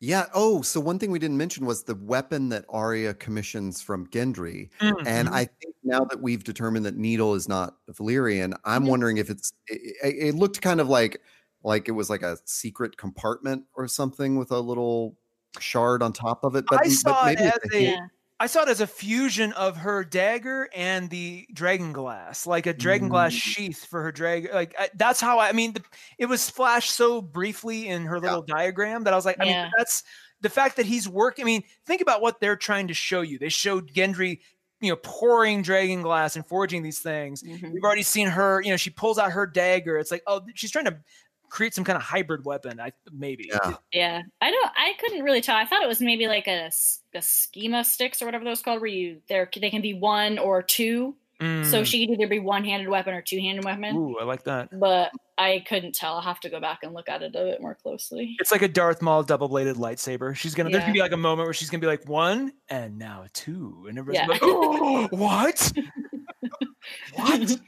Yeah. 0.00 0.26
Oh, 0.34 0.62
so 0.62 0.80
one 0.80 0.98
thing 0.98 1.12
we 1.12 1.20
didn't 1.20 1.36
mention 1.36 1.64
was 1.64 1.84
the 1.84 1.94
weapon 1.94 2.48
that 2.48 2.64
Arya 2.68 3.14
commissions 3.14 3.80
from 3.80 4.08
Gendry. 4.08 4.70
And 5.04 5.28
Mhm. 5.28 5.32
I 5.32 5.44
think 5.44 5.74
now 5.84 6.04
that 6.06 6.20
we've 6.20 6.42
determined 6.42 6.84
that 6.86 6.96
Needle 6.96 7.34
is 7.34 7.48
not 7.48 7.76
Valyrian, 7.88 8.54
I'm 8.64 8.86
wondering 8.86 9.18
if 9.18 9.30
it's 9.30 9.52
it, 9.68 9.96
it 10.02 10.28
it 10.28 10.34
looked 10.34 10.60
kind 10.60 10.80
of 10.80 10.88
like 10.88 11.20
like 11.64 11.88
it 11.88 11.92
was 11.92 12.10
like 12.10 12.22
a 12.22 12.38
secret 12.44 12.96
compartment 12.96 13.64
or 13.74 13.86
something 13.88 14.36
with 14.36 14.50
a 14.50 14.60
little 14.60 15.16
shard 15.60 16.02
on 16.02 16.12
top 16.12 16.44
of 16.44 16.56
it. 16.56 16.64
But, 16.68 16.80
I 16.84 16.88
saw 16.88 17.26
it 17.28 17.38
as 17.38 17.58
a 17.72 17.76
a- 17.76 17.80
Yeah. 17.80 18.06
I 18.40 18.46
saw 18.46 18.62
it 18.62 18.68
as 18.68 18.80
a 18.80 18.86
fusion 18.88 19.52
of 19.52 19.76
her 19.76 20.02
dagger 20.02 20.68
and 20.74 21.08
the 21.10 21.46
dragon 21.52 21.92
glass, 21.92 22.44
like 22.44 22.66
a 22.66 22.72
dragon 22.72 23.08
glass 23.08 23.32
Mm. 23.32 23.36
sheath 23.38 23.84
for 23.84 24.02
her 24.02 24.10
drag. 24.10 24.52
Like 24.52 24.74
I, 24.76 24.88
that's 24.96 25.20
how 25.20 25.38
I, 25.38 25.50
I 25.50 25.52
mean, 25.52 25.74
the, 25.74 25.82
it 26.18 26.26
was 26.26 26.50
flashed 26.50 26.90
so 26.90 27.22
briefly 27.22 27.86
in 27.86 28.04
her 28.06 28.16
Yeah. 28.16 28.22
little 28.22 28.42
diagram 28.42 29.04
that 29.04 29.12
I 29.12 29.16
was 29.16 29.24
like, 29.24 29.38
I 29.38 29.44
Yeah. 29.44 29.62
mean, 29.64 29.72
that's 29.78 30.02
the 30.40 30.48
fact 30.48 30.74
that 30.78 30.86
he's 30.86 31.08
working. 31.08 31.44
I 31.44 31.46
mean, 31.46 31.62
think 31.86 32.00
about 32.00 32.20
what 32.20 32.40
they're 32.40 32.56
trying 32.56 32.88
to 32.88 32.94
show 32.94 33.20
you. 33.20 33.38
They 33.38 33.48
showed 33.48 33.92
Gendry, 33.92 34.40
you 34.80 34.90
know, 34.90 34.96
pouring 35.04 35.62
dragon 35.62 36.02
glass 36.02 36.34
and 36.34 36.44
forging 36.44 36.82
these 36.82 36.98
things. 36.98 37.44
Mhm. 37.44 37.72
We've 37.74 37.84
already 37.84 38.02
seen 38.02 38.26
her, 38.26 38.60
you 38.60 38.70
know, 38.70 38.76
she 38.76 38.90
pulls 38.90 39.18
out 39.18 39.30
her 39.30 39.46
dagger. 39.46 39.98
It's 39.98 40.10
like, 40.10 40.24
oh, 40.26 40.40
she's 40.56 40.72
trying 40.72 40.86
to 40.86 40.96
create 41.52 41.74
some 41.74 41.84
kind 41.84 41.96
of 41.96 42.02
hybrid 42.02 42.46
weapon. 42.46 42.80
I 42.80 42.92
maybe. 43.12 43.50
Yeah. 43.52 43.74
Yeah, 43.92 44.22
I 44.40 44.50
don't. 44.50 44.70
I 44.74 44.94
couldn't 44.98 45.22
really 45.22 45.42
tell. 45.42 45.54
I 45.54 45.66
thought 45.66 45.82
it 45.82 45.88
was 45.88 46.00
maybe 46.00 46.26
like 46.26 46.48
a 46.48 46.70
schema 47.20 47.84
sticks 47.84 48.22
or 48.22 48.24
whatever 48.24 48.44
those 48.44 48.62
called, 48.62 48.80
where 48.80 48.88
you 48.90 49.20
there 49.28 49.48
they 49.60 49.70
can 49.70 49.82
be 49.82 49.92
one 49.94 50.38
or 50.38 50.62
two. 50.62 51.14
So 51.40 51.46
Mm. 51.46 51.84
she 51.86 52.06
could 52.06 52.12
either 52.20 52.28
be 52.28 52.38
one 52.38 52.64
handed 52.64 52.88
weapon 52.88 53.14
or 53.14 53.20
two 53.20 53.40
handed 53.40 53.64
weapon. 53.64 53.96
Ooh, 53.96 54.16
I 54.20 54.22
like 54.22 54.44
that. 54.44 54.68
But 54.78 55.10
I 55.36 55.64
couldn't 55.66 55.92
tell. 55.92 56.14
I'll 56.14 56.20
have 56.20 56.38
to 56.40 56.48
go 56.48 56.60
back 56.60 56.84
and 56.84 56.94
look 56.94 57.08
at 57.08 57.20
it 57.20 57.34
a 57.34 57.44
bit 57.44 57.60
more 57.60 57.74
closely. 57.74 58.36
It's 58.38 58.52
like 58.52 58.62
a 58.62 58.68
Darth 58.68 59.02
Maul 59.02 59.24
double 59.24 59.48
bladed 59.48 59.74
lightsaber. 59.76 60.36
She's 60.36 60.54
gonna. 60.54 60.70
There's 60.70 60.84
gonna 60.84 60.92
be 60.94 61.00
like 61.00 61.10
a 61.12 61.16
moment 61.16 61.46
where 61.48 61.52
she's 61.52 61.68
gonna 61.68 61.80
be 61.80 61.88
like 61.88 62.08
one 62.08 62.52
and 62.68 62.96
now 62.96 63.24
two, 63.32 63.86
and 63.88 63.98
everybody's 63.98 64.20
Yeah. 64.20 64.32
like, 64.32 64.40
oh, 64.42 65.08
what? 65.10 65.72
what? 67.14 67.60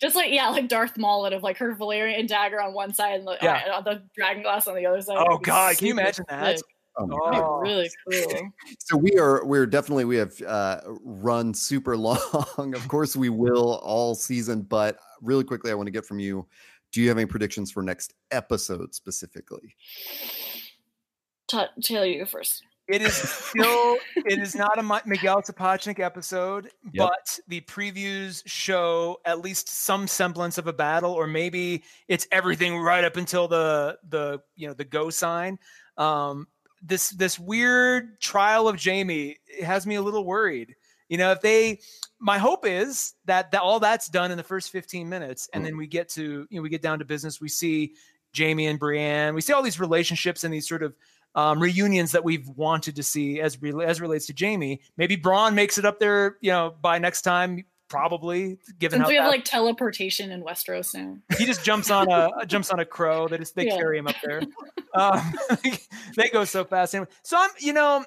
Just 0.00 0.16
like 0.16 0.32
yeah, 0.32 0.48
like 0.48 0.68
Darth 0.68 0.96
Maul 0.96 1.22
would 1.22 1.32
have 1.32 1.42
like 1.42 1.58
her 1.58 1.74
Valyrian 1.74 2.26
dagger 2.26 2.60
on 2.60 2.72
one 2.72 2.94
side 2.94 3.18
and 3.20 3.26
the, 3.28 3.36
Yeah. 3.42 3.62
uh, 3.74 3.80
the 3.82 4.02
dragon 4.16 4.42
glass 4.42 4.66
on 4.66 4.74
the 4.76 4.86
other 4.86 5.00
side. 5.02 5.16
Oh 5.18 5.36
God, 5.38 5.76
can 5.76 5.86
you 5.86 5.92
imagine 5.92 6.24
that? 6.28 6.58
sick. 6.58 6.66
Oh 6.98 7.06
Oh. 7.10 7.30
God. 7.30 7.66
It'd 7.66 7.90
be 8.08 8.14
really 8.14 8.30
cool. 8.40 8.50
So 8.78 8.96
we 8.96 9.12
are 9.18 9.44
we're 9.44 9.66
definitely 9.66 10.04
we 10.06 10.16
have 10.16 10.40
uh, 10.42 10.80
run 11.04 11.52
super 11.54 11.96
long. 11.98 12.18
of 12.74 12.88
course 12.88 13.14
we 13.16 13.28
will 13.28 13.74
all 13.82 14.14
season, 14.14 14.62
but 14.62 14.98
really 15.20 15.44
quickly 15.44 15.70
I 15.70 15.74
want 15.74 15.86
to 15.86 15.92
get 15.92 16.04
from 16.06 16.18
you. 16.18 16.46
Do 16.92 17.00
you 17.00 17.08
have 17.08 17.18
any 17.18 17.26
predictions 17.26 17.70
for 17.70 17.82
next 17.82 18.14
episode 18.32 18.94
specifically? 18.94 19.76
Ta- 21.46 21.68
Taylor, 21.82 22.06
you 22.06 22.18
go 22.18 22.26
first. 22.26 22.62
It 22.90 23.02
is 23.02 23.14
still. 23.14 23.96
it 24.16 24.38
is 24.38 24.54
not 24.54 24.78
a 24.78 24.82
Miguel 25.06 25.42
Sapochnik 25.42 26.00
episode, 26.00 26.70
Yep. 26.92 27.08
but 27.08 27.40
the 27.48 27.60
previews 27.62 28.42
show 28.46 29.20
at 29.24 29.40
least 29.40 29.68
some 29.68 30.06
semblance 30.08 30.58
of 30.58 30.66
a 30.66 30.72
battle, 30.72 31.12
or 31.12 31.26
maybe 31.26 31.84
it's 32.08 32.26
everything 32.32 32.76
right 32.78 33.04
up 33.04 33.16
until 33.16 33.48
the 33.48 33.98
the 34.08 34.40
you 34.56 34.66
know 34.66 34.74
the 34.74 34.84
go 34.84 35.10
sign. 35.10 35.58
Um, 35.96 36.48
this 36.82 37.10
this 37.10 37.38
weird 37.38 38.20
trial 38.20 38.66
of 38.68 38.82
Jaime 38.82 39.36
it 39.46 39.64
has 39.64 39.86
me 39.86 39.94
a 39.96 40.02
little 40.02 40.24
worried. 40.24 40.74
You 41.08 41.18
know, 41.18 41.32
if 41.32 41.40
they, 41.40 41.80
my 42.20 42.38
hope 42.38 42.64
is 42.64 43.14
that, 43.24 43.50
that 43.50 43.62
all 43.62 43.80
that's 43.80 44.08
done 44.08 44.30
in 44.30 44.36
the 44.36 44.44
first 44.44 44.70
15 44.70 45.08
minutes, 45.08 45.48
and 45.52 45.66
then 45.66 45.76
we 45.76 45.88
get 45.88 46.08
to, 46.10 46.46
you 46.48 46.56
know, 46.56 46.62
we 46.62 46.68
get 46.68 46.82
down 46.82 47.00
to 47.00 47.04
business. 47.04 47.40
We 47.40 47.48
see 47.48 47.94
Jaime 48.38 48.68
and 48.68 48.78
Brienne. 48.78 49.34
We 49.34 49.40
see 49.40 49.52
all 49.52 49.62
these 49.62 49.80
relationships 49.80 50.44
and 50.44 50.54
these 50.54 50.68
sort 50.68 50.84
of 50.84 50.94
um, 51.34 51.60
reunions 51.60 52.12
that 52.12 52.24
we've 52.24 52.48
wanted 52.48 52.96
to 52.96 53.02
see 53.02 53.40
as 53.40 53.60
re- 53.62 53.84
as 53.84 54.00
relates 54.00 54.26
to 54.26 54.34
Jaime. 54.38 54.80
Maybe 54.96 55.16
Bronn 55.16 55.54
makes 55.54 55.78
it 55.78 55.84
up 55.84 55.98
there, 55.98 56.36
you 56.40 56.50
know, 56.50 56.74
by 56.80 56.98
next 56.98 57.22
time. 57.22 57.64
Probably, 57.88 58.56
given 58.78 58.98
Since 58.98 59.02
how 59.02 59.08
we 59.08 59.14
have 59.16 59.24
fast- 59.24 59.32
like 59.36 59.44
teleportation 59.44 60.30
in 60.30 60.44
Westeros 60.44 60.94
now. 60.94 61.16
he 61.36 61.44
just 61.44 61.64
jumps 61.64 61.90
on 61.90 62.08
a 62.08 62.30
jumps 62.46 62.70
on 62.70 62.78
a 62.78 62.84
crow. 62.84 63.26
They 63.26 63.38
just 63.38 63.56
they 63.56 63.66
Yeah. 63.66 63.76
carry 63.78 63.98
him 63.98 64.06
up 64.06 64.14
there. 64.24 64.42
Um, 64.94 65.20
they 66.16 66.28
go 66.28 66.44
so 66.44 66.64
fast. 66.64 66.94
Anyway, 66.94 67.10
so 67.24 67.36
I'm 67.36 67.50
you 67.58 67.72
know 67.72 68.04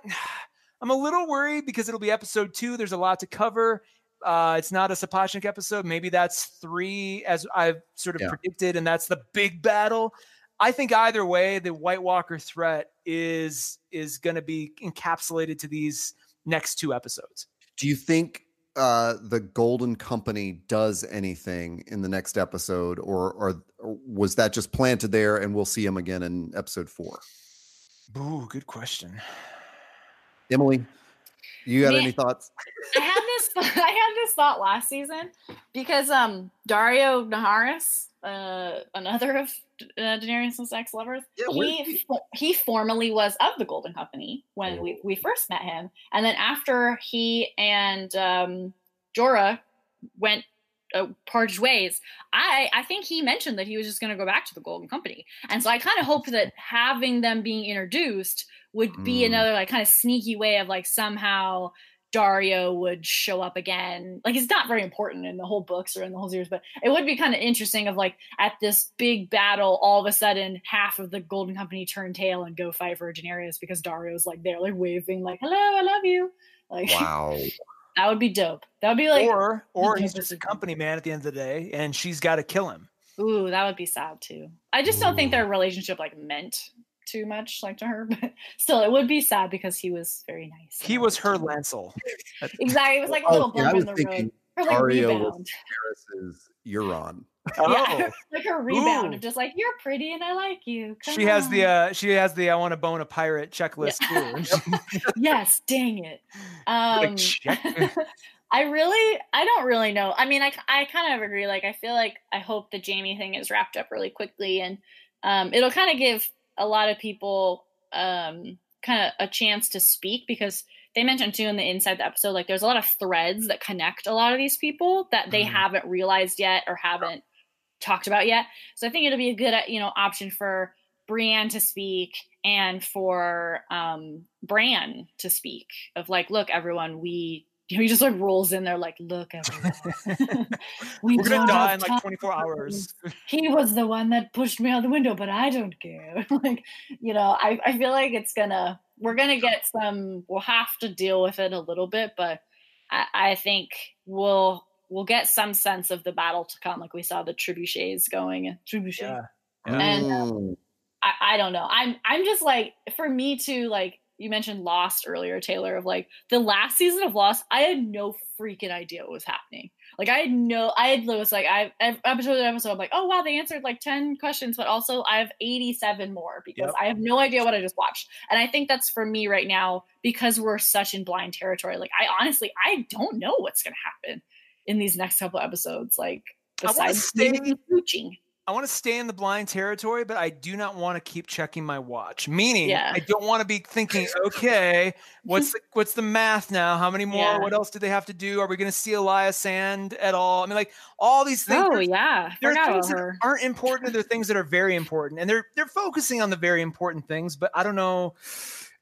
I'm 0.82 0.90
a 0.90 0.96
little 0.96 1.28
worried 1.28 1.66
because 1.66 1.90
it'll 1.90 2.00
be 2.00 2.12
episode 2.12 2.54
two. 2.54 2.78
There's 2.78 2.94
a 2.94 2.98
lot 2.98 3.20
to 3.20 3.28
cover. 3.28 3.84
Uh, 4.26 4.56
it's 4.58 4.72
not 4.72 4.90
a 4.90 4.94
Sapochnik 4.94 5.44
episode. 5.44 5.86
Maybe 5.86 6.08
that's 6.08 6.46
three, 6.62 7.26
as 7.26 7.46
I've 7.54 7.82
sort 7.96 8.16
of 8.16 8.22
Yeah. 8.22 8.30
predicted, 8.30 8.78
and 8.78 8.88
that's 8.88 9.08
the 9.08 9.20
big 9.34 9.62
battle. 9.62 10.14
I 10.60 10.72
think 10.72 10.94
either 10.94 11.26
way, 11.26 11.60
the 11.60 11.74
White 11.74 12.02
Walker 12.02 12.40
threat 12.40 12.92
is 13.06 13.80
is 13.92 14.18
going 14.18 14.36
to 14.36 14.42
be 14.42 14.74
encapsulated 14.82 15.60
to 15.60 15.68
these 15.68 16.14
next 16.46 16.76
two 16.76 16.94
episodes. 16.94 17.48
Do 17.78 17.88
you 17.88 17.96
think 17.96 18.46
uh, 18.76 19.16
the 19.22 19.40
Golden 19.40 19.96
Company 19.96 20.64
does 20.68 21.04
anything 21.10 21.84
in 21.88 22.02
the 22.02 22.10
next 22.10 22.38
episode, 22.38 23.00
or, 23.00 23.34
or 23.34 23.64
or 23.80 23.98
was 24.08 24.36
that 24.36 24.54
just 24.54 24.72
planted 24.72 25.12
there 25.12 25.38
and 25.38 25.54
we'll 25.54 25.66
see 25.66 25.86
him 25.86 25.98
again 25.98 26.24
in 26.24 26.52
episode 26.56 26.90
four? 26.90 27.20
Ooh, 28.18 28.48
good 28.50 28.66
question. 28.68 29.20
Emily, 30.52 30.86
you 31.66 31.82
got 31.82 31.94
Me- 31.94 32.00
any 32.00 32.12
thoughts? 32.12 32.52
I 32.96 33.02
had 33.02 33.22
this 33.22 33.50
I 33.78 33.90
had 33.90 34.16
this 34.16 34.34
thought 34.34 34.60
last 34.60 34.90
season 34.90 35.32
because 35.74 36.10
um 36.10 36.52
Daario 36.68 37.28
Naharis, 37.28 38.08
uh, 38.24 38.84
another 38.94 39.38
of 39.38 39.54
uh, 39.98 40.20
Daenerys' 40.20 40.72
ex 40.74 40.94
lovers, 40.94 41.24
Yeah, 41.38 41.48
he 41.52 42.06
he 42.34 42.54
formerly 42.54 43.12
was 43.12 43.36
of 43.40 43.52
the 43.58 43.66
Golden 43.66 43.94
Company 43.94 44.44
when 44.56 44.82
we, 44.82 45.00
we 45.04 45.16
first 45.16 45.50
met 45.50 45.62
him, 45.62 45.90
and 46.12 46.26
then 46.26 46.36
after 46.36 46.98
he 47.02 47.50
and 47.58 48.16
um, 48.16 48.74
Jorah 49.18 49.60
went 50.18 50.46
uh, 50.94 51.08
parted 51.26 51.60
ways, 51.60 52.00
I 52.34 52.70
I 52.74 52.84
think 52.84 53.06
he 53.06 53.22
mentioned 53.22 53.58
that 53.60 53.68
he 53.68 53.78
was 53.78 53.88
just 53.88 54.00
going 54.00 54.12
to 54.12 54.18
go 54.18 54.26
back 54.26 54.46
to 54.46 54.54
the 54.54 54.62
Golden 54.62 54.88
Company, 54.88 55.26
and 55.50 55.62
so 55.64 55.70
I 55.70 55.80
kind 55.80 56.00
of 56.00 56.06
hope 56.06 56.26
that 56.28 56.54
having 56.56 57.22
them 57.22 57.42
being 57.42 57.66
introduced 57.66 58.46
would 58.74 58.92
be 59.04 59.22
Mm. 59.22 59.28
another 59.28 59.54
like 59.54 59.70
kind 59.70 59.82
of 59.84 59.88
sneaky 59.88 60.36
way 60.36 60.58
of 60.58 60.68
like 60.68 60.86
somehow 60.88 61.72
Daario 62.14 62.76
would 62.76 63.06
show 63.06 63.42
up 63.42 63.58
again. 63.58 64.22
Like 64.24 64.36
it's 64.36 64.50
not 64.50 64.68
very 64.68 64.84
important 64.84 65.26
in 65.26 65.38
the 65.38 65.46
whole 65.46 65.62
books 65.62 65.98
or 65.98 66.04
in 66.04 66.12
the 66.12 66.18
whole 66.20 66.30
series, 66.30 66.48
but 66.48 66.62
it 66.84 66.90
would 66.90 67.06
be 67.06 67.18
kind 67.18 67.34
of 67.34 67.42
interesting 67.42 67.88
of 67.88 67.96
like 67.96 68.16
at 68.40 68.54
this 68.62 68.92
big 68.98 69.30
battle, 69.30 69.80
all 69.82 70.00
of 70.00 70.06
a 70.06 70.12
sudden 70.12 70.62
half 70.64 71.00
of 71.00 71.10
the 71.10 71.20
Golden 71.20 71.56
Company 71.56 71.86
turn 71.86 72.14
tail 72.14 72.44
and 72.44 72.56
go 72.56 72.72
fight 72.72 72.98
for 73.00 73.12
Daenerys 73.12 73.60
because 73.60 73.82
Daario's 73.82 74.26
like 74.26 74.44
there, 74.44 74.60
like 74.62 74.76
waving, 74.76 75.24
like 75.24 75.40
"Hello, 75.42 75.56
I 75.56 75.82
love 75.82 76.06
you." 76.06 76.32
Like 76.70 76.90
Wow. 76.94 77.38
that 77.98 78.08
would 78.08 78.20
be 78.20 78.30
dope. 78.30 78.64
That 78.82 78.90
would 78.90 78.98
be 78.98 79.10
like, 79.10 79.28
or 79.28 79.66
or 79.74 79.98
he's 79.98 80.14
just 80.14 80.32
a 80.32 80.38
company 80.38 80.76
man 80.76 80.98
at 80.98 81.04
the 81.04 81.12
end 81.12 81.22
of 81.26 81.34
the 81.34 81.40
day, 81.40 81.72
and 81.74 81.96
she's 81.96 82.20
got 82.20 82.36
to 82.36 82.44
kill 82.44 82.70
him. 82.70 82.90
ooh, 83.20 83.50
that 83.50 83.66
would 83.66 83.76
be 83.76 83.86
sad 83.88 84.22
too. 84.22 84.50
I 84.72 84.84
just 84.84 85.00
don't 85.00 85.16
think 85.16 85.32
their 85.32 85.48
relationship 85.48 85.98
like 86.00 86.18
meant 86.18 86.70
too 87.06 87.26
much 87.26 87.60
like 87.64 87.78
to 87.78 87.86
her, 87.88 88.06
but 88.10 88.34
still, 88.58 88.82
it 88.82 88.92
would 88.92 89.08
be 89.08 89.22
sad 89.22 89.50
because 89.50 89.78
he 89.78 89.92
was 89.92 90.24
very 90.28 90.48
nice. 90.48 90.80
He 90.82 90.98
was 90.98 91.18
her 91.18 91.38
Lancel. 91.38 91.94
Exactly. 92.60 92.98
It 92.98 93.02
was 93.02 93.10
like 93.10 93.24
a 93.24 93.28
Oh, 93.28 93.34
little 93.34 93.52
yeah, 93.56 93.64
bump 93.72 93.76
was 93.76 93.84
in 93.86 93.96
the 93.96 94.06
road. 94.06 94.32
Her 94.56 94.64
like 94.66 94.78
Daario 94.78 94.84
was- 94.84 94.86
rebound. 95.08 95.48
Paris 95.70 96.06
is 96.36 96.50
Euron. 96.68 97.24
Yeah, 97.58 98.10
like 98.32 98.46
her 98.46 98.62
rebound 98.62 99.12
Ooh. 99.14 99.16
of 99.16 99.22
just 99.22 99.36
like 99.36 99.52
you're 99.58 99.74
pretty 99.82 100.14
and 100.14 100.24
I 100.24 100.34
like 100.34 100.62
you. 100.66 100.96
Come 101.04 101.16
she 101.16 101.26
has 101.26 101.50
the 101.50 101.66
uh 101.66 101.92
she 101.92 102.12
has 102.12 102.34
the 102.36 102.50
I 102.52 102.56
want 102.56 102.72
to 102.72 102.78
bone 102.78 103.02
a 103.02 103.06
pirate 103.06 103.52
checklist 103.52 103.98
too. 104.08 105.10
yes, 105.18 105.62
dang 105.68 106.06
it. 106.06 106.22
Um, 106.68 107.16
check. 107.18 107.60
I 108.52 108.62
really, 108.62 109.20
I 109.34 109.44
don't 109.46 109.66
really 109.66 109.92
know. 109.92 110.14
I 110.16 110.26
mean, 110.28 110.44
I, 110.44 110.54
I 110.70 110.86
kind 110.86 111.16
of 111.16 111.22
agree. 111.24 111.48
Like, 111.48 111.64
I 111.64 111.74
feel 111.74 111.94
like 111.94 112.18
I 112.32 112.38
hope 112.38 112.70
the 112.70 112.80
Jaime 112.86 113.18
thing 113.18 113.34
is 113.34 113.50
wrapped 113.50 113.76
up 113.78 113.90
really 113.92 114.12
quickly, 114.12 114.62
and 114.62 114.78
um, 115.24 115.52
it'll 115.56 115.72
kind 115.72 115.90
of 115.92 115.98
give 115.98 116.30
a 116.58 116.68
lot 116.68 116.90
of 116.90 117.00
people 117.00 117.66
um, 117.92 118.58
kind 118.86 119.02
of 119.08 119.12
a 119.20 119.28
chance 119.28 119.70
to 119.70 119.80
speak 119.80 120.24
because 120.28 120.64
they 120.96 121.04
mentioned 121.04 121.34
too 121.34 121.44
in 121.48 121.58
the 121.58 121.68
inside 121.70 121.98
the 121.98 122.06
episode, 122.06 122.32
like 122.32 122.48
there's 122.48 122.62
a 122.62 122.68
lot 122.68 122.78
of 122.78 122.86
threads 122.86 123.48
that 123.48 123.62
connect 123.62 124.06
a 124.08 124.14
lot 124.14 124.32
of 124.34 124.38
these 124.38 124.58
people 124.58 125.08
that 125.12 125.32
they 125.32 125.44
Mhm. 125.44 125.52
haven't 125.52 125.86
realized 125.86 126.40
yet 126.40 126.64
or 126.68 126.76
haven't 126.76 127.24
talked 127.82 128.08
about 128.08 128.28
yet. 128.28 128.46
So 128.76 128.88
I 128.88 128.90
think 128.90 129.06
it'll 129.06 129.18
be 129.18 129.30
a 129.30 129.36
good, 129.36 129.54
you 129.68 129.80
know, 129.80 129.92
option 129.96 130.32
for 130.32 130.76
Brienne 131.08 131.50
to 131.50 131.60
speak 131.60 132.16
and 132.46 132.84
for 132.84 133.62
um 133.72 134.26
Bran 134.42 135.08
to 135.20 135.30
speak 135.30 135.68
of 135.96 136.10
like, 136.10 136.30
look, 136.30 136.50
everyone, 136.50 137.00
we 137.00 137.48
you 137.70 137.78
know, 137.78 137.82
he 137.82 137.88
just 137.88 138.02
like 138.02 138.20
rolls 138.20 138.52
in 138.52 138.64
there 138.64 138.78
like, 138.78 138.96
look, 139.00 139.32
we 141.04 141.18
We're 141.18 141.24
gonna 141.24 141.48
die 141.48 141.74
in 141.74 141.80
like 141.80 142.02
24 142.02 142.34
hours. 142.34 142.94
He 143.28 143.48
was 143.48 143.74
the 143.74 143.88
one 143.88 144.10
that 144.10 144.34
pushed 144.34 144.60
me 144.60 144.70
out 144.70 144.84
the 144.84 144.90
window, 144.90 145.16
but 145.16 145.30
I 145.30 145.50
don't 145.50 145.80
care. 145.80 146.26
like, 146.44 146.64
you 147.00 147.14
know, 147.14 147.38
I, 147.40 147.60
I 147.66 147.78
feel 147.78 147.92
like 147.92 148.14
it's 148.14 148.34
gonna 148.34 148.80
we're 149.00 149.16
gonna 149.16 149.40
get 149.40 149.66
some 149.68 150.24
we'll 150.28 150.42
have 150.42 150.78
to 150.82 150.90
deal 150.90 151.22
with 151.22 151.40
it 151.40 151.54
a 151.54 151.60
little 151.60 151.88
bit, 151.88 152.14
but 152.18 152.42
I, 152.92 153.06
I 153.14 153.36
think 153.36 153.70
we'll 154.06 154.66
we'll 154.90 155.06
get 155.06 155.28
some 155.28 155.54
sense 155.54 155.90
of 155.90 156.04
the 156.04 156.12
battle 156.12 156.46
to 156.46 156.56
come, 156.62 156.80
like 156.80 156.94
we 156.94 157.02
saw 157.04 157.24
the 157.24 157.34
trebuchets 157.34 158.10
going. 158.10 158.58
Trebuchet. 158.68 159.02
Yeah. 159.02 159.22
And, 159.66 160.06
uh, 160.06 160.26
Mm. 160.26 160.58
I, 161.02 161.34
I 161.34 161.38
don't 161.38 161.54
know. 161.54 161.68
I'm 161.70 161.96
I'm 162.06 162.24
just 162.24 162.42
like 162.42 162.74
for 162.96 163.08
me 163.08 163.38
to 163.40 163.68
like 163.68 164.00
you 164.18 164.30
mentioned 164.30 164.64
Lost 164.64 165.06
earlier, 165.08 165.40
Taylor, 165.40 165.76
of 165.76 165.86
like 165.86 166.08
the 166.30 166.40
last 166.40 166.78
season 166.78 167.04
of 167.04 167.16
Lost, 167.16 167.44
I 167.52 167.62
had 167.62 167.84
no 167.84 168.16
freaking 168.40 168.72
idea 168.72 169.02
what 169.02 169.12
was 169.12 169.24
happening. 169.24 169.70
Like 169.98 170.10
I 170.10 170.20
had 170.20 170.32
no 170.32 170.74
I 170.78 170.88
had 170.90 171.06
was 171.06 171.32
like 171.32 171.46
I 171.48 171.72
episode 171.80 172.36
to 172.36 172.44
episode, 172.44 172.72
I'm 172.72 172.78
like, 172.78 172.92
oh 172.94 173.06
wow, 173.08 173.22
they 173.22 173.38
answered 173.38 173.64
like 173.64 173.80
10 173.80 174.18
questions, 174.18 174.58
but 174.58 174.68
also 174.68 175.04
I 175.10 175.18
have 175.18 175.32
87 175.42 176.14
more 176.14 176.42
because 176.46 176.68
Yep. 176.68 176.76
I 176.80 176.86
have 176.86 176.98
no 177.00 177.20
idea 177.20 177.44
what 177.44 177.54
I 177.54 177.62
just 177.62 177.78
watched. 177.78 178.10
And 178.30 178.40
I 178.40 178.48
think 178.48 178.68
that's 178.68 178.90
for 178.90 179.06
me 179.06 179.28
right 179.28 179.48
now 179.48 179.86
because 180.02 180.40
we're 180.40 180.60
such 180.60 180.94
in 180.94 181.04
blind 181.04 181.34
territory. 181.34 181.78
Like 181.78 181.92
I 182.00 182.08
honestly 182.22 182.52
I 182.66 182.86
don't 182.90 183.18
know 183.20 183.36
what's 183.40 183.64
gonna 183.64 183.76
happen 183.84 184.22
in 184.66 184.78
these 184.80 184.96
next 184.96 185.20
couple 185.20 185.40
episodes. 185.40 185.98
Like 185.98 186.24
I 186.64 186.68
besides 186.68 187.04
stay- 187.04 187.32
maybe 187.32 187.56
mooching. 187.70 188.18
I 188.46 188.52
want 188.52 188.66
to 188.66 188.72
stay 188.72 189.00
in 189.00 189.08
the 189.08 189.14
blind 189.14 189.48
territory, 189.48 190.04
but 190.04 190.18
I 190.18 190.30
do 190.30 190.58
not 190.58 190.76
want 190.76 190.98
to 191.04 191.12
keep 191.12 191.28
checking 191.28 191.64
my 191.66 191.80
watch. 191.80 192.28
Meaning, 192.28 192.70
Yeah. 192.70 192.92
I 192.94 193.00
don't 193.00 193.24
want 193.24 193.40
to 193.40 193.48
be 193.48 193.60
thinking, 193.60 194.06
okay, 194.26 194.94
what's 195.24 195.54
the, 195.54 195.60
what's 195.72 195.94
the 195.94 196.02
math 196.02 196.52
now? 196.52 196.78
How 196.78 196.92
many 196.92 197.06
more? 197.06 197.22
Yeah. 197.24 197.38
What 197.38 197.54
else 197.54 197.70
do 197.70 197.80
they 197.80 197.88
have 197.88 198.06
to 198.08 198.14
do? 198.14 198.42
Are 198.42 198.48
we 198.48 198.58
going 198.58 198.68
to 198.68 198.78
see 198.78 198.92
Ellaria 198.92 199.34
Sand 199.34 199.94
at 199.94 200.14
all? 200.14 200.44
I 200.44 200.48
mean, 200.48 200.56
like 200.56 200.72
all 201.00 201.24
these 201.24 201.44
things. 201.46 201.66
Oh 201.72 201.80
yeah. 201.80 202.34
there 202.42 202.52
are 202.52 202.66
things 202.74 202.90
that 202.90 203.18
aren't 203.24 203.44
important 203.44 203.86
and 203.88 203.96
there 203.96 204.02
are 204.02 204.04
things 204.04 204.28
that 204.28 204.36
are 204.36 204.44
very 204.44 204.76
important 204.76 205.22
and 205.22 205.30
they're 205.30 205.46
they're 205.56 205.66
focusing 205.66 206.22
on 206.22 206.30
the 206.30 206.36
very 206.36 206.62
important 206.62 207.08
things 207.08 207.36
but 207.36 207.50
i 207.56 207.64
don't 207.64 207.76
know 207.76 208.14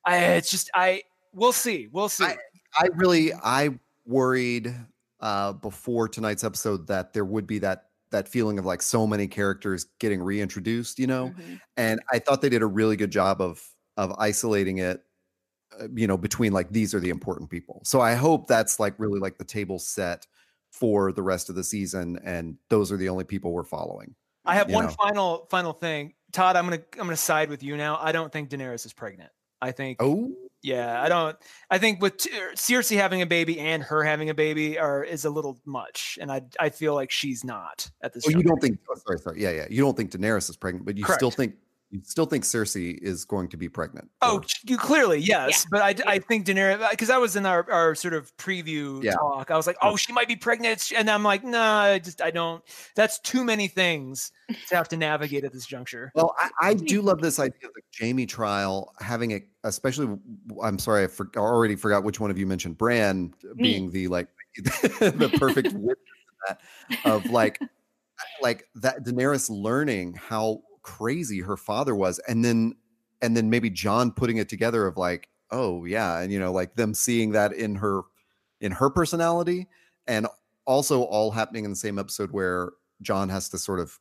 i 0.05 0.17
it's 0.17 0.49
just 0.49 0.69
i 0.73 1.01
we'll 1.33 1.51
see 1.51 1.87
we'll 1.91 2.09
see 2.09 2.25
I- 2.25 2.37
I 2.75 2.87
really 2.95 3.31
I 3.33 3.77
worried 4.05 4.73
uh 5.19 5.53
before 5.53 6.07
tonight's 6.07 6.43
episode 6.43 6.87
that 6.87 7.13
there 7.13 7.25
would 7.25 7.45
be 7.47 7.59
that 7.59 7.85
that 8.11 8.27
feeling 8.27 8.59
of 8.59 8.65
like 8.65 8.81
so 8.81 9.07
many 9.07 9.27
characters 9.27 9.87
getting 9.99 10.21
reintroduced, 10.21 10.99
you 10.99 11.07
know? 11.07 11.29
Mhm. 11.37 11.59
And 11.77 11.99
I 12.11 12.19
thought 12.19 12.41
they 12.41 12.49
did 12.49 12.61
a 12.61 12.67
really 12.67 12.95
good 12.97 13.11
job 13.11 13.41
of 13.41 13.65
of 13.97 14.13
isolating 14.19 14.77
it 14.79 15.01
uh, 15.79 15.87
you 15.95 16.07
know 16.07 16.17
between 16.17 16.53
like 16.53 16.69
these 16.71 16.93
are 16.93 16.99
the 16.99 17.09
important 17.09 17.49
people. 17.49 17.81
So 17.85 18.01
I 18.01 18.13
hope 18.15 18.47
that's 18.47 18.79
like 18.79 18.95
really 18.99 19.19
like 19.19 19.37
the 19.37 19.45
table 19.45 19.79
set 19.79 20.27
for 20.71 21.11
the 21.11 21.21
rest 21.23 21.49
of 21.49 21.55
the 21.55 21.63
season 21.63 22.19
and 22.23 22.57
those 22.69 22.91
are 22.91 22.97
the 22.97 23.09
only 23.09 23.25
people 23.25 23.51
we're 23.51 23.63
following. 23.63 24.15
i 24.45 24.55
have 24.55 24.69
one 24.71 24.85
know. 24.85 24.91
final 24.91 25.47
final 25.51 25.73
thing 25.73 26.13
todd 26.31 26.55
i'm 26.55 26.63
gonna 26.65 26.81
i'm 26.93 26.99
gonna 27.05 27.15
side 27.17 27.49
with 27.49 27.61
you 27.61 27.75
now 27.77 27.97
i 28.01 28.11
don't 28.13 28.31
think 28.31 28.49
daenerys 28.49 28.85
is 28.85 28.93
pregnant 28.93 29.29
i 29.61 29.71
think 29.71 29.97
Oh, 30.01 30.33
yeah 30.63 31.01
i 31.01 31.09
don't 31.09 31.37
i 31.69 31.77
think 31.77 32.01
with 32.01 32.13
er, 32.27 32.51
cersei 32.55 32.97
having 32.97 33.21
a 33.21 33.25
baby 33.25 33.59
and 33.59 33.81
her 33.83 34.03
having 34.03 34.29
a 34.29 34.33
baby 34.33 34.77
are 34.77 35.03
is 35.03 35.25
a 35.25 35.29
little 35.29 35.59
much 35.65 36.19
and 36.21 36.31
i 36.31 36.41
i 36.59 36.69
feel 36.69 36.93
like 36.93 37.11
she's 37.11 37.43
not 37.43 37.89
at 38.03 38.13
this 38.13 38.23
oh 38.27 38.29
you 38.29 38.43
don't 38.43 38.61
think 38.61 38.79
oh, 38.89 38.95
sorry, 39.05 39.19
sorry. 39.19 39.41
Yeah, 39.41 39.51
yeah. 39.51 39.67
You 39.69 39.81
don't 39.81 39.95
think 39.95 40.11
Daenerys 40.11 40.49
is 40.49 40.55
pregnant, 40.55 40.85
but 40.85 40.97
you 40.97 41.05
still 41.05 41.31
think 41.31 41.55
you 41.91 41.99
still 42.03 42.25
think 42.25 42.43
Cersei 42.45 42.97
is 43.01 43.25
going 43.25 43.49
to 43.49 43.57
be 43.57 43.67
pregnant. 43.67 44.09
Oh, 44.21 44.37
or- 44.37 44.43
you 44.63 44.77
clearly 44.77 45.19
yes, 45.19 45.49
Yeah. 45.65 45.67
but 45.71 45.81
I, 46.07 46.13
I 46.13 46.19
think 46.19 46.45
Daenerys 46.45 46.81
uh, 46.81 46.87
because 46.89 47.09
I 47.09 47.17
was 47.17 47.35
in 47.35 47.45
our, 47.45 47.69
our 47.69 47.95
sort 47.95 48.13
of 48.13 48.35
preview 48.37 49.03
Yeah. 49.03 49.13
talk. 49.13 49.51
I 49.51 49.57
was 49.57 49.67
like, 49.67 49.75
oh, 49.81 49.95
she 49.97 50.13
might 50.13 50.27
be 50.27 50.35
pregnant, 50.37 50.91
and 50.95 51.09
I'm 51.09 51.23
like, 51.23 51.43
no, 51.43 51.61
I 51.61 51.99
just 51.99 52.21
I 52.21 52.31
don't. 52.31 52.63
That's 52.95 53.19
too 53.19 53.43
many 53.43 53.67
things 53.67 54.31
to 54.69 54.75
have 54.75 54.87
to 54.89 54.97
navigate 54.97 55.43
at 55.43 55.51
this 55.53 55.65
juncture. 55.65 56.11
Well, 56.15 56.33
I, 56.39 56.49
I 56.61 56.73
do 56.73 57.01
love 57.01 57.21
this 57.21 57.39
idea 57.39 57.67
of 57.67 57.73
the 57.73 57.81
Jaime 57.99 58.25
trial 58.25 58.93
having 58.99 59.31
it, 59.31 59.47
especially. 59.63 60.17
I'm 60.63 60.79
sorry, 60.79 61.03
I, 61.03 61.07
for, 61.07 61.29
I 61.35 61.39
already 61.39 61.75
forgot 61.75 62.03
which 62.03 62.19
one 62.19 62.31
of 62.31 62.37
you 62.37 62.47
mentioned 62.47 62.77
Bran 62.77 63.33
being 63.57 63.91
the 63.91 64.07
like 64.07 64.27
the 64.57 65.31
perfect 65.37 65.67
witness 65.73 65.97
of 66.49 66.57
that 67.01 67.05
of 67.05 67.25
like 67.31 67.59
like 68.41 68.65
that 68.75 69.03
Daenerys 69.05 69.49
learning 69.49 70.13
how 70.13 70.61
crazy 70.81 71.39
her 71.41 71.57
father 71.57 71.95
was, 71.95 72.19
and 72.27 72.43
then 72.43 72.73
and 73.21 73.35
then 73.37 73.49
maybe 73.49 73.69
Jon 73.69 74.11
putting 74.11 74.37
it 74.37 74.49
together 74.49 74.87
of 74.87 74.97
like, 74.97 75.29
oh 75.51 75.85
yeah, 75.85 76.19
and 76.19 76.31
you 76.31 76.39
know, 76.39 76.51
like 76.51 76.75
them 76.75 76.93
seeing 76.93 77.31
that 77.31 77.53
in 77.53 77.75
her 77.75 78.01
in 78.59 78.71
her 78.71 78.89
personality, 78.89 79.67
and 80.07 80.27
also 80.65 81.03
all 81.03 81.31
happening 81.31 81.65
in 81.65 81.71
the 81.71 81.75
same 81.77 81.97
episode 81.99 82.31
where 82.31 82.71
Jon 83.01 83.29
has 83.29 83.49
to 83.49 83.57
sort 83.57 83.79
of 83.79 83.99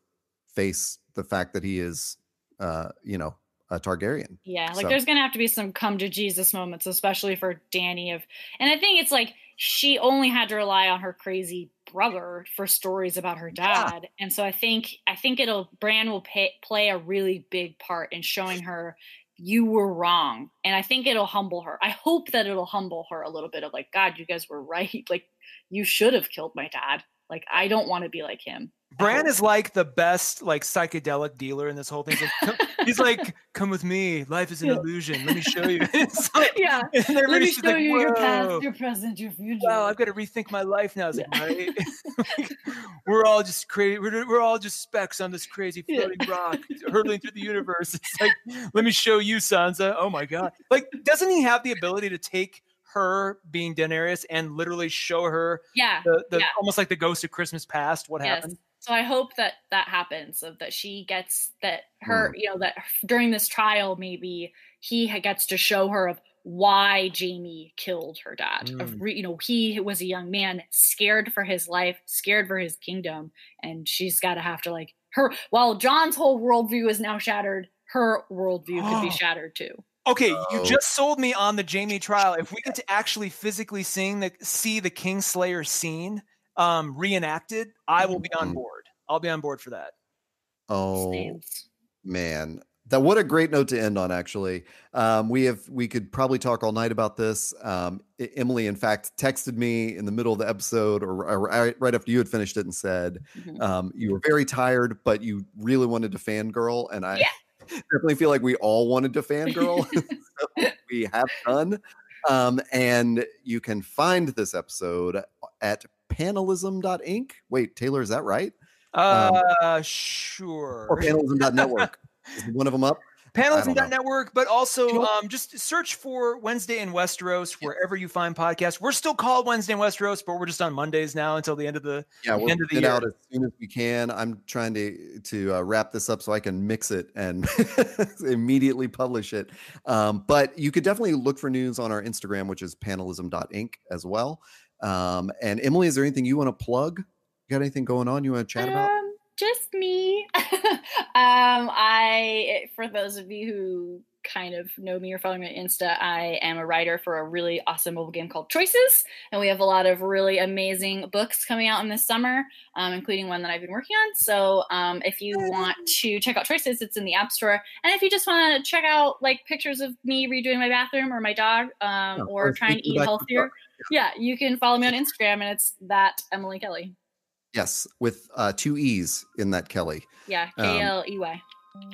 face 0.55 0.98
the 1.15 1.24
fact 1.24 1.55
that 1.55 1.65
he 1.65 1.78
is 1.81 2.16
uh 2.59 2.89
you 3.02 3.16
know 3.16 3.35
a 3.70 3.78
targaryen 3.78 4.36
Yeah, 4.44 4.73
like 4.74 4.82
So- 4.82 4.89
there's 4.89 5.05
gonna 5.05 5.20
have 5.20 5.32
to 5.32 5.39
be 5.39 5.47
some 5.47 5.73
come 5.73 5.97
to 5.98 6.09
Jesus 6.09 6.52
moments, 6.52 6.86
especially 6.86 7.36
for 7.36 7.61
Dany. 7.73 8.15
Of 8.15 8.23
and 8.59 8.70
I 8.70 8.77
think 8.77 9.01
it's 9.01 9.12
like 9.12 9.35
she 9.57 9.98
only 9.98 10.28
had 10.28 10.48
to 10.48 10.57
rely 10.57 10.89
on 10.89 11.01
her 11.01 11.12
crazy 11.12 11.70
brother 11.92 12.44
for 12.56 12.66
stories 12.66 13.16
about 13.16 13.38
her 13.38 13.50
dad, 13.50 14.08
and 14.18 14.32
so 14.32 14.44
I 14.44 14.52
think 14.52 14.96
I 15.06 15.16
think 15.16 15.40
it'll 15.40 15.70
Bran 15.80 16.10
will 16.10 16.22
pay, 16.22 16.52
play 16.62 16.88
a 16.88 16.98
really 16.98 17.46
big 17.50 17.78
part 17.78 18.12
in 18.12 18.22
showing 18.22 18.62
her 18.62 18.96
you 19.36 19.64
were 19.64 19.92
wrong, 19.92 20.50
and 20.64 20.74
I 20.74 20.82
think 20.82 21.06
it'll 21.06 21.26
humble 21.26 21.62
her. 21.62 21.78
I 21.82 21.90
hope 21.90 22.30
that 22.32 22.46
it'll 22.46 22.66
humble 22.66 23.06
her 23.10 23.22
a 23.22 23.30
little 23.30 23.48
bit 23.48 23.64
of 23.64 23.72
like 23.72 23.90
God, 23.92 24.14
you 24.18 24.26
guys 24.26 24.48
were 24.48 24.62
right. 24.62 25.04
Like 25.10 25.24
you 25.70 25.84
should 25.84 26.14
have 26.14 26.30
killed 26.30 26.52
my 26.54 26.68
dad. 26.68 27.02
Like 27.28 27.44
I 27.52 27.68
don't 27.68 27.88
want 27.88 28.04
to 28.04 28.10
be 28.10 28.22
like 28.22 28.40
him. 28.42 28.72
Bran 28.98 29.26
is 29.26 29.40
like 29.40 29.72
the 29.72 29.84
best 29.84 30.42
like 30.42 30.62
psychedelic 30.62 31.38
dealer 31.38 31.68
in 31.68 31.76
this 31.76 31.88
whole 31.88 32.02
thing. 32.02 32.16
He's 32.16 32.28
like, 32.28 32.58
"Come- 32.58 32.66
He's 32.86 32.98
like, 32.98 33.34
come 33.52 33.70
with 33.70 33.84
me. 33.84 34.24
Life 34.24 34.50
is 34.50 34.62
an 34.62 34.68
Yeah. 34.68 34.74
illusion. 34.76 35.24
Let 35.26 35.36
me 35.36 35.42
show 35.42 35.66
you. 35.68 35.80
Like- 36.34 36.52
yeah. 36.56 36.82
Let 36.92 37.40
me 37.40 37.50
show 37.50 37.66
like, 37.68 37.78
you 37.78 37.98
your 38.00 38.14
past, 38.14 38.62
your 38.62 38.72
present, 38.72 39.18
your 39.20 39.30
future. 39.30 39.60
wow, 39.62 39.84
I've 39.84 39.96
got 39.96 40.06
to 40.06 40.12
rethink 40.12 40.50
my 40.50 40.62
life 40.62 40.96
now. 40.96 41.10
Like, 41.12 41.28
right? 41.40 41.70
we're 43.06 43.24
all 43.24 43.42
just 43.42 43.68
crazy. 43.68 43.98
We're, 43.98 44.26
we're 44.28 44.40
all 44.40 44.58
just 44.58 44.80
specks 44.82 45.20
on 45.20 45.30
this 45.30 45.46
crazy 45.46 45.84
Yeah. 45.88 46.00
floating 46.02 46.28
rock 46.28 46.58
hurtling 46.90 47.20
through 47.20 47.32
the 47.32 47.40
universe. 47.40 47.94
It's 47.94 48.20
like, 48.20 48.32
let 48.74 48.84
me 48.84 48.90
show 48.90 49.18
you, 49.18 49.36
Sansa. 49.36 49.94
Oh 49.98 50.10
my 50.10 50.24
God. 50.26 50.52
Like, 50.70 50.88
doesn't 51.04 51.30
he 51.30 51.42
have 51.42 51.62
the 51.62 51.72
ability 51.72 52.08
to 52.10 52.18
take 52.18 52.62
her 52.92 53.38
being 53.50 53.74
Daenerys 53.74 54.24
and 54.30 54.56
literally 54.56 54.88
show 54.88 55.22
her 55.24 55.60
yeah. 55.76 56.02
the, 56.04 56.24
the 56.30 56.38
Yeah. 56.40 56.46
almost 56.58 56.76
like 56.76 56.88
the 56.88 56.96
ghost 56.96 57.22
of 57.24 57.30
Christmas 57.30 57.64
past 57.64 58.08
what 58.08 58.20
Yes. 58.22 58.36
happened? 58.42 58.58
So 58.81 58.94
I 58.94 59.02
hope 59.02 59.36
that 59.36 59.55
that 59.70 59.89
happens, 59.89 60.43
of 60.43 60.59
that 60.59 60.73
she 60.73 61.05
gets 61.07 61.52
that 61.62 61.82
her, 62.02 62.32
you 62.35 62.48
know, 62.48 62.59
that 62.61 62.77
during 63.07 63.31
this 63.31 63.47
trial, 63.47 63.97
maybe 63.97 64.55
he 64.81 65.07
gets 65.20 65.47
to 65.47 65.59
show 65.59 65.89
her 65.89 66.09
of 66.09 66.19
why 66.44 67.11
Jaime 67.19 67.74
killed 67.77 68.19
her 68.24 68.35
dad. 68.35 68.70
Of 68.81 68.94
Mm. 68.94 68.98
re, 68.98 69.15
you 69.15 69.23
know, 69.23 69.36
he 69.43 69.78
was 69.81 70.01
a 70.01 70.07
young 70.07 70.31
man, 70.31 70.62
scared 70.70 71.31
for 71.35 71.44
his 71.44 71.69
life, 71.69 72.01
scared 72.07 72.47
for 72.48 72.59
his 72.59 72.77
kingdom, 72.77 73.32
and 73.62 73.86
she's 73.86 74.19
got 74.19 74.35
to 74.35 74.40
have 74.40 74.62
to 74.62 74.73
like 74.73 74.94
her. 75.12 75.32
While 75.51 75.74
Jon's 75.77 76.16
whole 76.16 76.40
worldview 76.40 76.89
is 76.89 77.01
now 77.01 77.19
shattered, 77.19 77.69
her 77.93 78.24
worldview 78.31 78.86
could 78.86 79.01
be 79.01 79.11
shattered 79.11 79.55
too. 79.55 79.85
Okay, 80.07 80.47
you 80.48 80.61
Oh. 80.61 80.62
just 80.62 80.94
sold 80.94 81.19
me 81.19 81.35
on 81.35 81.57
the 81.57 81.66
Jaime 81.70 81.98
trial. 81.98 82.35
If 82.35 82.52
we 82.52 82.62
get 82.62 82.74
to 82.77 82.90
actually 82.90 83.28
physically 83.28 83.82
seeing 83.82 84.20
the 84.20 84.32
see 84.40 84.81
the 84.81 84.90
Kingslayer 84.90 85.66
scene 85.66 86.23
um 86.56 86.97
reenacted, 86.97 87.68
I 87.89 88.06
will 88.06 88.20
be 88.20 88.32
on 88.35 88.51
Mhm. 88.51 88.55
board. 88.55 88.85
I'll 89.09 89.20
be 89.20 89.28
on 89.28 89.40
board 89.40 89.60
for 89.60 89.70
that. 89.70 89.93
oh 90.68 91.10
Saints. 91.10 91.68
man 92.05 92.62
that 92.86 93.01
what 93.01 93.18
a 93.18 93.24
great 93.24 93.51
note 93.51 93.66
to 93.68 93.81
end 93.81 93.98
on 93.98 94.10
actually 94.12 94.64
um 94.94 95.28
we 95.28 95.44
have 95.44 95.68
we 95.68 95.86
could 95.89 96.10
probably 96.12 96.39
talk 96.39 96.62
all 96.62 96.70
night 96.72 96.93
about 96.93 97.16
this 97.16 97.52
um 97.62 98.01
emily 98.36 98.66
in 98.68 98.74
fact 98.77 99.10
texted 99.16 99.56
me 99.56 99.97
in 99.97 100.05
the 100.05 100.12
middle 100.12 100.32
of 100.32 100.39
the 100.39 100.48
episode 100.48 101.02
or, 101.02 101.24
or 101.28 101.40
right 101.40 101.74
right 101.81 101.94
after 101.94 102.10
you 102.10 102.18
had 102.18 102.28
finished 102.28 102.56
it 102.56 102.64
and 102.66 102.74
said 102.74 103.18
Mhm. 103.36 103.60
um 103.60 103.93
you 103.97 104.12
were 104.12 104.20
very 104.24 104.44
tired 104.44 104.98
but 105.05 105.22
you 105.22 105.44
really 105.59 105.86
wanted 105.86 106.12
to 106.12 106.18
fangirl 106.18 106.89
and 106.93 107.05
i 107.05 107.18
Yeah. 107.18 107.27
definitely 107.93 108.14
feel 108.14 108.31
like 108.31 108.43
we 108.43 108.55
all 108.56 108.89
wanted 108.89 109.12
to 109.14 109.22
fangirl 109.22 109.85
so 110.59 110.70
we 110.90 111.09
have 111.12 111.28
done 111.47 111.81
um 112.28 112.60
and 112.72 113.24
you 113.44 113.60
can 113.60 113.82
find 113.82 114.28
this 114.31 114.55
episode 114.55 115.22
at 115.60 115.85
panelism.inc 116.11 117.31
wait 117.49 117.77
taylor 117.77 118.03
is 118.03 118.09
that 118.09 118.24
right 118.24 118.53
Uh 118.93 119.81
sure. 119.82 120.87
or 120.91 121.01
panelism.network 121.01 121.99
is 122.37 122.53
one 122.53 122.66
of 122.66 122.73
them 122.73 122.85
up 122.85 122.99
Panelism 123.35 123.77
know. 123.77 123.87
Network, 123.87 124.35
but 124.35 124.49
also 124.49 124.89
You 124.89 124.95
know- 124.95 125.05
um, 125.05 125.28
just 125.28 125.59
search 125.59 125.95
for 125.95 126.39
Wednesday 126.39 126.78
in 126.78 126.93
Westeros 126.93 127.53
wherever 127.61 127.97
you 127.97 128.09
find 128.09 128.35
podcasts. 128.35 128.81
We're 128.81 128.93
still 128.93 129.15
called 129.15 129.47
Wednesday 129.47 129.73
in 129.73 129.78
Westeros, 129.78 130.23
but 130.27 130.39
we're 130.39 130.47
just 130.47 130.61
on 130.61 130.73
Mondays 130.73 131.15
now 131.15 131.37
until 131.37 131.55
the 131.57 131.66
end 131.66 131.77
of 131.77 131.82
the. 131.82 132.05
Yeah, 132.24 132.37
we're 132.37 132.51
end 132.51 132.61
of 132.62 132.69
the 132.69 132.78
it 132.78 132.85
out 132.85 133.05
as 133.05 133.12
soon 133.31 133.45
as 133.45 133.53
we 133.61 133.66
can. 133.66 134.11
I'm 134.11 134.41
trying 134.47 134.74
to 134.74 135.20
to 135.20 135.55
uh, 135.55 135.62
wrap 135.62 135.93
this 135.93 136.09
up 136.09 136.23
so 136.23 136.32
I 136.32 136.41
can 136.41 136.66
mix 136.66 136.91
it 136.91 137.11
and 137.15 137.49
immediately 138.27 138.89
publish 138.89 139.32
it. 139.32 139.51
Um, 139.87 140.24
but 140.27 140.59
you 140.59 140.73
could 140.73 140.85
definitely 140.85 141.15
look 141.15 141.39
for 141.39 141.51
news 141.51 141.78
on 141.78 141.93
our 141.93 142.03
Instagram, 142.03 142.47
which 142.49 142.62
is 142.62 142.74
panelism.inc 142.74 143.74
as 143.91 144.05
well. 144.05 144.41
Um, 144.82 145.31
and 145.43 145.61
Emily, 145.61 145.86
is 145.86 145.94
there 145.94 146.05
anything 146.05 146.24
you 146.24 146.36
want 146.36 146.48
to 146.48 146.65
plug? 146.65 146.98
You 146.98 147.55
got 147.55 147.62
anything 147.62 147.85
going 147.85 148.09
on 148.09 148.24
you 148.24 148.32
want 148.32 148.48
to 148.48 148.52
chat 148.52 148.69
about? 148.69 148.90
Um, 148.90 149.15
just 149.36 149.73
me. 149.74 150.27
um, 150.35 150.40
I, 151.15 152.70
for 152.77 152.89
those 152.89 153.16
of 153.16 153.31
you 153.31 153.52
who 153.52 154.01
kind 154.23 154.55
of 154.55 154.70
know 154.78 154.98
me 154.98 155.12
or 155.12 155.19
follow 155.19 155.39
me 155.39 155.48
on 155.48 155.65
Insta, 155.65 155.97
I 156.01 156.39
am 156.43 156.59
a 156.59 156.66
writer 156.66 156.98
for 156.98 157.19
a 157.19 157.24
really 157.24 157.61
awesome 157.66 157.94
mobile 157.94 158.11
game 158.11 158.28
called 158.28 158.51
Choices, 158.51 159.05
and 159.32 159.40
we 159.40 159.48
have 159.48 159.61
a 159.61 159.65
lot 159.65 159.86
of 159.86 160.02
really 160.02 160.39
amazing 160.39 161.09
books 161.11 161.44
coming 161.44 161.69
out 161.69 161.82
in 161.82 161.89
this 161.89 162.07
summer, 162.07 162.44
um, 162.77 162.93
including 162.93 163.28
one 163.28 163.43
that 163.43 163.51
I've 163.51 163.61
been 163.61 163.70
working 163.70 163.97
on. 163.97 164.15
So, 164.15 164.65
um, 164.70 165.02
if 165.05 165.20
you 165.20 165.36
want 165.39 165.77
to 166.01 166.20
check 166.20 166.36
out 166.36 166.44
Choices, 166.44 166.82
it's 166.82 166.97
in 166.97 167.05
the 167.05 167.15
App 167.15 167.32
Store, 167.32 167.62
and 167.82 167.94
if 167.94 168.02
you 168.02 168.11
just 168.11 168.27
want 168.27 168.57
to 168.57 168.70
check 168.70 168.85
out 168.85 169.23
like 169.23 169.40
pictures 169.47 169.81
of 169.81 169.94
me 170.05 170.28
redoing 170.28 170.59
my 170.59 170.69
bathroom 170.69 171.12
or 171.12 171.20
my 171.20 171.32
dog, 171.32 171.69
um, 171.81 172.19
Yeah, 172.19 172.24
or 172.28 172.48
or 172.48 172.52
trying 172.52 172.77
to 172.77 172.89
eat 172.89 172.97
back 172.97 173.07
to 173.07 173.11
healthier, 173.11 173.51
yeah, 173.90 174.11
you 174.19 174.36
can 174.39 174.57
follow 174.59 174.78
me 174.78 174.86
on 174.86 174.93
Instagram, 174.94 175.35
and 175.35 175.44
it's 175.44 175.74
that 175.82 176.20
Emily 176.32 176.59
Kelly. 176.59 176.94
Yes, 177.55 177.86
with 177.98 178.28
uh, 178.36 178.52
two 178.57 178.77
E's 178.78 179.24
in 179.39 179.51
that 179.51 179.69
Kelly. 179.69 180.05
Yeah, 180.28 180.51
Um, 180.59 180.65
K 180.66 180.81
L 180.82 181.05
E 181.09 181.19
Y. 181.19 181.40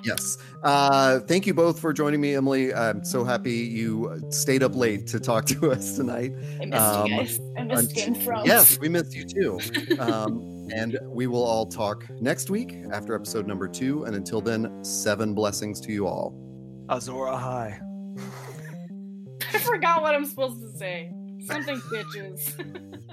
Yes. 0.04 0.38
Uh, 0.64 1.20
thank 1.20 1.46
you 1.46 1.52
both 1.52 1.78
for 1.78 1.92
joining 1.92 2.20
me, 2.20 2.34
Emily. 2.34 2.72
I'm 2.74 3.04
so 3.04 3.24
happy 3.24 3.52
you 3.52 4.22
stayed 4.30 4.62
up 4.62 4.74
late 4.74 5.06
to 5.08 5.20
talk 5.20 5.44
to 5.46 5.70
us 5.72 5.96
tonight. 5.96 6.32
I 6.60 6.64
missed 6.64 6.82
Um, 6.82 7.06
you 7.06 7.16
guys. 7.18 7.40
I 7.58 7.62
missed 7.62 7.94
Game 7.94 8.14
Thrones. 8.14 8.46
Yes, 8.46 8.78
we 8.78 8.88
missed 8.88 9.14
you 9.14 9.24
too. 9.24 9.60
Um, 10.00 10.68
and 10.74 10.98
we 11.04 11.26
will 11.28 11.44
all 11.44 11.64
talk 11.66 12.04
next 12.20 12.50
week 12.50 12.74
after 12.92 13.14
episode 13.14 13.46
number 13.46 13.68
two. 13.68 14.04
And 14.04 14.16
until 14.16 14.40
then, 14.40 14.82
seven 14.82 15.32
blessings 15.34 15.80
to 15.82 15.92
you 15.92 16.06
all. 16.08 16.34
Azor 16.88 17.12
Ahai. 17.12 17.78
I 19.54 19.58
forgot 19.60 20.02
what 20.02 20.14
I'm 20.14 20.24
supposed 20.24 20.60
to 20.60 20.76
say. 20.76 21.12
Something 21.44 21.80
bitches. 21.80 23.02